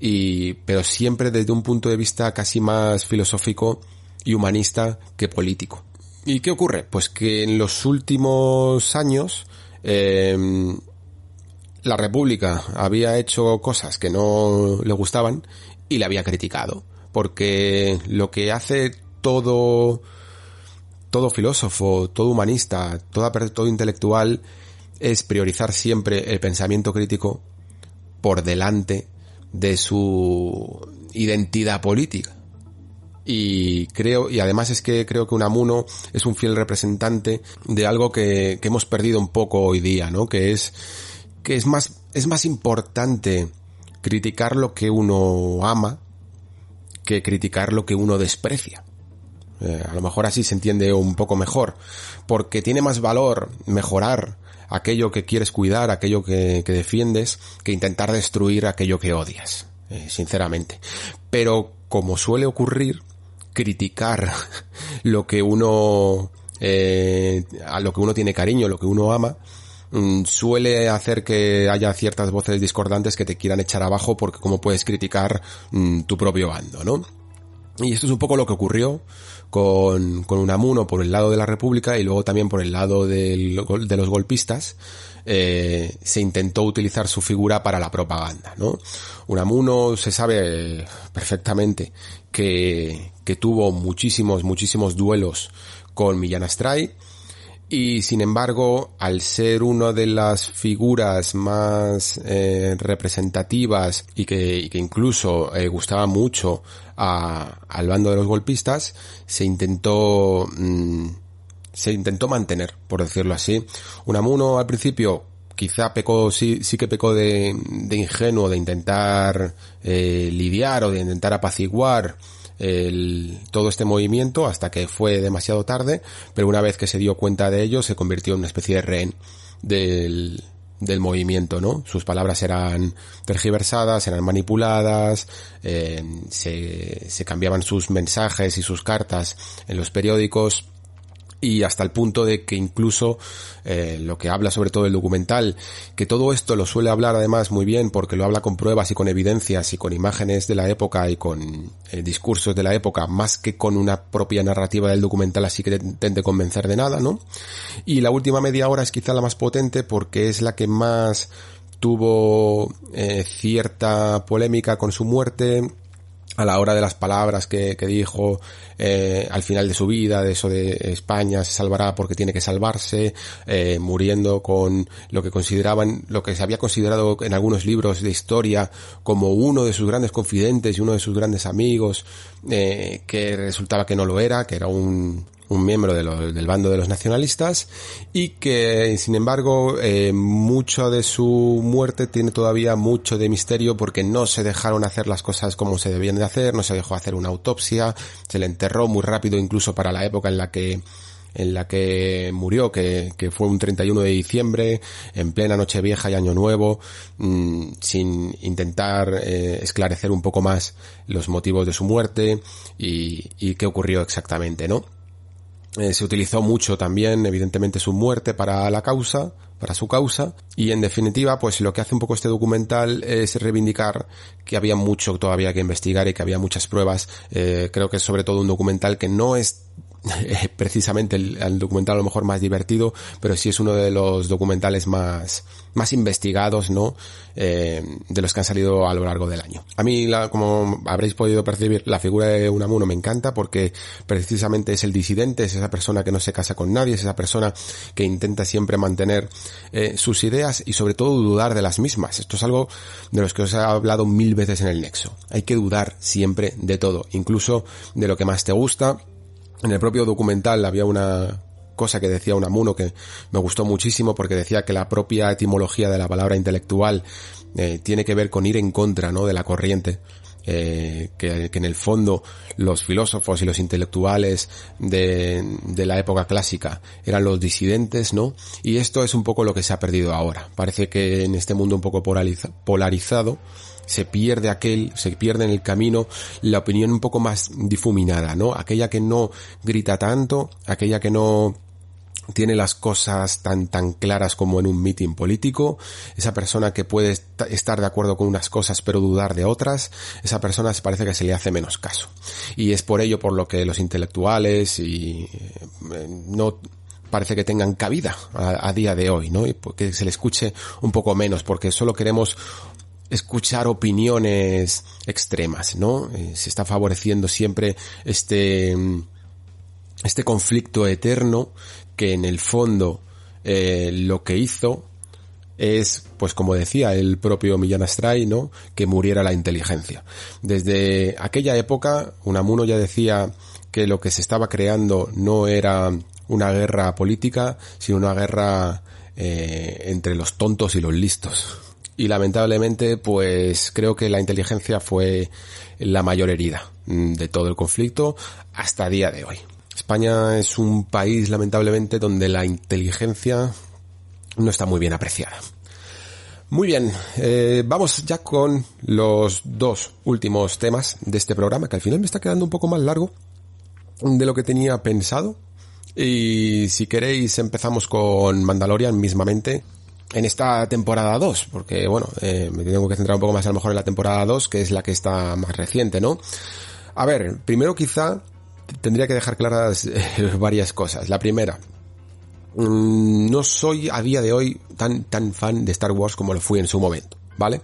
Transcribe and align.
y, 0.00 0.54
pero 0.54 0.82
siempre 0.84 1.30
desde 1.30 1.52
un 1.52 1.62
punto 1.62 1.88
de 1.88 1.96
vista 1.96 2.32
casi 2.32 2.60
más 2.60 3.06
filosófico 3.06 3.80
y 4.24 4.34
humanista 4.34 4.98
que 5.16 5.28
político. 5.28 5.82
¿Y 6.24 6.40
qué 6.40 6.50
ocurre? 6.50 6.84
Pues 6.84 7.08
que 7.08 7.44
en 7.44 7.56
los 7.56 7.86
últimos 7.86 8.96
años 8.96 9.46
eh, 9.84 10.36
la 11.82 11.96
República 11.96 12.64
había 12.74 13.16
hecho 13.16 13.60
cosas 13.60 13.96
que 13.98 14.10
no 14.10 14.80
le 14.82 14.92
gustaban 14.92 15.46
y 15.88 15.98
le 15.98 16.04
había 16.04 16.24
criticado. 16.24 16.84
Porque 17.12 17.98
lo 18.08 18.30
que 18.30 18.52
hace 18.52 18.90
todo, 19.20 20.02
todo 21.10 21.30
filósofo, 21.30 22.10
todo 22.10 22.28
humanista, 22.28 22.98
todo 23.10 23.68
intelectual 23.68 24.42
es 24.98 25.22
priorizar 25.22 25.72
siempre 25.72 26.32
el 26.32 26.40
pensamiento 26.40 26.92
crítico 26.92 27.40
por 28.20 28.42
delante 28.42 29.06
de 29.58 29.76
su 29.76 30.80
identidad 31.12 31.80
política. 31.80 32.32
Y 33.24 33.88
creo, 33.88 34.30
y 34.30 34.38
además 34.38 34.70
es 34.70 34.82
que 34.82 35.04
creo 35.04 35.26
que 35.26 35.34
Unamuno 35.34 35.84
es 36.12 36.26
un 36.26 36.36
fiel 36.36 36.54
representante 36.54 37.42
de 37.64 37.86
algo 37.86 38.12
que, 38.12 38.58
que 38.60 38.68
hemos 38.68 38.86
perdido 38.86 39.18
un 39.18 39.28
poco 39.28 39.62
hoy 39.62 39.80
día, 39.80 40.10
¿no? 40.10 40.28
Que 40.28 40.52
es, 40.52 40.72
que 41.42 41.56
es 41.56 41.66
más, 41.66 42.00
es 42.14 42.28
más 42.28 42.44
importante 42.44 43.48
criticar 44.00 44.54
lo 44.54 44.74
que 44.74 44.90
uno 44.90 45.66
ama 45.66 45.98
que 47.06 47.22
criticar 47.22 47.72
lo 47.72 47.86
que 47.86 47.94
uno 47.94 48.18
desprecia. 48.18 48.84
Eh, 49.60 49.82
a 49.88 49.94
lo 49.94 50.02
mejor 50.02 50.26
así 50.26 50.42
se 50.42 50.54
entiende 50.54 50.92
un 50.92 51.14
poco 51.14 51.36
mejor, 51.36 51.76
porque 52.26 52.60
tiene 52.60 52.82
más 52.82 53.00
valor 53.00 53.48
mejorar 53.64 54.36
aquello 54.68 55.10
que 55.10 55.24
quieres 55.24 55.52
cuidar, 55.52 55.90
aquello 55.90 56.22
que, 56.22 56.62
defiendes, 56.66 57.38
que 57.62 57.72
intentar 57.72 58.12
destruir 58.12 58.66
aquello 58.66 58.98
que 58.98 59.12
odias, 59.12 59.66
eh, 59.90 60.06
sinceramente. 60.08 60.80
Pero 61.30 61.72
como 61.88 62.16
suele 62.16 62.46
ocurrir, 62.46 63.02
criticar 63.52 64.32
lo 65.02 65.26
que 65.26 65.42
uno 65.42 66.30
eh, 66.60 67.44
a 67.66 67.80
lo 67.80 67.92
que 67.92 68.00
uno 68.00 68.14
tiene 68.14 68.34
cariño, 68.34 68.68
lo 68.68 68.78
que 68.78 68.86
uno 68.86 69.12
ama, 69.12 69.36
mm, 69.90 70.24
suele 70.24 70.88
hacer 70.88 71.24
que 71.24 71.68
haya 71.68 71.92
ciertas 71.92 72.30
voces 72.30 72.60
discordantes 72.60 73.16
que 73.16 73.24
te 73.24 73.36
quieran 73.36 73.60
echar 73.60 73.82
abajo 73.82 74.16
porque 74.16 74.38
como 74.38 74.60
puedes 74.60 74.84
criticar 74.84 75.42
mm, 75.70 76.02
tu 76.02 76.16
propio 76.16 76.48
bando, 76.48 76.84
¿no? 76.84 77.04
Y 77.78 77.92
esto 77.92 78.06
es 78.06 78.12
un 78.12 78.18
poco 78.18 78.36
lo 78.36 78.46
que 78.46 78.54
ocurrió 78.54 79.02
con, 79.50 80.24
con 80.24 80.38
Unamuno 80.38 80.86
por 80.86 81.02
el 81.02 81.12
lado 81.12 81.30
de 81.30 81.36
la 81.36 81.46
República 81.46 81.98
y 81.98 82.02
luego 82.02 82.24
también 82.24 82.48
por 82.48 82.60
el 82.60 82.72
lado 82.72 83.06
de 83.06 83.36
los 83.56 84.08
golpistas, 84.08 84.76
eh, 85.28 85.96
se 86.04 86.20
intentó 86.20 86.62
utilizar 86.62 87.08
su 87.08 87.20
figura 87.20 87.64
para 87.64 87.80
la 87.80 87.90
propaganda, 87.90 88.54
¿no? 88.58 88.78
Unamuno 89.26 89.96
se 89.96 90.12
sabe 90.12 90.86
perfectamente 91.12 91.92
que, 92.30 93.10
que 93.24 93.34
tuvo 93.34 93.72
muchísimos, 93.72 94.44
muchísimos 94.44 94.94
duelos 94.94 95.50
con 95.94 96.20
Millán 96.20 96.44
Astray, 96.44 96.92
y 97.68 98.02
sin 98.02 98.20
embargo, 98.20 98.94
al 98.98 99.20
ser 99.20 99.64
una 99.64 99.92
de 99.92 100.06
las 100.06 100.48
figuras 100.48 101.34
más 101.34 102.20
eh, 102.24 102.76
representativas 102.78 104.06
y 104.14 104.24
que, 104.24 104.70
incluso 104.74 105.54
eh, 105.54 105.66
gustaba 105.66 106.06
mucho 106.06 106.62
a, 106.96 107.58
al 107.68 107.88
bando 107.88 108.10
de 108.10 108.16
los 108.16 108.26
golpistas, 108.26 108.94
se 109.26 109.44
intentó, 109.44 110.46
mmm, 110.56 111.08
se 111.72 111.92
intentó 111.92 112.28
mantener, 112.28 112.74
por 112.86 113.02
decirlo 113.02 113.34
así. 113.34 113.66
Unamuno 114.04 114.58
al 114.58 114.66
principio 114.66 115.24
quizá 115.56 115.92
pecó, 115.92 116.30
sí, 116.30 116.60
sí 116.62 116.76
que 116.76 116.86
pecó 116.86 117.14
de, 117.14 117.52
de 117.68 117.96
ingenuo, 117.96 118.48
de 118.48 118.58
intentar 118.58 119.54
eh, 119.82 120.30
lidiar 120.32 120.84
o 120.84 120.92
de 120.92 121.00
intentar 121.00 121.32
apaciguar 121.32 122.16
el, 122.58 123.38
todo 123.50 123.68
este 123.68 123.84
movimiento 123.84 124.46
hasta 124.46 124.70
que 124.70 124.88
fue 124.88 125.20
demasiado 125.20 125.64
tarde, 125.64 126.02
pero 126.34 126.48
una 126.48 126.60
vez 126.60 126.76
que 126.76 126.86
se 126.86 126.98
dio 126.98 127.16
cuenta 127.16 127.50
de 127.50 127.62
ello 127.62 127.82
se 127.82 127.96
convirtió 127.96 128.34
en 128.34 128.40
una 128.40 128.46
especie 128.46 128.76
de 128.76 128.82
rehén 128.82 129.14
del, 129.62 130.42
del 130.80 131.00
movimiento, 131.00 131.60
¿no? 131.60 131.82
Sus 131.86 132.04
palabras 132.04 132.42
eran 132.42 132.94
tergiversadas, 133.24 134.06
eran 134.06 134.24
manipuladas, 134.24 135.28
eh, 135.62 136.02
se, 136.30 137.08
se 137.08 137.24
cambiaban 137.24 137.62
sus 137.62 137.90
mensajes 137.90 138.58
y 138.58 138.62
sus 138.62 138.82
cartas 138.82 139.36
en 139.68 139.76
los 139.76 139.90
periódicos 139.90 140.66
y 141.40 141.62
hasta 141.62 141.82
el 141.82 141.90
punto 141.90 142.24
de 142.24 142.44
que 142.44 142.56
incluso 142.56 143.18
eh, 143.64 143.98
lo 144.00 144.16
que 144.18 144.28
habla 144.28 144.50
sobre 144.50 144.70
todo 144.70 144.86
el 144.86 144.92
documental, 144.92 145.56
que 145.94 146.06
todo 146.06 146.32
esto 146.32 146.56
lo 146.56 146.66
suele 146.66 146.90
hablar 146.90 147.16
además 147.16 147.50
muy 147.50 147.64
bien 147.64 147.90
porque 147.90 148.16
lo 148.16 148.24
habla 148.24 148.40
con 148.40 148.56
pruebas 148.56 148.90
y 148.90 148.94
con 148.94 149.08
evidencias 149.08 149.72
y 149.72 149.78
con 149.78 149.92
imágenes 149.92 150.46
de 150.46 150.54
la 150.54 150.68
época 150.68 151.08
y 151.10 151.16
con 151.16 151.70
eh, 151.92 152.02
discursos 152.02 152.54
de 152.54 152.62
la 152.62 152.74
época, 152.74 153.06
más 153.06 153.38
que 153.38 153.56
con 153.56 153.76
una 153.76 154.02
propia 154.02 154.42
narrativa 154.42 154.90
del 154.90 155.00
documental 155.00 155.44
así 155.44 155.62
que 155.62 155.78
te 155.78 155.84
intente 155.84 156.22
convencer 156.22 156.68
de 156.68 156.76
nada, 156.76 157.00
¿no? 157.00 157.20
Y 157.84 158.00
la 158.00 158.10
última 158.10 158.40
media 158.40 158.68
hora 158.68 158.82
es 158.82 158.90
quizá 158.90 159.12
la 159.12 159.20
más 159.20 159.34
potente 159.34 159.82
porque 159.82 160.28
es 160.28 160.42
la 160.42 160.54
que 160.54 160.66
más 160.66 161.28
tuvo 161.80 162.72
eh, 162.94 163.24
cierta 163.24 164.24
polémica 164.24 164.76
con 164.76 164.92
su 164.92 165.04
muerte, 165.04 165.70
a 166.36 166.44
la 166.44 166.58
hora 166.58 166.74
de 166.74 166.80
las 166.80 166.94
palabras 166.94 167.46
que, 167.46 167.76
que 167.76 167.86
dijo 167.86 168.40
eh, 168.78 169.26
al 169.30 169.42
final 169.42 169.68
de 169.68 169.74
su 169.74 169.86
vida, 169.86 170.22
de 170.22 170.32
eso 170.32 170.48
de 170.48 170.76
España 170.92 171.44
se 171.44 171.52
salvará 171.52 171.94
porque 171.94 172.14
tiene 172.14 172.32
que 172.32 172.40
salvarse, 172.40 173.14
eh, 173.46 173.78
muriendo 173.78 174.42
con 174.42 174.88
lo 175.10 175.22
que 175.22 175.30
consideraban, 175.30 176.02
lo 176.08 176.22
que 176.22 176.34
se 176.34 176.42
había 176.42 176.58
considerado 176.58 177.16
en 177.20 177.32
algunos 177.32 177.64
libros 177.64 178.02
de 178.02 178.10
historia 178.10 178.70
como 179.02 179.30
uno 179.30 179.64
de 179.64 179.72
sus 179.72 179.88
grandes 179.88 180.12
confidentes 180.12 180.76
y 180.76 180.80
uno 180.80 180.92
de 180.92 180.98
sus 180.98 181.16
grandes 181.16 181.46
amigos, 181.46 182.04
eh, 182.50 183.02
que 183.06 183.36
resultaba 183.36 183.86
que 183.86 183.96
no 183.96 184.04
lo 184.04 184.20
era, 184.20 184.46
que 184.46 184.56
era 184.56 184.66
un, 184.66 185.24
un 185.48 185.64
miembro 185.64 185.94
de 185.94 186.32
del 186.32 186.46
bando 186.46 186.70
de 186.70 186.76
los 186.76 186.88
nacionalistas 186.88 187.68
y 188.12 188.30
que 188.30 188.96
sin 188.98 189.14
embargo 189.14 189.76
eh, 189.80 190.12
mucho 190.12 190.90
de 190.90 191.02
su 191.02 191.60
muerte 191.62 192.06
tiene 192.06 192.30
todavía 192.30 192.76
mucho 192.76 193.18
de 193.18 193.28
misterio 193.28 193.76
porque 193.76 194.04
no 194.04 194.26
se 194.26 194.42
dejaron 194.42 194.84
hacer 194.84 195.06
las 195.06 195.22
cosas 195.22 195.56
como 195.56 195.78
se 195.78 195.90
debían 195.90 196.16
de 196.16 196.24
hacer, 196.24 196.54
no 196.54 196.62
se 196.62 196.74
dejó 196.74 196.94
hacer 196.94 197.14
una 197.14 197.28
autopsia, 197.28 197.94
se 198.28 198.38
le 198.38 198.46
enterró 198.46 198.88
muy 198.88 199.02
rápido 199.02 199.38
incluso 199.38 199.74
para 199.74 199.92
la 199.92 200.04
época 200.04 200.28
en 200.28 200.38
la 200.38 200.50
que 200.50 200.80
en 201.36 201.52
la 201.52 201.68
que 201.68 202.30
murió, 202.32 202.72
que, 202.72 203.12
que 203.16 203.30
fue 203.30 203.46
un 203.46 203.58
31 203.58 204.00
de 204.00 204.10
diciembre, 204.10 204.80
en 205.14 205.32
plena 205.32 205.56
noche 205.56 205.82
vieja 205.82 206.10
y 206.10 206.14
año 206.14 206.32
nuevo, 206.32 206.80
mmm, 207.18 207.72
sin 207.80 208.34
intentar 208.40 209.12
eh, 209.22 209.58
esclarecer 209.62 210.10
un 210.10 210.22
poco 210.22 210.40
más 210.40 210.74
los 211.06 211.28
motivos 211.28 211.66
de 211.66 211.74
su 211.74 211.84
muerte 211.84 212.40
y, 212.78 213.30
y 213.38 213.54
qué 213.56 213.66
ocurrió 213.66 214.00
exactamente, 214.00 214.66
¿no? 214.66 214.95
Eh, 215.78 215.92
se 215.92 216.04
utilizó 216.04 216.42
mucho 216.42 216.78
también, 216.78 217.26
evidentemente, 217.26 217.78
su 217.78 217.92
muerte 217.92 218.34
para 218.34 218.68
la 218.70 218.82
causa, 218.82 219.32
para 219.58 219.74
su 219.74 219.88
causa, 219.88 220.34
y 220.54 220.70
en 220.70 220.80
definitiva, 220.80 221.38
pues 221.38 221.60
lo 221.60 221.72
que 221.72 221.80
hace 221.80 221.94
un 221.94 221.98
poco 221.98 222.14
este 222.14 222.28
documental 222.28 223.02
es 223.04 223.36
reivindicar 223.36 224.06
que 224.44 224.56
había 224.56 224.76
mucho 224.76 225.18
todavía 225.18 225.52
que 225.52 225.60
investigar 225.60 226.08
y 226.08 226.14
que 226.14 226.22
había 226.22 226.38
muchas 226.38 226.66
pruebas. 226.66 227.08
Eh, 227.30 227.70
creo 227.72 227.88
que 227.90 227.96
es 227.96 228.02
sobre 228.02 228.24
todo 228.24 228.40
un 228.40 228.46
documental 228.46 228.98
que 228.98 229.08
no 229.08 229.36
es 229.36 229.66
precisamente 230.56 231.16
el, 231.16 231.36
el, 231.42 231.58
documental 231.58 231.94
a 231.94 231.98
lo 231.98 232.04
mejor 232.04 232.24
más 232.24 232.40
divertido, 232.40 232.94
pero 233.20 233.36
sí 233.36 233.48
es 233.48 233.60
uno 233.60 233.72
de 233.72 233.90
los 233.90 234.28
documentales 234.28 234.86
más, 234.86 235.44
más 235.76 235.92
investigados, 235.92 236.70
¿no? 236.70 236.96
Eh, 237.36 237.84
de 238.08 238.22
los 238.22 238.32
que 238.32 238.40
han 238.40 238.44
salido 238.44 238.88
a 238.88 238.94
lo 238.94 239.04
largo 239.04 239.28
del 239.28 239.42
año. 239.42 239.62
A 239.76 239.82
mí, 239.82 240.06
la, 240.06 240.30
como 240.30 240.82
habréis 240.86 241.12
podido 241.12 241.44
percibir, 241.44 241.82
la 241.84 241.98
figura 241.98 242.28
de 242.28 242.48
Unamuno 242.48 242.86
me 242.86 242.94
encanta 242.94 243.34
porque 243.34 243.74
precisamente 244.06 244.72
es 244.72 244.84
el 244.84 244.92
disidente, 244.92 245.44
es 245.44 245.54
esa 245.54 245.68
persona 245.68 246.02
que 246.02 246.12
no 246.12 246.18
se 246.18 246.32
casa 246.32 246.54
con 246.54 246.72
nadie, 246.72 246.94
es 246.94 247.02
esa 247.02 247.14
persona 247.14 247.52
que 247.94 248.04
intenta 248.04 248.46
siempre 248.46 248.78
mantener 248.78 249.28
eh, 249.72 249.98
sus 249.98 250.24
ideas 250.24 250.62
y 250.64 250.72
sobre 250.72 250.94
todo 250.94 251.20
dudar 251.20 251.54
de 251.54 251.62
las 251.62 251.78
mismas. 251.78 252.20
Esto 252.20 252.36
es 252.36 252.42
algo 252.42 252.68
de 253.12 253.20
los 253.20 253.34
que 253.34 253.42
os 253.42 253.52
he 253.52 253.58
hablado 253.58 254.06
mil 254.06 254.34
veces 254.34 254.62
en 254.62 254.68
el 254.68 254.80
nexo. 254.80 255.14
Hay 255.28 255.42
que 255.42 255.56
dudar 255.56 255.94
siempre 255.98 256.54
de 256.56 256.78
todo, 256.78 257.06
incluso 257.12 257.66
de 257.94 258.08
lo 258.08 258.16
que 258.16 258.24
más 258.24 258.44
te 258.44 258.52
gusta, 258.52 258.98
en 259.62 259.70
el 259.70 259.78
propio 259.78 260.04
documental 260.04 260.64
había 260.64 260.84
una 260.84 261.40
cosa 261.76 262.00
que 262.00 262.08
decía 262.08 262.34
Unamuno 262.34 262.74
que 262.74 262.92
me 263.30 263.38
gustó 263.38 263.64
muchísimo 263.64 264.14
porque 264.14 264.34
decía 264.34 264.64
que 264.64 264.72
la 264.72 264.88
propia 264.88 265.30
etimología 265.30 265.90
de 265.90 265.98
la 265.98 266.08
palabra 266.08 266.34
intelectual 266.34 267.04
eh, 267.56 267.78
tiene 267.82 268.04
que 268.04 268.14
ver 268.14 268.30
con 268.30 268.46
ir 268.46 268.56
en 268.56 268.72
contra 268.72 269.12
¿no? 269.12 269.26
de 269.26 269.34
la 269.34 269.44
corriente. 269.44 270.00
Eh, 270.48 271.10
que, 271.18 271.50
que, 271.50 271.58
en 271.58 271.64
el 271.64 271.74
fondo 271.74 272.22
los 272.56 272.84
filósofos 272.84 273.42
y 273.42 273.44
los 273.44 273.58
intelectuales 273.58 274.48
de, 274.78 275.44
de, 275.64 275.86
la 275.86 275.98
época 275.98 276.28
clásica 276.28 276.80
eran 277.04 277.24
los 277.24 277.40
disidentes, 277.40 278.12
¿no? 278.12 278.32
Y 278.62 278.76
esto 278.76 279.02
es 279.02 279.12
un 279.14 279.24
poco 279.24 279.42
lo 279.42 279.54
que 279.54 279.64
se 279.64 279.72
ha 279.72 279.80
perdido 279.80 280.14
ahora. 280.14 280.48
Parece 280.54 280.88
que 280.88 281.24
en 281.24 281.34
este 281.34 281.54
mundo 281.54 281.74
un 281.74 281.80
poco 281.80 282.00
polarizado 282.04 283.38
se 283.86 284.04
pierde 284.04 284.50
aquel, 284.50 284.92
se 284.94 285.12
pierde 285.12 285.44
en 285.44 285.50
el 285.50 285.62
camino 285.62 286.06
la 286.42 286.58
opinión 286.58 286.92
un 286.92 287.00
poco 287.00 287.20
más 287.20 287.50
difuminada, 287.54 288.34
¿no? 288.34 288.54
Aquella 288.54 288.90
que 288.90 289.00
no 289.00 289.30
grita 289.62 289.98
tanto, 289.98 290.50
aquella 290.66 291.00
que 291.00 291.10
no 291.10 291.54
tiene 292.32 292.56
las 292.56 292.74
cosas 292.74 293.42
tan 293.42 293.68
tan 293.68 293.92
claras 293.92 294.34
como 294.34 294.60
en 294.60 294.66
un 294.66 294.82
meeting 294.82 295.14
político, 295.14 295.78
esa 296.16 296.34
persona 296.34 296.72
que 296.72 296.84
puede 296.84 297.16
estar 297.48 297.80
de 297.80 297.86
acuerdo 297.86 298.16
con 298.16 298.26
unas 298.26 298.50
cosas 298.50 298.82
pero 298.82 299.00
dudar 299.00 299.34
de 299.34 299.44
otras, 299.44 299.90
esa 300.22 300.40
persona 300.40 300.74
se 300.74 300.82
parece 300.82 301.04
que 301.04 301.14
se 301.14 301.24
le 301.24 301.34
hace 301.34 301.50
menos 301.50 301.78
caso. 301.78 302.08
Y 302.56 302.72
es 302.72 302.82
por 302.82 303.00
ello 303.00 303.18
por 303.18 303.32
lo 303.32 303.46
que 303.46 303.64
los 303.64 303.78
intelectuales 303.78 304.78
y 304.78 305.28
eh, 305.92 306.08
no 306.26 306.58
parece 307.10 307.36
que 307.36 307.44
tengan 307.44 307.74
cabida 307.74 308.16
a, 308.34 308.68
a, 308.68 308.72
día 308.72 308.96
de 308.96 309.10
hoy, 309.10 309.30
¿no? 309.30 309.46
Y 309.46 309.54
que 309.76 309.92
se 309.92 310.04
le 310.04 310.10
escuche 310.10 310.52
un 310.80 310.90
poco 310.90 311.14
menos, 311.14 311.44
porque 311.44 311.70
solo 311.70 311.92
queremos 311.92 312.36
escuchar 313.10 313.66
opiniones 313.66 314.84
extremas, 315.06 315.76
¿no? 315.76 316.10
Eh, 316.14 316.32
se 316.34 316.48
está 316.48 316.64
favoreciendo 316.64 317.28
siempre 317.28 317.76
este, 318.04 318.76
este 320.02 320.24
conflicto 320.24 320.86
eterno 320.86 321.50
que 321.94 322.12
en 322.12 322.24
el 322.24 322.40
fondo 322.40 323.00
eh, 323.44 323.90
lo 323.92 324.22
que 324.24 324.36
hizo 324.36 324.84
es, 325.58 326.04
pues 326.18 326.34
como 326.34 326.54
decía 326.54 326.94
el 326.94 327.18
propio 327.18 327.56
Millán 327.56 327.82
Astray, 327.82 328.26
¿no? 328.26 328.50
Que 328.74 328.86
muriera 328.86 329.22
la 329.22 329.32
inteligencia. 329.32 330.04
Desde 330.42 331.16
aquella 331.18 331.56
época, 331.56 332.14
Unamuno 332.24 332.64
ya 332.64 332.76
decía 332.76 333.32
que 333.70 333.86
lo 333.86 334.00
que 334.00 334.10
se 334.10 334.20
estaba 334.20 334.48
creando 334.48 335.10
no 335.14 335.46
era 335.46 335.90
una 336.28 336.52
guerra 336.52 336.94
política, 336.94 337.56
sino 337.78 337.98
una 337.98 338.14
guerra 338.14 338.82
eh, 339.16 339.84
entre 339.86 340.14
los 340.14 340.34
tontos 340.34 340.74
y 340.74 340.80
los 340.80 340.92
listos 340.92 341.65
y 341.96 342.08
lamentablemente 342.08 342.96
pues 342.96 343.70
creo 343.72 343.96
que 343.96 344.08
la 344.08 344.20
inteligencia 344.20 344.80
fue 344.80 345.30
la 345.78 346.02
mayor 346.02 346.30
herida 346.30 346.70
mm, 346.86 347.14
de 347.14 347.28
todo 347.28 347.48
el 347.48 347.56
conflicto 347.56 348.16
hasta 348.54 348.88
día 348.88 349.10
de 349.10 349.24
hoy. 349.24 349.38
España 349.74 350.38
es 350.38 350.58
un 350.58 350.84
país 350.84 351.28
lamentablemente 351.28 351.98
donde 351.98 352.28
la 352.28 352.44
inteligencia 352.44 353.52
no 354.36 354.50
está 354.50 354.66
muy 354.66 354.80
bien 354.80 354.92
apreciada. 354.92 355.36
Muy 356.48 356.68
bien, 356.68 356.92
eh, 357.16 357.64
vamos 357.66 358.04
ya 358.06 358.18
con 358.18 358.64
los 358.82 359.42
dos 359.44 359.92
últimos 360.04 360.58
temas 360.58 360.96
de 361.00 361.18
este 361.18 361.34
programa, 361.34 361.68
que 361.68 361.76
al 361.76 361.82
final 361.82 361.98
me 361.98 362.06
está 362.06 362.20
quedando 362.20 362.44
un 362.44 362.50
poco 362.50 362.68
más 362.68 362.80
largo 362.80 363.10
de 364.00 364.24
lo 364.24 364.32
que 364.32 364.44
tenía 364.44 364.80
pensado. 364.82 365.36
Y 365.96 366.68
si 366.68 366.86
queréis 366.86 367.38
empezamos 367.38 367.88
con 367.88 368.44
Mandalorian 368.44 368.98
mismamente 368.98 369.64
en 370.12 370.24
esta 370.24 370.68
temporada 370.68 371.18
2, 371.18 371.48
porque 371.50 371.86
bueno, 371.88 372.08
eh, 372.20 372.50
me 372.52 372.64
tengo 372.64 372.88
que 372.88 372.96
centrar 372.96 373.16
un 373.16 373.20
poco 373.20 373.32
más 373.32 373.46
a 373.46 373.50
lo 373.50 373.54
mejor 373.54 373.72
en 373.72 373.76
la 373.76 373.84
temporada 373.84 374.24
2, 374.24 374.48
que 374.48 374.62
es 374.62 374.70
la 374.70 374.82
que 374.82 374.92
está 374.92 375.36
más 375.36 375.56
reciente, 375.56 376.00
¿no? 376.00 376.18
A 376.94 377.06
ver, 377.06 377.38
primero 377.44 377.74
quizá 377.74 378.22
tendría 378.80 379.06
que 379.06 379.14
dejar 379.14 379.36
claras 379.36 379.84
eh, 379.84 380.32
varias 380.38 380.72
cosas. 380.72 381.08
La 381.08 381.18
primera, 381.18 381.58
mmm, 382.54 383.30
no 383.30 383.42
soy 383.42 383.88
a 383.90 384.00
día 384.02 384.22
de 384.22 384.32
hoy 384.32 384.60
tan, 384.76 385.04
tan 385.04 385.32
fan 385.32 385.64
de 385.64 385.72
Star 385.72 385.92
Wars 385.92 386.16
como 386.16 386.34
lo 386.34 386.40
fui 386.40 386.58
en 386.60 386.66
su 386.66 386.80
momento. 386.80 387.16
¿Vale? 387.36 387.60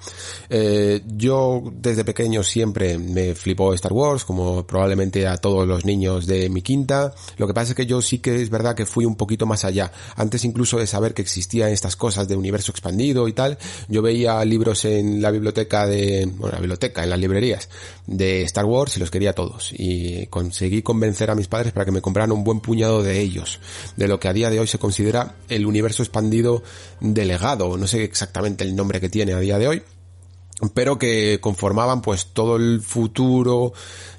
Eh, 0.49 1.03
yo 1.07 1.63
desde 1.73 2.05
pequeño 2.05 2.43
siempre 2.43 2.99
me 2.99 3.35
flipó 3.35 3.75
Star 3.75 3.93
Wars, 3.93 4.25
como 4.25 4.67
probablemente 4.67 5.27
a 5.27 5.37
todos 5.37 5.67
los 5.67 5.85
niños 5.85 6.27
de 6.27 6.49
mi 6.49 6.63
quinta. 6.63 7.15
Lo 7.37 7.47
que 7.47 7.55
pasa 7.55 7.71
es 7.71 7.77
que 7.77 7.87
yo 7.87 8.03
sí 8.03 8.19
que 8.19 8.43
es 8.43 8.51
verdad 8.51 8.75
que 8.75 8.87
fui 8.87 9.05
un 9.05 9.17
poquito 9.17 9.47
más 9.47 9.65
allá. 9.65 9.93
Antes 10.17 10.45
incluso 10.45 10.79
de 10.79 10.87
saber 10.87 11.15
que 11.15 11.23
existían 11.23 11.71
estas 11.71 11.97
cosas 11.97 12.29
de 12.29 12.37
universo 12.37 12.73
expandido 12.73 13.29
y 13.29 13.33
tal, 13.33 13.59
yo 13.89 14.03
veía 14.03 14.45
libros 14.45 14.85
en 14.85 15.23
la 15.23 15.31
biblioteca 15.31 15.87
de, 15.87 16.27
bueno, 16.27 16.53
la 16.53 16.61
biblioteca, 16.61 17.03
en 17.05 17.11
las 17.11 17.19
librerías 17.19 17.69
de 18.07 18.43
Star 18.43 18.65
Wars 18.65 18.97
y 18.97 19.01
los 19.01 19.11
quería 19.11 19.35
todos. 19.35 19.73
Y 19.73 20.27
conseguí 20.27 20.83
convencer 20.83 21.31
a 21.31 21.35
mis 21.35 21.49
padres 21.49 21.73
para 21.73 21.85
que 21.85 21.93
me 21.93 22.01
compraran 22.01 22.33
un 22.33 22.45
buen 22.45 22.61
puñado 22.61 23.03
de 23.03 23.21
ellos, 23.21 23.61
de 23.97 24.09
lo 24.09 24.19
que 24.19 24.29
a 24.29 24.33
día 24.33 24.51
de 24.51 24.61
hoy 24.61 24.67
se 24.67 24.79
considera 24.79 25.37
el 25.49 25.67
universo 25.67 26.03
expandido 26.03 26.63
delegado. 27.01 27.77
No 27.77 27.87
sé 27.87 28.05
exactamente 28.05 28.65
el 28.65 28.75
nombre 28.75 29.01
que 29.01 29.09
tiene 29.09 29.33
a 29.33 29.39
día 29.39 29.59
de 29.59 29.62
hoy, 29.69 29.83
pero 30.75 30.99
que 30.99 31.39
conformaban 31.41 32.03
pues 32.03 32.27
todo 32.33 32.57
el 32.57 32.81
futuro 32.81 33.73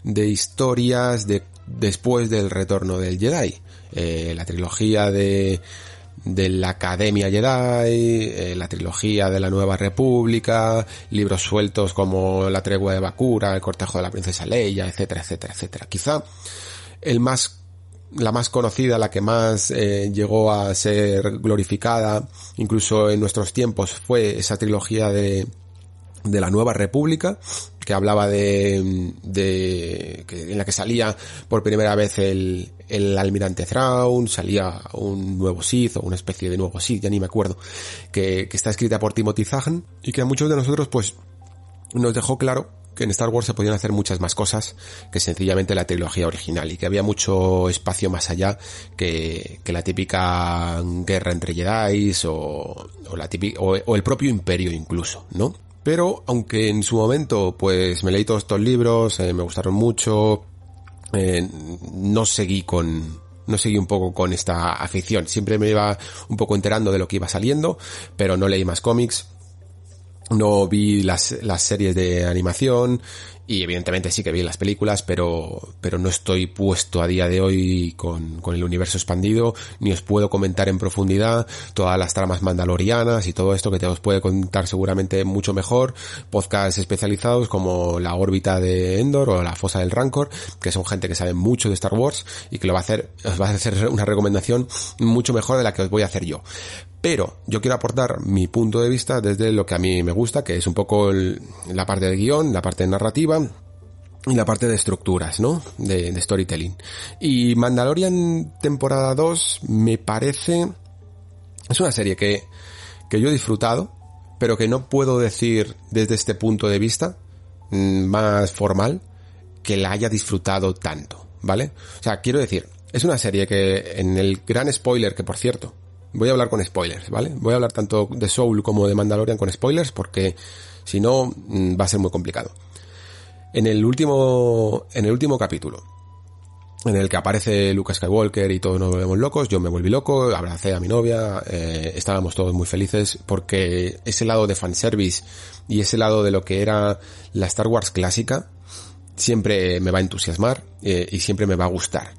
de 0.04 0.28
historias 0.28 1.28
de 1.28 1.44
después 1.66 2.30
del 2.30 2.50
retorno 2.50 2.98
del 2.98 3.20
Jedi. 3.20 3.56
Eh, 3.94 4.34
la 4.36 4.46
trilogía 4.46 5.12
de 5.12 5.62
de 6.26 6.50
la 6.50 6.70
Academia 6.70 7.30
Jedi, 7.30 8.32
eh, 8.32 8.54
la 8.56 8.68
trilogía 8.68 9.30
de 9.30 9.40
la 9.40 9.50
Nueva 9.50 9.76
República, 9.78 10.86
libros 11.10 11.42
sueltos 11.42 11.94
como 11.94 12.50
La 12.50 12.64
Tregua 12.64 12.94
de 12.94 13.00
Bakura, 13.00 13.54
El 13.54 13.62
Cortejo 13.62 13.98
de 13.98 14.04
la 14.04 14.12
Princesa 14.12 14.46
Leia, 14.46 14.88
etcétera, 14.88 15.22
etcétera, 15.22 15.54
etcétera. 15.54 15.88
Quizá 15.90 16.24
el 17.02 17.20
más 17.20 17.63
la 18.18 18.32
más 18.32 18.50
conocida, 18.50 18.98
la 18.98 19.10
que 19.10 19.22
más 19.22 19.72
eh, 19.72 20.12
llegó 20.14 20.52
a 20.52 20.74
ser 20.76 21.40
glorificada, 21.40 22.28
incluso 22.58 23.10
en 23.10 23.20
nuestros 23.20 23.54
tiempos, 23.54 23.92
fue 23.92 24.38
esa 24.38 24.58
trilogía 24.58 25.10
de, 25.10 25.48
de 26.24 26.42
la 26.42 26.50
Nueva 26.50 26.74
República, 26.74 27.40
que 27.80 27.94
hablaba 27.94 28.28
de, 28.28 29.14
de 29.24 30.24
que, 30.28 30.52
en 30.52 30.58
la 30.58 30.66
que 30.66 30.72
salía 30.72 31.16
por 31.48 31.64
primera 31.64 31.96
vez 31.96 32.18
el, 32.20 32.72
el 32.88 33.18
almirante 33.18 33.66
Thrawn, 33.66 34.28
salía 34.28 34.82
un 34.94 35.38
nuevo 35.38 35.62
Sith 35.62 35.98
o 35.98 36.02
una 36.02 36.16
especie 36.16 36.50
de 36.50 36.58
nuevo 36.58 36.80
Sith, 36.80 37.04
ya 37.04 37.10
ni 37.10 37.20
me 37.20 37.26
acuerdo, 37.26 37.58
que, 38.12 38.48
que 38.48 38.58
está 38.58 38.70
escrita 38.70 39.00
por 39.00 39.14
Timothy 39.14 39.46
Zahn 39.46 39.86
y 40.02 40.12
que 40.12 40.22
a 40.22 40.26
muchos 40.26 40.50
de 40.50 40.56
nosotros 40.56 40.88
pues 40.88 41.16
nos 41.94 42.14
dejó 42.14 42.38
claro 42.38 42.83
que 42.96 43.04
en 43.04 43.12
Star 43.12 43.30
Wars 43.30 43.46
se 43.48 43.54
podían 43.54 43.74
hacer 43.74 43.92
muchas 43.92 44.20
más 44.20 44.36
cosas 44.36 44.76
que 45.12 45.20
sencillamente 45.20 45.76
la 45.76 45.86
trilogía 45.86 46.28
original 46.28 46.72
y 46.72 46.78
que 46.78 46.86
había 46.86 47.04
mucho 47.04 47.70
espacio 47.70 48.10
más 48.10 48.30
allá 48.30 48.58
que, 48.96 49.60
que 49.64 49.74
la 49.74 49.82
típica 49.82 50.82
guerra 51.06 51.32
entre 51.32 51.54
Jedi 51.54 52.14
o, 52.26 52.88
o, 53.10 53.16
la 53.16 53.28
típica, 53.28 53.60
o, 53.60 53.96
el 53.96 54.04
propio 54.04 54.30
imperio 54.30 54.72
incluso, 54.72 55.26
¿no? 55.32 55.54
Pero 55.84 56.24
aunque 56.28 56.70
en 56.70 56.82
su 56.84 56.96
momento 56.96 57.56
pues 57.58 58.04
me 58.04 58.12
leí 58.12 58.26
todos 58.26 58.44
estos 58.44 58.60
libros, 58.60 59.20
eh, 59.20 59.34
me 59.34 59.44
gustaron 59.44 59.74
mucho, 59.74 60.46
eh, 61.12 61.48
no 61.94 62.26
seguí 62.26 62.64
con, 62.64 63.22
no 63.48 63.58
seguí 63.58 63.78
un 63.78 63.88
poco 63.88 64.14
con 64.14 64.34
esta 64.34 64.74
afición. 64.74 65.28
Siempre 65.28 65.58
me 65.58 65.70
iba 65.70 65.98
un 66.30 66.38
poco 66.38 66.56
enterando 66.56 66.92
de 66.92 67.00
lo 67.00 67.08
que 67.08 67.18
iba 67.18 67.28
saliendo, 67.28 67.78
pero 68.16 68.38
no 68.38 68.48
leí 68.48 68.66
más 68.66 68.82
cómics. 68.82 69.28
No 70.38 70.68
vi 70.68 71.04
las, 71.04 71.38
las 71.42 71.64
series 71.64 71.96
de 71.96 72.26
animación 72.26 73.02
y 73.46 73.62
evidentemente 73.62 74.10
sí 74.10 74.24
que 74.24 74.32
vi 74.32 74.42
las 74.42 74.56
películas, 74.56 75.04
pero, 75.04 75.60
pero 75.82 75.98
no 75.98 76.08
estoy 76.08 76.48
puesto 76.48 77.02
a 77.02 77.08
día 77.08 77.28
de 77.28 77.42
hoy 77.42 77.94
con, 77.98 78.40
con 78.40 78.56
el 78.56 78.64
universo 78.64 78.98
expandido, 78.98 79.54
ni 79.80 79.92
os 79.92 80.02
puedo 80.02 80.30
comentar 80.30 80.70
en 80.70 80.80
profundidad 80.80 81.46
todas 81.74 82.00
las 82.00 82.14
tramas 82.14 82.42
mandalorianas 82.42 83.28
y 83.28 83.34
todo 83.34 83.54
esto 83.54 83.70
que 83.70 83.80
te 83.80 83.86
os 83.86 84.00
puede 84.00 84.22
contar 84.22 84.68
seguramente 84.68 85.26
mucho 85.26 85.54
mejor, 85.54 85.94
podcasts 86.30 86.78
especializados 86.78 87.50
como 87.50 88.00
la 88.00 88.16
órbita 88.16 88.62
de 88.62 89.02
Endor 89.02 89.30
o 89.30 89.44
la 89.44 89.56
fosa 89.56 89.80
del 89.80 89.92
Rancor, 89.92 90.30
que 90.62 90.72
son 90.72 90.86
gente 90.86 91.10
que 91.10 91.16
sabe 91.16 91.34
mucho 91.34 91.68
de 91.68 91.76
Star 91.76 91.94
Wars 91.94 92.26
y 92.50 92.60
que 92.60 92.68
lo 92.68 92.74
va 92.74 92.80
a 92.80 92.84
hacer, 92.84 93.10
os 93.26 93.40
va 93.40 93.50
a 93.50 93.52
hacer 93.52 93.90
una 93.90 94.06
recomendación 94.06 94.70
mucho 95.00 95.34
mejor 95.34 95.58
de 95.58 95.64
la 95.64 95.74
que 95.74 95.82
os 95.82 95.90
voy 95.90 96.04
a 96.04 96.06
hacer 96.06 96.24
yo. 96.26 96.42
Pero 97.04 97.42
yo 97.48 97.60
quiero 97.60 97.76
aportar 97.76 98.26
mi 98.26 98.48
punto 98.48 98.80
de 98.80 98.88
vista 98.88 99.20
desde 99.20 99.52
lo 99.52 99.66
que 99.66 99.76
a 99.76 99.78
mí 99.78 100.02
me 100.04 100.14
gusta, 100.14 100.42
que 100.42 100.56
es 100.56 100.66
un 100.68 100.74
poco 100.74 101.12
la 101.12 101.86
parte 101.86 102.06
de 102.06 102.16
guion, 102.16 102.54
la 102.54 102.62
parte 102.62 102.88
narrativa 102.88 103.46
y 104.26 104.34
la 104.34 104.46
parte 104.46 104.70
de 104.70 104.76
estructuras, 104.76 105.42
¿no? 105.42 105.62
De, 105.78 106.14
de 106.14 106.22
storytelling. 106.22 106.78
Y 107.20 107.56
Mandalorian 107.56 108.54
temporada 108.62 109.14
2 109.16 109.64
me 109.68 109.98
parece... 109.98 110.70
Es 111.68 111.78
una 111.82 111.92
serie 111.92 112.16
que, 112.16 112.44
que 113.10 113.20
yo 113.20 113.28
he 113.28 113.34
disfrutado, 113.34 113.92
pero 114.40 114.56
que 114.56 114.70
no 114.70 114.88
puedo 114.88 115.20
decir 115.20 115.76
desde 115.92 116.16
este 116.16 116.36
punto 116.36 116.70
de 116.70 116.80
vista 116.80 117.18
mm, 117.70 118.06
más 118.06 118.54
formal 118.54 119.02
que 119.62 119.76
la 119.76 119.92
haya 119.92 120.08
disfrutado 120.08 120.74
tanto, 120.74 121.28
¿vale? 121.42 121.74
O 122.00 122.04
sea, 122.04 122.22
quiero 122.22 122.40
decir, 122.40 122.70
es 122.94 123.04
una 123.04 123.18
serie 123.18 123.46
que 123.46 123.96
en 123.98 124.18
el 124.18 124.44
gran 124.48 124.72
spoiler, 124.72 125.14
que 125.16 125.26
por 125.26 125.36
cierto, 125.36 125.74
voy 126.14 126.30
a 126.30 126.32
hablar 126.32 126.50
con 126.50 126.64
spoilers, 126.64 127.10
¿vale? 127.10 127.32
Voy 127.36 127.54
a 127.54 127.56
hablar 127.56 127.72
tanto 127.72 128.08
de 128.12 128.30
Soul 128.30 128.64
como 128.64 128.88
de 128.88 128.96
Mandalorian 128.96 129.38
con 129.38 129.52
spoilers 129.52 129.92
porque 129.92 130.36
si 130.84 131.00
no 131.00 131.34
mm, 131.36 131.80
va 131.80 131.86
a 131.86 131.88
ser 131.88 132.00
muy 132.00 132.12
complicado. 132.12 132.52
En 133.54 133.68
el 133.68 133.84
último, 133.86 134.86
en 134.94 135.06
el 135.06 135.12
último 135.12 135.38
capítulo, 135.38 135.84
en 136.86 136.96
el 136.96 137.08
que 137.08 137.18
aparece 137.18 137.74
Lucas 137.74 137.98
Skywalker 137.98 138.52
y 138.52 138.60
todos 138.60 138.80
nos 138.80 138.90
volvemos 138.90 139.18
locos, 139.18 139.48
yo 139.48 139.60
me 139.60 139.70
volví 139.70 139.90
loco, 139.90 140.36
abracé 140.36 140.74
a 140.74 140.80
mi 140.80 140.88
novia, 140.88 141.42
eh, 141.48 141.94
estábamos 141.96 142.36
todos 142.36 142.54
muy 142.54 142.66
felices 142.66 143.20
porque 143.26 144.00
ese 144.06 144.26
lado 144.26 144.48
de 144.48 144.56
fanservice 144.56 145.24
y 145.68 145.80
ese 145.80 145.98
lado 145.98 146.24
de 146.24 146.32
lo 146.32 146.44
que 146.44 146.62
era 146.62 147.00
la 147.34 147.48
Star 147.48 147.68
Wars 147.68 147.92
clásica 147.92 148.50
siempre 149.16 149.80
me 149.80 149.92
va 149.92 150.00
a 150.00 150.02
entusiasmar 150.02 150.64
eh, 150.82 151.08
y 151.12 151.20
siempre 151.20 151.46
me 151.46 151.56
va 151.56 151.66
a 151.66 151.70
gustar. 151.70 152.14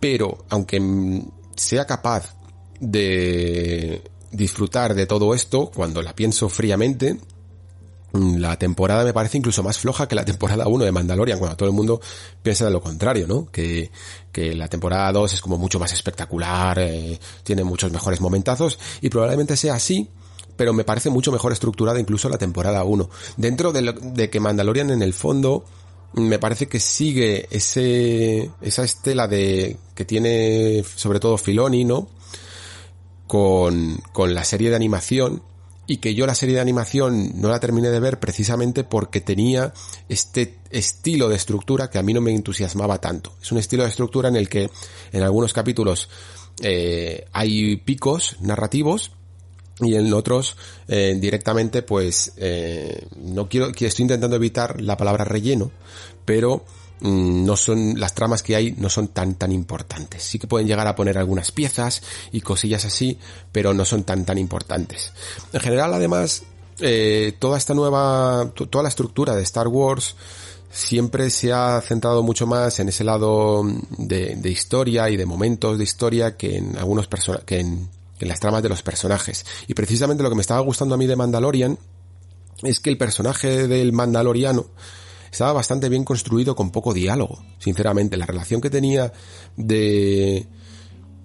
Pero 0.00 0.44
aunque 0.50 1.22
sea 1.56 1.86
capaz 1.86 2.34
de 2.82 4.02
disfrutar 4.32 4.94
de 4.94 5.06
todo 5.06 5.34
esto, 5.34 5.70
cuando 5.72 6.02
la 6.02 6.14
pienso 6.14 6.48
fríamente, 6.48 7.16
mm, 8.12 8.38
la 8.38 8.58
temporada 8.58 9.04
me 9.04 9.12
parece 9.12 9.38
incluso 9.38 9.62
más 9.62 9.78
floja 9.78 10.08
que 10.08 10.16
la 10.16 10.24
temporada 10.24 10.66
1 10.66 10.84
de 10.84 10.90
Mandalorian, 10.90 11.38
cuando 11.38 11.56
todo 11.56 11.68
el 11.68 11.74
mundo 11.74 12.00
piensa 12.42 12.64
de 12.64 12.72
lo 12.72 12.82
contrario, 12.82 13.28
¿no? 13.28 13.46
Que, 13.52 13.90
que 14.32 14.54
la 14.54 14.66
temporada 14.66 15.12
2 15.12 15.34
es 15.34 15.40
como 15.40 15.58
mucho 15.58 15.78
más 15.78 15.92
espectacular, 15.92 16.78
eh, 16.80 17.20
tiene 17.44 17.62
muchos 17.62 17.92
mejores 17.92 18.20
momentazos, 18.20 18.78
y 19.00 19.08
probablemente 19.08 19.56
sea 19.56 19.74
así, 19.74 20.08
pero 20.56 20.72
me 20.72 20.84
parece 20.84 21.08
mucho 21.08 21.30
mejor 21.30 21.52
estructurada 21.52 22.00
incluso 22.00 22.28
la 22.28 22.38
temporada 22.38 22.82
1. 22.82 23.08
Dentro 23.36 23.72
de, 23.72 23.82
lo, 23.82 23.92
de 23.92 24.28
que 24.28 24.40
Mandalorian 24.40 24.90
en 24.90 25.02
el 25.02 25.14
fondo 25.14 25.64
me 26.14 26.38
parece 26.40 26.66
que 26.66 26.80
sigue 26.80 27.46
ese, 27.50 28.50
esa 28.60 28.82
estela 28.82 29.28
de, 29.28 29.76
que 29.94 30.04
tiene 30.04 30.84
sobre 30.96 31.20
todo 31.20 31.38
Filoni, 31.38 31.84
¿no? 31.84 32.08
Con, 33.32 33.96
con 34.12 34.34
la 34.34 34.44
serie 34.44 34.68
de 34.68 34.76
animación 34.76 35.42
y 35.86 35.96
que 35.96 36.14
yo 36.14 36.26
la 36.26 36.34
serie 36.34 36.56
de 36.56 36.60
animación 36.60 37.40
no 37.40 37.48
la 37.48 37.60
terminé 37.60 37.88
de 37.88 37.98
ver 37.98 38.20
precisamente 38.20 38.84
porque 38.84 39.22
tenía 39.22 39.72
este 40.10 40.58
estilo 40.68 41.30
de 41.30 41.36
estructura 41.36 41.88
que 41.88 41.96
a 41.96 42.02
mí 42.02 42.12
no 42.12 42.20
me 42.20 42.34
entusiasmaba 42.34 42.98
tanto. 42.98 43.32
Es 43.40 43.50
un 43.50 43.56
estilo 43.56 43.84
de 43.84 43.88
estructura 43.88 44.28
en 44.28 44.36
el 44.36 44.50
que 44.50 44.68
en 45.12 45.22
algunos 45.22 45.54
capítulos 45.54 46.10
eh, 46.60 47.24
hay 47.32 47.76
picos 47.76 48.36
narrativos 48.42 49.12
y 49.80 49.94
en 49.94 50.12
otros 50.12 50.58
eh, 50.88 51.16
directamente 51.18 51.80
pues 51.80 52.34
eh, 52.36 53.06
no 53.16 53.48
quiero 53.48 53.72
que 53.72 53.86
estoy 53.86 54.02
intentando 54.02 54.36
evitar 54.36 54.78
la 54.82 54.98
palabra 54.98 55.24
relleno 55.24 55.72
pero 56.26 56.66
no 57.02 57.56
son, 57.56 57.98
las 57.98 58.14
tramas 58.14 58.42
que 58.42 58.54
hay 58.54 58.72
no 58.78 58.88
son 58.88 59.08
tan 59.08 59.34
tan 59.34 59.52
importantes. 59.52 60.22
Sí 60.22 60.38
que 60.38 60.46
pueden 60.46 60.68
llegar 60.68 60.86
a 60.86 60.94
poner 60.94 61.18
algunas 61.18 61.50
piezas 61.50 62.02
y 62.30 62.40
cosillas 62.40 62.84
así, 62.84 63.18
pero 63.50 63.74
no 63.74 63.84
son 63.84 64.04
tan 64.04 64.24
tan 64.24 64.38
importantes. 64.38 65.12
En 65.52 65.60
general, 65.60 65.92
además, 65.94 66.44
eh, 66.80 67.34
toda 67.38 67.58
esta 67.58 67.74
nueva, 67.74 68.52
toda 68.54 68.82
la 68.82 68.88
estructura 68.88 69.34
de 69.34 69.42
Star 69.42 69.68
Wars 69.68 70.16
siempre 70.70 71.28
se 71.30 71.52
ha 71.52 71.80
centrado 71.82 72.22
mucho 72.22 72.46
más 72.46 72.80
en 72.80 72.88
ese 72.88 73.04
lado 73.04 73.62
de, 73.98 74.36
de 74.36 74.50
historia 74.50 75.10
y 75.10 75.16
de 75.16 75.26
momentos 75.26 75.76
de 75.76 75.84
historia 75.84 76.36
que 76.36 76.56
en 76.56 76.78
algunos 76.78 77.08
que 77.44 77.60
en, 77.60 77.88
en 78.20 78.28
las 78.28 78.40
tramas 78.40 78.62
de 78.62 78.68
los 78.68 78.82
personajes. 78.82 79.44
Y 79.66 79.74
precisamente 79.74 80.22
lo 80.22 80.30
que 80.30 80.36
me 80.36 80.40
estaba 80.40 80.60
gustando 80.60 80.94
a 80.94 80.98
mí 80.98 81.06
de 81.06 81.16
Mandalorian 81.16 81.78
es 82.62 82.80
que 82.80 82.90
el 82.90 82.96
personaje 82.96 83.66
del 83.66 83.92
Mandaloriano 83.92 84.66
estaba 85.32 85.54
bastante 85.54 85.88
bien 85.88 86.04
construido 86.04 86.54
con 86.54 86.70
poco 86.70 86.92
diálogo, 86.92 87.42
sinceramente. 87.58 88.18
La 88.18 88.26
relación 88.26 88.60
que 88.60 88.68
tenía 88.68 89.12
de 89.56 90.46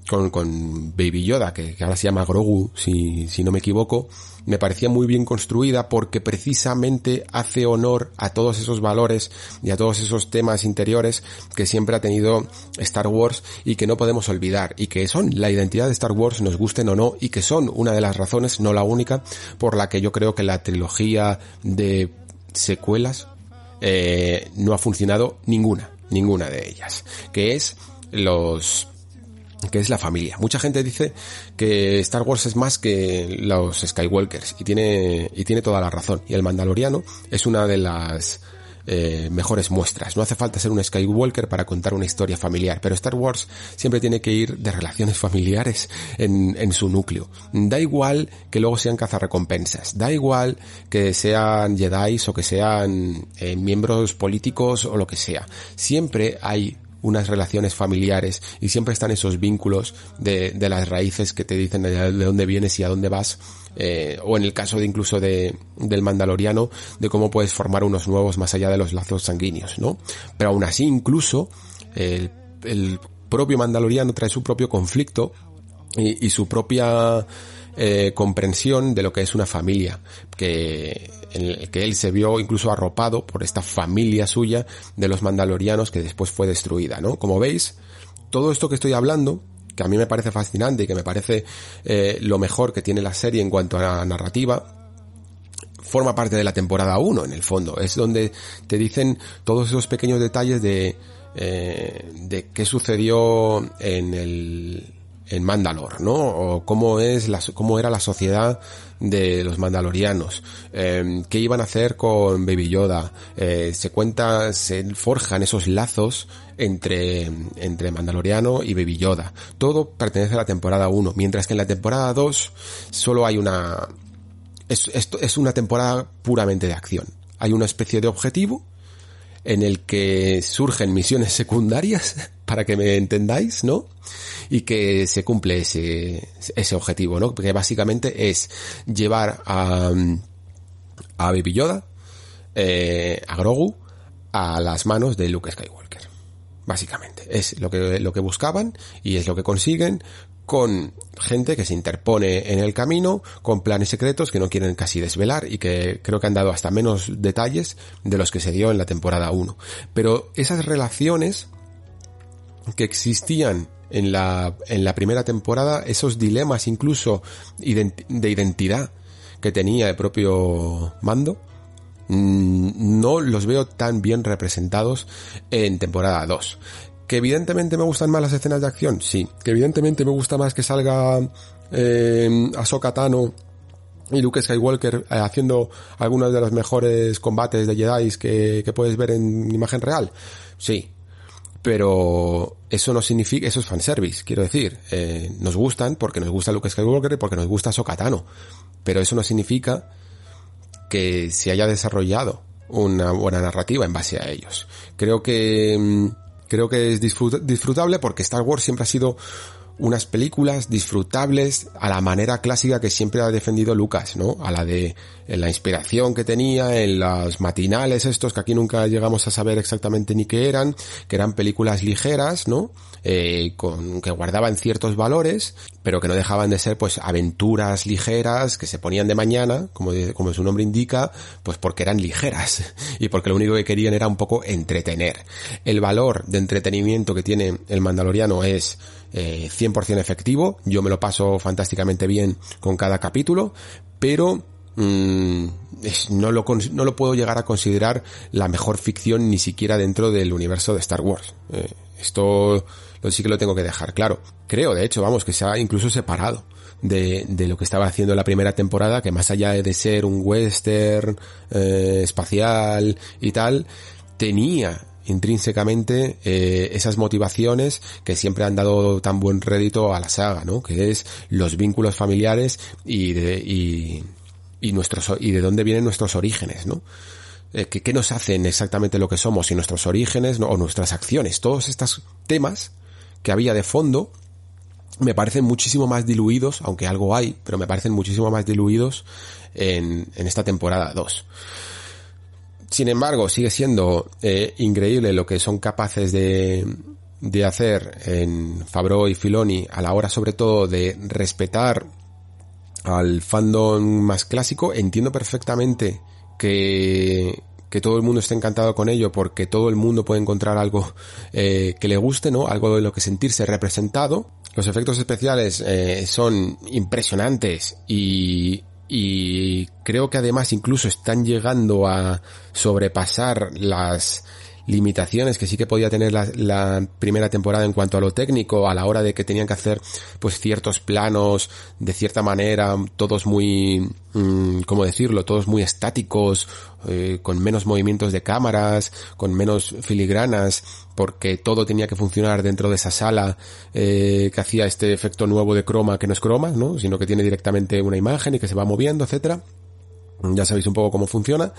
con, 0.07 0.29
con 0.29 0.95
Baby 0.95 1.25
Yoda, 1.25 1.53
que, 1.53 1.75
ahora 1.81 1.97
se 1.97 2.07
llama 2.07 2.23
Grogu, 2.23 2.71
si, 2.73 3.27
si 3.27 3.43
no 3.43 3.51
me 3.51 3.59
equivoco, 3.59 4.07
me 4.45 4.57
parecía 4.57 4.87
muy 4.87 5.05
bien 5.07 5.25
construida 5.25 5.89
porque 5.89 6.21
precisamente 6.21 7.25
hace 7.33 7.65
honor 7.65 8.13
a 8.15 8.29
todos 8.29 8.59
esos 8.59 8.79
valores 8.79 9.29
y 9.61 9.71
a 9.71 9.77
todos 9.77 9.99
esos 9.99 10.29
temas 10.29 10.63
interiores 10.63 11.21
que 11.53 11.65
siempre 11.65 11.97
ha 11.97 11.99
tenido 11.99 12.47
Star 12.77 13.07
Wars 13.07 13.43
y 13.65 13.75
que 13.75 13.87
no 13.87 13.97
podemos 13.97 14.29
olvidar 14.29 14.73
y 14.77 14.87
que 14.87 15.09
son 15.09 15.31
la 15.33 15.51
identidad 15.51 15.87
de 15.87 15.91
Star 15.91 16.13
Wars, 16.13 16.41
nos 16.41 16.55
gusten 16.55 16.87
o 16.87 16.95
no, 16.95 17.15
y 17.19 17.27
que 17.27 17.41
son 17.41 17.69
una 17.73 17.91
de 17.91 17.99
las 17.99 18.15
razones, 18.15 18.61
no 18.61 18.71
la 18.71 18.83
única, 18.83 19.21
por 19.57 19.75
la 19.75 19.89
que 19.89 19.99
yo 19.99 20.13
creo 20.13 20.33
que 20.33 20.43
la 20.43 20.63
trilogía 20.63 21.39
de 21.63 22.13
secuelas 22.53 23.27
eh, 23.81 24.49
no 24.55 24.73
ha 24.73 24.77
funcionado 24.77 25.37
ninguna, 25.45 25.89
ninguna 26.09 26.49
de 26.49 26.67
ellas, 26.67 27.03
que 27.31 27.55
es 27.55 27.75
los 28.11 28.87
que 29.71 29.79
es 29.79 29.89
la 29.89 29.97
familia. 29.97 30.37
Mucha 30.39 30.59
gente 30.59 30.83
dice 30.83 31.13
que 31.55 31.99
Star 31.99 32.21
Wars 32.21 32.45
es 32.45 32.55
más 32.55 32.77
que 32.77 33.37
los 33.39 33.79
Skywalkers 33.79 34.55
y 34.59 34.63
tiene 34.63 35.31
y 35.35 35.43
tiene 35.43 35.61
toda 35.61 35.81
la 35.81 35.89
razón. 35.89 36.21
Y 36.27 36.35
el 36.35 36.43
Mandaloriano 36.43 37.03
es 37.31 37.45
una 37.45 37.67
de 37.67 37.77
las 37.77 38.41
eh, 38.87 39.29
mejores 39.31 39.69
muestras. 39.69 40.15
No 40.15 40.23
hace 40.23 40.35
falta 40.35 40.59
ser 40.59 40.71
un 40.71 40.83
Skywalker 40.83 41.47
para 41.47 41.65
contar 41.65 41.93
una 41.93 42.05
historia 42.05 42.37
familiar, 42.37 42.79
pero 42.81 42.95
Star 42.95 43.15
Wars 43.15 43.47
siempre 43.75 43.99
tiene 43.99 44.21
que 44.21 44.31
ir 44.31 44.57
de 44.57 44.71
relaciones 44.71 45.17
familiares 45.17 45.89
en, 46.17 46.55
en 46.57 46.71
su 46.71 46.89
núcleo. 46.89 47.29
Da 47.51 47.79
igual 47.79 48.29
que 48.49 48.59
luego 48.59 48.77
sean 48.77 48.97
cazarrecompensas, 48.97 49.97
da 49.97 50.11
igual 50.11 50.57
que 50.89 51.13
sean 51.13 51.77
Jedi 51.77 52.17
o 52.27 52.33
que 52.33 52.43
sean 52.43 53.27
eh, 53.37 53.55
miembros 53.55 54.13
políticos 54.13 54.85
o 54.85 54.97
lo 54.97 55.05
que 55.05 55.15
sea. 55.15 55.45
Siempre 55.75 56.37
hay 56.41 56.77
unas 57.01 57.27
relaciones 57.27 57.75
familiares 57.75 58.41
y 58.59 58.69
siempre 58.69 58.93
están 58.93 59.11
esos 59.11 59.39
vínculos 59.39 59.95
de, 60.17 60.51
de 60.51 60.69
las 60.69 60.87
raíces 60.89 61.33
que 61.33 61.45
te 61.45 61.55
dicen 61.55 61.83
de, 61.83 61.91
de 61.91 62.25
dónde 62.25 62.45
vienes 62.45 62.79
y 62.79 62.83
a 62.83 62.89
dónde 62.89 63.09
vas 63.09 63.39
eh, 63.77 64.19
o 64.23 64.37
en 64.37 64.43
el 64.43 64.53
caso 64.53 64.77
de 64.77 64.85
incluso 64.85 65.19
de, 65.19 65.55
del 65.77 66.01
mandaloriano, 66.01 66.69
de 66.99 67.09
cómo 67.09 67.29
puedes 67.29 67.53
formar 67.53 67.83
unos 67.83 68.07
nuevos 68.07 68.37
más 68.37 68.53
allá 68.53 68.69
de 68.69 68.77
los 68.77 68.93
lazos 68.93 69.23
sanguíneos, 69.23 69.79
¿no? 69.79 69.97
Pero 70.37 70.49
aún 70.49 70.63
así, 70.63 70.83
incluso, 70.83 71.49
el, 71.95 72.31
el 72.63 72.99
propio 73.29 73.57
mandaloriano 73.57 74.13
trae 74.13 74.29
su 74.29 74.43
propio 74.43 74.67
conflicto 74.67 75.31
y, 75.95 76.25
y 76.25 76.29
su 76.29 76.47
propia 76.47 77.25
eh, 77.79 78.11
comprensión 78.15 78.95
de 78.95 79.03
lo 79.03 79.13
que 79.13 79.21
es 79.21 79.35
una 79.35 79.45
familia, 79.45 79.99
que, 80.35 81.11
en 81.31 81.43
el 81.43 81.69
que 81.69 81.83
él 81.83 81.93
se 81.93 82.09
vio 82.09 82.39
incluso 82.39 82.71
arropado 82.71 83.27
por 83.27 83.43
esta 83.43 83.61
familia 83.61 84.25
suya 84.25 84.65
de 84.95 85.07
los 85.07 85.21
mandalorianos 85.21 85.91
que 85.91 86.01
después 86.01 86.31
fue 86.31 86.47
destruida, 86.47 86.99
¿no? 87.01 87.17
Como 87.17 87.37
veis, 87.37 87.75
todo 88.31 88.51
esto 88.51 88.67
que 88.67 88.73
estoy 88.73 88.93
hablando 88.93 89.43
que 89.77 89.83
a 89.83 89.87
mí 89.87 89.95
me 89.95 90.07
parece 90.07 90.31
fascinante 90.31 90.83
y 90.83 90.87
que 90.87 90.95
me 90.95 91.03
parece 91.03 91.45
eh, 91.85 92.17
lo 92.21 92.39
mejor 92.39 92.73
que 92.73 92.81
tiene 92.81 93.01
la 93.01 93.13
serie 93.13 93.41
en 93.41 93.49
cuanto 93.49 93.77
a 93.77 93.81
la 93.81 94.05
narrativa, 94.05 94.89
forma 95.81 96.15
parte 96.15 96.35
de 96.35 96.43
la 96.43 96.51
temporada 96.51 96.97
1 96.97 97.25
en 97.25 97.31
el 97.31 97.43
fondo. 97.43 97.77
Es 97.77 97.95
donde 97.95 98.31
te 98.65 98.77
dicen 98.77 99.17
todos 99.43 99.69
esos 99.69 99.87
pequeños 99.87 100.19
detalles 100.19 100.61
de, 100.61 100.97
eh, 101.35 102.11
de 102.13 102.47
qué 102.53 102.65
sucedió 102.65 103.69
en 103.79 104.13
el 104.15 104.96
en 105.29 105.43
Mandalor, 105.43 106.01
¿no? 106.01 106.13
O 106.13 106.65
cómo 106.65 106.99
es 106.99 107.27
la, 107.27 107.39
cómo 107.53 107.79
era 107.79 107.89
la 107.89 107.99
sociedad 107.99 108.59
de 108.99 109.43
los 109.43 109.59
mandalorianos, 109.59 110.43
eh, 110.73 111.23
qué 111.29 111.39
iban 111.39 111.61
a 111.61 111.65
hacer 111.65 111.95
con 111.95 112.45
Baby 112.45 112.69
Yoda, 112.69 113.11
eh, 113.35 113.71
se 113.73 113.91
cuenta, 113.91 114.53
se 114.53 114.95
forjan 114.95 115.43
esos 115.43 115.67
lazos 115.67 116.27
entre, 116.57 117.29
entre 117.57 117.91
Mandaloriano 117.91 118.63
y 118.63 118.73
Baby 118.73 118.97
Yoda. 118.97 119.33
Todo 119.57 119.89
pertenece 119.91 120.33
a 120.33 120.37
la 120.37 120.45
temporada 120.45 120.87
1, 120.87 121.13
mientras 121.15 121.45
que 121.45 121.53
en 121.53 121.59
la 121.59 121.67
temporada 121.67 122.13
2 122.13 122.51
solo 122.89 123.25
hay 123.25 123.37
una, 123.37 123.87
es, 124.67 124.89
es 124.93 125.37
una 125.37 125.53
temporada 125.53 126.09
puramente 126.23 126.67
de 126.67 126.73
acción. 126.73 127.05
Hay 127.39 127.53
una 127.53 127.65
especie 127.65 128.01
de 128.01 128.07
objetivo 128.07 128.63
en 129.43 129.63
el 129.63 129.81
que 129.81 130.41
surgen 130.41 130.93
misiones 130.93 131.33
secundarias, 131.33 132.31
para 132.47 132.65
que 132.65 132.77
me 132.77 132.95
entendáis, 132.95 133.65
¿no? 133.65 133.87
Y 134.49 134.61
que 134.61 135.05
se 135.05 135.25
cumple 135.25 135.59
ese, 135.59 136.29
ese 136.55 136.75
objetivo, 136.75 137.19
¿no? 137.19 137.35
Porque 137.35 137.51
básicamente 137.51 138.29
es 138.29 138.49
llevar 138.85 139.43
a, 139.45 139.91
a 141.17 141.31
Baby 141.31 141.51
Yoda, 141.51 141.85
eh, 142.55 143.21
a 143.27 143.35
Grogu, 143.35 143.75
a 144.31 144.61
las 144.61 144.85
manos 144.85 145.17
de 145.17 145.27
Luke 145.27 145.51
Skywalker. 145.51 146.07
Básicamente. 146.65 147.27
Es 147.29 147.59
lo 147.59 147.69
que, 147.69 147.99
lo 147.99 148.13
que 148.13 148.21
buscaban 148.21 148.77
y 149.03 149.17
es 149.17 149.27
lo 149.27 149.35
que 149.35 149.43
consiguen 149.43 150.01
con 150.45 150.93
gente 151.19 151.57
que 151.57 151.65
se 151.65 151.73
interpone 151.73 152.53
en 152.53 152.59
el 152.59 152.73
camino, 152.73 153.21
con 153.41 153.61
planes 153.61 153.89
secretos 153.89 154.31
que 154.31 154.39
no 154.39 154.49
quieren 154.49 154.73
casi 154.75 155.01
desvelar 155.01 155.45
y 155.51 155.57
que 155.57 155.99
creo 156.01 156.21
que 156.21 156.27
han 156.27 156.33
dado 156.33 156.51
hasta 156.51 156.71
menos 156.71 157.21
detalles 157.21 157.75
de 158.05 158.17
los 158.17 158.31
que 158.31 158.39
se 158.39 158.53
dio 158.53 158.71
en 158.71 158.77
la 158.77 158.85
temporada 158.85 159.31
1. 159.31 159.57
Pero 159.93 160.31
esas 160.35 160.65
relaciones 160.65 161.49
que 162.75 162.83
existían 162.83 163.67
en 163.89 164.11
la, 164.11 164.55
en 164.67 164.83
la 164.83 164.95
primera 164.95 165.23
temporada, 165.23 165.83
esos 165.85 166.17
dilemas 166.17 166.67
incluso 166.67 167.21
de 167.57 168.29
identidad 168.29 168.91
que 169.41 169.51
tenía 169.51 169.89
el 169.89 169.95
propio 169.95 170.93
mando, 171.01 171.37
no 172.09 173.19
los 173.19 173.45
veo 173.45 173.65
tan 173.65 174.01
bien 174.01 174.23
representados 174.23 175.07
en 175.51 175.79
temporada 175.79 176.25
2. 176.25 176.59
Que 177.05 177.17
evidentemente 177.17 177.77
me 177.77 177.83
gustan 177.83 178.09
más 178.09 178.21
las 178.21 178.33
escenas 178.33 178.61
de 178.61 178.67
acción, 178.67 179.01
sí. 179.01 179.27
Que 179.43 179.51
evidentemente 179.51 180.03
me 180.03 180.11
gusta 180.11 180.37
más 180.37 180.53
que 180.53 180.63
salga 180.63 181.19
eh, 181.71 182.51
Ahsoka 182.57 182.93
Tano 182.93 183.33
y 184.11 184.21
Luke 184.21 184.41
Skywalker 184.41 185.05
eh, 185.09 185.15
haciendo 185.15 185.69
algunos 185.99 186.33
de 186.33 186.41
los 186.41 186.51
mejores 186.51 187.19
combates 187.19 187.67
de 187.67 187.75
Jedi 187.75 188.11
que, 188.11 188.61
que 188.63 188.73
puedes 188.73 188.97
ver 188.97 189.11
en 189.11 189.53
imagen 189.53 189.81
real. 189.81 190.11
Sí, 190.57 190.91
pero 191.67 192.55
eso 192.69 192.93
no 192.93 193.01
significa, 193.01 193.45
eso 193.45 193.59
es 193.59 193.65
fanservice, 193.65 194.23
quiero 194.23 194.41
decir, 194.41 194.79
eh, 194.89 195.29
nos 195.41 195.57
gustan 195.57 195.97
porque 195.97 196.21
nos 196.21 196.29
gusta 196.29 196.53
Luke 196.53 196.69
Skywalker 196.69 197.11
y 197.11 197.17
porque 197.17 197.35
nos 197.35 197.45
gusta 197.45 197.73
Sokatano, 197.73 198.23
pero 198.85 199.01
eso 199.01 199.17
no 199.17 199.21
significa 199.21 199.91
que 200.89 201.29
se 201.29 201.51
haya 201.51 201.67
desarrollado 201.67 202.41
una 202.69 203.11
buena 203.11 203.41
narrativa 203.41 203.83
en 203.83 203.91
base 203.91 204.17
a 204.17 204.29
ellos. 204.29 204.65
Creo 204.95 205.21
que, 205.21 205.75
mm, 205.77 206.07
creo 206.47 206.69
que 206.69 206.93
es 206.93 207.01
disfrutable 207.01 207.99
porque 207.99 208.23
Star 208.23 208.43
Wars 208.43 208.63
siempre 208.63 208.83
ha 208.83 208.85
sido 208.85 209.17
unas 209.79 210.05
películas 210.05 210.69
disfrutables 210.69 211.67
a 211.79 211.89
la 211.89 212.01
manera 212.01 212.41
clásica 212.41 212.79
que 212.79 212.89
siempre 212.89 213.21
ha 213.21 213.29
defendido 213.29 213.75
Lucas, 213.75 214.15
¿no? 214.15 214.37
A 214.41 214.51
la 214.51 214.65
de 214.65 214.95
la 215.27 215.47
inspiración 215.47 216.13
que 216.13 216.23
tenía 216.23 216.81
en 216.81 216.99
los 216.99 217.41
matinales 217.41 218.05
estos 218.05 218.33
que 218.33 218.39
aquí 218.39 218.55
nunca 218.55 218.87
llegamos 218.87 219.27
a 219.27 219.31
saber 219.31 219.57
exactamente 219.57 220.15
ni 220.15 220.25
qué 220.25 220.47
eran, 220.47 220.75
que 221.07 221.15
eran 221.15 221.33
películas 221.33 221.83
ligeras, 221.83 222.47
¿no? 222.47 222.71
Eh, 223.09 223.53
con 223.55 224.01
que 224.01 224.11
guardaban 224.11 224.57
ciertos 224.57 224.97
valores, 224.97 225.55
pero 225.81 226.01
que 226.01 226.09
no 226.09 226.13
dejaban 226.13 226.49
de 226.49 226.59
ser 226.59 226.77
pues 226.77 226.97
aventuras 226.97 227.85
ligeras 227.85 228.57
que 228.57 228.67
se 228.67 228.79
ponían 228.79 229.07
de 229.07 229.15
mañana, 229.15 229.69
como, 229.71 230.33
su 230.33 230.43
nombre 230.43 230.61
indica, 230.61 231.13
pues 231.41 231.57
porque 231.57 231.83
eran 231.83 232.01
ligeras 232.01 232.73
y 232.99 233.07
porque 233.07 233.29
lo 233.29 233.37
único 233.37 233.55
que 233.55 233.63
querían 233.63 233.93
era 233.93 234.09
un 234.09 234.17
poco 234.17 234.43
entretener. 234.43 235.19
El 235.63 235.79
valor 235.79 236.25
de 236.25 236.39
entretenimiento 236.39 237.15
que 237.15 237.23
tiene 237.23 237.57
el 237.69 237.79
Mandaloriano 237.79 238.43
es 238.43 238.77
eh, 239.13 239.47
100% 239.49 239.99
efectivo, 239.99 240.59
yo 240.65 240.81
me 240.81 240.89
lo 240.89 240.99
paso 240.99 241.39
fantásticamente 241.39 242.07
bien 242.07 242.35
con 242.59 242.75
cada 242.75 242.99
capítulo, 242.99 243.53
pero 243.99 244.43
es, 245.81 246.09
no, 246.09 246.33
lo, 246.33 246.43
no 246.73 246.83
lo 246.83 246.95
puedo 246.97 247.15
llegar 247.15 247.37
a 247.37 247.45
considerar 247.45 248.03
la 248.33 248.49
mejor 248.49 248.77
ficción 248.77 249.29
ni 249.29 249.37
siquiera 249.37 249.77
dentro 249.77 250.11
del 250.11 250.33
universo 250.33 250.73
de 250.73 250.81
Star 250.81 250.99
Wars. 250.99 251.35
Eh, 251.53 251.71
esto 251.99 252.65
lo, 253.01 253.11
sí 253.11 253.23
que 253.23 253.29
lo 253.29 253.37
tengo 253.37 253.55
que 253.55 253.63
dejar 253.63 253.93
claro. 253.93 254.21
Creo, 254.47 254.73
de 254.73 254.85
hecho, 254.85 255.01
vamos, 255.01 255.25
que 255.25 255.33
se 255.33 255.45
ha 255.45 255.57
incluso 255.57 255.89
separado 255.89 256.43
de, 256.81 257.25
de 257.27 257.47
lo 257.47 257.57
que 257.57 257.63
estaba 257.63 257.85
haciendo 257.85 258.15
la 258.15 258.23
primera 258.23 258.53
temporada, 258.53 259.01
que 259.01 259.11
más 259.11 259.31
allá 259.31 259.51
de 259.51 259.73
ser 259.73 260.05
un 260.05 260.21
western 260.23 261.17
eh, 261.51 262.01
espacial 262.03 262.97
y 263.19 263.31
tal, 263.31 263.65
tenía 264.17 264.81
intrínsecamente 265.07 266.17
eh, 266.23 266.69
esas 266.73 266.97
motivaciones 266.97 267.81
que 268.03 268.15
siempre 268.15 268.43
han 268.43 268.55
dado 268.55 269.01
tan 269.01 269.19
buen 269.19 269.41
rédito 269.41 269.93
a 269.93 269.99
la 269.99 270.09
saga, 270.09 270.43
¿no? 270.43 270.61
Que 270.61 270.91
es 270.91 271.05
los 271.29 271.55
vínculos 271.57 271.95
familiares 271.95 272.59
y 272.85 273.13
de, 273.13 273.37
y, 273.37 274.03
y 274.59 274.73
nuestros, 274.73 275.13
y 275.19 275.31
de 275.31 275.41
dónde 275.41 275.63
vienen 275.63 275.85
nuestros 275.85 276.15
orígenes, 276.15 276.65
¿no? 276.65 276.81
Eh, 277.53 277.65
que, 277.65 277.81
¿Qué 277.81 277.93
nos 277.93 278.11
hacen 278.11 278.45
exactamente 278.45 278.99
lo 278.99 279.07
que 279.07 279.17
somos 279.17 279.49
y 279.51 279.55
nuestros 279.55 279.87
orígenes 279.87 280.39
¿no? 280.39 280.47
o 280.47 280.57
nuestras 280.57 280.91
acciones? 280.91 281.39
Todos 281.39 281.69
estos 281.69 282.01
temas 282.27 282.71
que 283.27 283.33
había 283.33 283.53
de 283.53 283.61
fondo 283.61 284.09
me 284.99 285.13
parecen 285.13 285.43
muchísimo 285.43 285.85
más 285.85 286.05
diluidos, 286.05 286.61
aunque 286.61 286.87
algo 286.87 287.13
hay, 287.13 287.35
pero 287.43 287.57
me 287.57 287.67
parecen 287.67 287.91
muchísimo 287.91 288.31
más 288.31 288.45
diluidos 288.45 289.03
en, 289.53 290.07
en 290.15 290.27
esta 290.27 290.45
temporada 290.45 290.93
2. 290.93 291.25
Sin 292.71 292.87
embargo, 292.87 293.27
sigue 293.27 293.49
siendo 293.49 294.09
eh, 294.21 294.53
increíble 294.59 295.11
lo 295.11 295.25
que 295.25 295.39
son 295.39 295.57
capaces 295.57 296.13
de, 296.13 296.73
de 297.19 297.43
hacer 297.43 297.97
en 298.05 298.65
Fabro 298.65 299.09
y 299.09 299.13
Filoni 299.13 299.67
a 299.71 299.81
la 299.81 299.91
hora 299.91 300.07
sobre 300.07 300.31
todo 300.31 300.65
de 300.65 300.97
respetar 300.97 301.85
al 302.85 303.21
fandom 303.21 303.83
más 303.83 304.23
clásico, 304.23 304.73
entiendo 304.73 305.11
perfectamente 305.11 305.99
que, 306.39 307.43
que 307.69 307.81
todo 307.81 307.97
el 307.97 308.03
mundo 308.03 308.19
esté 308.19 308.33
encantado 308.33 308.73
con 308.75 308.89
ello 308.89 309.11
porque 309.11 309.47
todo 309.47 309.69
el 309.69 309.75
mundo 309.75 310.05
puede 310.05 310.21
encontrar 310.21 310.57
algo 310.57 310.93
eh, 311.33 311.75
que 311.79 311.87
le 311.87 311.97
guste, 311.97 312.31
¿no? 312.31 312.47
Algo 312.47 312.75
de 312.75 312.81
lo 312.81 312.93
que 312.93 313.01
sentirse 313.01 313.45
representado. 313.45 314.31
Los 314.55 314.67
efectos 314.67 314.97
especiales 314.97 315.61
eh, 315.61 316.07
son 316.07 316.57
impresionantes 316.71 317.77
y, 317.87 318.63
y 318.87 319.67
creo 319.83 320.09
que 320.09 320.17
además 320.17 320.53
incluso 320.53 320.87
están 320.87 321.25
llegando 321.25 321.87
a 321.87 322.21
sobrepasar 322.53 323.49
las 323.53 324.23
limitaciones 324.67 325.37
que 325.37 325.47
sí 325.47 325.57
que 325.57 325.65
podía 325.65 325.89
tener 325.89 326.11
la, 326.11 326.87
primera 326.99 327.29
temporada 327.29 327.65
en 327.65 327.73
cuanto 327.73 327.97
a 327.97 328.01
lo 328.01 328.11
técnico, 328.11 328.69
a 328.69 328.73
la 328.73 328.85
hora 328.85 329.01
de 329.01 329.13
que 329.13 329.23
tenían 329.23 329.47
que 329.47 329.53
hacer 329.53 329.81
pues 330.19 330.39
ciertos 330.39 330.79
planos 330.79 331.49
de 331.79 331.93
cierta 331.93 332.21
manera, 332.21 332.75
todos 332.97 333.25
muy, 333.25 333.89
mm, 334.13 334.61
¿cómo 334.61 334.83
decirlo? 334.83 335.25
Todos 335.25 335.47
muy 335.47 335.61
estáticos, 335.61 336.47
eh, 336.87 337.19
con 337.21 337.41
menos 337.41 337.65
movimientos 337.65 338.11
de 338.11 338.21
cámaras, 338.21 338.91
con 339.15 339.33
menos 339.33 339.73
filigranas, 339.81 340.63
porque 340.95 341.37
todo 341.37 341.65
tenía 341.65 341.87
que 341.87 341.95
funcionar 341.95 342.43
dentro 342.43 342.69
de 342.69 342.75
esa 342.75 342.91
sala 342.91 343.37
eh, 343.73 344.29
que 344.33 344.41
hacía 344.41 344.65
este 344.65 344.93
efecto 344.93 345.27
nuevo 345.27 345.55
de 345.55 345.63
croma 345.63 345.97
que 345.97 346.07
no 346.07 346.13
es 346.13 346.19
croma, 346.19 346.49
¿no? 346.49 346.77
sino 346.77 346.99
que 346.99 347.07
tiene 347.07 347.23
directamente 347.23 347.81
una 347.81 347.97
imagen 347.97 348.35
y 348.35 348.39
que 348.39 348.47
se 348.47 348.55
va 348.55 348.65
moviendo, 348.65 349.05
etcétera 349.05 349.41
ya 350.21 350.45
sabéis 350.45 350.67
un 350.67 350.73
poco 350.73 350.91
cómo 350.91 351.07
funciona 351.07 351.53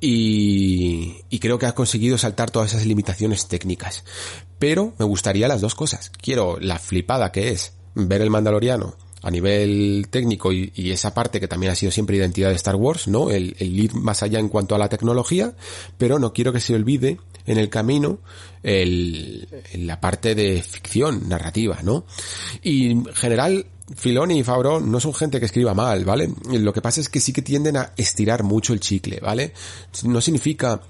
y, 0.00 1.16
y, 1.30 1.38
creo 1.38 1.58
que 1.58 1.66
ha 1.66 1.74
conseguido 1.74 2.18
saltar 2.18 2.50
todas 2.50 2.72
esas 2.72 2.86
limitaciones 2.86 3.48
técnicas. 3.48 4.04
Pero 4.58 4.94
me 4.98 5.04
gustaría 5.04 5.48
las 5.48 5.60
dos 5.60 5.74
cosas. 5.74 6.10
Quiero 6.10 6.58
la 6.60 6.78
flipada 6.78 7.32
que 7.32 7.50
es 7.50 7.74
ver 7.94 8.22
el 8.22 8.30
Mandaloriano 8.30 8.96
a 9.22 9.30
nivel 9.30 10.08
técnico 10.10 10.52
y, 10.52 10.72
esa 10.90 11.14
parte 11.14 11.40
que 11.40 11.48
también 11.48 11.72
ha 11.72 11.76
sido 11.76 11.92
siempre 11.92 12.16
identidad 12.16 12.50
de 12.50 12.56
Star 12.56 12.74
Wars, 12.74 13.06
¿no? 13.06 13.30
El, 13.30 13.54
el, 13.58 13.78
ir 13.78 13.94
más 13.94 14.22
allá 14.22 14.40
en 14.40 14.48
cuanto 14.48 14.74
a 14.74 14.78
la 14.78 14.88
tecnología, 14.88 15.54
pero 15.96 16.18
no 16.18 16.32
quiero 16.32 16.52
que 16.52 16.60
se 16.60 16.74
olvide 16.74 17.18
en 17.46 17.58
el 17.58 17.68
camino 17.68 18.18
el, 18.62 19.48
la 19.74 20.00
parte 20.00 20.34
de 20.34 20.62
ficción 20.62 21.28
narrativa, 21.28 21.78
¿no? 21.82 22.04
Y 22.62 22.90
en 22.90 23.04
general 23.06 23.66
Filoni 23.94 24.38
y 24.38 24.44
Favreau 24.44 24.80
no 24.80 25.00
son 25.00 25.14
gente 25.14 25.38
que 25.38 25.46
escriba 25.46 25.74
mal, 25.74 26.04
¿vale? 26.04 26.30
Lo 26.50 26.72
que 26.72 26.82
pasa 26.82 27.00
es 27.00 27.08
que 27.08 27.20
sí 27.20 27.32
que 27.32 27.42
tienden 27.42 27.76
a 27.76 27.92
estirar 27.96 28.42
mucho 28.42 28.72
el 28.72 28.80
chicle, 28.80 29.20
¿vale? 29.20 29.52
No 30.04 30.20
significa 30.20 30.80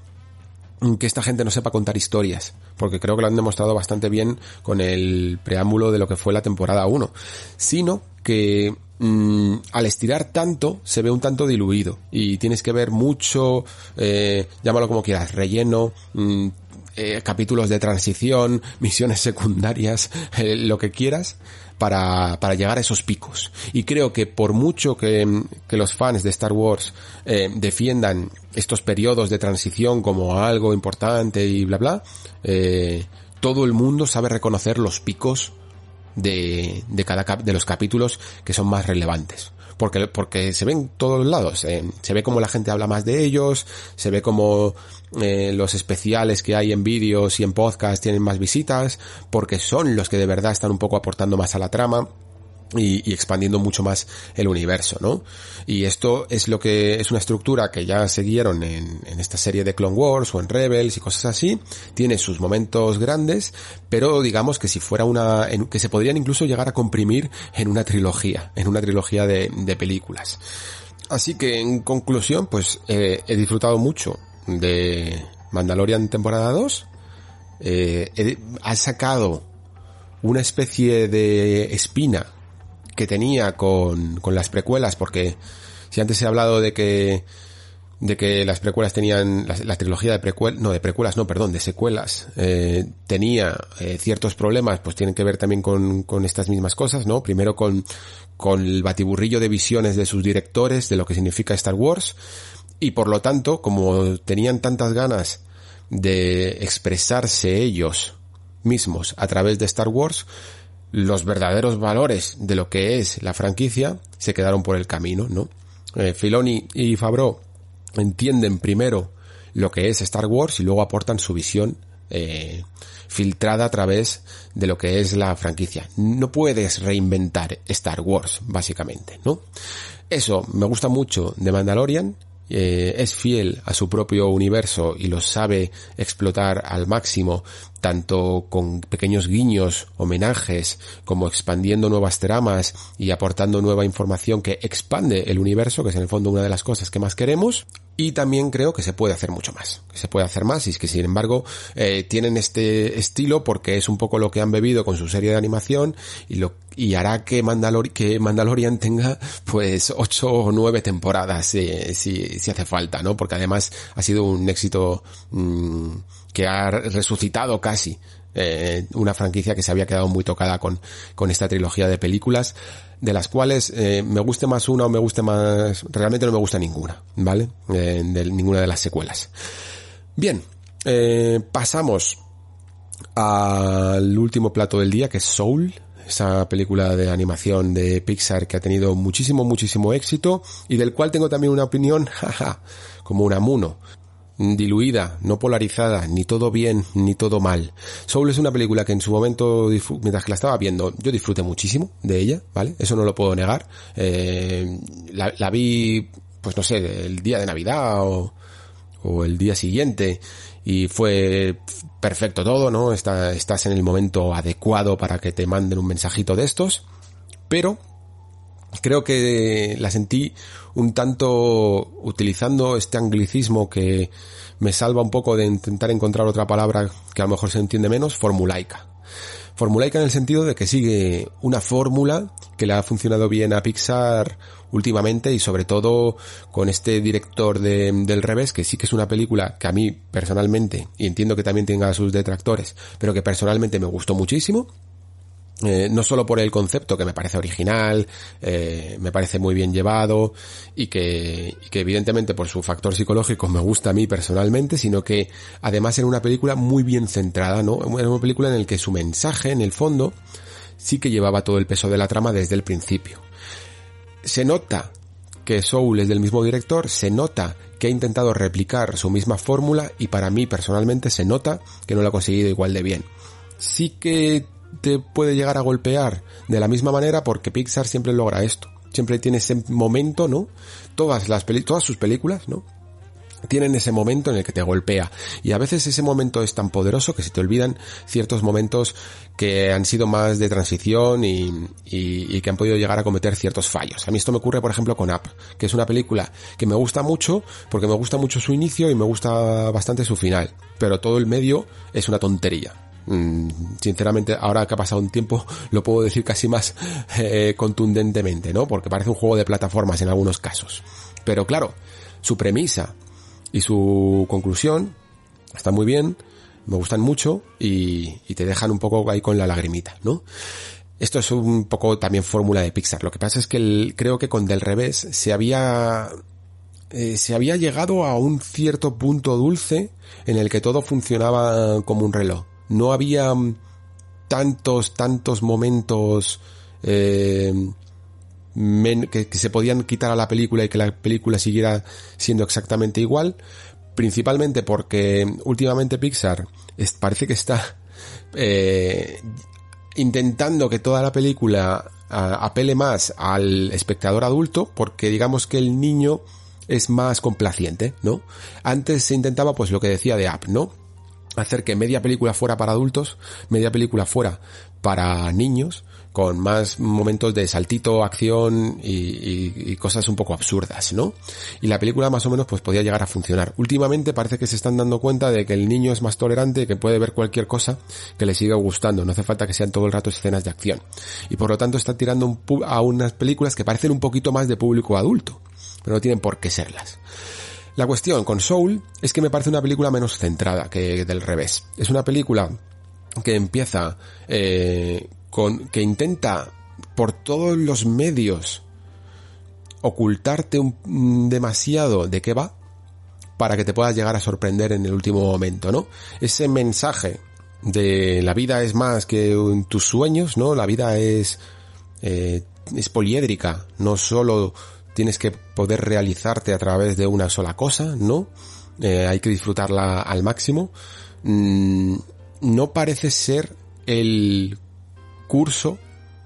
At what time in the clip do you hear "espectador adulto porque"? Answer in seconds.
353.73-355.09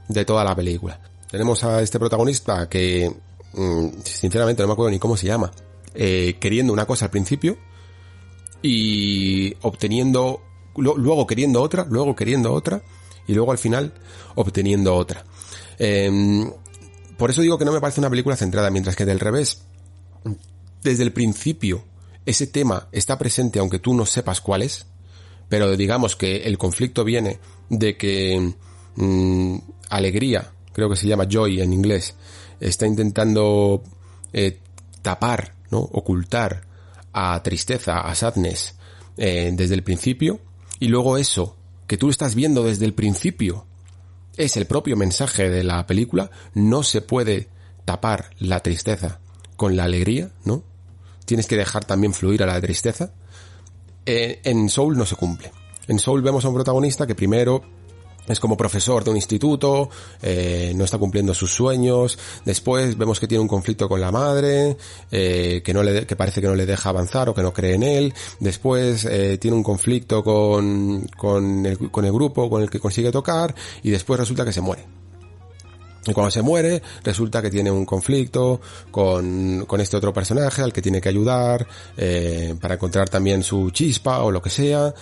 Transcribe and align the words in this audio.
de 0.09 0.24
toda 0.24 0.44
la 0.44 0.55
película. 0.55 1.01
Tenemos 1.30 1.64
a 1.64 1.82
este 1.82 1.98
protagonista 1.98 2.68
que, 2.68 3.12
mm, 3.52 3.88
sinceramente 4.05 4.62
no 4.62 4.68
me 4.68 4.72
acuerdo 4.72 4.90
ni 4.90 4.98
cómo 4.98 5.16
se 5.16 5.26
llama, 5.26 5.51
eh, 5.94 6.36
queriendo 6.40 6.72
una 6.72 6.86
cosa 6.86 7.06
al 7.06 7.10
principio 7.10 7.56
y 8.62 9.55
obteniendo, 9.62 10.40
luego 10.76 11.26
queriendo 11.26 11.62
otra, 11.62 11.86
luego 11.88 12.14
queriendo 12.14 12.52
otra 12.52 12.82
y 13.26 13.34
luego 13.34 13.52
al 13.52 13.59
final 13.59 13.93
obteniendo 14.34 14.94
otra. 14.94 15.24
Em, 15.78 16.51
por 17.16 17.30
eso 17.30 17.43
digo 17.43 17.59
que 17.59 17.64
no 17.64 17.72
me 17.72 17.80
parece 17.80 18.01
una 18.01 18.10
película 18.10 18.36
centrada, 18.36 18.70
mientras 18.70 18.97
que 18.97 19.05
del 19.05 19.20
revés, 19.20 19.62
desde 20.82 21.02
el 21.02 21.12
principio, 21.12 21.84
ese 22.24 22.47
tema 22.47 22.88
está 22.93 23.18
presente 23.18 23.59
aunque 23.59 23.78
tú 23.78 23.94
no 23.94 24.06
sepas 24.06 24.40
cuál 24.40 24.62
es, 24.62 24.86
pero 25.48 25.76
digamos 25.76 26.16
que 26.16 26.38
el 26.38 26.59
conflicto 26.59 27.05
viene 27.05 27.38
de 27.68 27.97
que 27.97 28.55
Mm, 28.97 29.59
alegría, 29.90 30.52
creo 30.72 30.88
que 30.88 30.97
se 30.97 31.06
llama 31.06 31.28
joy 31.30 31.60
en 31.60 31.72
inglés, 31.72 32.14
está 32.60 32.86
intentando 32.86 33.82
eh, 34.32 34.59
tapar, 35.02 35.55
¿no? 35.70 35.80
Ocultar 35.80 36.62
a 37.12 37.43
tristeza, 37.43 38.01
a 38.01 38.14
sadness, 38.14 38.74
eh, 39.18 39.51
desde 39.55 39.74
el 39.74 39.82
principio, 39.82 40.40
y 40.80 40.88
luego 40.88 41.18
eso, 41.18 41.56
que 41.86 41.98
tú 41.98 42.09
estás 42.09 42.34
viendo 42.34 42.64
desde 42.64 42.86
el 42.86 42.94
principio, 42.94 43.66
es 44.37 44.57
el 44.57 44.67
propio 44.67 44.97
mensaje 44.97 45.51
de 45.51 45.65
la 45.65 45.87
película, 45.87 46.31
no 46.55 46.83
se 46.83 47.01
puede 47.01 47.49
tapar 47.85 48.31
la 48.39 48.61
tristeza 48.61 49.21
con 49.57 49.77
la 49.77 49.85
alegría, 49.85 50.31
¿no? 50.45 50.63
Tienes 51.25 51.47
que 51.47 51.57
dejar 51.57 51.85
también 51.85 52.15
fluir 52.15 52.43
a 52.43 52.47
la 52.47 52.61
tristeza. 52.61 53.13
Eh, 54.05 54.41
en 54.45 54.69
Soul 54.69 54.97
no 54.97 55.07
se 55.07 55.17
cumple. 55.17 55.51
En 55.89 55.99
Soul 55.99 56.23
vemos 56.23 56.45
a 56.45 56.49
un 56.49 56.55
protagonista 56.55 57.07
que 57.07 57.15
primero 57.15 57.63
es 58.28 58.40
como 58.40 58.57
profesor 58.57 59.05
de 59.05 59.11
un 59.11 59.16
instituto, 59.16 59.90
eh, 60.23 60.73
no 60.74 60.85
está 60.85 60.98
cumpliendo 60.98 61.35
sus 61.35 61.53
sueños, 61.53 62.19
después 62.44 62.97
vemos 62.97 63.20
que 63.20 63.28
tiene 63.28 63.43
un 63.43 63.48
conflicto 63.48 63.89
con 63.89 64.01
la 64.01 64.11
madre, 64.11 64.77
eh, 65.11 65.63
que 65.64 65.74
no 65.74 65.82
le, 65.82 66.06
que 66.06 66.16
parece 66.16 66.40
que 66.40 66.46
no 66.46 66.55
le 66.55 66.66
deja 66.66 66.90
avanzar 66.90 67.29
o 67.29 67.35
que 67.35 67.43
no 67.43 67.53
cree 67.53 67.74
en 67.74 67.82
él, 67.82 68.14
después 68.40 69.05
eh, 69.05 69.38
tiene 69.38 69.56
un 69.56 69.63
conflicto 69.63 70.22
con, 70.22 71.06
con 71.16 71.66
el, 71.66 71.90
con 71.90 72.05
el 72.05 72.13
grupo 72.13 72.51
con 72.51 72.63
el 72.63 72.71
que 72.71 72.80
consigue 72.80 73.11
tocar 73.11 73.55
y 73.82 73.90
después 73.90 74.19
resulta 74.19 74.45
que 74.45 74.53
se 74.53 74.61
muere. 74.61 74.85
Y 76.06 76.13
cuando 76.13 76.30
se 76.30 76.43
muere, 76.43 76.82
resulta 77.03 77.43
que 77.43 77.51
tiene 77.51 77.71
un 77.71 77.85
conflicto 77.85 78.61
con, 78.90 79.64
con 79.66 79.80
este 79.80 79.96
otro 79.96 80.13
personaje 80.13 80.63
al 80.63 80.72
que 80.72 80.82
tiene 80.82 81.01
que 81.01 81.09
ayudar, 81.09 81.66
eh, 81.96 82.55
para 82.61 82.74
encontrar 82.74 83.09
también 83.09 83.43
su 83.43 83.71
chispa 83.71 84.22
o 84.22 84.30
lo 84.30 84.40
que 84.40 84.51
sea. 84.51 84.95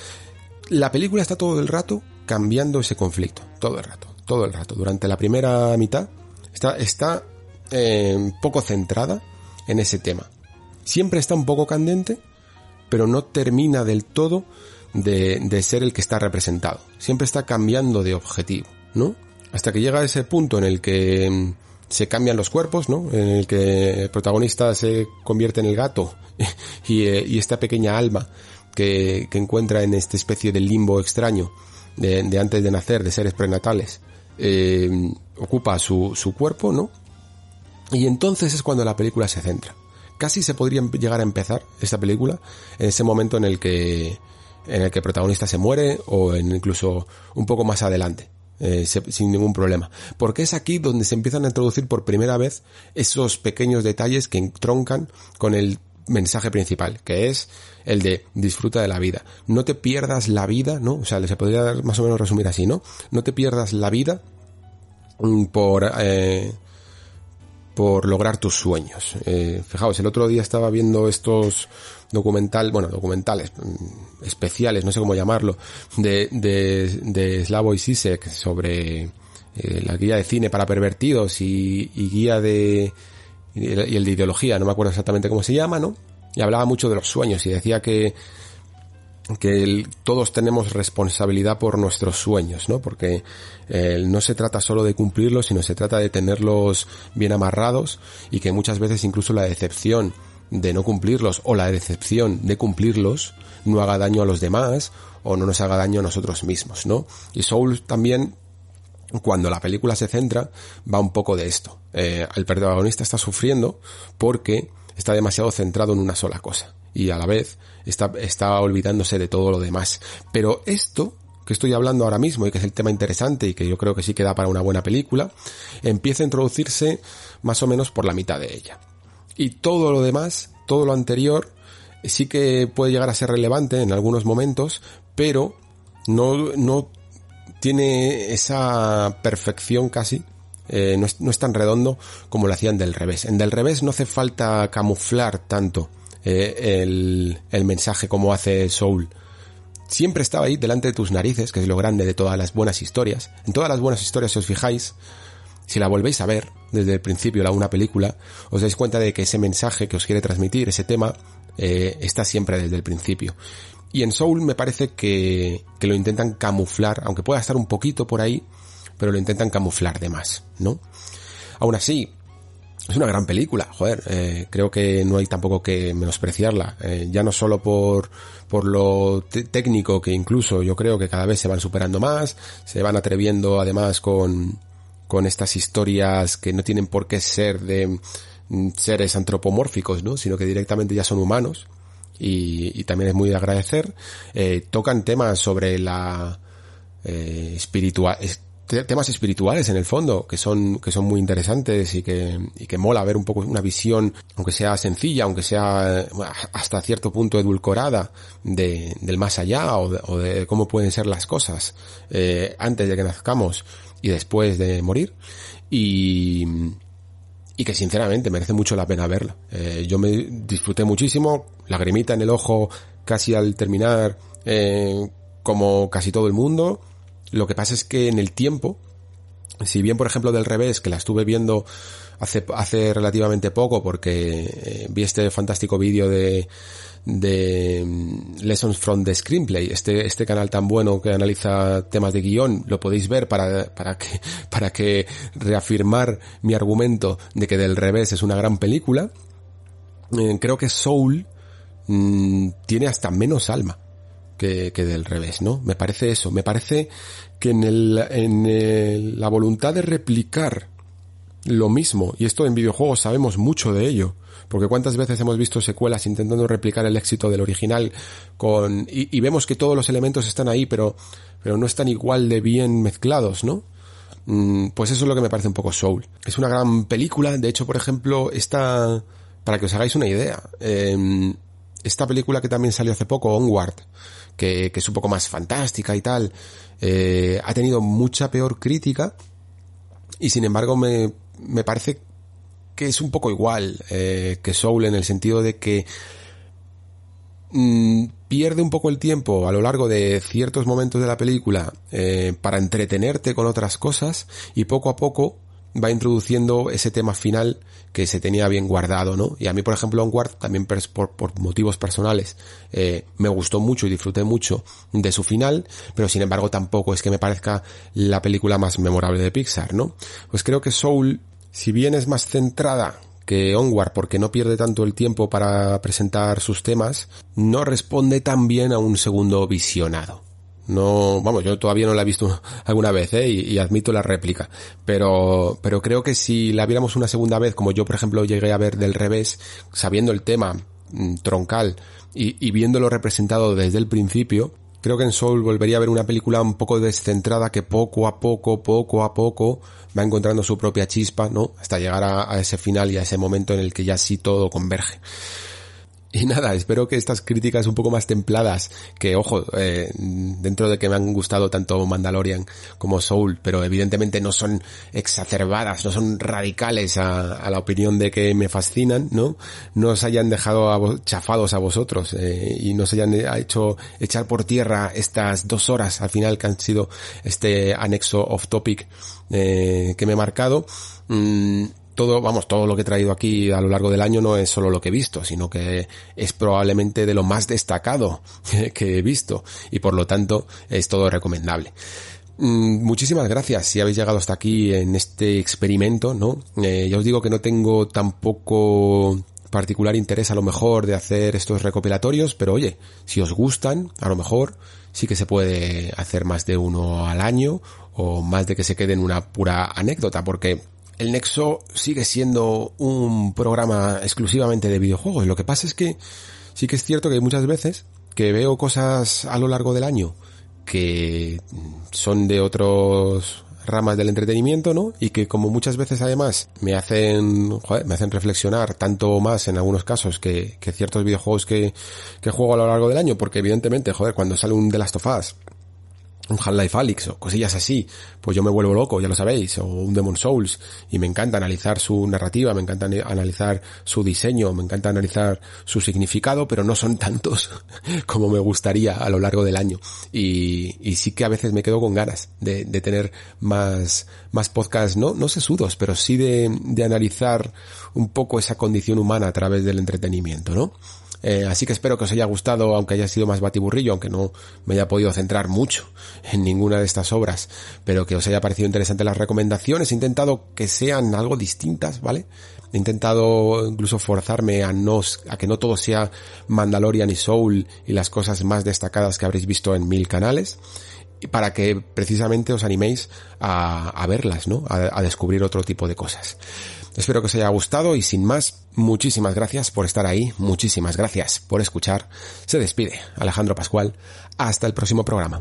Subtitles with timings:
[0.70, 4.74] La película está todo el rato cambiando ese conflicto, todo el rato, todo el rato.
[4.74, 6.08] Durante la primera mitad
[6.52, 7.24] está, está
[7.70, 9.22] eh, poco centrada
[9.66, 10.28] en ese tema.
[10.84, 12.18] Siempre está un poco candente,
[12.88, 14.44] pero no termina del todo
[14.92, 16.80] de, de ser el que está representado.
[16.98, 19.14] Siempre está cambiando de objetivo, ¿no?
[19.54, 21.54] hasta que llega a ese punto en el que mm,
[21.88, 23.08] se cambian los cuerpos, ¿no?
[23.12, 26.12] En el que el protagonista se convierte en el gato
[26.88, 28.28] y, eh, y esta pequeña alma
[28.74, 31.52] que, que, encuentra en esta especie de limbo extraño
[31.96, 34.00] de, de antes de nacer, de seres prenatales,
[34.38, 34.90] eh,
[35.38, 36.90] ocupa su, su cuerpo, ¿no?
[37.92, 39.74] Y entonces es cuando la película se centra.
[40.18, 42.40] Casi se podría llegar a empezar esta película
[42.78, 44.18] en ese momento en el que
[44.66, 48.86] en el que el protagonista se muere o en incluso un poco más adelante eh,
[48.86, 49.90] sin ningún problema.
[50.16, 52.62] Porque es aquí donde se empiezan a introducir por primera vez
[52.94, 57.48] esos pequeños detalles que entroncan con el mensaje principal, que es
[57.84, 59.24] el de disfruta de la vida.
[59.46, 60.94] No te pierdas la vida, ¿no?
[60.96, 62.82] O sea, se podría más o menos resumir así, ¿no?
[63.10, 64.22] No te pierdas la vida
[65.18, 66.52] mm, por, eh,
[67.74, 69.16] por lograr tus sueños.
[69.24, 71.68] Eh, fijaos, el otro día estaba viendo estos
[72.12, 75.56] documental, bueno, documentales mm, especiales, no sé cómo llamarlo,
[75.96, 79.02] de, de, de Slavoj Zizek sobre
[79.56, 82.92] eh, la guía de cine para pervertidos y, y guía de
[83.54, 85.96] y el de ideología, no me acuerdo exactamente cómo se llama, ¿no?
[86.34, 88.14] Y hablaba mucho de los sueños y decía que
[89.40, 92.80] que todos tenemos responsabilidad por nuestros sueños, ¿no?
[92.80, 93.24] Porque
[93.68, 98.00] eh, no se trata solo de cumplirlos, sino se trata de tenerlos bien amarrados
[98.30, 100.12] y que muchas veces incluso la decepción
[100.50, 103.34] de no cumplirlos o la decepción de cumplirlos
[103.64, 104.92] no haga daño a los demás
[105.22, 107.06] o no nos haga daño a nosotros mismos, ¿no?
[107.32, 108.34] Y Soul también
[109.22, 110.50] cuando la película se centra
[110.92, 111.78] va un poco de esto.
[111.92, 113.80] Eh, el protagonista está sufriendo
[114.18, 119.18] porque está demasiado centrado en una sola cosa y a la vez está, está olvidándose
[119.18, 120.00] de todo lo demás.
[120.32, 123.68] Pero esto que estoy hablando ahora mismo y que es el tema interesante y que
[123.68, 125.30] yo creo que sí queda para una buena película,
[125.82, 127.00] empieza a introducirse
[127.42, 128.80] más o menos por la mitad de ella.
[129.36, 131.50] Y todo lo demás, todo lo anterior,
[132.04, 134.80] sí que puede llegar a ser relevante en algunos momentos,
[135.14, 135.56] pero
[136.06, 136.88] no, no
[137.64, 140.22] tiene esa perfección casi
[140.68, 141.96] eh, no, es, no, es, tan redondo
[142.28, 143.24] como lo hacían del revés.
[143.24, 145.88] En del revés no hace falta camuflar tanto
[146.26, 149.08] eh, el, el, mensaje como hace Soul.
[149.88, 152.82] Siempre estaba ahí delante de tus narices, que es lo grande de todas las buenas
[152.82, 153.30] historias.
[153.46, 154.94] En todas las buenas historias, si os fijáis,
[155.64, 158.14] si la volvéis a ver desde el principio la una película,
[158.50, 161.14] os dais cuenta de que ese mensaje que os quiere transmitir, ese tema,
[161.56, 163.34] eh, está siempre desde el principio.
[163.94, 168.08] Y en Soul me parece que, que lo intentan camuflar, aunque pueda estar un poquito
[168.08, 168.42] por ahí,
[168.98, 170.80] pero lo intentan camuflar de más, ¿no?
[171.60, 172.10] Aún así,
[172.88, 177.22] es una gran película, joder, eh, creo que no hay tampoco que menospreciarla, eh, ya
[177.22, 178.10] no solo por,
[178.48, 182.82] por lo técnico que incluso yo creo que cada vez se van superando más, se
[182.82, 184.58] van atreviendo además con,
[185.06, 188.00] con estas historias que no tienen por qué ser de
[188.48, 190.16] mm, seres antropomórficos, ¿no?
[190.16, 191.68] sino que directamente ya son humanos
[192.18, 193.94] y, y también es muy de agradecer,
[194.34, 196.38] eh, tocan temas sobre la
[197.04, 198.18] eh, espiritual,
[198.86, 202.78] temas espirituales en el fondo que son que son muy interesantes y que y que
[202.78, 206.06] mola ver un poco una visión aunque sea sencilla aunque sea
[206.50, 208.10] hasta cierto punto edulcorada
[208.42, 211.74] de, del más allá o de, o de, cómo pueden ser las cosas
[212.08, 213.66] eh, antes de que nazcamos
[214.04, 215.14] y después de morir.
[215.70, 216.44] Y
[217.56, 219.36] y que sinceramente merece mucho la pena verla.
[219.50, 222.68] Eh, yo me disfruté muchísimo lagrimita en el ojo
[223.04, 225.08] casi al terminar eh,
[225.42, 226.80] como casi todo el mundo.
[227.30, 228.78] Lo que pasa es que en el tiempo,
[229.64, 231.64] si bien por ejemplo del revés, que la estuve viendo
[232.18, 236.48] hace, hace relativamente poco porque eh, vi este fantástico vídeo de,
[237.04, 242.22] de mm, Lessons from the Screenplay, este, este canal tan bueno que analiza temas de
[242.22, 247.76] guion, lo podéis ver para, para que, para que reafirmar mi argumento de que del
[247.76, 249.10] revés es una gran película.
[250.18, 251.26] Eh, creo que Soul
[251.86, 253.78] mmm, tiene hasta menos alma
[254.36, 255.60] que, que, del revés, ¿no?
[255.64, 256.88] Me parece eso, me parece
[257.38, 260.68] que en, el, en el, la voluntad de replicar
[261.44, 264.14] lo mismo, y esto en videojuegos sabemos mucho de ello,
[264.48, 267.92] porque cuántas veces hemos visto secuelas intentando replicar el éxito del original
[268.36, 270.96] con, y, vemos que todos los elementos están ahí, pero,
[271.42, 273.64] pero no están igual de bien mezclados, ¿no?
[274.26, 276.06] Mm, pues eso es lo que me parece un poco Soul.
[276.24, 279.02] Es una gran película, de hecho, por ejemplo, esta,
[279.44, 281.34] para que os hagáis una idea, eh,
[281.82, 283.74] esta película que también salió hace poco, Onward,
[284.36, 286.32] que, que es un poco más fantástica y tal,
[286.80, 289.14] eh, ha tenido mucha peor crítica
[290.18, 292.00] y sin embargo me, me parece
[292.74, 295.86] que es un poco igual eh, que Soul en el sentido de que
[297.50, 301.72] mm, pierde un poco el tiempo a lo largo de ciertos momentos de la película
[301.92, 305.38] eh, para entretenerte con otras cosas y poco a poco
[305.82, 307.58] va introduciendo ese tema final
[307.92, 309.36] que se tenía bien guardado, ¿no?
[309.38, 312.36] Y a mí, por ejemplo, Onward, también por, por motivos personales,
[312.72, 317.02] eh, me gustó mucho y disfruté mucho de su final, pero sin embargo tampoco es
[317.02, 317.62] que me parezca
[317.94, 319.94] la película más memorable de Pixar, ¿no?
[320.30, 321.20] Pues creo que Soul,
[321.54, 326.40] si bien es más centrada que Onward porque no pierde tanto el tiempo para presentar
[326.40, 330.24] sus temas, no responde tan bien a un segundo visionado.
[330.66, 333.28] No, vamos, yo todavía no la he visto alguna vez, ¿eh?
[333.28, 334.50] y, admito la réplica.
[334.84, 338.52] Pero, pero creo que si la viéramos una segunda vez, como yo por ejemplo llegué
[338.52, 339.38] a ver del revés,
[339.72, 340.56] sabiendo el tema
[340.90, 341.76] mm, troncal
[342.14, 344.54] y, y viéndolo representado desde el principio,
[344.84, 348.20] creo que en Soul volvería a ver una película un poco descentrada que poco a
[348.20, 349.62] poco, poco a poco
[349.96, 351.52] va encontrando su propia chispa, ¿no?
[351.58, 354.18] Hasta llegar a, a ese final y a ese momento en el que ya sí
[354.18, 355.00] todo converge.
[356.14, 358.70] Y nada, espero que estas críticas un poco más templadas,
[359.00, 362.46] que ojo, eh, dentro de que me han gustado tanto Mandalorian
[362.78, 364.62] como Soul, pero evidentemente no son
[364.92, 369.36] exacerbadas, no son radicales a, la opinión de que me fascinan, ¿no?
[369.74, 374.44] No os hayan dejado chafados a vosotros eh, y no se hayan hecho echar por
[374.44, 376.88] tierra estas dos horas al final que han sido
[377.24, 378.86] este anexo off topic
[379.30, 380.64] eh, que me he marcado.
[381.08, 381.64] Mm,
[381.94, 384.50] todo, vamos, todo lo que he traído aquí a lo largo del año no es
[384.50, 388.20] solo lo que he visto, sino que es probablemente de lo más destacado
[388.74, 391.72] que he visto y por lo tanto es todo recomendable.
[392.36, 396.40] Mm, muchísimas gracias si habéis llegado hasta aquí en este experimento, ¿no?
[396.62, 401.36] Eh, ya os digo que no tengo tampoco particular interés a lo mejor de hacer
[401.36, 404.56] estos recopilatorios, pero oye, si os gustan, a lo mejor
[404.90, 408.74] sí que se puede hacer más de uno al año o más de que se
[408.74, 410.60] quede en una pura anécdota, porque
[410.98, 415.26] el Nexo sigue siendo un programa exclusivamente de videojuegos.
[415.26, 415.96] Lo que pasa es que
[416.54, 419.84] sí que es cierto que hay muchas veces que veo cosas a lo largo del
[419.84, 420.14] año
[420.64, 421.40] que
[421.90, 424.92] son de otros ramas del entretenimiento, ¿no?
[425.00, 429.56] Y que como muchas veces además me hacen, joder, me hacen reflexionar tanto más en
[429.56, 431.72] algunos casos que, que ciertos videojuegos que,
[432.20, 434.96] que juego a lo largo del año, porque evidentemente, joder, cuando sale un The Last
[434.96, 435.36] of Us
[436.28, 437.86] un Half-Life Alyx o cosillas así,
[438.20, 440.58] pues yo me vuelvo loco, ya lo sabéis, o un Demon Souls,
[440.90, 445.80] y me encanta analizar su narrativa, me encanta analizar su diseño, me encanta analizar su
[445.80, 447.50] significado, pero no son tantos
[448.06, 449.78] como me gustaría a lo largo del año.
[450.12, 454.48] Y, y sí que a veces me quedo con ganas de, de tener más, más
[454.48, 457.52] podcasts, no, no sesudos, pero sí de, de analizar
[457.92, 460.72] un poco esa condición humana a través del entretenimiento, ¿no?
[461.26, 464.32] Eh, así que espero que os haya gustado, aunque haya sido más batiburrillo, aunque no
[464.66, 465.88] me haya podido centrar mucho
[466.32, 467.48] en ninguna de estas obras,
[467.84, 469.90] pero que os haya parecido interesante las recomendaciones.
[469.90, 472.26] He intentado que sean algo distintas, ¿vale?
[472.74, 476.10] He intentado incluso forzarme a no, a que no todo sea
[476.48, 480.58] Mandalorian y Soul y las cosas más destacadas que habréis visto en mil canales
[481.30, 483.08] para que precisamente os animéis
[483.40, 484.64] a, verlas, ¿no?
[484.68, 486.36] a, descubrir otro tipo de cosas.
[486.96, 491.40] Espero que os haya gustado y sin más, muchísimas gracias por estar ahí, muchísimas gracias
[491.40, 492.08] por escuchar.
[492.46, 493.94] Se despide Alejandro Pascual.
[494.38, 495.40] Hasta el próximo programa.